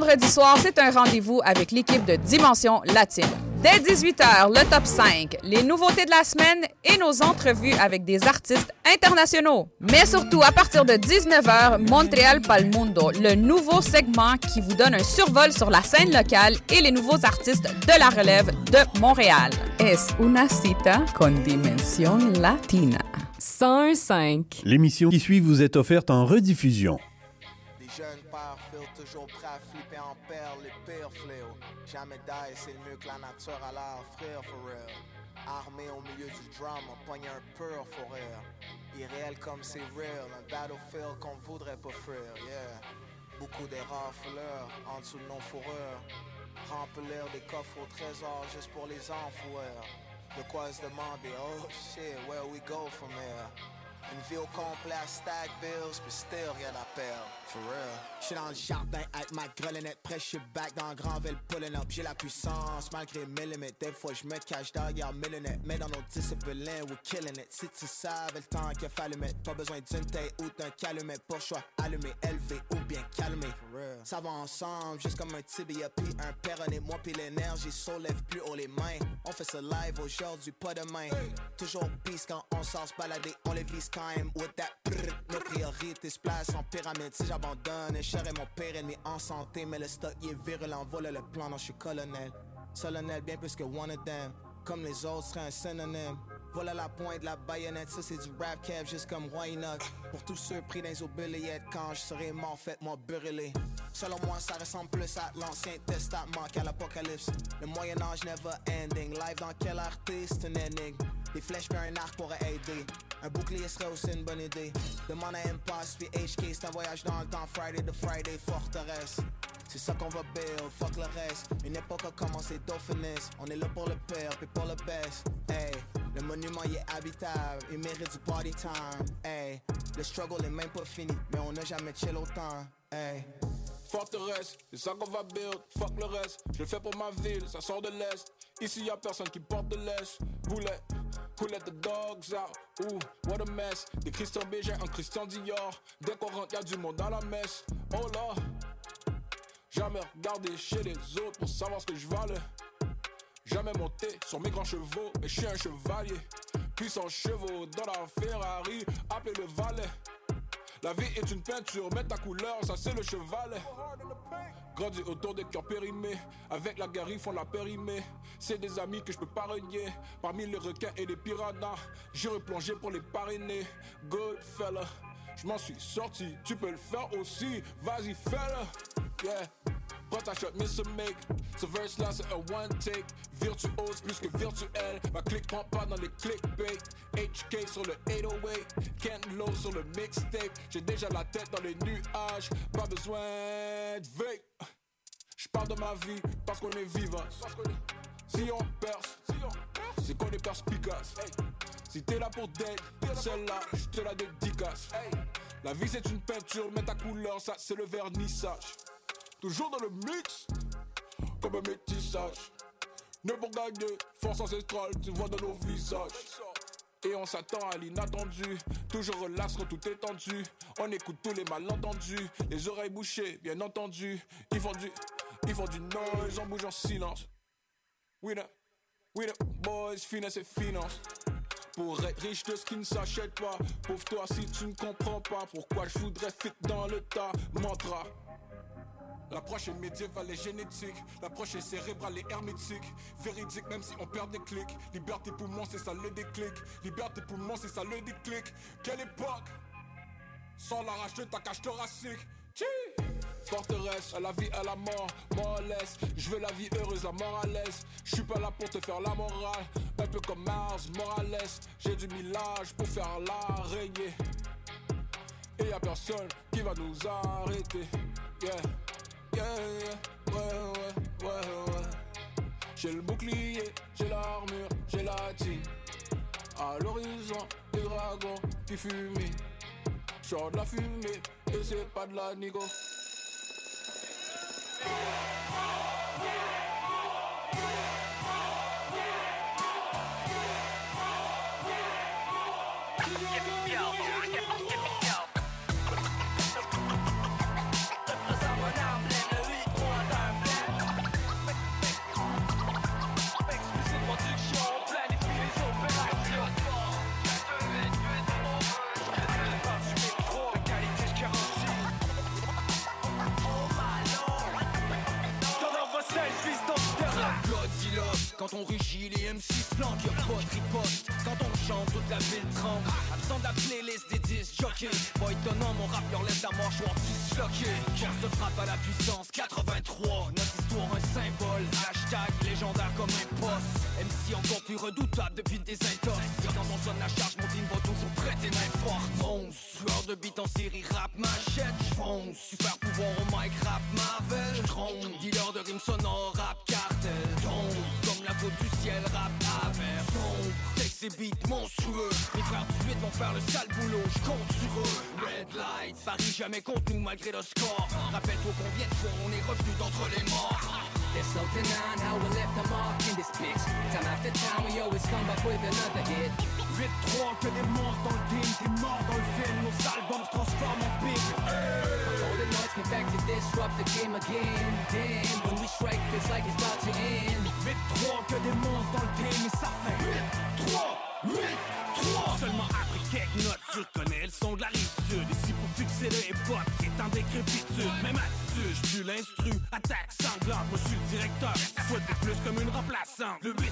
Vendredi 0.00 0.26
soir, 0.26 0.56
c'est 0.62 0.78
un 0.78 0.90
rendez-vous 0.90 1.40
avec 1.44 1.72
l'équipe 1.72 2.04
de 2.06 2.16
Dimension 2.16 2.80
Latine. 2.94 3.28
Dès 3.62 3.78
18h, 3.80 4.48
le 4.48 4.70
top 4.70 4.86
5, 4.86 5.36
les 5.42 5.62
nouveautés 5.62 6.06
de 6.06 6.10
la 6.10 6.24
semaine 6.24 6.64
et 6.82 6.96
nos 6.96 7.22
entrevues 7.22 7.74
avec 7.74 8.06
des 8.06 8.26
artistes 8.26 8.72
internationaux. 8.90 9.68
Mais 9.78 10.06
surtout, 10.06 10.40
à 10.42 10.52
partir 10.52 10.86
de 10.86 10.94
19h, 10.94 11.86
Montréal 11.90 12.40
Pal 12.40 12.70
Mundo, 12.70 13.10
le 13.20 13.34
nouveau 13.34 13.82
segment 13.82 14.38
qui 14.38 14.62
vous 14.62 14.74
donne 14.74 14.94
un 14.94 15.04
survol 15.04 15.52
sur 15.52 15.68
la 15.68 15.82
scène 15.82 16.10
locale 16.10 16.54
et 16.70 16.80
les 16.80 16.92
nouveaux 16.92 17.22
artistes 17.22 17.64
de 17.64 17.98
la 17.98 18.08
relève 18.08 18.46
de 18.72 19.00
Montréal. 19.00 19.50
Es 19.78 20.14
una 20.18 20.48
cita 20.48 21.04
con 21.14 21.42
dimension 21.44 22.32
latina. 22.40 23.00
101.5. 23.38 24.62
L'émission 24.64 25.10
qui 25.10 25.20
suit 25.20 25.40
vous 25.40 25.60
est 25.60 25.76
offerte 25.76 26.08
en 26.10 26.24
rediffusion. 26.24 26.98
Des 27.78 27.86
jeunes 27.94 28.22
pères 28.30 28.56
toujours 29.00 29.26
prêts 29.26 29.46
à 29.46 29.60
flipper 29.72 29.89
les 30.62 30.70
pires 30.86 31.10
fléaux. 31.10 31.56
Jamais 31.86 32.18
die, 32.26 32.54
c'est 32.54 32.72
le 32.72 32.78
mieux 32.90 32.96
que 32.96 33.06
la 33.06 33.18
nature 33.18 33.60
a 33.62 33.72
l'air 33.72 34.04
frère 34.16 34.42
for 34.44 34.60
real. 34.66 34.90
Armé 35.46 35.88
au 35.90 36.00
milieu 36.02 36.26
du 36.26 36.58
drama, 36.58 36.92
poigné 37.06 37.28
un 37.28 37.42
pur 37.56 37.86
for 37.90 38.12
rire. 38.12 38.42
Irréel 38.96 39.38
comme 39.38 39.62
c'est 39.62 39.82
real, 39.96 40.28
un 40.38 40.50
battlefield 40.50 41.18
qu'on 41.20 41.36
voudrait 41.46 41.76
pas 41.76 41.90
fuir, 41.90 42.34
yeah. 42.46 42.80
Beaucoup 43.38 43.66
d'erreurs 43.68 44.12
fleurs 44.22 44.68
en 44.86 45.00
dessous 45.00 45.18
de 45.18 45.24
nos 45.24 45.40
fourrures. 45.40 46.02
Remplir 46.68 47.24
des 47.32 47.40
coffres 47.40 47.78
au 47.82 47.86
trésor 47.86 48.44
juste 48.52 48.70
pour 48.70 48.86
les 48.86 49.10
enfouir. 49.10 49.82
De 50.36 50.42
quoi 50.50 50.70
se 50.72 50.82
demander, 50.82 51.34
oh 51.38 51.66
shit, 51.70 52.16
where 52.28 52.44
we 52.52 52.60
go 52.68 52.86
from 52.90 53.10
here? 53.10 53.79
Une 54.12 54.20
vie 54.28 54.38
au 54.38 54.46
complet 54.46 54.94
à 55.02 55.06
stack 55.06 55.50
bills, 55.60 56.00
puis 56.02 56.12
still 56.12 56.50
rien 56.58 56.70
à 56.70 56.84
perdre, 56.96 57.28
for 57.46 57.62
real. 57.62 57.98
J'suis 58.20 58.34
dans 58.34 58.48
le 58.48 58.54
jardin 58.54 59.02
avec 59.12 59.32
ma 59.32 59.46
grelinette, 59.48 59.98
près 60.02 60.18
j'suis 60.18 60.40
back 60.54 60.74
dans 60.74 60.94
Grandville, 60.94 61.36
pulling 61.48 61.76
up. 61.76 61.84
J'ai 61.88 62.02
la 62.02 62.14
puissance 62.14 62.90
malgré 62.92 63.24
mes 63.26 63.46
limites. 63.46 63.80
Des 63.80 63.92
fois 63.92 64.12
j'me 64.12 64.38
cache 64.46 64.72
derrière 64.72 65.12
millinette, 65.12 65.60
mais 65.64 65.78
dans 65.78 65.88
nos 65.88 66.02
disciplines, 66.10 66.66
we're 66.88 67.00
killing 67.02 67.38
it. 67.38 67.46
Si 67.50 67.68
tu 67.68 67.86
savais 67.86 68.40
le 68.40 68.42
temps 68.44 68.70
qu'il 68.70 68.86
a 68.86 68.88
fallu 68.88 69.16
mettre, 69.16 69.38
pas 69.42 69.54
besoin 69.54 69.78
d'une 69.80 70.06
taille 70.06 70.30
ou 70.40 70.48
d'un 70.58 70.70
calumet 70.70 71.18
pour 71.28 71.40
choix 71.40 71.62
allumé, 71.82 72.12
élevé 72.22 72.60
ou 72.72 72.76
bien 72.86 73.02
calmé. 73.16 73.46
Ça 74.04 74.20
va 74.20 74.30
ensemble, 74.30 75.00
juste 75.00 75.18
comme 75.18 75.34
un 75.34 75.42
tibia 75.42 75.88
puis 75.90 76.08
un 76.18 76.32
péroné. 76.32 76.80
Moi 76.80 76.98
puis 77.02 77.12
l'énergie 77.12 77.70
soulève 77.70 78.22
plus 78.24 78.40
haut 78.40 78.54
les 78.54 78.68
mains. 78.68 78.98
On 79.24 79.32
fait 79.32 79.44
ce 79.44 79.58
live 79.58 80.00
aujourd'hui, 80.02 80.52
pas 80.52 80.74
demain. 80.74 81.08
Toujours 81.56 81.88
peace 82.04 82.26
quand 82.26 82.44
on 82.54 82.62
sort 82.62 82.88
se 82.88 82.94
balader, 82.98 83.34
on 83.46 83.52
les 83.52 83.64
vise 83.64 83.89
quand 83.92 84.06
même. 84.16 84.30
With 84.34 84.54
that 84.56 84.70
brrr, 84.84 85.12
nos 85.30 85.40
priorités 85.40 86.10
se 86.10 86.18
placent 86.18 86.54
en 86.54 86.62
pyramide. 86.64 87.14
Si 87.14 87.26
j'abandonne, 87.26 87.96
et 87.96 88.02
cher 88.02 88.26
et 88.26 88.32
mon 88.38 88.46
père 88.54 88.76
ennemi 88.76 88.96
en 89.04 89.18
santé. 89.18 89.66
Mais 89.66 89.78
le 89.78 89.88
stock 89.88 90.14
il 90.22 90.30
est 90.30 90.46
virulent, 90.46 90.86
voilà 90.90 91.10
le 91.10 91.22
plan, 91.32 91.48
non, 91.48 91.58
je 91.58 91.64
suis 91.64 91.74
colonel. 91.74 92.32
Solennel, 92.74 93.22
bien 93.22 93.36
plus 93.36 93.56
que 93.56 93.64
one 93.64 93.90
of 93.90 94.04
them. 94.04 94.32
Comme 94.64 94.84
les 94.84 95.04
autres 95.04 95.26
serait 95.28 95.46
un 95.46 95.50
synonyme. 95.50 96.18
Voilà 96.52 96.74
la 96.74 96.88
pointe 96.88 97.20
de 97.20 97.24
la 97.26 97.36
baïonnette, 97.36 97.90
ça 97.90 98.02
c'est 98.02 98.16
du 98.16 98.28
rap 98.38 98.60
cap, 98.62 98.86
juste 98.86 99.08
comme 99.08 99.28
Roy 99.28 99.50
Enoch. 99.50 99.80
Pour 100.10 100.22
tous 100.24 100.36
ceux 100.36 100.60
pris 100.62 100.82
dans 100.82 100.88
les 100.88 101.00
oubliettes, 101.00 101.62
quand 101.72 101.94
je 101.94 102.00
serai 102.00 102.32
mort, 102.32 102.58
faites-moi 102.58 102.96
brûler. 103.06 103.52
Selon 103.92 104.16
moi, 104.26 104.38
ça 104.40 104.54
ressemble 104.54 104.90
plus 104.90 105.16
à 105.16 105.30
l'Ancien 105.38 105.78
Testament 105.86 106.46
qu'à 106.52 106.64
l'Apocalypse. 106.64 107.30
Le 107.60 107.68
Moyen-Âge 107.68 108.24
never 108.24 108.56
ending. 108.68 109.12
Live 109.12 109.36
dans 109.36 109.52
quel 109.60 109.78
artiste, 109.78 110.44
une 110.44 110.58
énigme? 110.58 110.96
Des 111.34 111.40
flèches 111.40 111.68
puis 111.68 111.78
un 111.78 111.94
arc 111.96 112.16
pourraient 112.16 112.38
aider. 112.42 112.84
Un 113.22 113.28
bouclier 113.28 113.68
serait 113.68 113.90
aussi 113.92 114.10
une 114.12 114.24
bonne 114.24 114.40
idée. 114.40 114.72
Demande 115.08 115.34
à 115.34 115.48
Impasse 115.48 115.96
puis 115.98 116.08
HK, 116.08 116.54
c'est 116.54 116.66
un 116.66 116.70
voyage 116.70 117.04
dans 117.04 117.20
le 117.20 117.26
temps. 117.26 117.46
Friday 117.52 117.82
to 117.82 117.92
Friday, 117.92 118.38
forteresse. 118.38 119.18
C'est 119.68 119.78
ça 119.78 119.94
qu'on 119.94 120.08
va 120.08 120.22
build, 120.34 120.68
fuck 120.80 120.96
le 120.96 121.04
reste. 121.20 121.48
Une 121.64 121.76
époque 121.76 122.04
a 122.04 122.10
commencé 122.10 122.58
Dauphiness. 122.66 123.30
On 123.38 123.46
est 123.46 123.56
là 123.56 123.68
pour 123.72 123.88
le 123.88 123.94
pire, 124.08 124.30
puis 124.38 124.48
pour 124.52 124.64
le 124.64 124.74
best. 124.84 125.28
Hey, 125.48 125.70
le 126.16 126.22
monument 126.22 126.64
y 126.64 126.74
est 126.74 126.84
habitable, 126.96 127.62
il 127.70 127.78
mérite 127.78 128.10
du 128.10 128.18
party 128.18 128.50
time. 128.50 129.06
Hey, 129.22 129.62
le 129.96 130.02
struggle 130.02 130.44
est 130.44 130.50
même 130.50 130.70
pas 130.70 130.84
fini, 130.84 131.16
mais 131.32 131.38
on 131.38 131.52
n'a 131.52 131.64
jamais 131.64 131.92
chill 131.94 132.16
autant. 132.16 132.66
Hey. 132.90 133.24
Forteresse, 133.90 134.56
c'est 134.70 134.78
ça 134.78 134.94
va 134.94 135.22
build, 135.24 135.58
fuck 135.76 135.90
le 135.98 136.04
reste. 136.04 136.44
Je 136.54 136.60
le 136.60 136.66
fais 136.66 136.78
pour 136.78 136.94
ma 136.96 137.10
ville, 137.22 137.48
ça 137.48 137.60
sort 137.60 137.82
de 137.82 137.88
l'Est. 137.88 138.32
Ici 138.60 138.84
y 138.84 138.90
a 138.90 138.96
personne 138.96 139.28
qui 139.28 139.40
porte 139.40 139.68
de 139.68 139.76
l'Est. 139.76 140.18
Boulet, 140.48 140.80
who 141.40 141.46
let 141.48 141.60
dogs 141.80 142.32
out? 142.32 142.56
Ooh, 142.82 142.98
what 143.28 143.40
a 143.40 143.50
mess. 143.50 143.86
Des 144.04 144.10
Christian 144.10 144.42
Bégin 144.50 144.78
en 144.80 144.86
Christian 144.86 145.26
Dior. 145.26 145.72
Dès 146.00 146.16
qu'on 146.16 146.28
rentre, 146.28 146.54
y'a 146.54 146.62
du 146.62 146.76
monde 146.76 146.96
dans 146.96 147.10
la 147.10 147.20
messe. 147.22 147.64
Oh 147.94 148.06
là, 148.14 148.34
jamais 149.70 150.00
regardé 150.16 150.56
chez 150.56 150.82
les 150.82 150.96
autres 151.18 151.38
pour 151.40 151.48
savoir 151.48 151.80
ce 151.80 151.86
que 151.86 151.96
je 151.96 152.06
valais. 152.06 152.40
Jamais 153.44 153.72
monté 153.76 154.06
sur 154.26 154.38
mes 154.38 154.50
grands 154.50 154.64
chevaux, 154.64 155.10
mais 155.20 155.26
je 155.26 155.40
suis 155.40 155.46
un 155.46 155.56
chevalier. 155.56 156.20
Puissant 156.76 157.08
chevaux 157.08 157.66
dans 157.66 157.86
la 157.86 158.06
Ferrari, 158.22 158.84
appelez 159.10 159.32
le 159.36 159.46
valet. 159.46 159.88
La 160.82 160.94
vie 160.94 161.12
est 161.14 161.30
une 161.30 161.42
peinture, 161.42 161.92
mets 161.94 162.04
ta 162.04 162.16
couleur, 162.16 162.56
ça 162.62 162.74
c'est 162.74 162.94
le 162.94 163.02
chevalet. 163.02 163.60
Grandi 164.74 165.02
autour 165.02 165.34
des 165.34 165.44
cœurs 165.44 165.66
périmés, 165.66 166.16
avec 166.48 166.78
la 166.78 166.86
ils 167.08 167.18
font 167.18 167.32
la 167.32 167.44
périmée. 167.44 168.02
C'est 168.38 168.58
des 168.58 168.78
amis 168.78 169.02
que 169.04 169.12
je 169.12 169.18
peux 169.18 169.26
pas. 169.26 169.46
Parmi 170.22 170.46
les 170.46 170.56
requins 170.56 170.92
et 170.96 171.04
les 171.04 171.16
piranhas, 171.16 171.76
j'ai 172.14 172.30
replongé 172.30 172.72
pour 172.74 172.90
les 172.90 173.00
parrainer. 173.00 173.66
Good 174.08 174.38
fella, 174.40 174.80
je 175.36 175.46
m'en 175.46 175.58
suis 175.58 175.78
sorti, 175.78 176.34
tu 176.44 176.56
peux 176.56 176.70
le 176.70 176.78
faire 176.78 177.12
aussi. 177.18 177.62
Vas-y, 177.82 178.14
fais-le, 178.14 179.26
yeah. 179.28 179.42
Prends 180.10 180.22
ta 180.22 180.34
shot, 180.34 180.52
miss 180.58 180.78
a 180.80 180.84
make. 180.96 181.16
Ce 181.56 181.66
verse 181.66 181.98
là 181.98 182.08
c'est 182.10 182.26
un 182.32 182.54
one 182.54 182.68
take. 182.80 183.04
Virtuose 183.40 184.00
plus 184.02 184.18
que 184.18 184.36
virtuel. 184.36 185.00
Ma 185.14 185.22
clique 185.22 185.46
prend 185.46 185.64
pas 185.64 185.86
dans 185.86 185.96
les 185.96 186.08
clickbait. 186.08 186.78
HK 187.14 187.68
sur 187.68 187.82
le 187.84 187.94
808. 188.08 188.90
Ken 189.00 189.20
Low 189.36 189.52
sur 189.54 189.72
le 189.72 189.84
mixtape. 189.96 190.50
J'ai 190.68 190.80
déjà 190.80 191.08
la 191.10 191.24
tête 191.24 191.50
dans 191.52 191.62
les 191.62 191.74
nuages. 191.84 192.50
Pas 192.72 192.86
besoin 192.86 193.20
de 193.20 194.24
veille. 194.24 194.40
J'parle 195.36 195.68
de 195.68 195.80
ma 195.80 195.94
vie 196.06 196.20
parce 196.44 196.60
qu'on 196.60 196.70
est 196.70 196.98
vivant. 196.98 197.24
Si 198.28 198.50
on 198.52 198.64
perce, 198.78 199.18
c'est 200.04 200.16
qu'on 200.16 200.30
est 200.30 200.42
perspicace. 200.42 201.14
Si 201.88 202.02
t'es 202.02 202.18
là 202.18 202.28
pour 202.30 202.46
date, 202.48 202.80
celle-là, 203.14 203.60
je 203.72 203.84
te 203.86 204.00
la 204.00 204.14
dédicace. 204.14 204.88
La 205.64 205.72
vie 205.72 205.88
c'est 205.88 206.08
une 206.08 206.20
peinture, 206.20 206.70
mets 206.72 206.82
ta 206.82 206.94
couleur, 206.94 207.40
ça 207.40 207.54
c'est 207.56 207.76
le 207.76 207.84
vernissage. 207.84 208.76
Toujours 209.40 209.70
dans 209.70 209.78
le 209.78 209.90
mix, 209.90 210.46
comme 211.40 211.56
un 211.56 211.62
métissage. 211.62 212.52
Ne 213.24 213.32
pour 213.32 213.50
gagner, 213.50 213.96
force 214.22 214.40
ancestrale, 214.40 214.90
tu 215.02 215.10
vois 215.12 215.28
dans 215.28 215.46
nos 215.46 215.54
visages. 215.66 216.10
Et 217.04 217.14
on 217.14 217.24
s'attend 217.24 217.66
à 217.70 217.78
l'inattendu, 217.78 218.58
toujours 218.90 219.26
quand 219.56 219.64
tout 219.64 219.88
est 219.88 219.96
tendu. 219.96 220.42
On 220.78 220.92
écoute 220.92 221.16
tous 221.22 221.32
les 221.32 221.44
malentendus, 221.44 222.28
les 222.50 222.68
oreilles 222.68 222.90
bouchées, 222.90 223.38
bien 223.38 223.58
entendu. 223.62 224.20
Ils 224.52 224.60
font 224.60 224.72
du, 224.72 224.92
ils 225.46 225.54
font 225.54 225.64
du 225.64 225.80
noise, 225.80 226.38
on 226.38 226.46
bouge 226.46 226.64
en 226.66 226.70
silence. 226.70 227.26
We 228.22 228.34
the 229.26 229.44
boys, 229.62 229.96
finesse 229.96 230.36
et 230.36 230.44
finance. 230.44 231.00
Pour 231.74 232.04
être 232.04 232.20
riche 232.20 232.42
de 232.42 232.54
ce 232.56 232.64
qui 232.64 232.76
ne 232.76 232.84
s'achète 232.84 233.34
pas. 233.40 233.56
Pauvre 233.82 234.04
toi 234.04 234.24
si 234.26 234.44
tu 234.46 234.66
ne 234.66 234.74
comprends 234.74 235.20
pas 235.22 235.46
pourquoi 235.50 235.88
je 235.88 235.98
voudrais 235.98 236.30
fit 236.30 236.52
dans 236.60 236.86
le 236.86 237.00
tas? 237.00 237.32
Mantra. 237.60 238.04
L'approche 239.30 239.68
est 239.68 239.74
médiévale 239.74 240.30
et 240.30 240.36
génétique. 240.36 240.96
L'approche 241.22 241.54
est 241.54 241.60
cérébrale 241.60 242.18
et 242.18 242.24
hermétique. 242.30 242.82
Véridique, 243.20 243.68
même 243.68 243.82
si 243.82 243.94
on 244.00 244.06
perd 244.06 244.30
des 244.30 244.40
clics. 244.40 244.76
Liberté 244.92 245.30
poumon, 245.32 245.64
c'est 245.70 245.78
ça 245.78 245.92
le 245.94 246.10
déclic. 246.10 246.52
Liberté 246.84 247.20
poumon, 247.22 247.54
c'est 247.56 247.68
ça 247.68 247.84
le 247.84 248.00
déclic. 248.00 248.52
Quelle 248.82 249.00
époque? 249.00 249.48
Sans 250.58 250.82
l'arrache 250.82 251.14
de 251.14 251.24
ta 251.24 251.38
cage 251.40 251.62
thoracique. 251.62 252.26
Forteresse, 253.46 254.14
à 254.14 254.20
la 254.20 254.32
vie, 254.32 254.50
à 254.52 254.62
la 254.62 254.76
mort, 254.76 255.06
mort 255.34 255.60
laisse. 255.62 255.96
Je 256.16 256.30
veux 256.30 256.38
la 256.38 256.52
vie 256.52 256.68
heureuse, 256.76 257.04
la 257.04 257.12
mort 257.12 257.40
à 257.42 257.46
l'aise. 257.46 257.86
Je 258.04 258.16
suis 258.16 258.24
pas 258.24 258.38
là 258.38 258.50
pour 258.50 258.68
te 258.68 258.84
faire 258.84 259.00
la 259.00 259.14
morale. 259.14 259.64
Un 259.98 260.06
peu 260.06 260.20
comme 260.20 260.44
Mars, 260.44 260.88
Morales. 260.96 261.38
J'ai 261.78 261.96
du 261.96 262.08
millage 262.08 262.74
pour 262.76 262.86
faire 262.86 263.18
la 263.20 263.62
régner. 263.64 264.14
Et 265.58 265.64
y 265.64 265.72
a 265.72 265.80
personne 265.80 266.28
qui 266.52 266.62
va 266.62 266.74
nous 266.74 266.94
arrêter. 267.06 267.86
Yeah. 268.42 268.56
Ouais, 269.32 269.40
ouais, 269.40 270.42
ouais, 271.22 271.28
ouais. 271.28 271.82
J'ai 272.76 272.92
le 272.92 273.02
bouclier, 273.02 273.64
j'ai 273.94 274.08
l'armure, 274.08 274.68
j'ai 274.88 275.02
la 275.02 275.16
team. 275.36 275.62
À 276.58 276.78
l'horizon, 276.82 277.46
des 277.72 277.82
dragons 277.82 278.34
qui 278.66 278.76
fument. 278.76 279.14
J'sors 280.22 280.50
de 280.50 280.56
la 280.58 280.64
fumée, 280.64 281.20
et 281.52 281.62
c'est 281.62 281.88
pas 281.92 282.06
de 282.06 282.14
la 282.14 282.34
nigo. 282.34 282.60
Quand 318.50 318.58
on 318.58 318.64
rugit, 318.64 319.08
les 319.10 319.32
MC 319.32 319.42
se 319.42 319.74
planquent, 319.74 320.04
y'a 320.04 320.12
pas 320.12 320.42
de 320.42 320.50
riposte. 320.50 321.08
Quand 321.24 321.36
on 321.40 321.68
chante, 321.68 321.86
toute 321.92 322.08
la 322.10 322.18
ville 322.18 322.48
tremble. 322.54 322.86
Absent 323.12 323.38
de 323.38 323.44
la 323.44 323.52
playlist 323.52 324.06
des 324.10 324.18
10 324.18 324.56
jockeys. 324.60 324.98
Pas 325.18 325.30
étonnant, 325.30 325.74
mon 325.74 325.86
rap 325.86 326.02
leur 326.10 326.22
laisse 326.22 326.42
la 326.42 326.50
mâchoire 326.50 326.94
disloquée. 326.94 327.76
Force 327.96 328.20
de 328.22 328.36
frappe 328.36 328.58
à 328.58 328.66
la 328.66 328.76
puissance 328.78 329.28
83. 329.32 330.32
Notre 330.36 330.54
histoire, 330.58 330.88
un 330.94 331.04
symbole. 331.14 331.64
Hashtag 331.90 332.30
légendaire 332.44 332.92
comme 332.96 333.10
un 333.10 333.28
poste. 333.38 333.74
MC 334.00 334.34
encore 334.34 334.62
plus 334.64 334.76
redoutable 334.76 335.34
depuis 335.36 335.58
des 335.60 335.74
intox. 335.74 336.18
Quand 336.42 336.66
on 336.66 336.78
sonne 336.84 336.98
la 336.98 337.08
charge, 337.08 337.36
mon 337.38 337.48
team 337.48 337.66
va 337.70 337.80
toujours 337.80 338.12
prêter 338.16 338.50
main 338.50 338.70
forte. 338.82 339.10
Onze, 339.22 339.54
sueur 339.54 340.02
de 340.08 340.14
beat 340.14 340.38
en 340.38 340.46
série 340.46 340.84
rap, 340.90 341.10
machette, 341.16 341.76
j'fonce. 341.90 342.36
Super 342.50 342.78
pouvoir 342.78 343.10
au 343.20 343.24
mic, 343.36 343.52
rap, 343.62 343.82
Marvel, 343.94 344.54
j'ronde. 344.66 345.12
Dealer 345.20 345.52
de 345.54 345.60
rimes 345.60 345.84
sonores, 345.84 346.32
rap, 346.36 346.58
cartel, 346.66 347.28
tombe. 347.42 348.09
La 348.24 348.34
faute 348.34 348.52
du 348.60 348.68
ciel, 348.82 349.02
rap, 349.12 349.32
amer, 349.64 350.00
sombre. 350.12 350.52
Texte 350.76 351.04
et 351.04 351.10
beats 351.16 351.48
monstrueux. 351.48 352.10
Mes 352.34 352.42
frères 352.42 352.66
du 352.66 352.88
8 352.88 352.98
vont 353.00 353.10
faire 353.10 353.32
le 353.32 353.40
sale 353.50 353.68
boulot, 353.68 354.04
j'compte 354.16 354.52
sur 354.60 354.72
eux. 354.80 355.24
Red 355.24 355.48
light, 355.56 355.96
Paris 356.04 356.34
jamais 356.36 356.60
contre 356.60 356.92
nous 356.92 357.00
malgré 357.00 357.32
le 357.32 357.42
score. 357.42 357.88
Rappelle-toi 358.12 358.52
combien 358.60 358.88
de 358.88 358.94
fois 358.94 359.10
on 359.24 359.30
est 359.32 359.44
revenu 359.48 359.72
d'entre 359.78 360.04
les 360.16 360.24
morts. 360.30 360.90
There's 361.14 361.34
no 361.34 361.42
denying 361.54 362.00
how 362.06 362.16
we 362.22 362.28
left 362.36 362.54
a 362.54 362.64
mark 362.70 363.00
in 363.08 363.16
this 363.16 363.30
bitch. 363.34 363.64
Time 363.90 364.06
after 364.06 364.30
time, 364.30 364.62
we 364.68 364.80
always 364.80 365.02
come 365.10 365.26
back 365.26 365.42
with 365.42 365.58
another 365.58 366.04
hit. 366.06 366.30
8-3, 366.80 367.36
que 367.40 367.48
des 367.52 367.68
monstres 367.76 368.00
dans 368.08 368.16
le 368.16 368.24
team, 368.32 368.48
t'es 368.56 368.72
mort 368.80 369.00
dans 369.04 369.20
le 369.20 369.28
film, 369.36 369.56
nos 369.68 369.76
albums 369.84 370.24
se 370.24 370.30
transforment 370.32 370.80
en 370.80 371.04
big. 371.04 371.20
All 371.44 372.36
the 372.40 372.46
noise 372.48 372.72
came 372.72 372.88
back 372.88 373.04
to 373.12 373.20
disrupt 373.28 373.76
the 373.76 373.84
game 374.00 374.14
again. 374.16 374.72
Damn, 374.88 375.44
when 375.44 375.60
we 375.60 375.68
strike, 375.68 376.00
feels 376.08 376.28
like 376.32 376.44
it's 376.48 376.56
about 376.56 376.80
to 376.80 376.92
end. 376.96 377.44
8-3, 377.68 378.24
que 378.28 378.38
des 378.40 378.56
monstres 378.64 378.92
dans 378.96 379.04
le 379.04 379.12
team, 379.20 379.44
et 379.44 379.52
ça 379.60 379.68
fait 379.84 380.00
8-3, 380.72 381.36
8-3. 381.36 382.40
Seulement 382.40 382.64
après 382.64 383.02
quelques 383.12 383.44
notes, 383.44 383.60
tu 383.72 383.78
reconnais 383.80 384.24
le 384.24 384.32
son 384.32 384.56
de 384.56 384.62
la 384.62 384.68
rive 384.68 384.90
sud. 385.10 385.28
J'tue 389.00 389.06
l'instru, 389.06 389.50
attaque 389.72 390.10
sanglante. 390.20 390.66
Moi 390.70 390.78
j'suis 390.84 390.96
le 390.96 391.18
directeur, 391.18 391.54
soit 391.88 392.00
plus 392.20 392.36
comme 392.44 392.62
une 392.62 392.70
remplaçante. 392.70 393.42
Le 393.42 393.52
8-3, 393.52 393.64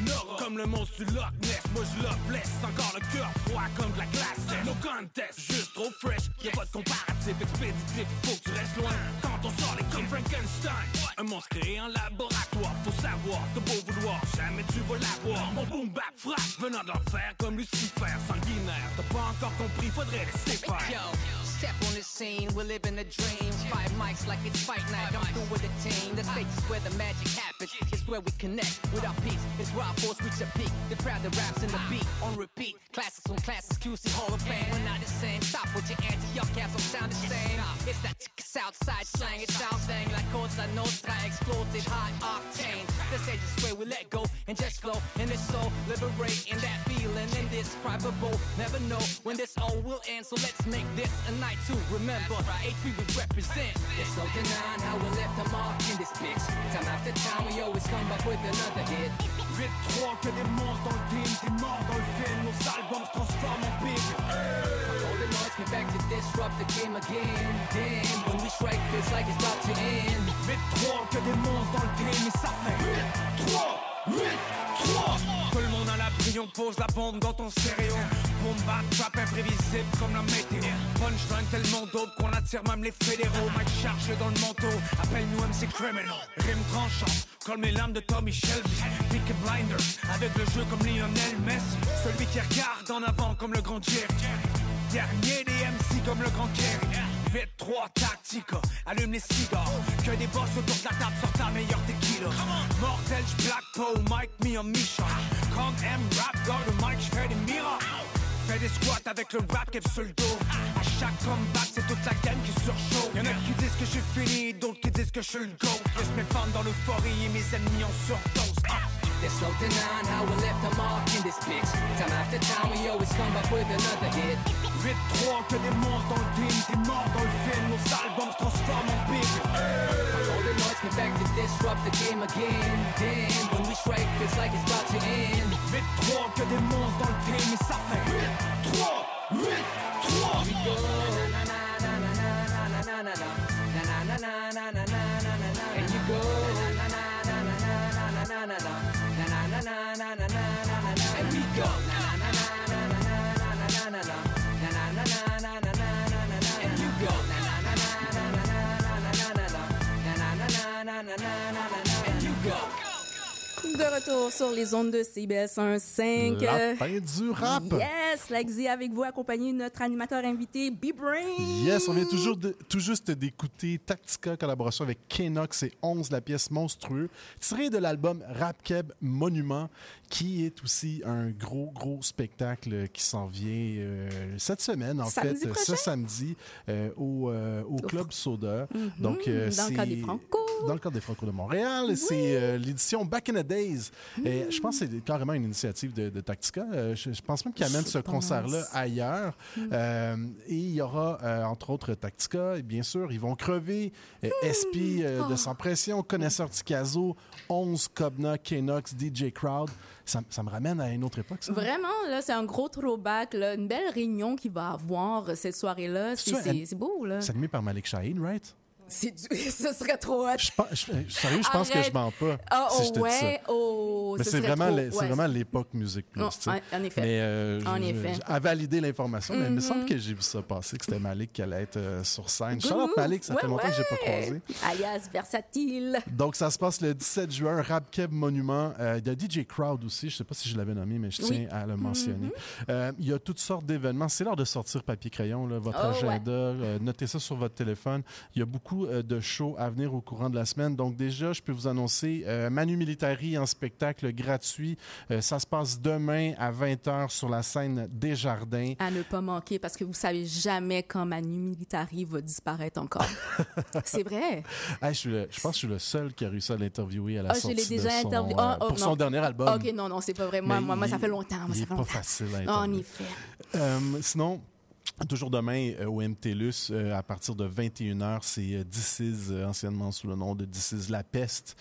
une 0.00 0.10
aura, 0.10 0.36
comme 0.38 0.58
le 0.58 0.66
monstre 0.66 1.04
du 1.04 1.04
Loch 1.14 1.32
Ness. 1.42 1.62
Moi 1.74 1.84
je 1.84 2.02
la 2.02 2.14
blesse, 2.28 2.50
encore 2.62 2.92
le 2.94 3.00
cœur 3.12 3.30
froid 3.46 3.62
comme 3.76 3.92
de 3.92 3.98
la 3.98 4.06
glace. 4.06 4.64
No 4.64 4.74
contest, 4.74 5.40
juste 5.40 5.74
trop 5.74 5.90
fresh. 6.00 6.30
Y'a 6.44 6.50
pas 6.52 6.64
de 6.64 6.70
comparatif 6.70 7.36
expéditif, 7.40 8.06
faut 8.24 8.36
que 8.36 8.50
tu 8.50 8.50
restes 8.50 8.76
loin. 8.76 8.96
Quand 9.22 9.38
on 9.44 9.50
sort 9.60 9.76
les 9.78 9.84
comme 9.94 10.06
Frankenstein, 10.06 10.86
un 11.18 11.24
monstre 11.24 11.48
créé 11.50 11.80
en 11.80 11.88
laboratoire. 11.88 12.74
Faut 12.84 13.02
savoir, 13.02 13.40
t'as 13.54 13.60
beau 13.60 13.92
vouloir, 13.92 14.20
jamais 14.36 14.64
tu 14.72 14.80
vas 14.88 14.98
l'avoir. 14.98 15.52
Mon 15.52 15.64
boom 15.64 15.88
bap 15.90 16.14
frappe, 16.16 16.60
venant 16.60 16.82
de 16.82 16.88
l'enfer 16.88 17.34
comme 17.38 17.56
Lucifer, 17.56 18.14
sanguinaire. 18.28 18.90
T'as 18.96 19.14
pas 19.14 19.26
encore 19.30 19.56
compris, 19.56 19.88
faudrait 19.88 20.26
laisser 20.26 20.58
faire. 20.58 21.10
Step 21.60 21.76
on 21.88 21.94
the 21.94 22.02
scene, 22.02 22.48
we're 22.56 22.64
living 22.64 22.96
a 22.98 23.04
dream. 23.04 23.52
Five 23.68 23.92
mics 24.00 24.26
like 24.26 24.38
it's 24.46 24.64
fight 24.64 24.80
night. 24.90 25.12
I'm 25.12 25.28
through 25.36 25.44
with 25.52 25.60
the 25.60 25.68
team. 25.84 26.16
The 26.16 26.24
stage 26.24 26.48
is 26.56 26.64
where 26.72 26.80
the 26.80 26.88
magic 26.96 27.28
happens. 27.36 27.76
It's 27.92 28.08
where 28.08 28.22
we 28.22 28.32
connect 28.38 28.80
with 28.94 29.04
our 29.04 29.12
peace. 29.20 29.44
It's 29.58 29.68
where 29.76 29.84
our 29.84 29.92
force 30.00 30.16
reach 30.22 30.40
a 30.40 30.48
peak. 30.56 30.72
The 30.88 30.96
crowd 31.04 31.20
that 31.20 31.36
raps 31.36 31.62
in 31.62 31.68
the 31.68 31.80
beat 31.90 32.06
on 32.22 32.34
repeat. 32.36 32.76
Classes 32.94 33.26
on 33.28 33.36
classes, 33.44 33.76
QC 33.76 34.08
Hall 34.16 34.32
of 34.32 34.40
Fame. 34.40 34.64
We're 34.72 34.88
not 34.88 35.00
the 35.00 35.12
same. 35.20 35.42
Stop 35.42 35.68
with 35.76 35.84
your 35.90 36.00
anti, 36.00 36.24
y'all 36.32 36.48
cats 36.56 36.72
don't 36.72 36.80
sound 36.80 37.12
the 37.12 37.28
same. 37.28 37.60
It's 37.84 38.00
that 38.08 38.16
Southside 38.40 39.06
slang. 39.06 39.40
It's 39.42 39.60
our 39.60 39.78
thing 39.84 40.10
like 40.12 40.24
Cosa 40.32 40.66
Nostra, 40.74 41.12
exploded 41.26 41.84
high 41.84 42.10
octane. 42.24 42.88
The 43.12 43.18
stage 43.18 43.38
is 43.38 43.64
where 43.64 43.74
we 43.74 43.84
let 43.84 44.08
go 44.08 44.24
and 44.48 44.56
just 44.56 44.80
flow. 44.80 44.96
And 45.20 45.30
it's 45.30 45.46
so 45.46 45.60
liberating 45.88 46.56
that 46.58 46.78
feeling 46.88 47.28
indescribable. 47.38 48.32
Never 48.56 48.80
know 48.88 49.02
when 49.24 49.36
this 49.36 49.54
all 49.58 49.76
will 49.84 50.00
end. 50.08 50.24
So 50.24 50.36
let's 50.36 50.64
make 50.66 50.88
this 50.96 51.12
a 51.28 51.32
night 51.38 51.49
I 51.50 51.58
too 51.66 51.74
remember. 51.90 52.38
Right. 52.46 52.70
H 52.70 52.78
we 52.86 52.94
represent. 53.18 53.74
It's 53.98 54.14
so 54.14 54.22
denying 54.38 54.82
how 54.86 54.94
we 55.02 55.10
left 55.18 55.34
a 55.42 55.46
mark 55.50 55.74
in 55.90 55.98
this 55.98 56.14
bitch. 56.14 56.46
Time 56.70 56.86
after 56.86 57.10
time 57.26 57.42
we 57.50 57.58
always 57.58 57.82
come 57.90 58.06
back 58.06 58.22
with 58.22 58.38
another 58.38 58.86
hit. 58.86 59.10
Vite 59.58 59.74
trop 59.98 60.14
que 60.22 60.30
des 60.30 60.46
monstres 60.54 60.86
dans 60.86 60.94
le 60.94 61.04
team 61.10 61.30
Des 61.42 61.54
morts 61.58 61.82
dans 61.90 61.98
le 61.98 62.06
film, 62.22 62.38
nos 62.46 62.54
albums 62.70 63.02
se 63.02 63.12
transforment 63.18 63.66
en 63.66 63.74
big 63.82 64.04
All 64.30 65.16
the 65.18 65.26
noise 65.26 65.54
came 65.58 65.70
back 65.74 65.86
to 65.90 65.98
disrupt 66.06 66.54
the 66.62 66.68
game 66.78 66.94
again. 66.94 67.50
Damn, 67.74 68.18
when 68.30 68.38
we 68.46 68.48
strike 68.48 68.78
feels 68.94 69.10
like 69.10 69.26
it's 69.26 69.42
about 69.42 69.58
to 69.66 69.74
end. 69.74 70.22
Vite 70.46 70.64
trop 70.78 71.02
que 71.10 71.18
des 71.18 71.34
monstres 71.42 71.74
dans 71.74 71.82
le 71.82 71.92
team 71.98 72.30
et 72.30 72.34
ça 72.38 72.54
fait 72.62 72.78
8, 72.78 73.50
3, 73.50 73.74
8, 74.06 74.22
3 74.94 75.29
crayon 76.30 76.46
pose 76.54 76.78
la 76.78 76.86
bombe 76.94 77.18
dans 77.18 77.32
ton 77.32 77.50
stéréo. 77.50 77.94
Bomba, 78.42 78.80
trap 78.90 79.16
imprévisible 79.16 79.84
comme 79.98 80.12
la 80.12 80.22
météo. 80.22 80.70
Punchline 80.94 81.46
tellement 81.50 81.86
d'autres 81.92 82.14
qu'on 82.16 82.30
attire 82.32 82.62
même 82.68 82.84
les 82.84 82.92
fédéraux. 82.92 83.50
Mike 83.56 83.68
charge 83.82 84.18
dans 84.18 84.28
le 84.28 84.40
manteau, 84.40 84.76
appelle-nous 85.02 85.38
MC 85.38 85.68
Criminal. 85.72 86.14
Rime 86.36 86.62
tranchant, 86.72 87.12
comme 87.44 87.62
les 87.62 87.72
lames 87.72 87.92
de 87.92 88.00
Tommy 88.00 88.32
Shelby. 88.32 88.70
Pick 89.10 89.22
a 89.30 89.34
blinder, 89.44 89.82
avec 90.14 90.30
le 90.36 90.44
jeu 90.46 90.64
comme 90.70 90.86
Lionel 90.86 91.36
Messi. 91.44 91.76
Celui 92.04 92.26
qui 92.26 92.40
regarde 92.40 92.90
en 92.90 93.02
avant 93.08 93.34
comme 93.34 93.52
le 93.52 93.62
grand 93.62 93.82
Jerry. 93.82 94.06
Dernier 94.92 95.44
des 95.44 95.52
MC 95.52 96.04
comme 96.04 96.20
le 96.22 96.30
grand 96.30 96.48
Kerry. 96.48 97.00
Vite 97.32 97.56
3 97.58 97.88
tactica, 97.94 98.60
allume 98.86 99.12
les 99.12 99.20
cigares. 99.20 99.70
Que 100.04 100.10
des 100.16 100.26
boss 100.28 100.50
autour 100.58 100.74
de 100.76 100.84
la 100.84 100.90
table 100.90 101.16
sortent 101.20 101.38
ta 101.38 101.50
meilleure 101.50 101.80
tequila. 101.86 102.30
Mortel, 102.80 103.24
j'black 103.38 103.64
Paul, 103.74 104.02
Mike, 104.10 104.30
me 104.42 104.58
en 104.58 104.64
mission 104.64 105.04
comme 105.54 105.74
M 105.84 106.00
rap, 106.18 106.36
go 106.46 106.54
le 106.66 106.72
mic, 106.84 106.98
j'fais 107.00 107.28
des 107.28 107.52
miracles. 107.52 107.86
Fais 108.46 108.58
des 108.58 108.68
squats 108.68 109.10
avec 109.10 109.32
le 109.32 109.40
rap 109.52 109.70
cap 109.70 109.86
sur 109.92 110.02
le 110.02 110.12
dos. 110.16 110.38
À 110.50 110.82
chaque 110.82 111.16
comeback, 111.24 111.68
c'est 111.74 111.86
toute 111.86 112.04
la 112.04 112.14
gang 112.24 112.38
qui 112.44 112.52
surchauffe. 112.64 113.10
Y'en 113.14 113.22
a 113.22 113.34
qui 113.46 113.52
disent 113.58 113.76
que 113.78 113.84
je 113.84 113.90
suis 113.90 114.06
fini, 114.14 114.54
d'autres 114.54 114.80
qui 114.80 114.90
disent 114.90 115.10
que 115.10 115.22
je 115.22 115.28
suis 115.28 115.38
le 115.38 115.56
GOAT. 115.60 115.80
Laisse 115.98 116.12
mes 116.16 116.24
fans 116.34 116.50
dans 116.54 116.62
l'euphorie 116.62 117.26
et 117.26 117.28
mes 117.28 117.44
ennemis 117.54 117.84
en 117.84 117.94
surdose. 118.06 118.56
Ah. 118.68 118.90
There's 119.20 119.36
no 119.42 119.52
denying 119.60 120.08
how 120.08 120.24
we 120.24 120.32
left 120.40 120.64
a 120.64 120.72
mark 120.80 121.04
in 121.12 121.22
this 121.22 121.36
bitch. 121.44 121.68
Time 122.00 122.08
after 122.08 122.40
time, 122.40 122.72
we 122.72 122.88
always 122.88 123.12
come 123.12 123.28
back 123.36 123.52
with 123.52 123.68
another 123.68 124.08
hit. 124.16 124.38
8-3, 124.80 125.44
que 125.44 125.56
des 125.60 125.76
monstres 125.76 126.08
dans 126.08 126.16
le 126.16 126.30
team, 126.40 126.56
t'es 126.66 126.80
mort 126.88 127.04
dans 127.12 127.20
le 127.20 127.34
film, 127.44 127.68
nos 127.68 127.84
albums 128.00 128.32
se 128.32 128.38
transforment 128.40 128.96
en 128.96 128.99
Get 130.82 130.96
back 130.96 131.12
to 131.12 131.24
disrupt 131.36 131.84
the 131.84 131.90
game 131.90 132.22
again. 132.22 132.86
Damn, 132.96 133.30
when 133.52 133.68
we 133.68 133.74
strike, 133.74 134.08
it's 134.22 134.38
like 134.38 134.50
it's 134.54 134.64
about 134.64 134.86
to 134.88 134.96
end. 135.04 135.52
Vite 135.68 135.84
3, 136.08 136.32
que 136.34 136.44
des 136.48 136.58
monstres 136.72 136.98
dans 137.00 137.10
le 137.10 137.20
game 137.28 137.52
et 137.52 137.58
ça 137.68 137.76
fait 137.90 138.00
8, 138.10 138.24
3, 138.72 139.06
8, 139.32 139.44
3 140.02 140.44
We 140.46 140.54
go. 140.64 140.72
And 145.76 145.86
you 145.90 146.00
go. 146.08 146.20
And 151.18 151.28
we 151.30 151.40
go. 151.56 151.99
De 163.62 163.84
retour 163.94 164.30
sur 164.32 164.50
les 164.50 164.74
ondes 164.74 164.90
de 164.90 165.02
CBS 165.02 165.52
105. 165.54 166.40
La 166.42 166.74
fin 166.76 166.88
du 166.98 167.30
rap. 167.30 167.62
Yes, 167.72 168.28
Lexi 168.28 168.68
avec 168.68 168.92
vous, 168.92 169.02
accompagné 169.04 169.52
de 169.52 169.58
notre 169.58 169.80
animateur 169.80 170.22
invité, 170.24 170.70
B-Brain. 170.70 171.64
Yes, 171.64 171.88
on 171.88 171.94
vient 171.94 172.04
toujours 172.04 172.36
de- 172.36 172.54
tout 172.68 172.80
juste 172.80 173.10
d'écouter 173.12 173.78
Tactica, 173.78 174.36
collaboration 174.36 174.84
avec 174.84 174.98
Kenox 175.08 175.62
et 175.62 175.72
11, 175.82 176.10
la 176.10 176.20
pièce 176.20 176.50
Monstrueux, 176.50 177.08
tirée 177.40 177.70
de 177.70 177.78
l'album 177.78 178.22
Rap 178.38 178.62
Keb 178.62 178.92
Monument, 179.00 179.70
qui 180.10 180.44
est 180.44 180.62
aussi 180.62 181.00
un 181.06 181.30
gros, 181.30 181.70
gros 181.72 182.02
spectacle 182.02 182.88
qui 182.92 183.02
s'en 183.02 183.26
vient 183.28 183.48
euh, 183.78 184.10
cette 184.38 184.60
semaine, 184.60 185.00
en 185.00 185.06
Samedi 185.06 185.40
fait, 185.42 185.48
prochain? 185.48 185.64
ce 185.64 185.76
samedi, 185.76 186.36
euh, 186.68 186.90
au, 186.96 187.30
euh, 187.30 187.62
au 187.62 187.76
Club 187.76 188.10
Soda. 188.10 188.66
Donc, 188.98 189.26
euh, 189.28 189.48
Mhm, 189.48 189.56
dans 189.56 189.68
le 189.68 189.76
cadre 189.76 189.88
des 189.88 189.96
Franco. 190.02 190.38
Dans 190.66 190.72
le 190.74 190.78
cadre 190.80 190.94
des 190.94 191.00
Franco 191.00 191.24
de 191.26 191.30
Montréal. 191.30 191.96
C'est 191.96 192.36
euh, 192.36 192.58
l'édition 192.58 193.04
Back 193.04 193.28
in 193.30 193.34
the 193.42 193.46
Days. 193.46 193.90
Et 194.24 194.50
je 194.50 194.60
pense 194.60 194.80
que 194.80 194.86
c'est 194.86 195.00
carrément 195.04 195.32
une 195.32 195.44
initiative 195.44 195.94
de, 195.94 196.10
de 196.10 196.20
Tactica. 196.20 196.66
Euh, 196.74 196.94
je, 196.96 197.12
je 197.12 197.22
pense 197.22 197.44
même 197.44 197.54
qu'ils 197.54 197.64
amènent 197.66 197.86
ce 197.86 197.98
concert-là 197.98 198.64
ailleurs. 198.72 199.38
Mm. 199.56 199.60
Euh, 199.72 200.16
et 200.48 200.56
il 200.56 200.74
y 200.74 200.80
aura, 200.82 201.18
euh, 201.22 201.44
entre 201.44 201.70
autres, 201.70 201.94
Tactica. 201.94 202.56
Et 202.58 202.62
bien 202.62 202.82
sûr, 202.82 203.12
ils 203.12 203.20
vont 203.20 203.36
crever. 203.36 203.92
Euh, 204.24 204.28
SP 204.42 205.00
euh, 205.02 205.26
de 205.28 205.34
Oh. 205.34 205.36
Sans 205.36 205.54
Pression, 205.54 206.02
Connaisseur 206.02 206.50
Ticazo, 206.50 207.16
11, 207.48 207.88
Cobna, 207.94 208.36
Kenox, 208.38 208.94
DJ 208.98 209.30
Crowd. 209.32 209.70
Ça, 210.04 210.20
ça 210.28 210.42
me 210.42 210.50
ramène 210.50 210.80
à 210.80 210.90
une 210.92 211.04
autre 211.04 211.18
époque, 211.18 211.42
ça. 211.42 211.52
Vraiment, 211.52 211.88
là, 212.08 212.22
c'est 212.22 212.32
un 212.32 212.44
gros 212.44 212.68
throwback, 212.68 213.34
là, 213.34 213.54
une 213.54 213.68
belle 213.68 213.92
réunion 213.92 214.36
qu'il 214.36 214.50
va 214.52 214.70
avoir 214.70 215.28
euh, 215.28 215.34
cette 215.34 215.56
soirée-là. 215.56 216.16
C'est 216.16 216.74
beau, 216.74 217.04
là. 217.04 217.20
C'est 217.20 217.30
animé 217.30 217.48
par 217.48 217.62
Malik 217.62 217.86
Shaheen, 217.86 218.20
right? 218.20 218.54
C'est 218.90 219.12
du- 219.12 219.36
Ce 219.50 219.72
serait 219.72 219.96
trop 219.96 220.26
hot. 220.26 220.36
Je 220.38 220.50
pense- 220.56 220.66
je- 220.72 221.10
sérieux, 221.12 221.40
je 221.42 221.50
pense 221.50 221.68
que 221.68 221.74
je 221.74 221.78
Arrête. 221.78 221.94
mens 221.94 222.12
pas. 222.18 222.36
Ah, 222.50 222.68
si 222.70 222.84
je 222.84 222.88
oh, 222.88 222.92
te 222.92 222.98
dis 222.98 223.10
ça. 223.14 223.24
ouais, 223.24 223.40
oh, 223.48 224.14
Mais 224.18 224.24
ce 224.24 224.30
c'est 224.30 224.40
vraiment, 224.40 224.68
ouais. 224.70 224.88
vraiment 224.88 225.26
l'époque 225.26 225.68
Musique 225.74 226.06
Plus. 226.10 226.22
En- 226.22 226.30
effet. 226.30 227.00
Mais 227.00 227.20
euh, 227.20 227.60
En 227.66 227.76
effet. 227.80 228.12
à 228.26 228.38
valider 228.40 228.80
l'information, 228.80 229.34
mais 229.36 229.46
il 229.46 229.52
me 229.52 229.60
semble 229.60 229.84
que 229.86 229.96
j'ai 229.96 230.14
vu 230.14 230.22
ça 230.22 230.42
passer, 230.42 230.76
que 230.76 230.84
c'était 230.84 230.98
Malik 230.98 231.32
qui 231.32 231.42
allait 231.42 231.62
être 231.62 231.76
euh, 231.76 232.04
sur 232.04 232.28
scène. 232.28 232.60
Charlotte 232.60 232.90
Malik, 232.96 233.24
ça 233.24 233.34
fait 233.36 233.42
ouais, 233.44 233.48
longtemps 233.48 233.68
que 233.68 233.74
je 233.74 233.78
n'ai 233.78 233.84
pas 233.84 233.94
ouais. 233.94 234.20
croisé. 234.20 234.42
Alias 234.66 235.08
versatile. 235.12 235.98
Donc, 236.10 236.36
ça 236.36 236.50
se 236.50 236.58
passe 236.58 236.80
le 236.80 236.92
17 236.94 237.30
juin, 237.32 237.62
Rapkeb 237.62 238.12
Monument. 238.12 238.72
Euh, 238.80 238.98
il 239.00 239.06
y 239.06 239.10
a 239.10 239.14
DJ 239.14 239.46
Crowd 239.46 239.84
aussi. 239.84 240.08
Je 240.10 240.14
ne 240.14 240.18
sais 240.18 240.24
pas 240.24 240.34
si 240.34 240.48
je 240.48 240.56
l'avais 240.56 240.74
nommé, 240.74 240.98
mais 240.98 241.10
je 241.10 241.22
Oui. 241.22 241.28
tiens 241.28 241.48
à 241.50 241.66
le 241.66 241.76
mentionner. 241.76 242.26
Mhm. 242.26 242.32
Euh, 242.70 242.92
il 242.98 243.06
y 243.08 243.12
a 243.12 243.18
toutes 243.18 243.38
sortes 243.38 243.64
d'événements. 243.66 244.08
C'est 244.08 244.24
l'heure 244.24 244.36
de 244.36 244.44
sortir 244.44 244.82
papier-crayon, 244.82 245.46
votre 245.60 245.78
Oh, 245.82 245.86
agenda. 245.96 246.52
Notez 246.80 247.06
ça 247.06 247.18
sur 247.18 247.36
votre 247.36 247.54
téléphone. 247.54 248.02
Il 248.34 248.40
y 248.40 248.42
a 248.42 248.46
beaucoup 248.46 248.79
euh, 248.86 249.02
de 249.02 249.20
shows 249.20 249.54
à 249.58 249.70
venir 249.70 249.94
au 249.94 250.00
courant 250.00 250.30
de 250.30 250.34
la 250.36 250.44
semaine. 250.44 250.76
Donc, 250.76 250.96
déjà, 250.96 251.32
je 251.32 251.42
peux 251.42 251.52
vous 251.52 251.66
annoncer 251.68 252.24
euh, 252.26 252.50
Manu 252.50 252.76
Militari 252.76 253.36
en 253.38 253.46
spectacle 253.46 254.12
gratuit. 254.12 254.76
Euh, 255.10 255.20
ça 255.20 255.38
se 255.38 255.46
passe 255.46 255.80
demain 255.80 256.32
à 256.38 256.52
20h 256.52 257.08
sur 257.10 257.28
la 257.28 257.42
scène 257.42 257.88
Desjardins. 257.90 258.74
À 258.78 258.90
ne 258.90 259.02
pas 259.02 259.20
manquer 259.20 259.58
parce 259.58 259.76
que 259.76 259.84
vous 259.84 259.92
savez 259.94 260.26
jamais 260.26 260.82
quand 260.82 261.04
Manu 261.06 261.38
Militari 261.38 262.04
va 262.04 262.20
disparaître 262.20 262.80
encore. 262.80 263.06
c'est 263.84 264.02
vrai. 264.02 264.42
Hey, 264.82 264.92
je, 264.94 264.98
suis 264.98 265.10
le- 265.10 265.28
je 265.30 265.40
pense 265.40 265.52
que 265.52 265.54
je 265.54 265.58
suis 265.58 265.68
le 265.68 265.78
seul 265.78 266.12
qui 266.14 266.24
a 266.24 266.28
réussi 266.28 266.52
à 266.52 266.56
l'interviewer 266.56 267.18
à 267.18 267.22
la 267.22 267.30
Ah, 267.30 267.34
je 267.34 267.40
sortie 267.40 267.56
l'ai 267.56 267.64
de 267.64 267.68
déjà 267.68 267.90
son, 268.00 268.06
interviewé. 268.08 268.34
Ah, 268.38 268.58
oh, 268.60 268.64
pour 268.68 268.78
non. 268.78 268.84
son 268.84 268.96
dernier 268.96 269.18
album. 269.18 269.48
Ok, 269.54 269.72
non, 269.74 269.88
non, 269.88 270.00
c'est 270.00 270.14
pas 270.14 270.26
vrai. 270.26 270.40
Moi, 270.40 270.56
Mais 270.60 270.66
moi, 270.66 270.76
moi, 270.76 270.88
ça 270.88 270.98
fait 270.98 271.08
longtemps. 271.08 271.36
Moi, 271.36 271.48
il 271.50 271.54
ça 271.54 271.60
fait 271.60 271.66
pas 271.66 271.74
longtemps. 271.76 271.84
facile 271.84 272.26
à 272.46 272.58
En 272.60 272.72
effet. 272.72 273.04
Euh, 273.56 273.78
sinon, 274.00 274.40
toujours 275.08 275.30
demain 275.30 275.72
euh, 275.80 275.86
au 275.86 276.00
MTLUS, 276.00 276.70
euh, 276.70 276.94
à 276.94 277.02
partir 277.02 277.34
de 277.34 277.48
21h, 277.48 278.18
c'est 278.22 278.54
euh, 278.54 278.64
euh, 279.30 279.46
anciennement 279.46 279.92
sous 279.92 280.06
le 280.06 280.14
nom 280.14 280.34
de 280.34 280.44
This 280.44 280.72
Is 280.72 280.90
La 280.90 281.02
Peste, 281.02 281.56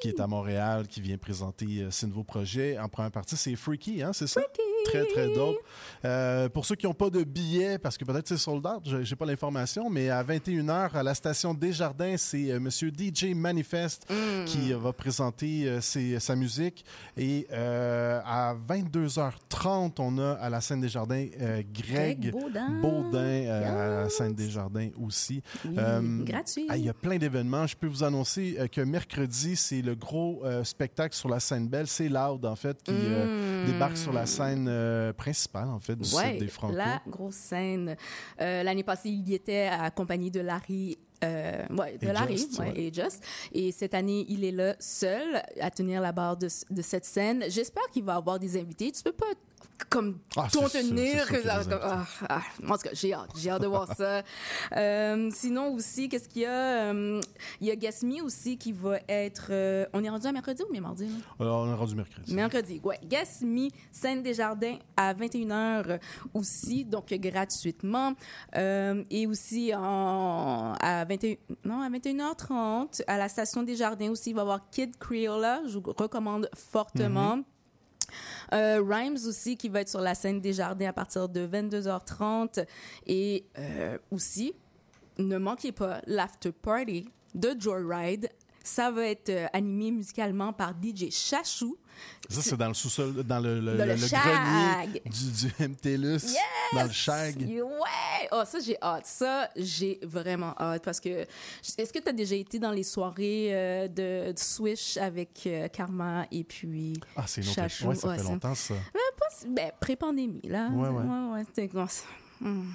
qui 0.00 0.08
est 0.08 0.20
à 0.20 0.26
Montréal, 0.26 0.86
qui 0.86 1.00
vient 1.00 1.18
présenter 1.18 1.86
ses 1.90 2.06
nouveaux 2.06 2.24
projets. 2.24 2.78
En 2.78 2.88
première 2.88 3.10
partie, 3.10 3.36
c'est 3.36 3.56
Freaky, 3.56 4.02
hein, 4.02 4.12
c'est 4.12 4.26
ça? 4.26 4.40
Très, 4.84 5.04
très 5.06 5.32
dope. 5.34 5.56
Euh, 6.04 6.48
pour 6.50 6.66
ceux 6.66 6.74
qui 6.76 6.86
n'ont 6.86 6.92
pas 6.94 7.08
de 7.10 7.24
billets, 7.24 7.78
parce 7.78 7.96
que 7.96 8.04
peut-être 8.04 8.28
c'est 8.28 8.36
sold 8.36 8.64
out, 8.66 8.82
je 8.84 8.98
n'ai 8.98 9.16
pas 9.16 9.24
l'information, 9.24 9.88
mais 9.88 10.10
à 10.10 10.22
21h, 10.22 10.92
à 10.94 11.02
la 11.02 11.14
station 11.14 11.54
Desjardins, 11.54 12.16
c'est 12.18 12.50
euh, 12.52 12.60
Monsieur 12.60 12.90
DJ 12.90 13.34
Manifest 13.34 14.06
qui 14.46 14.72
euh, 14.72 14.76
va 14.78 14.92
présenter 14.92 15.66
euh, 15.66 15.80
ses- 15.80 16.20
sa 16.20 16.36
musique. 16.36 16.84
Et 17.16 17.46
euh, 17.52 18.20
à 18.24 18.54
22h30, 18.68 19.92
on 19.98 20.18
a 20.18 20.32
à 20.32 20.50
la 20.50 20.60
scène 20.60 20.80
Desjardins 20.80 21.26
euh, 21.40 21.62
Greg, 21.72 22.20
Greg 22.20 22.32
Baudin. 22.32 22.70
Baudin, 22.82 23.48
à 23.50 24.02
la 24.02 24.08
scène 24.10 24.34
Desjardins 24.34 24.90
aussi. 25.02 25.42
Oui, 25.64 25.74
Euh, 25.78 26.24
gratuit. 26.24 26.66
Il 26.74 26.84
y 26.84 26.88
a 26.88 26.94
plein 26.94 27.16
d'événements. 27.16 27.66
Je 27.66 27.76
peux 27.76 27.86
vous 27.86 28.04
annoncer 28.04 28.58
que 28.72 28.80
mercredi, 28.80 29.56
c'est 29.56 29.82
le 29.82 29.94
gros 29.94 30.42
spectacle 30.62 31.14
sur 31.14 31.28
la 31.28 31.40
scène 31.40 31.68
Belle. 31.68 31.86
C'est 31.86 32.08
Loud, 32.08 32.44
en 32.44 32.56
fait, 32.56 32.82
qui 32.82 32.92
Mm. 32.92 33.66
débarque 33.66 33.96
sur 33.96 34.12
la 34.12 34.26
scène 34.26 34.68
euh, 34.74 35.12
principale, 35.12 35.68
en 35.68 35.78
fait, 35.80 35.96
du 35.96 36.14
Ouais, 36.14 36.32
site 36.32 36.40
des 36.40 36.48
Franco. 36.48 36.74
la 36.74 37.00
grosse 37.08 37.34
scène. 37.34 37.96
Euh, 38.40 38.62
L'année 38.62 38.82
passée, 38.84 39.08
il 39.10 39.28
y 39.28 39.34
était 39.34 39.68
accompagné 39.70 40.30
de 40.30 40.40
Larry. 40.40 40.98
euh, 41.24 41.64
ouais, 41.70 41.96
de 41.96 42.06
Et 42.08 42.12
Larry 42.12 42.36
Just, 42.36 42.58
ouais, 42.58 42.66
ouais. 42.72 42.80
et 42.80 42.92
Just. 42.92 43.22
Et 43.52 43.72
cette 43.72 43.94
année, 43.94 44.26
il 44.28 44.44
est 44.44 44.52
là 44.52 44.74
seul 44.78 45.42
à 45.60 45.70
tenir 45.70 46.00
la 46.02 46.12
barre 46.12 46.36
de, 46.36 46.48
de 46.70 46.82
cette 46.82 47.04
scène. 47.06 47.44
J'espère 47.48 47.84
qu'il 47.92 48.04
va 48.04 48.16
avoir 48.16 48.38
des 48.38 48.58
invités. 48.60 48.92
Tu 48.92 49.02
peux 49.02 49.12
pas 49.12 49.26
comme 49.88 50.18
Ah, 50.36 50.48
contenir. 50.52 51.26
sûr 51.26 51.38
ah, 51.82 52.04
ah, 52.28 52.42
en 52.68 52.76
tout 52.76 52.82
cas, 52.82 52.90
j'ai 52.92 53.12
hâte. 53.12 53.30
J'ai 53.36 53.50
hâte 53.50 53.62
de 53.62 53.66
voir 53.66 53.88
ça. 53.96 54.22
Euh, 54.76 55.30
sinon 55.32 55.72
aussi, 55.74 56.08
qu'est-ce 56.08 56.28
qu'il 56.28 56.42
y 56.42 56.46
a? 56.46 56.92
Euh, 56.92 57.20
il 57.60 57.66
y 57.66 57.70
a 57.70 57.76
Gasmi 57.76 58.20
aussi 58.20 58.56
qui 58.58 58.72
va 58.72 58.98
être... 59.08 59.48
euh, 59.50 59.86
on 59.92 60.02
est 60.02 60.08
rendu 60.08 60.26
à 60.26 60.32
mercredi 60.32 60.62
ou 60.68 60.72
bien 60.72 60.80
mardi? 60.80 61.08
on 61.38 61.70
est 61.70 61.74
rendu 61.74 61.94
mercredi. 61.94 62.34
Mercredi, 62.34 62.80
ouais. 62.82 62.98
Gasmi, 63.04 63.70
Scène 63.92 64.22
des 64.22 64.34
Jardins 64.34 64.76
à 64.96 65.14
21h 65.14 66.00
aussi, 66.32 66.84
donc 66.84 67.12
gratuitement. 67.12 68.14
Et 68.56 69.26
aussi 69.26 69.72
en, 69.74 70.74
à, 70.80 71.04
21, 71.04 71.36
non, 71.64 71.80
à 71.82 71.90
21h30, 71.90 73.02
à 73.06 73.18
la 73.18 73.28
station 73.28 73.62
des 73.62 73.76
Jardins 73.76 74.10
aussi, 74.10 74.30
il 74.30 74.34
va 74.34 74.40
y 74.40 74.42
avoir 74.42 74.70
Kid 74.70 74.96
Creola. 74.96 75.62
Je 75.66 75.78
vous 75.78 75.92
recommande 75.96 76.48
fortement. 76.54 77.40
Euh, 78.52 78.82
Rhymes 78.86 79.18
aussi 79.26 79.56
qui 79.56 79.68
va 79.68 79.80
être 79.80 79.88
sur 79.88 80.00
la 80.00 80.14
scène 80.14 80.40
des 80.40 80.52
jardins 80.52 80.88
à 80.88 80.92
partir 80.92 81.28
de 81.28 81.46
22h30 81.46 82.64
et 83.06 83.44
euh, 83.58 83.98
aussi 84.10 84.54
ne 85.18 85.38
manquez 85.38 85.72
pas 85.72 86.00
l'after 86.06 86.52
party 86.52 87.08
de 87.34 87.54
Joyride. 87.58 88.28
Ça 88.66 88.90
va 88.90 89.06
être 89.06 89.28
euh, 89.28 89.46
animé 89.52 89.90
musicalement 89.90 90.52
par 90.52 90.70
DJ 90.70 91.10
Chachou. 91.10 91.76
Ça, 92.28 92.42
c'est 92.42 92.56
dans 92.56 92.66
le 92.68 92.74
sous-sol, 92.74 93.22
dans 93.22 93.38
le, 93.38 93.60
le, 93.60 93.76
Dans 93.76 93.84
le 93.84 93.92
le 93.92 93.96
shag. 93.98 94.18
grenier 94.20 95.02
du, 95.04 95.30
du 95.30 95.68
MTLUS, 95.68 96.32
Yes! 96.32 96.38
dans 96.72 96.82
le 96.84 96.90
shag. 96.90 97.36
Ouais! 97.42 98.28
Oh, 98.32 98.42
ça, 98.46 98.58
j'ai 98.58 98.76
hâte. 98.82 99.06
Ça, 99.06 99.48
j'ai 99.54 100.00
vraiment 100.02 100.54
hâte 100.58 100.82
parce 100.82 100.98
que. 100.98 101.26
Est-ce 101.78 101.92
que 101.92 101.98
tu 102.00 102.08
as 102.08 102.12
déjà 102.12 102.34
été 102.34 102.58
dans 102.58 102.72
les 102.72 102.82
soirées 102.82 103.48
euh, 103.54 103.86
de, 103.86 104.32
de 104.32 104.38
Swish 104.38 104.96
avec 104.96 105.42
euh, 105.46 105.68
Karma 105.68 106.26
et 106.32 106.42
puis. 106.42 106.94
Ah, 107.14 107.24
c'est 107.26 107.42
une 107.42 107.48
autre 107.48 107.54
Chachou? 107.56 107.88
Ouais, 107.88 107.94
ça 107.94 108.08
Ouais, 108.08 108.16
fait 108.16 108.24
longtemps, 108.24 108.54
ça. 108.54 108.74
Ben, 109.46 109.52
ben, 109.54 109.70
pré-pandémie, 109.78 110.40
là. 110.48 110.70
Ouais, 110.70 110.88
ouais. 110.88 111.04
ouais. 111.34 111.44
c'était 111.46 111.68
comme 111.68 111.86
ça. 111.88 112.04
Hum, 112.42 112.72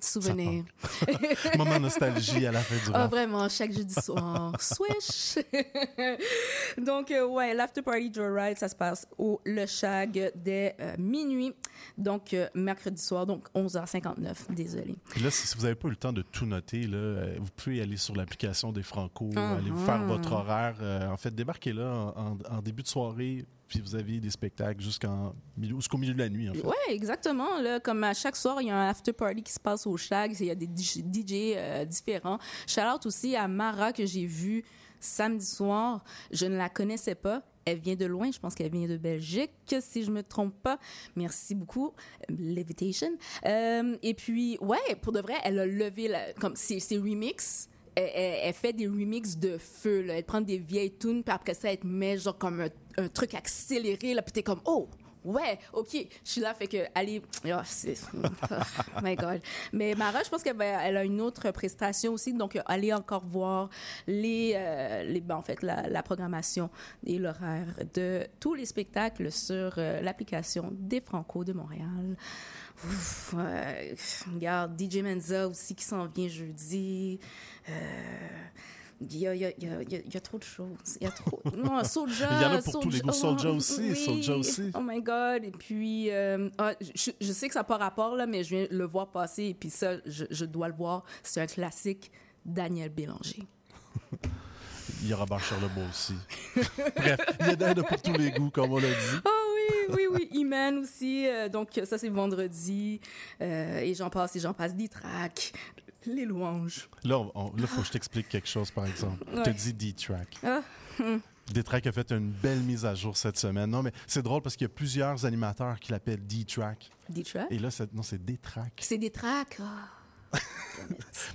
Souvenir. 0.00 0.64
Moment 1.58 1.80
nostalgie 1.80 2.46
à 2.46 2.52
la 2.52 2.60
fin 2.60 2.74
du 2.76 2.90
Ah, 2.94 3.06
vraiment, 3.08 3.48
chaque 3.48 3.72
jeudi 3.72 3.94
soir. 3.94 4.52
Swish! 4.60 5.38
Donc, 6.78 7.10
euh, 7.10 7.26
ouais, 7.26 7.54
l'after 7.54 7.82
party 7.82 8.12
Joyride, 8.12 8.58
ça 8.58 8.68
se 8.68 8.74
passe 8.76 9.06
au 9.18 9.40
Le 9.44 9.66
Chag 9.66 10.32
dès 10.34 10.76
euh, 10.80 10.94
minuit. 10.98 11.52
Donc, 11.96 12.32
euh, 12.34 12.48
mercredi 12.54 13.00
soir, 13.02 13.26
donc 13.26 13.46
11h59. 13.54 14.34
Désolé. 14.50 14.96
Puis 15.10 15.22
là, 15.22 15.30
si 15.30 15.56
vous 15.56 15.62
n'avez 15.64 15.74
pas 15.74 15.88
eu 15.88 15.92
le 15.92 15.96
temps 15.96 16.12
de 16.12 16.22
tout 16.22 16.46
noter, 16.46 16.86
là, 16.86 17.34
vous 17.38 17.50
pouvez 17.56 17.80
aller 17.80 17.96
sur 17.96 18.14
l'application 18.14 18.72
des 18.72 18.82
Franco, 18.82 19.30
aller 19.36 19.70
vous 19.70 19.84
faire 19.84 20.04
votre 20.04 20.32
horaire. 20.32 20.76
En 21.10 21.16
fait, 21.16 21.34
débarquez 21.34 21.72
là 21.72 22.12
en, 22.16 22.32
en- 22.32 22.56
en 22.58 22.62
début 22.62 22.82
de 22.82 22.88
soirée, 22.88 23.44
puis 23.68 23.80
vous 23.80 23.94
avez 23.94 24.18
des 24.18 24.30
spectacles 24.30 24.80
jusqu'en 24.80 25.34
jusqu'au 25.60 25.98
milieu 25.98 26.14
de 26.14 26.18
la 26.18 26.30
nuit, 26.30 26.48
en. 26.48 26.54
Ouais, 26.54 26.74
exactement. 26.88 27.60
Là, 27.60 27.80
comme 27.80 28.02
à 28.02 28.14
chaque 28.14 28.36
soir, 28.36 28.62
il 28.62 28.68
y 28.68 28.70
a 28.70 28.76
un 28.76 28.88
after 28.88 29.12
party 29.12 29.42
qui 29.42 29.52
se 29.52 29.60
passe 29.60 29.86
au 29.86 29.96
Shag. 29.96 30.34
Il 30.40 30.46
y 30.46 30.50
a 30.50 30.54
des 30.54 30.66
DJ, 30.66 31.02
euh, 31.56 31.84
différents. 31.84 32.38
Shout 32.66 32.80
out 32.80 33.04
aussi 33.04 33.36
à 33.36 33.46
Mara 33.46 33.92
que 33.92 34.06
j'ai 34.06 34.24
vue 34.24 34.64
samedi 35.00 35.44
soir. 35.44 36.02
Je 36.30 36.46
ne 36.46 36.56
la 36.56 36.70
connaissais 36.70 37.14
pas. 37.14 37.42
Elle 37.66 37.78
vient 37.78 37.96
de 37.96 38.06
loin. 38.06 38.30
Je 38.30 38.38
pense 38.38 38.54
qu'elle 38.54 38.72
vient 38.72 38.88
de 38.88 38.96
Belgique, 38.96 39.52
si 39.80 40.02
je 40.02 40.10
me 40.10 40.22
trompe 40.22 40.54
pas. 40.62 40.78
Merci 41.14 41.54
beaucoup. 41.54 41.92
Levitation. 42.30 43.10
Euh, 43.44 43.98
et 44.02 44.14
puis, 44.14 44.56
ouais, 44.62 44.96
pour 45.02 45.12
de 45.12 45.20
vrai, 45.20 45.34
elle 45.44 45.58
a 45.58 45.66
levé 45.66 46.10
comme 46.40 46.56
ses, 46.56 46.80
ses 46.80 46.96
remixes. 46.96 47.68
Elle, 47.98 48.54
fait 48.54 48.72
des 48.72 48.86
remixes 48.86 49.36
de 49.36 49.58
feu. 49.58 50.06
Elle 50.08 50.24
prend 50.24 50.40
des 50.40 50.58
vieilles 50.58 50.96
tunes, 50.96 51.22
puis 51.22 51.34
après 51.34 51.54
ça, 51.54 51.72
elle 51.72 51.78
te 51.78 51.86
met 51.86 52.16
comme 52.38 52.60
un, 52.60 52.68
un 53.02 53.08
truc 53.08 53.34
accéléré. 53.34 54.14
Là, 54.14 54.22
puis 54.22 54.32
t'es 54.32 54.42
comme, 54.42 54.60
oh, 54.64 54.88
ouais, 55.28 55.58
ok. 55.72 55.92
Je 56.24 56.30
suis 56.30 56.40
là, 56.40 56.54
fait 56.54 56.66
que, 56.66 56.78
allez, 56.94 57.22
oh, 57.46 57.50
c'est, 57.64 57.96
oh 58.14 59.00
my 59.02 59.14
God. 59.14 59.40
Mais 59.72 59.94
Mara, 59.94 60.22
je 60.22 60.28
pense 60.28 60.42
qu'elle 60.42 60.60
elle 60.60 60.96
a 60.96 61.04
une 61.04 61.20
autre 61.20 61.50
prestation 61.50 62.12
aussi. 62.12 62.32
Donc, 62.32 62.56
euh, 62.56 62.62
allez 62.66 62.92
encore 62.92 63.24
voir 63.24 63.68
les, 64.06 64.52
euh, 64.56 65.04
les 65.04 65.20
ben, 65.20 65.36
en 65.36 65.42
fait, 65.42 65.62
la, 65.62 66.02
programmation 66.02 66.70
et 67.04 67.18
l'horaire 67.18 67.66
de 67.94 68.26
tous 68.40 68.54
les 68.54 68.64
spectacles 68.64 69.30
sur 69.30 69.74
euh, 69.76 70.00
l'application 70.00 70.70
des 70.72 71.00
Franco 71.00 71.44
de 71.44 71.52
Montréal. 71.52 72.16
Ouais, 73.34 73.94
regarde, 74.32 74.80
DJ 74.80 74.98
Menza 74.98 75.48
aussi 75.48 75.74
qui 75.74 75.84
s'en 75.84 76.06
vient 76.06 76.28
jeudi. 76.28 77.18
Euh, 77.68 77.72
Il 79.00 79.16
y, 79.16 79.26
a, 79.28 79.34
il, 79.34 79.40
y 79.40 79.44
a, 79.44 79.50
il 79.58 80.12
y 80.12 80.16
a- 80.16 80.20
trop 80.20 80.38
de 80.38 80.42
choses. 80.44 80.66
Il 81.00 81.04
y 81.04 81.06
a 81.06 81.12
trop. 81.12 81.40
Non, 81.56 81.84
Soulja. 81.84 82.28
Il 82.40 82.42
y 82.42 82.44
en 82.46 82.54
a 82.58 82.62
pour 82.62 82.80
tous 82.80 82.90
les 82.90 83.00
goûts. 83.00 83.12
Soulja 83.12 83.50
aussi, 83.50 83.90
oui. 83.90 83.96
Soulja 83.96 84.34
aussi. 84.36 84.72
Oh 84.74 84.80
my 84.82 85.00
God. 85.00 85.44
Et 85.44 85.52
puis, 85.52 86.10
euh, 86.10 86.48
ah, 86.58 86.72
je, 86.80 87.12
je 87.20 87.32
sais 87.32 87.46
que 87.46 87.54
ça 87.54 87.60
n'a 87.60 87.64
pas 87.64 87.76
rapport, 87.76 88.16
là, 88.16 88.26
mais 88.26 88.42
je 88.42 88.56
viens 88.56 88.66
le 88.70 88.84
voir 88.84 89.12
passer. 89.12 89.44
Et 89.44 89.54
puis 89.54 89.70
ça, 89.70 89.98
je, 90.04 90.24
je 90.30 90.44
dois 90.44 90.66
le 90.68 90.74
voir. 90.74 91.04
C'est 91.22 91.40
un 91.40 91.46
classique. 91.46 92.10
Daniel 92.44 92.88
Bélanger. 92.88 93.42
Il 95.02 95.08
y 95.08 95.12
a 95.12 95.16
Robert 95.16 95.38
Charlebois 95.40 95.84
aussi. 95.88 96.14
Bref, 96.96 97.20
il 97.40 97.60
y 97.60 97.64
en 97.64 97.70
a 97.70 97.74
pour 97.84 98.02
tous 98.02 98.14
les 98.14 98.32
goûts, 98.32 98.50
comme 98.50 98.72
on 98.72 98.78
l'a 98.78 98.88
dit. 98.88 99.20
Ah 99.24 99.30
oui, 99.54 99.94
oui, 99.94 100.02
oui. 100.12 100.28
Iman 100.40 100.78
aussi. 100.78 101.24
euh, 101.28 101.48
donc, 101.48 101.68
ça, 101.84 101.98
c'est 101.98 102.08
vendredi. 102.08 103.00
Euh, 103.40 103.78
et 103.78 103.94
j'en 103.94 104.10
passe 104.10 104.34
et 104.34 104.40
j'en 104.40 104.54
passe. 104.54 104.74
des 104.74 104.88
tracks. 104.88 105.52
Les 106.06 106.24
louanges. 106.24 106.88
Là, 107.04 107.24
il 107.56 107.66
faut 107.66 107.80
que 107.80 107.86
je 107.86 107.92
t'explique 107.92 108.28
quelque 108.28 108.48
chose, 108.48 108.70
par 108.70 108.86
exemple. 108.86 109.24
Je 109.34 109.42
te 109.42 109.50
dis 109.50 109.72
D-Track. 109.72 110.38
Ah, 110.44 110.60
hum. 111.00 111.20
D-Track 111.52 111.86
a 111.86 111.92
fait 111.92 112.12
une 112.12 112.30
belle 112.30 112.60
mise 112.60 112.84
à 112.84 112.94
jour 112.94 113.16
cette 113.16 113.38
semaine. 113.38 113.70
Non, 113.70 113.82
mais 113.82 113.92
c'est 114.06 114.22
drôle 114.22 114.42
parce 114.42 114.56
qu'il 114.56 114.66
y 114.66 114.70
a 114.70 114.74
plusieurs 114.74 115.24
animateurs 115.24 115.80
qui 115.80 115.92
l'appellent 115.92 116.26
D-Track. 116.26 116.90
D-Track? 117.08 117.46
Et 117.50 117.58
là, 117.58 117.70
non, 117.92 118.02
c'est 118.02 118.22
D-Track. 118.24 118.72
C'est 118.80 118.98
des 118.98 119.10
tracks. 119.10 119.58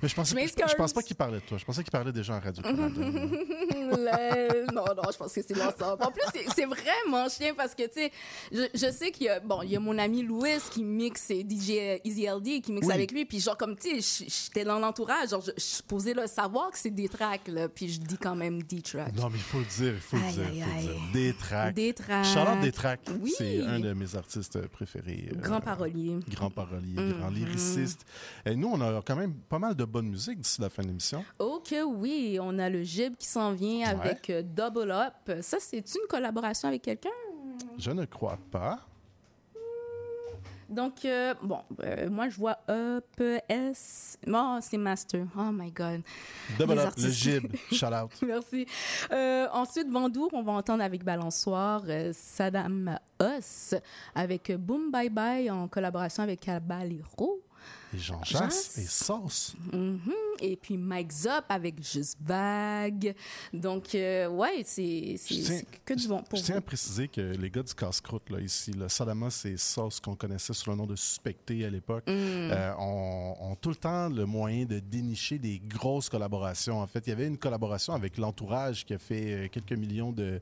Mais 0.02 0.10
je, 0.10 0.16
pensais, 0.16 0.36
Je 0.36 0.48
je, 0.70 0.76
pense 0.76 0.94
pas 0.94 1.02
qu'il 1.04 1.16
parlait 1.16 1.40
de 1.40 1.46
toi. 1.46 1.58
Je 1.58 1.66
pensais 1.66 1.84
qu'il 1.84 1.92
parlait 1.92 2.12
déjà 2.12 2.36
en 2.36 2.40
Radio-Canada. 2.40 2.88
Le- 2.98 4.66
non, 4.74 4.84
non, 4.96 5.04
je 5.12 5.18
pense 5.18 5.34
que 5.34 5.42
c'est 5.42 5.56
l'ensemble. 5.56 6.04
En 6.04 6.12
plus, 6.12 6.24
c'est- 6.56 6.66
vraiment 6.66 7.30
chien 7.30 7.54
parce 7.56 7.76
que, 7.76 7.84
tu 7.84 7.94
sais, 7.94 8.12
je, 8.52 8.64
je 8.74 8.92
sais 8.92 9.12
qu'il 9.12 9.28
y 9.28 9.30
a, 9.30 9.40
bon, 9.40 9.62
il 9.62 9.72
y 9.72 9.76
a 9.76 9.80
mon 9.80 9.98
ami 9.98 10.24
Louis 10.24 10.50
qui 10.72 10.84
mixe, 10.84 11.28
DJ 11.28 12.00
Easy 12.04 12.26
LD 12.28 12.62
qui 12.62 12.72
mixe 12.72 12.88
Oui. 12.88 12.94
avec 12.94 13.12
lui. 13.12 13.26
Puis, 13.26 13.40
genre, 13.40 13.58
comme, 13.58 13.76
tu 13.76 14.02
sais, 14.02 14.26
j'étais 14.28 14.64
dans 14.66 14.80
l'entourage, 14.80 15.30
genre, 15.30 15.42
je, 15.42 15.52
je 15.56 15.62
supposée 15.62 16.14
le 16.14 16.26
savoir 16.28 16.72
que 16.72 16.78
c'est 16.78 16.90
des 16.90 17.08
tracks, 17.10 17.48
là. 17.48 17.70
Puis, 17.70 17.90
je 17.90 18.00
dis 18.00 18.18
quand 18.18 18.36
même 18.36 18.64
des 18.64 18.82
tracks. 18.82 19.16
Non, 19.16 19.30
mais 19.30 19.38
il 19.38 19.44
faut 19.44 19.60
le 19.60 19.66
dire, 19.66 19.94
il 19.94 20.00
faut 20.02 20.18
le 20.18 20.32
dire, 20.32 20.46
aïe, 20.50 20.64
aïe. 20.78 20.88
dire. 20.88 21.02
Des 21.14 21.34
tracks. 21.34 21.74
Des 21.76 21.94
tracks. 21.94 22.26
Charlotte 22.26 22.62
des 22.62 22.72
tracks. 22.72 23.02
Oui. 23.22 23.34
C'est 23.38 23.62
un 23.62 23.80
de 23.80 23.94
mes 23.94 24.16
artistes 24.16 24.66
préférés. 24.70 25.30
euh, 25.32 25.36
Grand 25.40 25.62
parolier. 25.62 26.18
Grand 26.30 26.50
parolier, 26.50 26.96
Mhm. 26.96 27.14
grand 27.20 27.30
lyriciste. 27.30 28.06
Et 28.46 28.56
nous, 28.56 28.70
on 28.70 28.82
a 28.84 29.02
quand 29.06 29.16
même 29.16 29.34
pas 29.34 29.60
mal 29.60 29.76
de 29.76 29.86
bonne 29.86 30.08
musique 30.08 30.40
d'ici 30.40 30.62
la 30.62 30.70
fin 30.70 30.84
de 30.84 30.88
l'émission. 30.88 31.24
Oh 31.40 31.62
que 31.68 31.84
oui, 31.84 32.38
on 32.42 32.58
a 32.60 32.70
le 32.70 32.84
Gib 32.84 33.16
qui 33.18 33.28
s'en 33.28 33.54
vient 33.54 33.88
avec 33.88 34.30
euh, 34.30 34.42
Double 34.44 34.92
Up. 34.92 35.42
Ça, 35.42 35.58
c'est 35.60 35.78
une 35.78 36.08
collaboration 36.08 36.68
avec 36.68 36.82
quelqu'un? 36.82 37.10
Je 37.78 37.92
ne 37.92 38.06
crois 38.06 38.38
pas. 38.52 38.80
Donc, 40.74 41.06
euh, 41.06 41.36
bon, 41.42 41.60
euh, 41.84 42.10
moi, 42.10 42.30
je 42.30 42.38
vois 42.38 42.58
Up, 42.68 43.22
S. 43.48 44.18
Oh, 44.28 44.58
c'est 44.60 44.78
Master. 44.78 45.26
Oh 45.38 45.52
my 45.52 45.72
God. 45.72 46.02
Double 46.58 46.80
Up, 46.80 46.94
le 46.98 47.10
Gib. 47.10 47.56
Shout 47.72 47.86
out. 47.86 48.12
Merci. 48.26 48.66
Euh, 49.12 49.48
ensuite, 49.54 49.90
Bandour, 49.90 50.30
on 50.34 50.42
va 50.42 50.54
entendre 50.54 50.84
avec 50.84 51.04
Balançoire 51.04 51.84
Saddam 52.12 52.98
Os 53.20 53.76
avec 54.16 54.52
Boom 54.58 54.90
Bye 54.90 55.10
Bye 55.10 55.52
en 55.52 55.68
collaboration 55.68 56.24
avec 56.24 56.40
Caballero. 56.40 57.44
Et 57.94 57.98
Jean. 58.00 58.20
Jass 58.24 58.78
et 58.78 58.86
Sauce. 58.86 59.56
Mhm. 59.72 60.00
Et 60.40 60.56
puis 60.56 60.78
Mike 60.78 61.12
Zop 61.12 61.46
avec 61.48 61.82
Juste 61.84 62.18
Vague. 62.22 63.14
Donc, 63.54 63.94
euh, 63.96 64.28
ouais, 64.30 64.64
c'est 64.66 65.16
c'est- 65.18 65.42
c'est 65.44 65.66
que 65.86 65.94
du 65.94 66.08
bon 66.08 66.24
pour 66.24 66.40
Je 66.40 66.44
tiens 66.44 66.58
à 66.58 66.62
préciser 66.62 67.08
que 67.08 67.22
les 67.22 67.50
gars 67.50 67.62
du 67.64 67.74
casse-croûte, 67.74 68.30
là, 68.30 68.40
ici, 68.40 68.72
le 68.72 68.90
Sadamos 68.90 69.30
et 69.46 69.58
Sauce, 69.58 70.00
qu'on 70.00 70.16
connaissait 70.16 70.54
sous 70.54 70.70
le 70.72 70.76
nom 70.76 70.86
de 70.88 70.96
Suspecté 70.96 71.64
à 71.66 71.70
l'époque, 71.70 72.04
Mm. 72.08 72.12
euh, 72.52 72.74
ont, 72.80 73.56
tout 73.62 73.70
le 73.70 73.76
temps 73.76 74.10
le 74.10 74.26
moyen 74.26 74.66
de 74.66 74.80
dénicher 74.80 75.38
des 75.38 75.60
grosses 75.60 76.10
collaborations. 76.10 76.82
En 76.82 76.88
fait, 76.88 77.06
il 77.06 77.10
y 77.12 77.14
avait 77.14 77.28
une 77.28 77.38
collaboration 77.38 77.94
avec 77.94 78.18
l'entourage 78.18 78.86
qui 78.86 78.94
a 78.94 79.00
fait 79.00 79.34
euh, 79.34 79.48
quelques 79.50 79.74
millions 79.74 80.12
de, 80.12 80.42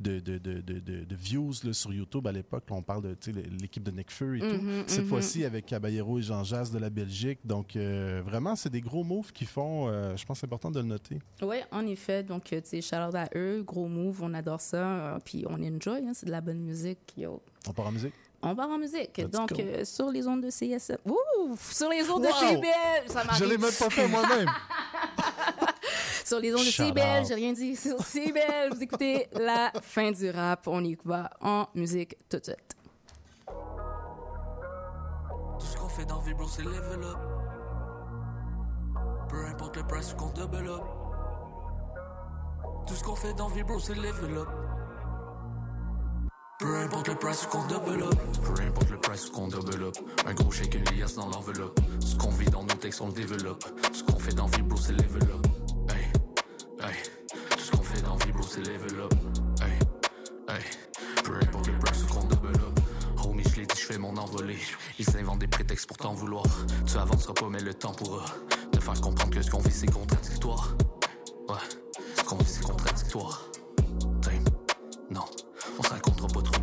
de, 0.00 0.18
de, 0.20 0.38
de, 0.38 0.60
de- 0.60 1.14
views 1.14 1.52
là, 1.64 1.72
sur 1.72 1.92
YouTube 1.92 2.26
à 2.26 2.32
l'époque. 2.32 2.64
On 2.70 2.82
parle 2.82 3.02
de 3.02 3.16
l'équipe 3.60 3.82
de 3.82 3.90
Necfeu 3.90 4.36
et 4.36 4.40
tout. 4.40 4.46
Mhm, 4.62 4.84
Cette 4.86 5.00
mhm. 5.04 5.08
fois-ci, 5.08 5.44
avec 5.44 5.66
Caballero 5.66 6.18
et 6.18 6.22
Jean 6.22 6.44
Jazz 6.44 6.70
de 6.70 6.78
la 6.78 6.87
Belgique. 6.90 7.38
Donc, 7.44 7.76
euh, 7.76 8.22
vraiment, 8.24 8.56
c'est 8.56 8.70
des 8.70 8.80
gros 8.80 9.04
moves 9.04 9.32
qu'ils 9.32 9.46
font. 9.46 9.88
euh, 9.88 10.16
je 10.16 10.24
pense 10.24 10.38
c'est 10.40 10.46
important 10.46 10.70
de 10.70 10.80
le 10.80 10.86
noter. 10.86 11.18
Oui, 11.42 11.56
en 11.70 11.86
effet. 11.86 12.22
Donc, 12.22 12.52
euh, 12.52 12.60
tu 12.60 12.80
sais, 12.82 12.96
out 12.96 13.14
à 13.14 13.28
eux. 13.34 13.62
Gros 13.66 13.88
move, 13.88 14.22
on 14.22 14.34
adore 14.34 14.60
ça. 14.60 14.76
euh, 14.76 15.18
puis 15.24 15.44
on 15.48 15.54
enjoy, 15.62 16.06
hein, 16.06 16.12
c'est 16.14 16.26
de 16.26 16.30
la 16.30 16.40
bonne 16.40 16.60
musique. 16.60 16.98
Yo. 17.16 17.40
On 17.68 17.72
part 17.72 17.86
en 17.86 17.92
musique? 17.92 18.14
On 18.40 18.54
part 18.54 18.68
en 18.70 18.78
musique. 18.78 19.16
Let's 19.18 19.30
Donc, 19.30 19.52
sur 19.84 20.10
les 20.10 20.26
ondes 20.28 20.42
de 20.42 20.50
CSM. 20.50 20.98
Ouh! 21.06 21.56
Sur 21.60 21.88
les 21.90 22.08
ondes 22.08 22.22
Wow! 22.22 22.30
de 22.30 22.32
CBL! 22.56 23.08
Ça 23.08 23.22
Je 23.22 23.26
m'arrive. 23.26 23.44
l'ai 23.48 23.58
même 23.58 23.72
pas 23.78 23.90
fait 23.90 24.06
moi-même. 24.08 24.48
Sur 26.24 26.40
les 26.40 26.52
ondes 26.54 26.64
de 26.64 26.70
CBL, 26.70 27.24
j'ai 27.26 27.34
rien 27.34 27.52
dit. 27.54 27.74
Sur 27.74 28.02
CBL, 28.04 28.74
vous 28.74 28.82
écoutez 28.82 29.28
la 29.32 29.72
fin 29.82 30.10
du 30.12 30.28
rap. 30.30 30.66
On 30.68 30.84
y 30.84 30.96
va 31.04 31.30
en 31.40 31.66
musique 31.74 32.16
tout 32.28 32.38
de 32.38 32.44
suite. 32.44 32.76
Fait 35.98 36.06
dans 36.06 36.20
Vibro, 36.20 36.46
c'est 36.46 36.62
level 36.62 37.02
up. 37.02 37.18
Peu 39.28 39.46
importe 39.46 39.76
le 39.76 39.82
price 39.82 40.14
qu'on 40.14 40.28
double 40.28 40.68
up. 40.68 40.82
Tout 42.86 42.94
ce 42.94 43.02
qu'on 43.02 43.16
fait 43.16 43.34
dans 43.34 43.48
Vibro, 43.48 43.80
c'est 43.80 43.94
level 43.94 44.38
up. 44.38 44.48
Peu 46.60 46.78
importe 46.78 47.08
le 47.08 47.14
price 47.16 47.46
qu'on 47.46 47.66
double 47.66 48.04
up. 48.04 48.14
Peu 48.44 48.62
importe 48.62 48.90
le 48.90 49.00
price 49.00 49.28
qu'on 49.30 49.48
up. 49.48 49.96
Un 50.24 50.34
gros 50.34 50.52
chèque, 50.52 50.76
une 50.76 50.96
liasse 50.96 51.16
dans 51.16 51.28
l'enveloppe. 51.30 51.80
Ce 52.00 52.16
qu'on 52.16 52.30
vit 52.30 52.50
dans 52.50 52.62
nos 52.62 52.74
textes, 52.74 53.00
on 53.00 53.08
le 53.08 53.14
développe. 53.14 53.64
Ce 53.92 54.04
qu'on 54.04 54.18
fait 54.20 54.34
dans 54.34 54.46
Vibro, 54.46 54.76
c'est 54.76 54.92
level 54.92 55.22
up. 55.22 55.46
Hey, 55.90 56.04
hey. 56.80 56.94
Tout 57.50 57.58
ce 57.58 57.72
qu'on 57.72 57.82
fait 57.82 58.02
dans 58.02 58.16
Vibro, 58.16 58.44
c'est 58.44 58.60
level 58.60 59.00
up. 59.00 59.14
Hey, 59.60 60.54
hey. 60.54 60.62
Peu 61.24 61.34
importe 61.42 61.66
le 61.66 61.77
je 63.58 63.80
je 63.80 63.86
fais 63.86 63.98
mon 63.98 64.16
envolée. 64.16 64.58
Ils 64.98 65.04
s'inventent 65.04 65.40
des 65.40 65.48
prétextes 65.48 65.86
pour 65.86 65.96
t'en 65.96 66.12
vouloir. 66.12 66.44
Tu 66.86 66.96
avanceras 66.96 67.34
pas, 67.34 67.48
mais 67.48 67.60
le 67.60 67.74
temps 67.74 67.92
pourra 67.92 68.24
te 68.72 68.80
faire 68.80 69.00
comprendre 69.00 69.34
que 69.34 69.42
ce 69.42 69.50
qu'on 69.50 69.60
vit, 69.60 69.70
c'est 69.72 69.90
contradictoire. 69.90 70.76
Ouais, 71.48 71.56
ce 72.16 72.22
qu'on 72.22 72.36
vit, 72.36 72.44
c'est 72.46 72.62
contradictoire. 72.62 73.48
Time. 74.22 74.44
Non, 75.10 75.24
on 75.78 75.82
se 75.82 75.88
racontera 75.88 76.28
pas 76.28 76.42
trop 76.42 76.57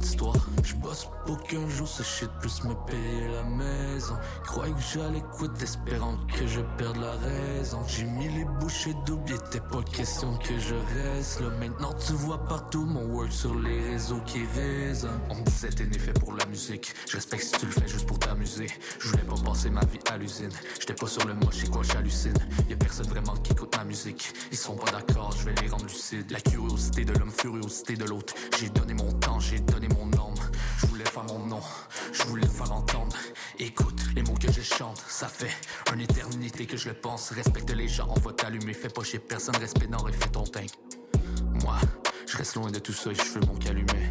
bosse 0.86 1.08
pour 1.26 1.42
qu'un 1.44 1.68
jour 1.70 1.88
ce 1.88 2.04
shit 2.04 2.30
puisse 2.42 2.64
me 2.64 2.74
payer 2.86 3.28
la 3.34 3.44
maison. 3.44 4.16
Ils 4.42 4.48
croyaient 4.48 4.74
que 4.74 4.82
j'allais 4.94 5.24
quitter, 5.38 5.64
espérant 5.64 6.18
que 6.28 6.46
je 6.48 6.62
perde 6.78 6.98
la 6.98 7.14
raison. 7.14 7.80
J'ai 7.88 8.06
mis 8.06 8.30
les 8.30 8.46
bouchées 8.60 8.96
doubles, 9.06 9.34
était 9.34 9.60
pas 9.60 9.82
question 9.84 10.38
que 10.38 10.58
je 10.60 10.76
reste 10.98 11.42
là. 11.42 11.50
Maintenant 11.60 11.94
tu 11.94 12.14
vois 12.14 12.38
partout 12.46 12.86
mon 12.86 13.06
work 13.06 13.32
sur 13.32 13.56
les 13.56 13.82
réseaux 13.90 14.22
qui 14.26 14.46
résonnent. 14.56 15.20
On 15.30 15.36
me 15.36 15.44
disait 15.44 15.70
t'es 15.70 15.86
né 15.86 15.98
fait 15.98 16.14
pour 16.14 16.34
la 16.34 16.46
musique. 16.46 16.94
Je 17.10 17.16
respecte 17.18 17.44
si 17.44 17.52
tu 17.54 17.66
le 17.66 17.72
fais 17.72 17.88
juste 17.88 18.06
pour 18.06 18.20
t'amuser. 18.20 18.68
Je 19.00 19.10
voulais 19.10 19.24
pas 19.24 19.36
passer 19.44 19.70
ma 19.70 19.86
vie 19.86 20.00
à 20.12 20.18
l'usine. 20.18 20.52
J'étais 20.80 20.94
pas 20.94 21.08
sur 21.08 21.26
le 21.26 21.34
moche 21.34 21.64
et 21.64 21.68
quoi 21.68 21.82
j'hallucine. 21.84 22.38
Y'a 22.70 22.78
personne 22.78 23.08
vraiment 23.08 23.36
qui 23.38 23.54
écoute 23.54 23.76
ma 23.76 23.84
musique. 23.84 24.34
Ils 24.52 24.58
sont 24.58 24.76
pas 24.76 24.92
d'accord, 24.92 25.32
je 25.38 25.46
vais 25.46 25.56
les 25.62 25.70
rendre 25.70 25.86
lucides. 25.86 26.30
La 26.32 26.40
curiosité 26.40 27.06
de 27.06 27.14
l'homme, 27.14 27.32
furiosité 27.32 27.96
de 27.96 28.06
l'autre. 28.06 28.34
J'ai 28.60 28.70
donné 28.70 28.94
mon 28.94 29.12
temps, 29.14 29.40
j'ai 29.40 29.60
donné 29.60 29.88
mon 29.90 30.06
âme. 30.14 30.36
Je 32.14 32.24
voulais 32.24 32.44
le 32.44 32.50
faire 32.50 32.72
entendre. 32.74 33.16
Écoute 33.60 34.00
les 34.16 34.22
mots 34.24 34.34
que 34.34 34.52
je 34.52 34.62
chante, 34.62 35.02
ça 35.08 35.28
fait 35.28 35.52
une 35.94 36.02
éternité 36.02 36.66
que 36.66 36.76
je 36.76 36.90
le 36.90 36.96
pense. 36.96 37.32
Respecte 37.32 37.70
les 37.72 37.88
gens, 37.88 38.08
on 38.10 38.20
va 38.20 38.34
t'allumer. 38.34 38.74
Fais 38.74 38.90
pas 38.90 39.04
chez 39.04 39.20
personne, 39.20 39.56
respect 39.58 39.88
non 39.88 40.08
et 40.10 40.14
fais 40.14 40.30
ton 40.30 40.44
teint. 40.44 40.66
Moi, 41.64 41.78
je 42.28 42.38
reste 42.38 42.56
loin 42.56 42.70
de 42.70 42.80
tout 42.80 42.92
ça 42.94 43.12
et 43.12 43.16
je 43.16 43.22
fais 43.22 43.40
mon 43.42 43.56
calumet. 43.56 44.10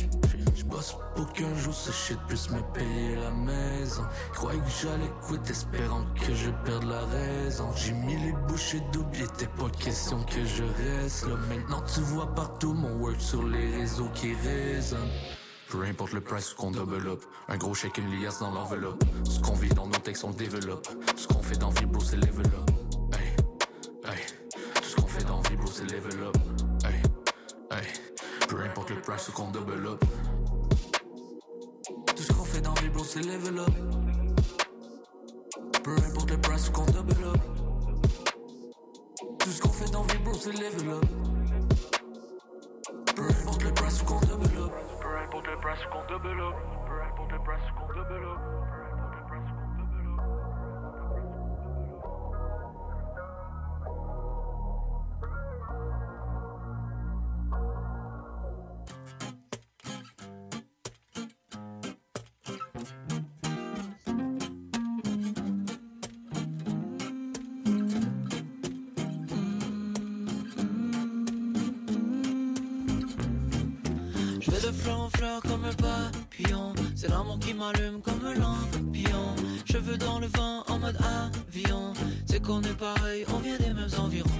Je- 0.56 0.64
bosse 0.64 0.96
pour 1.14 1.30
qu'un 1.34 1.54
jour 1.56 1.74
ce 1.74 1.92
shit 1.92 2.18
puisse 2.26 2.48
me 2.48 2.60
payer 2.72 3.16
la 3.16 3.30
maison. 3.32 4.02
Croyais 4.32 4.58
que 4.60 4.70
j'allais 4.82 5.10
quitter, 5.28 5.50
espérant 5.50 6.04
que 6.26 6.34
je 6.34 6.48
perde 6.64 6.84
la 6.84 7.04
raison. 7.04 7.70
J'ai 7.76 7.92
mis 7.92 8.16
les 8.16 8.32
bouchées 8.48 8.80
doubles, 8.92 9.14
était 9.20 9.46
pas 9.46 9.68
question 9.78 10.24
que 10.24 10.42
je 10.44 10.64
reste 10.82 11.26
là. 11.26 11.36
Maintenant 11.50 11.82
tu 11.82 12.00
vois 12.00 12.34
partout 12.34 12.72
mon 12.72 12.94
work 12.96 13.20
sur 13.20 13.42
les 13.42 13.76
réseaux 13.76 14.08
qui 14.14 14.32
résonnent. 14.34 15.10
Peu 15.68 15.82
importe 15.82 16.12
le 16.12 16.20
price 16.20 16.54
qu'on 16.54 16.70
double 16.70 17.08
up. 17.08 17.22
Un 17.48 17.56
gros 17.56 17.74
chèque, 17.74 17.98
une 17.98 18.20
liasse 18.20 18.38
dans 18.38 18.50
l'enveloppe. 18.50 19.02
Ce 19.24 19.40
qu'on 19.40 19.54
vit 19.54 19.68
dans 19.70 19.86
nos 19.86 19.98
textes, 19.98 20.24
on 20.24 20.30
développe. 20.30 20.86
Ce 21.16 21.26
qu'on 21.26 21.42
fait 21.42 21.58
dans 21.58 21.70
Vibro, 21.70 22.00
c'est 22.00 22.16
level 22.16 22.46
up. 22.46 22.70
Hey, 23.12 23.36
hey. 24.10 24.24
Tout 24.74 24.84
ce 24.84 24.96
qu'on 24.96 25.06
fait 25.06 25.24
dans 25.24 25.40
Vibro, 25.40 25.66
c'est 25.66 25.90
level 25.90 26.22
up. 26.22 26.36
Hey, 26.84 27.02
hey. 27.78 27.86
Peu 28.48 28.60
importe 28.60 28.90
le 28.90 29.00
price 29.00 29.30
qu'on 29.34 29.50
double 29.50 29.86
up. 29.86 30.04
Tout 32.14 32.22
ce 32.22 32.32
qu'on 32.32 32.44
fait 32.44 32.60
dans 32.60 32.74
Vibro, 32.74 33.04
c'est 33.04 33.22
level 33.22 33.58
up. 33.58 33.70
Peu 35.82 35.96
importe 35.96 36.30
le 36.30 36.40
price 36.40 36.70
qu'on 36.70 36.86
double 36.86 37.24
up. 37.24 37.40
Tout 39.38 39.50
ce 39.50 39.60
qu'on 39.60 39.68
fait 39.70 39.90
dans 39.90 40.02
Vibro, 40.02 40.34
c'est 40.34 40.52
level 40.52 40.90
up. 40.90 41.04
Peu 43.14 43.22
importe 43.22 43.62
le 43.62 43.72
price 43.72 44.02
qu'on 44.02 44.18
double 44.20 44.58
up. 44.58 44.72
Peu 45.00 45.16
importe 45.16 45.46
le 45.46 45.56
price 45.58 45.78
qu'on 45.92 46.12
double 46.12 46.40
up. 46.40 46.54
Peu 46.86 47.02
importe 47.02 47.32
le 47.32 47.38
price 47.38 47.70
qu'on 47.76 47.86
double 47.86 48.24
up. 48.24 48.38
C'est 77.04 77.10
l'amour 77.10 77.38
qui 77.38 77.52
m'allume 77.52 78.00
comme 78.00 78.24
un 78.24 78.32
lampion. 78.32 79.36
Cheveux 79.70 79.98
dans 79.98 80.20
le 80.20 80.26
vent 80.26 80.62
en 80.68 80.78
mode 80.78 80.96
avion. 80.96 81.92
C'est 82.24 82.40
qu'on 82.40 82.62
est 82.62 82.78
pareil, 82.78 83.26
on 83.28 83.40
vient 83.40 83.58
des 83.58 83.74
mêmes 83.74 83.90
environs. 83.98 84.30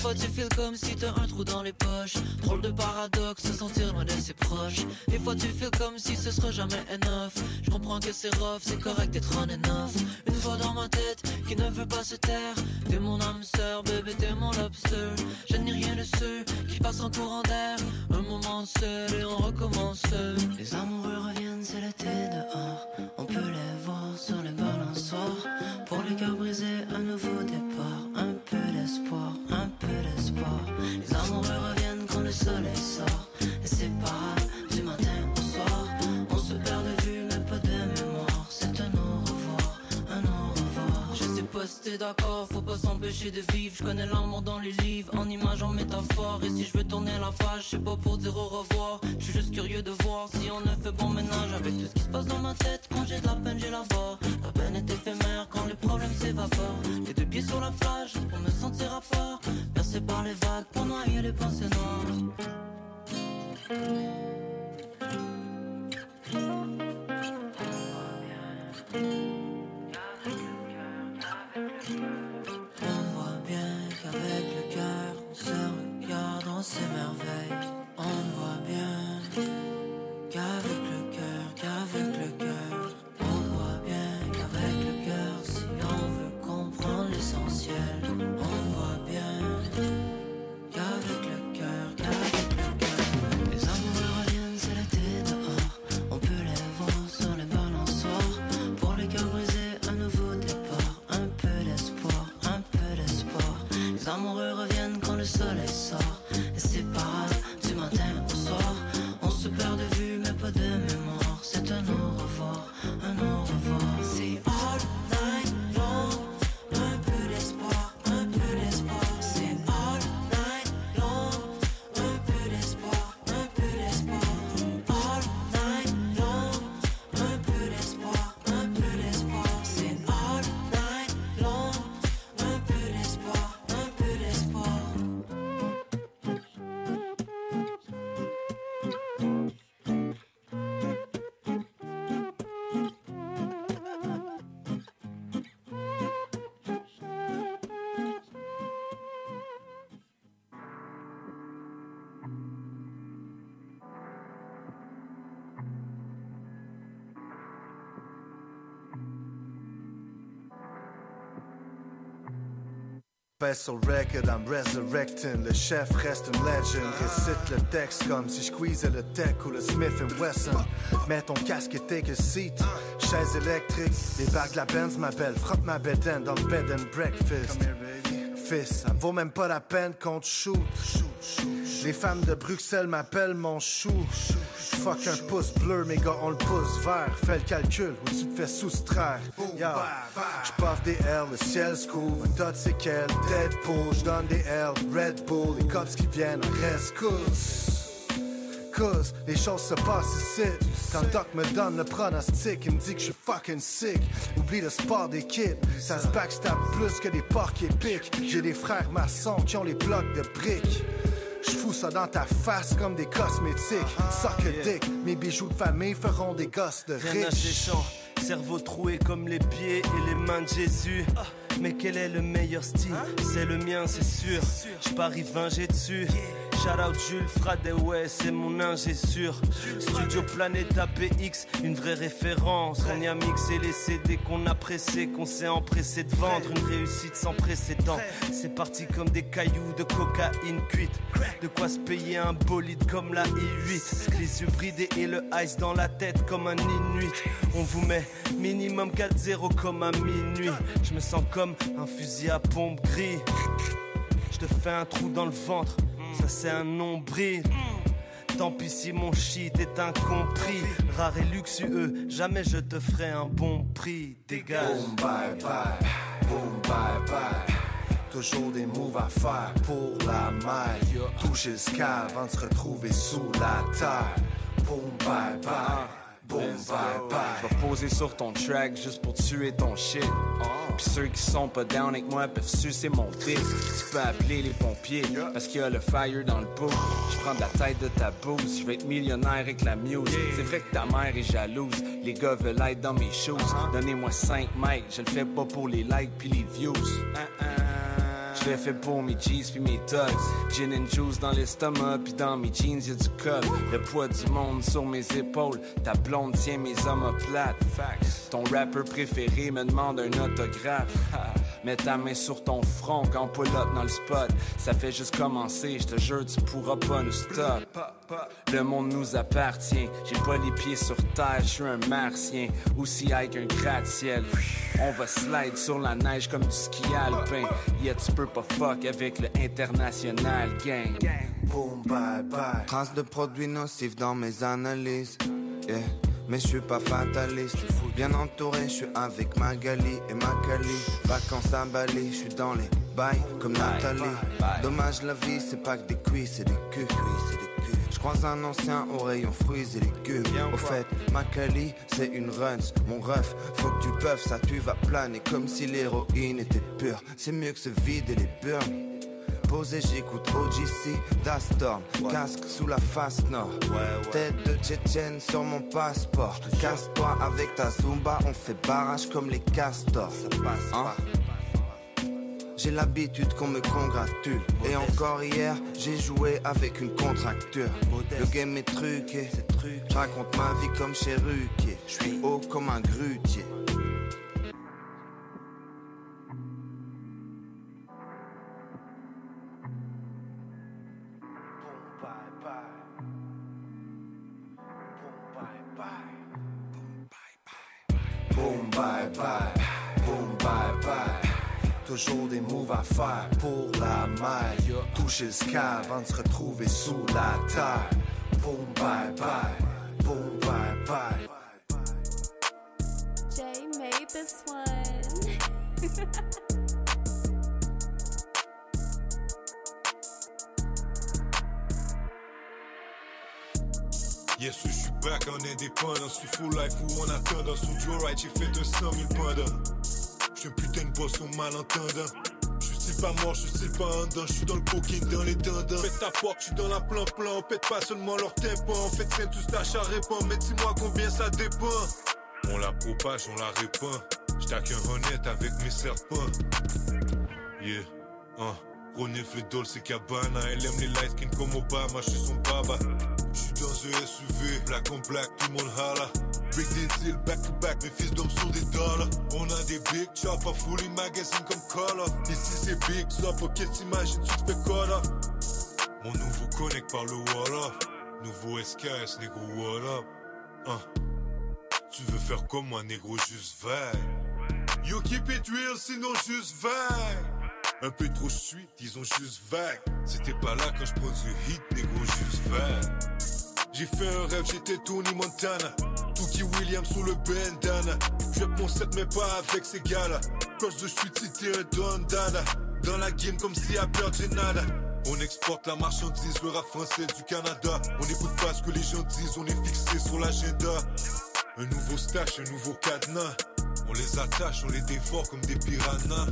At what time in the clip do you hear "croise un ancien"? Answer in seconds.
347.98-348.86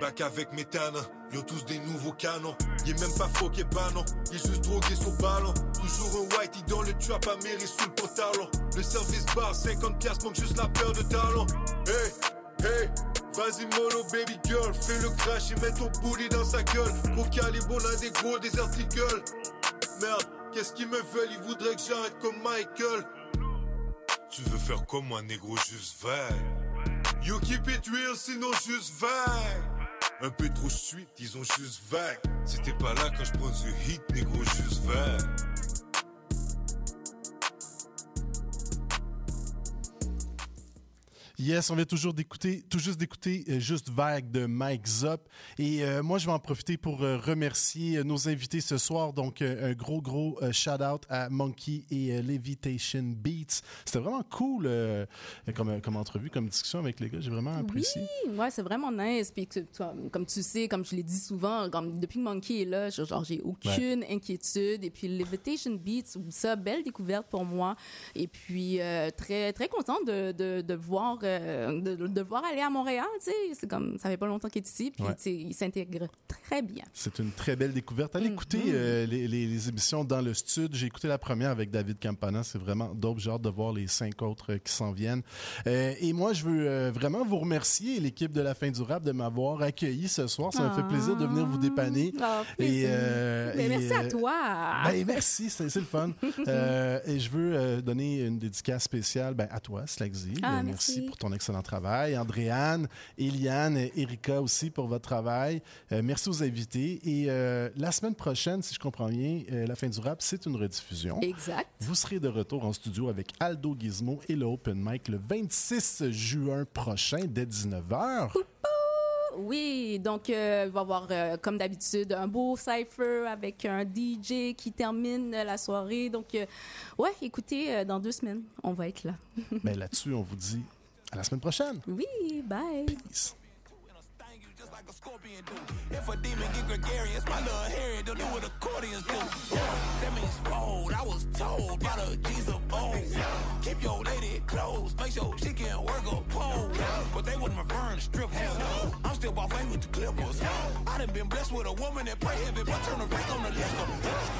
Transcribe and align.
Back 0.00 0.22
avec 0.22 0.50
mes 0.54 0.64
tanins, 0.64 1.06
ils 1.30 1.38
ont 1.38 1.42
tous 1.42 1.62
des 1.66 1.78
nouveaux 1.80 2.12
canons. 2.12 2.56
Il 2.86 2.92
est 2.92 3.00
même 3.00 3.18
pas 3.18 3.28
faux 3.34 3.50
qu'il 3.50 3.60
est 3.60 3.74
pas 3.74 3.90
non, 3.94 4.02
il 4.30 4.36
est 4.36 4.46
juste 4.46 4.62
drogué 4.62 4.94
son 4.94 5.12
ballon. 5.16 5.52
Toujours 5.74 6.22
un 6.22 6.38
whitey 6.38 6.62
dans 6.68 6.80
le 6.80 6.94
trap 6.94 7.26
à 7.28 7.36
mairie 7.44 7.66
sous 7.66 7.84
le 7.84 7.94
pantalon. 7.94 8.48
Le 8.76 8.82
service 8.82 9.26
bar, 9.36 9.54
50 9.54 9.98
piastres, 9.98 10.24
manque 10.24 10.36
juste 10.36 10.56
la 10.56 10.68
paire 10.68 10.92
de 10.92 11.02
talons. 11.02 11.46
Hey, 11.86 12.64
hey, 12.64 12.88
vas-y 13.36 13.66
mollo 13.76 14.02
baby 14.10 14.38
girl, 14.46 14.72
fais 14.72 14.98
le 15.00 15.10
crash 15.10 15.50
et 15.50 15.54
mets 15.56 15.74
ton 15.74 15.90
bully 16.00 16.30
dans 16.30 16.44
sa 16.44 16.62
gueule. 16.62 16.92
Gros 17.14 17.24
calibre, 17.24 17.66
on 17.70 18.00
des 18.00 18.10
gros 18.10 18.38
des 18.38 18.58
articles. 18.58 19.22
Merde, 20.00 20.24
qu'est-ce 20.54 20.72
qu'ils 20.72 20.88
me 20.88 20.96
veulent, 20.96 21.30
ils 21.30 21.42
voudraient 21.46 21.76
que 21.76 21.82
j'arrête 21.86 22.18
comme 22.22 22.36
Michael. 22.42 23.04
Tu 24.30 24.40
veux 24.42 24.58
faire 24.58 24.86
comme 24.86 25.08
moi, 25.08 25.20
négro, 25.20 25.58
juste 25.58 26.02
vague. 26.02 27.22
You 27.22 27.38
keep 27.40 27.68
it 27.68 27.86
real, 27.92 28.16
sinon 28.16 28.50
juste 28.66 28.94
vague. 28.98 29.79
Un 30.22 30.28
peu 30.28 30.50
trop 30.50 30.68
suite, 30.68 31.08
disons 31.16 31.42
juste 31.42 31.80
vague. 31.90 32.18
C'était 32.44 32.74
pas 32.74 32.92
là 32.94 33.10
quand 33.16 33.24
je 33.24 33.32
prends 33.32 33.48
du 33.48 33.70
hit, 33.90 34.02
négro, 34.14 34.42
juste 34.44 34.84
vague. 34.84 35.20
Yes, 41.42 41.70
on 41.70 41.74
vient 41.74 41.86
toujours 41.86 42.12
d'écouter, 42.12 42.62
tout 42.68 42.78
juste 42.78 43.00
d'écouter 43.00 43.46
euh, 43.48 43.58
Juste 43.58 43.88
Vague 43.88 44.30
de 44.30 44.44
Mike 44.44 44.86
Zop. 44.86 45.26
Et 45.58 45.82
euh, 45.82 46.02
moi, 46.02 46.18
je 46.18 46.26
vais 46.26 46.32
en 46.32 46.38
profiter 46.38 46.76
pour 46.76 47.02
euh, 47.02 47.16
remercier 47.16 48.04
nos 48.04 48.28
invités 48.28 48.60
ce 48.60 48.76
soir. 48.76 49.14
Donc, 49.14 49.40
un 49.40 49.72
gros, 49.72 50.02
gros 50.02 50.38
shout-out 50.52 51.06
à 51.08 51.30
Monkey 51.30 51.84
et 51.90 52.20
Levitation 52.20 53.02
Beats. 53.02 53.62
C'était 53.86 54.00
vraiment 54.00 54.22
cool 54.24 54.68
comme, 55.54 55.80
comme 55.80 55.96
entrevue, 55.96 56.28
comme 56.28 56.46
discussion 56.46 56.80
avec 56.80 57.00
les 57.00 57.08
gars. 57.08 57.20
J'ai 57.20 57.30
vraiment 57.30 57.54
apprécié. 57.54 58.02
Oui, 58.26 58.36
ouais, 58.36 58.50
c'est 58.50 58.60
vraiment 58.60 58.92
nice. 58.92 59.30
Puis 59.30 59.46
que, 59.46 59.60
toi, 59.60 59.94
comme 60.12 60.26
tu 60.26 60.42
sais, 60.42 60.68
comme 60.68 60.84
je 60.84 60.94
l'ai 60.94 61.02
dit 61.02 61.18
souvent, 61.18 61.70
comme 61.70 61.98
depuis 61.98 62.18
que 62.18 62.24
Monkey 62.24 62.62
est 62.62 62.66
là, 62.66 62.90
genre 62.90 63.24
j'ai 63.24 63.40
aucune 63.40 64.04
inquiétude. 64.10 64.84
Et 64.84 64.90
puis 64.90 65.08
Levitation 65.08 65.72
Beats, 65.72 66.18
ça, 66.28 66.54
belle 66.54 66.84
découverte 66.84 67.28
pour 67.30 67.46
moi. 67.46 67.76
Et 68.14 68.28
puis 68.28 68.78
très 69.16 69.54
très 69.54 69.68
content 69.68 69.96
de, 70.06 70.32
de, 70.32 70.60
de 70.60 70.74
voir 70.74 71.18
euh, 71.40 71.80
de, 71.80 72.06
de 72.06 72.20
voir 72.22 72.44
aller 72.44 72.60
à 72.60 72.70
Montréal, 72.70 73.06
tu 73.18 73.30
sais. 73.30 73.36
C'est 73.58 73.68
comme, 73.68 73.98
ça 73.98 74.08
fait 74.08 74.16
pas 74.16 74.26
longtemps 74.26 74.48
qu'il 74.48 74.62
est 74.62 74.68
ici, 74.68 74.90
puis 74.90 75.04
Ouais. 75.04 75.14
il 75.26 75.54
s'intègre 75.54 76.08
très 76.28 76.62
bien. 76.62 76.84
C'est 76.92 77.18
une 77.18 77.30
très 77.32 77.56
belle 77.56 77.72
découverte. 77.72 78.16
Allez 78.16 78.26
écouter 78.28 78.62
euh, 78.68 79.06
les, 79.06 79.26
les- 79.28 79.46
les 79.46 79.68
émissions 79.68 80.04
dans 80.04 80.20
le 80.20 80.34
studio. 80.34 80.68
J'ai 80.72 80.86
écouté 80.86 81.08
la 81.08 81.18
première 81.18 81.50
avec 81.50 81.70
David 81.70 81.98
Campana. 82.00 82.42
C'est 82.42 82.58
vraiment 82.58 82.92
dope. 82.94 83.18
J'ai 83.18 83.30
hâte 83.30 83.42
de 83.42 83.48
voir 83.48 83.72
les 83.72 83.86
cinq 83.86 84.20
autres 84.22 84.52
euh, 84.54 84.58
qui 84.58 84.72
s'en 84.72 84.92
viennent. 84.92 85.22
Euh, 85.66 85.94
et 86.00 86.12
moi, 86.12 86.32
je 86.32 86.44
veux 86.44 86.88
vraiment 86.90 87.24
vous 87.24 87.38
remercier, 87.38 88.00
l'équipe 88.00 88.32
de 88.32 88.40
la 88.40 88.54
fin 88.54 88.70
du 88.70 88.82
rap, 88.82 89.02
de 89.02 89.12
m'avoir 89.12 89.62
accueilli 89.62 90.08
ce 90.08 90.26
soir. 90.26 90.52
Ça 90.52 90.62
m'a 90.62 90.70
fait 90.74 90.86
plaisir 90.88 91.16
de 91.16 91.26
venir 91.26 91.46
vous 91.46 91.58
dépanner. 91.58 92.12
Ah, 92.20 92.42
Et, 92.52 92.54
plaisir. 92.56 92.88
Mais 93.56 93.64
et, 93.64 93.68
merci 93.68 93.92
à 93.92 94.04
toi. 94.08 94.32
ben, 94.84 95.04
merci, 95.06 95.50
c'est 95.50 95.74
le 95.74 95.82
fun. 95.82 96.10
Et 97.06 97.18
je 97.18 97.30
veux 97.30 97.82
donner 97.82 98.20
une 98.26 98.38
dédicace 98.38 98.84
spéciale 98.84 99.34
ben, 99.34 99.48
à 99.50 99.60
toi, 99.60 99.86
Slagsy. 99.86 100.34
Ah, 100.42 100.58
Euh, 100.58 100.62
merci. 100.64 101.02
pour 101.02 101.16
ton 101.20 101.32
excellent 101.32 101.62
travail. 101.62 102.18
Andréane, 102.18 102.88
Eliane, 103.16 103.76
Erika 103.96 104.42
aussi 104.42 104.70
pour 104.70 104.88
votre 104.88 105.08
travail. 105.08 105.62
Euh, 105.92 106.00
merci 106.02 106.28
aux 106.28 106.42
invités. 106.42 106.98
Et 107.04 107.26
euh, 107.28 107.68
la 107.76 107.92
semaine 107.92 108.14
prochaine, 108.16 108.62
si 108.62 108.74
je 108.74 108.80
comprends 108.80 109.08
bien, 109.08 109.42
euh, 109.52 109.66
la 109.66 109.76
fin 109.76 109.88
du 109.88 110.00
rap, 110.00 110.20
c'est 110.20 110.46
une 110.46 110.56
rediffusion. 110.56 111.20
Exact. 111.20 111.68
Vous 111.80 111.94
serez 111.94 112.18
de 112.18 112.28
retour 112.28 112.64
en 112.64 112.72
studio 112.72 113.08
avec 113.08 113.28
Aldo 113.38 113.76
Gizmo 113.78 114.20
et 114.28 114.34
le 114.34 114.46
Open 114.46 114.82
Mic 114.82 115.08
le 115.08 115.20
26 115.28 116.10
juin 116.10 116.64
prochain 116.72 117.20
dès 117.28 117.44
19h. 117.44 118.30
Oui, 119.36 119.98
donc 119.98 120.28
euh, 120.28 120.64
il 120.66 120.72
va 120.72 120.80
y 120.80 120.82
avoir, 120.82 121.06
euh, 121.10 121.36
comme 121.36 121.56
d'habitude, 121.56 122.12
un 122.12 122.26
beau 122.26 122.56
cypher 122.56 123.26
avec 123.28 123.64
un 123.64 123.82
DJ 123.82 124.54
qui 124.56 124.72
termine 124.74 125.30
la 125.30 125.56
soirée. 125.56 126.10
Donc, 126.10 126.34
euh, 126.34 126.46
ouais, 126.98 127.12
écoutez, 127.22 127.84
dans 127.84 128.00
deux 128.00 128.12
semaines, 128.12 128.42
on 128.62 128.72
va 128.72 128.88
être 128.88 129.04
là. 129.04 129.14
Ben, 129.64 129.78
Là-dessus, 129.78 130.12
on 130.12 130.22
vous 130.22 130.36
dit 130.36 130.62
à 131.12 131.16
la 131.16 131.22
semaine 131.24 131.40
prochaine. 131.40 131.80
Oui, 131.86 132.42
bye. 132.44 132.86
Peace. 132.86 133.34
If 135.90 136.08
a 136.08 136.16
demon 136.16 136.48
get 136.54 136.66
gregarious, 136.66 137.24
my 137.26 137.38
little 137.40 137.68
Harry, 137.76 138.00
they'll 138.02 138.14
do 138.14 138.24
what 138.32 138.44
accordions 138.44 139.02
do. 139.04 139.18
That 140.00 140.14
means 140.14 140.38
bold. 140.48 140.92
I 140.94 141.02
was 141.02 141.26
told 141.34 141.80
by 141.80 141.94
the 142.00 142.16
G's 142.16 142.48
of 142.48 142.60
old. 142.72 142.96
Keep 143.62 143.82
your 143.82 144.02
lady 144.02 144.40
close, 144.46 144.94
make 144.96 145.12
sure 145.12 145.34
she 145.36 145.52
can 145.52 145.84
work 145.84 146.04
a 146.10 146.16
pole. 146.32 146.70
But 147.12 147.26
they 147.26 147.36
wouldn't 147.36 147.60
return 147.60 147.96
to 147.96 148.00
strippers. 148.00 148.56
I'm 149.04 149.14
still 149.14 149.32
buffet 149.32 149.68
with 149.70 149.82
the 149.82 149.88
clippers. 149.88 150.40
I 150.86 150.98
done 150.98 151.12
been 151.12 151.28
blessed 151.28 151.52
with 151.52 151.66
a 151.66 151.72
woman 151.74 152.06
that 152.06 152.18
pray 152.20 152.36
heavy, 152.36 152.64
but 152.64 152.80
turn 152.84 152.98
the 153.00 153.06
freak 153.12 153.30
on 153.36 153.42
the 153.42 153.50
liquor. 153.50 153.88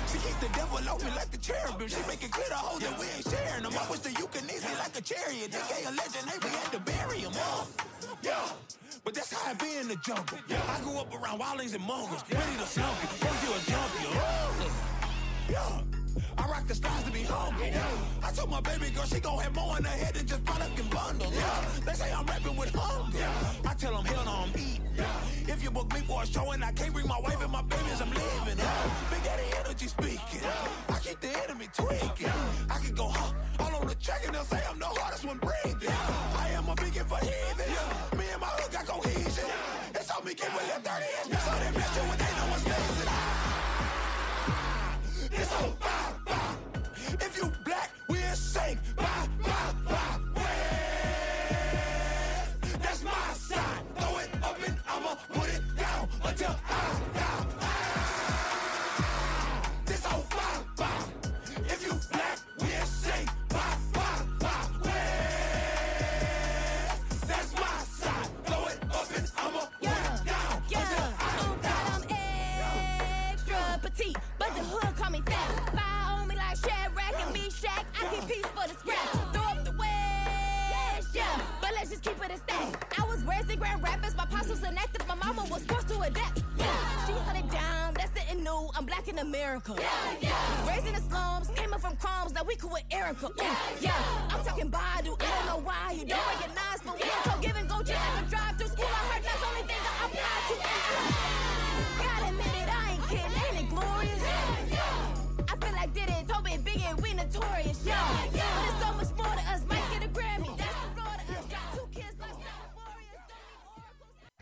She 0.08 0.18
keep 0.24 0.40
the 0.40 0.48
devil 0.56 0.78
on 0.78 1.04
me 1.04 1.10
like 1.16 1.30
the 1.30 1.38
cherubim. 1.38 1.88
She 1.88 2.00
make 2.08 2.24
it 2.24 2.32
clear 2.32 2.48
to 2.48 2.54
hoes 2.54 2.80
that 2.80 2.98
we 2.98 3.04
ain't 3.12 3.28
sharing 3.28 3.62
them. 3.64 3.74
I 3.76 3.90
wish 3.90 4.00
can 4.00 4.44
easy 4.48 4.72
like 4.78 4.96
a 4.96 5.02
chariot. 5.02 5.52
They 5.52 5.60
gay 5.68 5.84
a 5.84 5.90
legend, 5.90 6.30
hey, 6.30 6.38
we 6.42 6.48
had 6.48 6.72
to 6.72 6.80
bury 6.80 7.18
him. 7.18 7.32
Yeah. 8.22 8.48
But 9.04 9.14
that's 9.14 9.32
how 9.32 9.50
I 9.50 9.54
be 9.54 9.76
in 9.80 9.88
the 9.88 9.96
jungle. 9.96 10.38
Yeah. 10.48 10.60
I 10.68 10.80
grew 10.82 10.98
up 10.98 11.12
around 11.14 11.40
wildlings 11.40 11.74
and 11.74 11.84
mongrels, 11.84 12.22
ready 12.30 12.56
to 12.58 12.66
slump 12.66 12.96
you. 13.02 13.08
First 13.08 13.68
you 13.68 13.74
a. 13.74 13.78
Uh, 13.78 14.70
yeah. 15.50 15.82
I 16.36 16.46
rock 16.46 16.66
the 16.66 16.74
stars 16.74 17.04
to 17.04 17.10
be 17.10 17.22
humble. 17.22 17.64
I 18.22 18.30
told 18.32 18.50
my 18.50 18.60
baby 18.60 18.90
girl 18.90 19.04
she 19.04 19.20
gon' 19.20 19.38
have 19.38 19.54
more 19.54 19.78
in 19.78 19.84
her 19.84 19.90
head 19.90 20.14
than 20.14 20.26
just 20.26 20.44
product 20.44 20.78
and 20.78 20.90
bundles. 20.90 21.34
Yeah. 21.34 21.64
They 21.84 21.92
say 21.92 22.12
I'm 22.12 22.26
rapping 22.26 22.56
with 22.56 22.74
hunger. 22.74 23.28
I 23.66 23.74
tell 23.74 23.94
them 23.96 24.04
hell 24.04 24.24
no, 24.24 24.32
I'm 24.32 24.50
eating. 24.50 24.80
If 25.48 25.62
you 25.62 25.70
book 25.70 25.92
me 25.94 26.00
for 26.00 26.22
a 26.22 26.26
show 26.26 26.50
and 26.52 26.62
I 26.64 26.72
can't 26.72 26.92
bring 26.92 27.08
my 27.08 27.18
wife 27.20 27.40
and 27.42 27.50
my 27.52 27.62
babies, 27.62 28.00
I'm 28.00 28.10
leaving. 28.10 28.58
Big 29.10 29.22
Daddy 29.24 29.44
energy 29.64 29.86
speaking. 29.88 30.44
I 30.88 30.98
keep 30.98 31.20
the 31.20 31.30
enemy 31.44 31.68
tweaking. 31.74 32.32
I 32.70 32.78
can 32.78 32.94
go 32.94 33.08
huh, 33.08 33.32
all 33.58 33.80
on 33.80 33.86
the 33.86 33.94
track 33.94 34.22
and 34.26 34.34
they'll 34.34 34.44
say 34.44 34.60
I'm 34.70 34.78
the 34.78 34.86
hardest 34.86 35.24
one 35.24 35.38
breathing. 35.38 35.80
Yeah. 35.82 36.36
I 36.36 36.48
am 36.50 36.68
a 36.68 36.74
beacon 36.74 37.06
for 37.06 37.18
heathen. 37.18 38.09
Me 38.09 38.09
They 40.30 40.36
told 40.36 40.52
me 40.52 40.58
keep 40.60 40.70
with 40.70 40.84
that 40.84 41.02
30 41.26 41.32
inch, 41.32 41.42
so 41.42 41.50
they 41.58 41.70
bless 41.72 41.90
you 41.96 42.02
when 42.02 42.18
they 42.18 42.30
know 42.38 42.46
what's 42.50 42.64
next. 42.66 42.98
It's 45.32 45.52
on 45.52 45.72
fire, 45.80 46.14
fire. 46.24 46.56
If 47.26 47.36
you 47.36 47.52
black, 47.64 47.90
we'll 48.08 48.36
sing. 48.36 48.78
Bye, 48.94 49.02
bye, 49.02 49.26
bye. 49.26 49.29
Just 82.30 82.44
it 82.48 82.50
a 82.50 82.54
stack. 82.54 82.94
I 82.98 83.06
was 83.06 83.22
raised 83.24 83.50
in 83.50 83.58
grand 83.58 83.82
rapids. 83.82 84.16
My 84.16 84.24
pops 84.26 84.48
was 84.48 84.62
inactive. 84.62 85.06
My 85.08 85.14
mama 85.16 85.42
was 85.50 85.64
forced 85.64 85.88
to 85.88 86.00
adapt. 86.00 86.42
Yeah. 86.58 87.06
She 87.06 87.12
it 87.12 87.50
down. 87.50 87.94
That's 87.94 88.14
it 88.14 88.26
and 88.30 88.44
new. 88.44 88.70
I'm 88.76 88.84
black 88.86 89.08
in 89.08 89.18
America. 89.18 89.74
Yeah, 89.78 89.88
yeah. 90.20 90.68
Raised 90.68 90.86
in 90.86 90.94
the 90.94 91.00
slums. 91.00 91.48
Came 91.56 91.72
up 91.72 91.80
from 91.80 91.96
crumbs. 91.96 92.32
Now 92.32 92.42
we 92.44 92.56
cool 92.56 92.70
with 92.70 92.84
Erica. 92.90 93.30
Yeah, 93.36 93.56
yeah. 93.80 94.28
I'm 94.30 94.44
talking 94.44 94.70
Badu. 94.70 95.16
I 95.20 95.26
don't 95.36 95.46
know 95.46 95.60
why 95.64 95.92
you 95.92 96.04
don't 96.04 96.26
recognize, 96.26 96.80
but 96.84 96.94
we 97.00 97.08
so 97.24 97.32
give 97.40 97.56
and 97.56 97.68
go 97.68 97.82
chill 97.82 97.96
like 97.96 98.26
a 98.26 98.30
drive 98.30 98.56
through 98.58 98.68
school. 98.68 98.86
I 98.86 99.02
heard 99.10 99.24
that's 99.24 99.40
the 99.40 99.46
only 99.46 99.64
thing 99.66 99.80
that 99.86 99.94
I 99.98 100.06
apply 100.06 100.36
to. 100.48 100.54
Gotta 102.04 102.26
admit 102.30 102.54
it, 102.62 102.68
I 102.70 102.92
ain't 102.92 103.04
kidding. 103.08 103.34
Ain't 103.42 103.56
it 103.62 103.68
glorious? 103.74 104.22
I 105.48 105.56
feel 105.56 105.74
like 105.74 105.94
did 105.94 106.08
it, 106.08 106.28
Toby, 106.28 106.56
Big 106.62 106.80
and 106.86 107.00
we 107.00 107.14
notorious. 107.14 107.80
Yeah, 107.84 108.39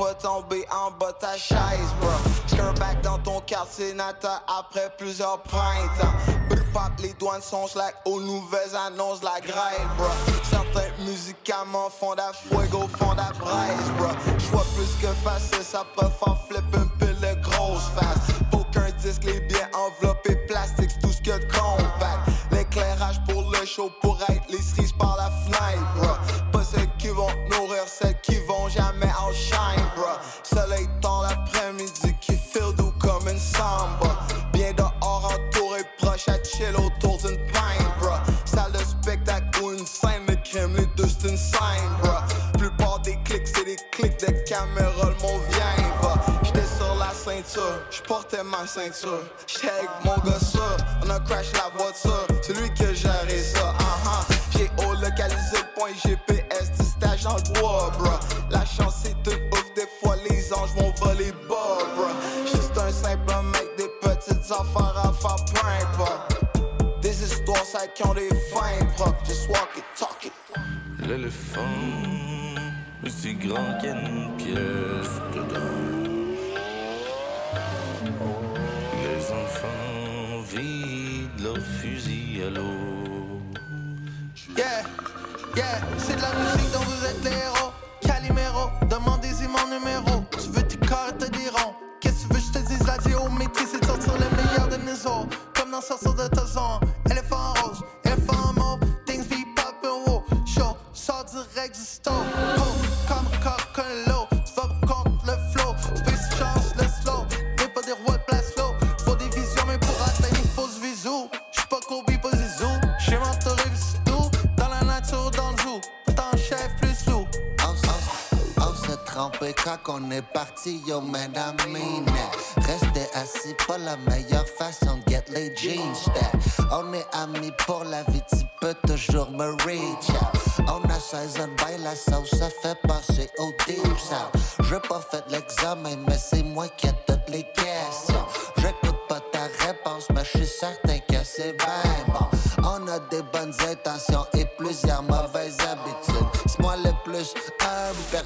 pas 0.00 0.14
tombées 0.14 0.64
en 0.72 0.90
bas 0.92 1.12
ta 1.12 1.36
chaise, 1.36 1.92
bro. 2.00 2.08
Back 2.78 3.02
dans 3.02 3.18
ton 3.18 3.40
quartier 3.40 3.92
natal 3.92 4.40
après 4.46 4.90
plusieurs 4.96 5.42
printemps. 5.42 6.14
Pop, 6.72 6.92
les 7.02 7.12
douanes 7.14 7.42
sont 7.42 7.66
slack 7.66 7.96
aux 8.04 8.20
nouvelles 8.20 8.76
annonces, 8.86 9.22
la 9.24 9.40
grêle, 9.40 9.88
bro. 9.98 10.06
Certains 10.48 10.88
médicaments 11.04 11.90
font 11.90 12.14
la 12.14 12.32
fuego, 12.32 12.88
font 12.96 13.12
la 13.14 13.32
braise, 13.32 13.90
bro. 13.98 14.08
J'vois 14.38 14.64
plus 14.76 14.94
que 15.02 15.12
facile, 15.24 15.64
ça 15.64 15.84
préfère 15.96 16.38
flip 16.48 16.64
un 16.76 16.86
peu 16.98 17.12
le 17.20 17.34
grosse 17.42 17.88
face. 17.96 18.36
Aucun 18.52 18.88
disque, 18.98 19.24
les 19.24 19.40
biens 19.40 19.68
enveloppés 19.74 20.36
plastique, 20.46 20.90
c'est 20.92 21.00
tout 21.00 21.12
ce 21.12 21.20
que 21.22 21.38
compact. 21.46 22.28
L'éclairage 22.52 23.20
pour 23.28 23.42
le 23.50 23.66
show, 23.66 23.90
pour 24.00 24.20
être 24.28 24.48
les 24.48 24.62
cerises 24.62 24.92
par 24.92 25.16
la 25.16 25.30
fenêtre, 25.30 25.82
bro. 25.96 26.08
Pas 26.52 26.64
celles 26.64 26.88
qui 26.98 27.08
vont 27.08 27.30
nourrir, 27.50 27.82
celles 27.88 28.19
j'portais 48.40 48.44
ma 48.44 48.66
ceinture. 48.66 49.20
J'étais 49.46 49.88
mon 50.04 50.16
gars 50.24 50.38
ça, 50.38 50.76
on 51.04 51.10
a 51.10 51.20
crash 51.20 51.52
la 51.52 51.70
voiture. 51.76 52.26
C'est 52.42 52.56
lui 52.58 52.68
que 52.74 52.94
gérait 52.94 53.38
ça, 53.38 53.74
uh-huh. 53.78 54.36
J'ai 54.52 54.70
haut 54.84 54.94
localisé 54.94 55.56
le 55.56 55.74
point 55.74 55.90
GPS 55.94 56.70
du 56.78 56.84
stage 56.84 57.22
dans 57.24 57.60
bois, 57.60 57.90
bro. 57.98 58.10
La 58.50 58.64
chance 58.64 59.04
est 59.06 59.16
toute 59.22 59.40
ouf, 59.52 59.74
des 59.74 59.88
fois 60.02 60.16
les 60.28 60.52
anges 60.52 60.70
vont 60.76 60.92
voler 61.04 61.32
bas, 61.48 61.78
bro. 61.96 62.06
Juste 62.44 62.76
un 62.76 62.90
simple 62.90 63.32
mec, 63.52 63.68
des 63.76 63.90
petites 64.00 64.50
affaires 64.50 64.96
à 64.96 65.12
faire 65.12 65.88
bro. 65.96 66.06
Des 67.00 67.22
histoires, 67.22 67.64
ça 67.64 67.86
qui 67.88 68.06
ont 68.06 68.14
des 68.14 68.28
fins 68.52 68.84
propres. 68.96 69.24
Just 69.26 69.48
walk 69.48 69.70
it, 69.76 69.84
talk 69.98 70.24
it. 70.24 70.32
L'éléphant 71.06 71.60
aussi 73.04 73.34
grand 73.34 73.78
qu'il 73.80 74.30
pièce 74.36 75.20
dedans. 75.34 75.79
Yeah, 84.56 84.82
yeah, 85.56 85.80
c'est 85.98 86.16
de 86.16 86.22
la 86.22 86.32
musique 86.34 86.72
dont 86.72 86.80
vous 86.80 87.06
êtes 87.06 87.24
les 87.24 87.30
héros. 87.30 87.72
Calimero, 88.00 88.70
demandez-y 88.88 89.46
mon 89.46 89.66
numéro. 89.68 90.24
Tu 90.32 90.48
veux 90.50 90.62
tes 90.62 90.76
cartes, 90.76 91.18
te 91.18 91.30
diront. 91.30 91.74
Qu'est-ce 92.00 92.26
que 92.26 92.28
tu 92.28 92.34
veux, 92.34 92.40
je 92.40 92.58
te 92.58 92.66
dise? 92.66 92.86
La 92.86 92.98
géométrie, 93.08 93.64
c'est 93.70 93.80
de 93.80 93.86
sortir 93.86 94.14
le 94.14 94.36
meilleur 94.36 94.68
de 94.68 94.76
nous 94.76 95.06
autres. 95.06 95.36
Comme 95.54 95.70
dans 95.70 95.80
sortir 95.80 96.14
de 96.14 96.26
ta 96.28 96.44
zone. 96.44 96.80
Éléphant 97.10 97.54
rose, 97.62 97.82
éléphant 98.04 98.52
mauve, 98.54 98.80
things 99.06 99.26
be 99.26 99.44
poppin' 99.54 100.04
wow. 100.06 100.24
Show, 100.46 100.76
sort 100.92 101.24
direct 101.24 101.74
du 101.74 101.82
store. 101.82 102.19
Trompé 119.90 120.00
quand 120.00 120.00
on 120.00 120.10
est 120.10 120.22
parti, 120.22 120.80
yo, 120.86 121.00
madame 121.00 121.56
mine. 121.68 122.06
Rester 122.56 123.08
assis, 123.14 123.54
pas 123.66 123.78
la 123.78 123.96
meilleure 123.96 124.46
façon 124.46 124.98
de 125.06 125.12
get 125.12 125.24
les 125.30 125.54
jeans. 125.56 126.12
On 126.70 126.92
est 126.92 127.06
amis 127.12 127.52
pour 127.66 127.84
la 127.84 128.02
vie, 128.04 128.22
tu 128.28 128.44
peux 128.60 128.74
toujours 128.86 129.30
me 129.30 129.50
reach. 129.64 130.10
On 130.68 130.88
a 130.88 131.00
16 131.00 131.40
ans, 131.40 131.48
ben 131.58 131.82
la 131.82 131.94
sauce, 131.94 132.30
ça 132.30 132.48
fait 132.62 132.78
passer 132.86 133.28
au 133.38 133.52
deep. 133.66 133.78
J'ai 134.68 134.80
pas 134.88 135.00
fait 135.10 135.24
l'examen, 135.30 135.96
mais 136.06 136.18
c'est 136.18 136.42
moi 136.42 136.68
qui 136.76 136.86
ai 136.86 136.92
toutes 137.06 137.28
les 137.28 137.44
questions. 137.44 138.26
J'écoute 138.58 138.98
pas 139.08 139.20
ta 139.32 139.48
réponse, 139.66 140.06
mais 140.14 140.24
je 140.24 140.38
suis 140.38 140.46
certain 140.46 140.98
que 140.98 141.24
c'est 141.24 141.56
bien 141.56 142.04
bon. 142.08 142.26
On 142.62 142.86
a 142.88 142.98
des 143.10 143.22
bonnes 143.32 143.54
intentions 143.68 144.26
et 144.34 144.44
plusieurs 144.58 145.02
mauvaises 145.02 145.39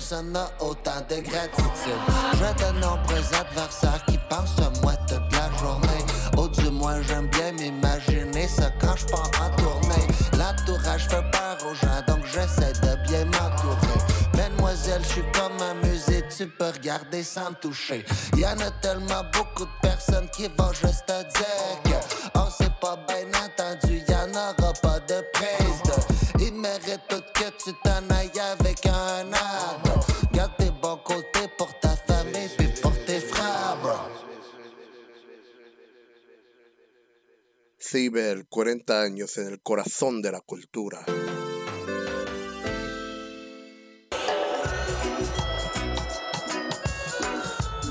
personne 0.08 0.32
n'a 0.32 0.50
autant 0.60 1.00
de 1.08 1.16
gratitude. 1.16 2.02
J'ai 2.34 2.64
de 2.64 2.78
nombreux 2.78 3.24
adversaires 3.40 4.04
qui 4.06 4.18
pensent 4.28 4.58
à 4.58 4.70
moi 4.82 4.92
toute 5.08 5.32
la 5.32 5.50
journée. 5.58 6.04
Ou 6.36 6.48
du 6.48 6.70
moins, 6.70 7.00
j'aime 7.02 7.26
bien 7.28 7.52
m'imaginer 7.52 8.46
ça 8.46 8.70
quand 8.80 8.96
je 8.96 9.06
pars 9.06 9.30
en 9.40 9.56
tournée. 9.56 10.06
L'entourage 10.38 11.08
fait 11.08 11.24
peur 11.32 11.56
aux 11.66 11.74
gens, 11.74 12.02
donc 12.06 12.22
j'essaie 12.26 12.72
de 12.82 13.08
bien 13.08 13.24
m'entourer. 13.24 13.98
Mademoiselle, 14.36 15.02
je 15.04 15.08
suis 15.08 15.24
comme 15.32 15.62
un 15.62 15.74
musée, 15.86 16.22
tu 16.36 16.48
peux 16.48 16.70
regarder 16.70 17.22
sans 17.22 17.50
me 17.50 17.54
toucher. 17.54 18.04
Y 18.36 18.44
en 18.44 18.58
a 18.58 18.70
tellement 18.82 19.24
beaucoup 19.32 19.64
de 19.64 19.80
personnes 19.88 20.28
qui 20.36 20.48
vont 20.58 20.72
juste 20.72 21.06
te 21.06 21.22
dire 21.22 21.82
que 21.84 22.38
on 22.38 22.50
s'est 22.50 22.72
pas 22.78 22.98
bien 23.08 23.26
entendu, 23.42 24.02
y 24.06 24.14
en 24.14 24.30
aura 24.30 24.72
pas 24.82 25.00
de 25.00 25.24
prise 25.32 25.82
de. 25.84 26.44
Ils 26.44 26.54
méritent 26.54 27.08
tout 27.08 27.22
que 27.32 27.48
tu 27.64 27.72
t'en 27.82 28.14
ailles 28.14 28.40
avec 28.52 28.63
Ciber, 37.94 38.46
40 38.48 39.02
años 39.02 39.38
en 39.38 39.46
el 39.46 39.60
corazón 39.60 40.20
de 40.20 40.32
la 40.32 40.40
cultura. 40.40 41.06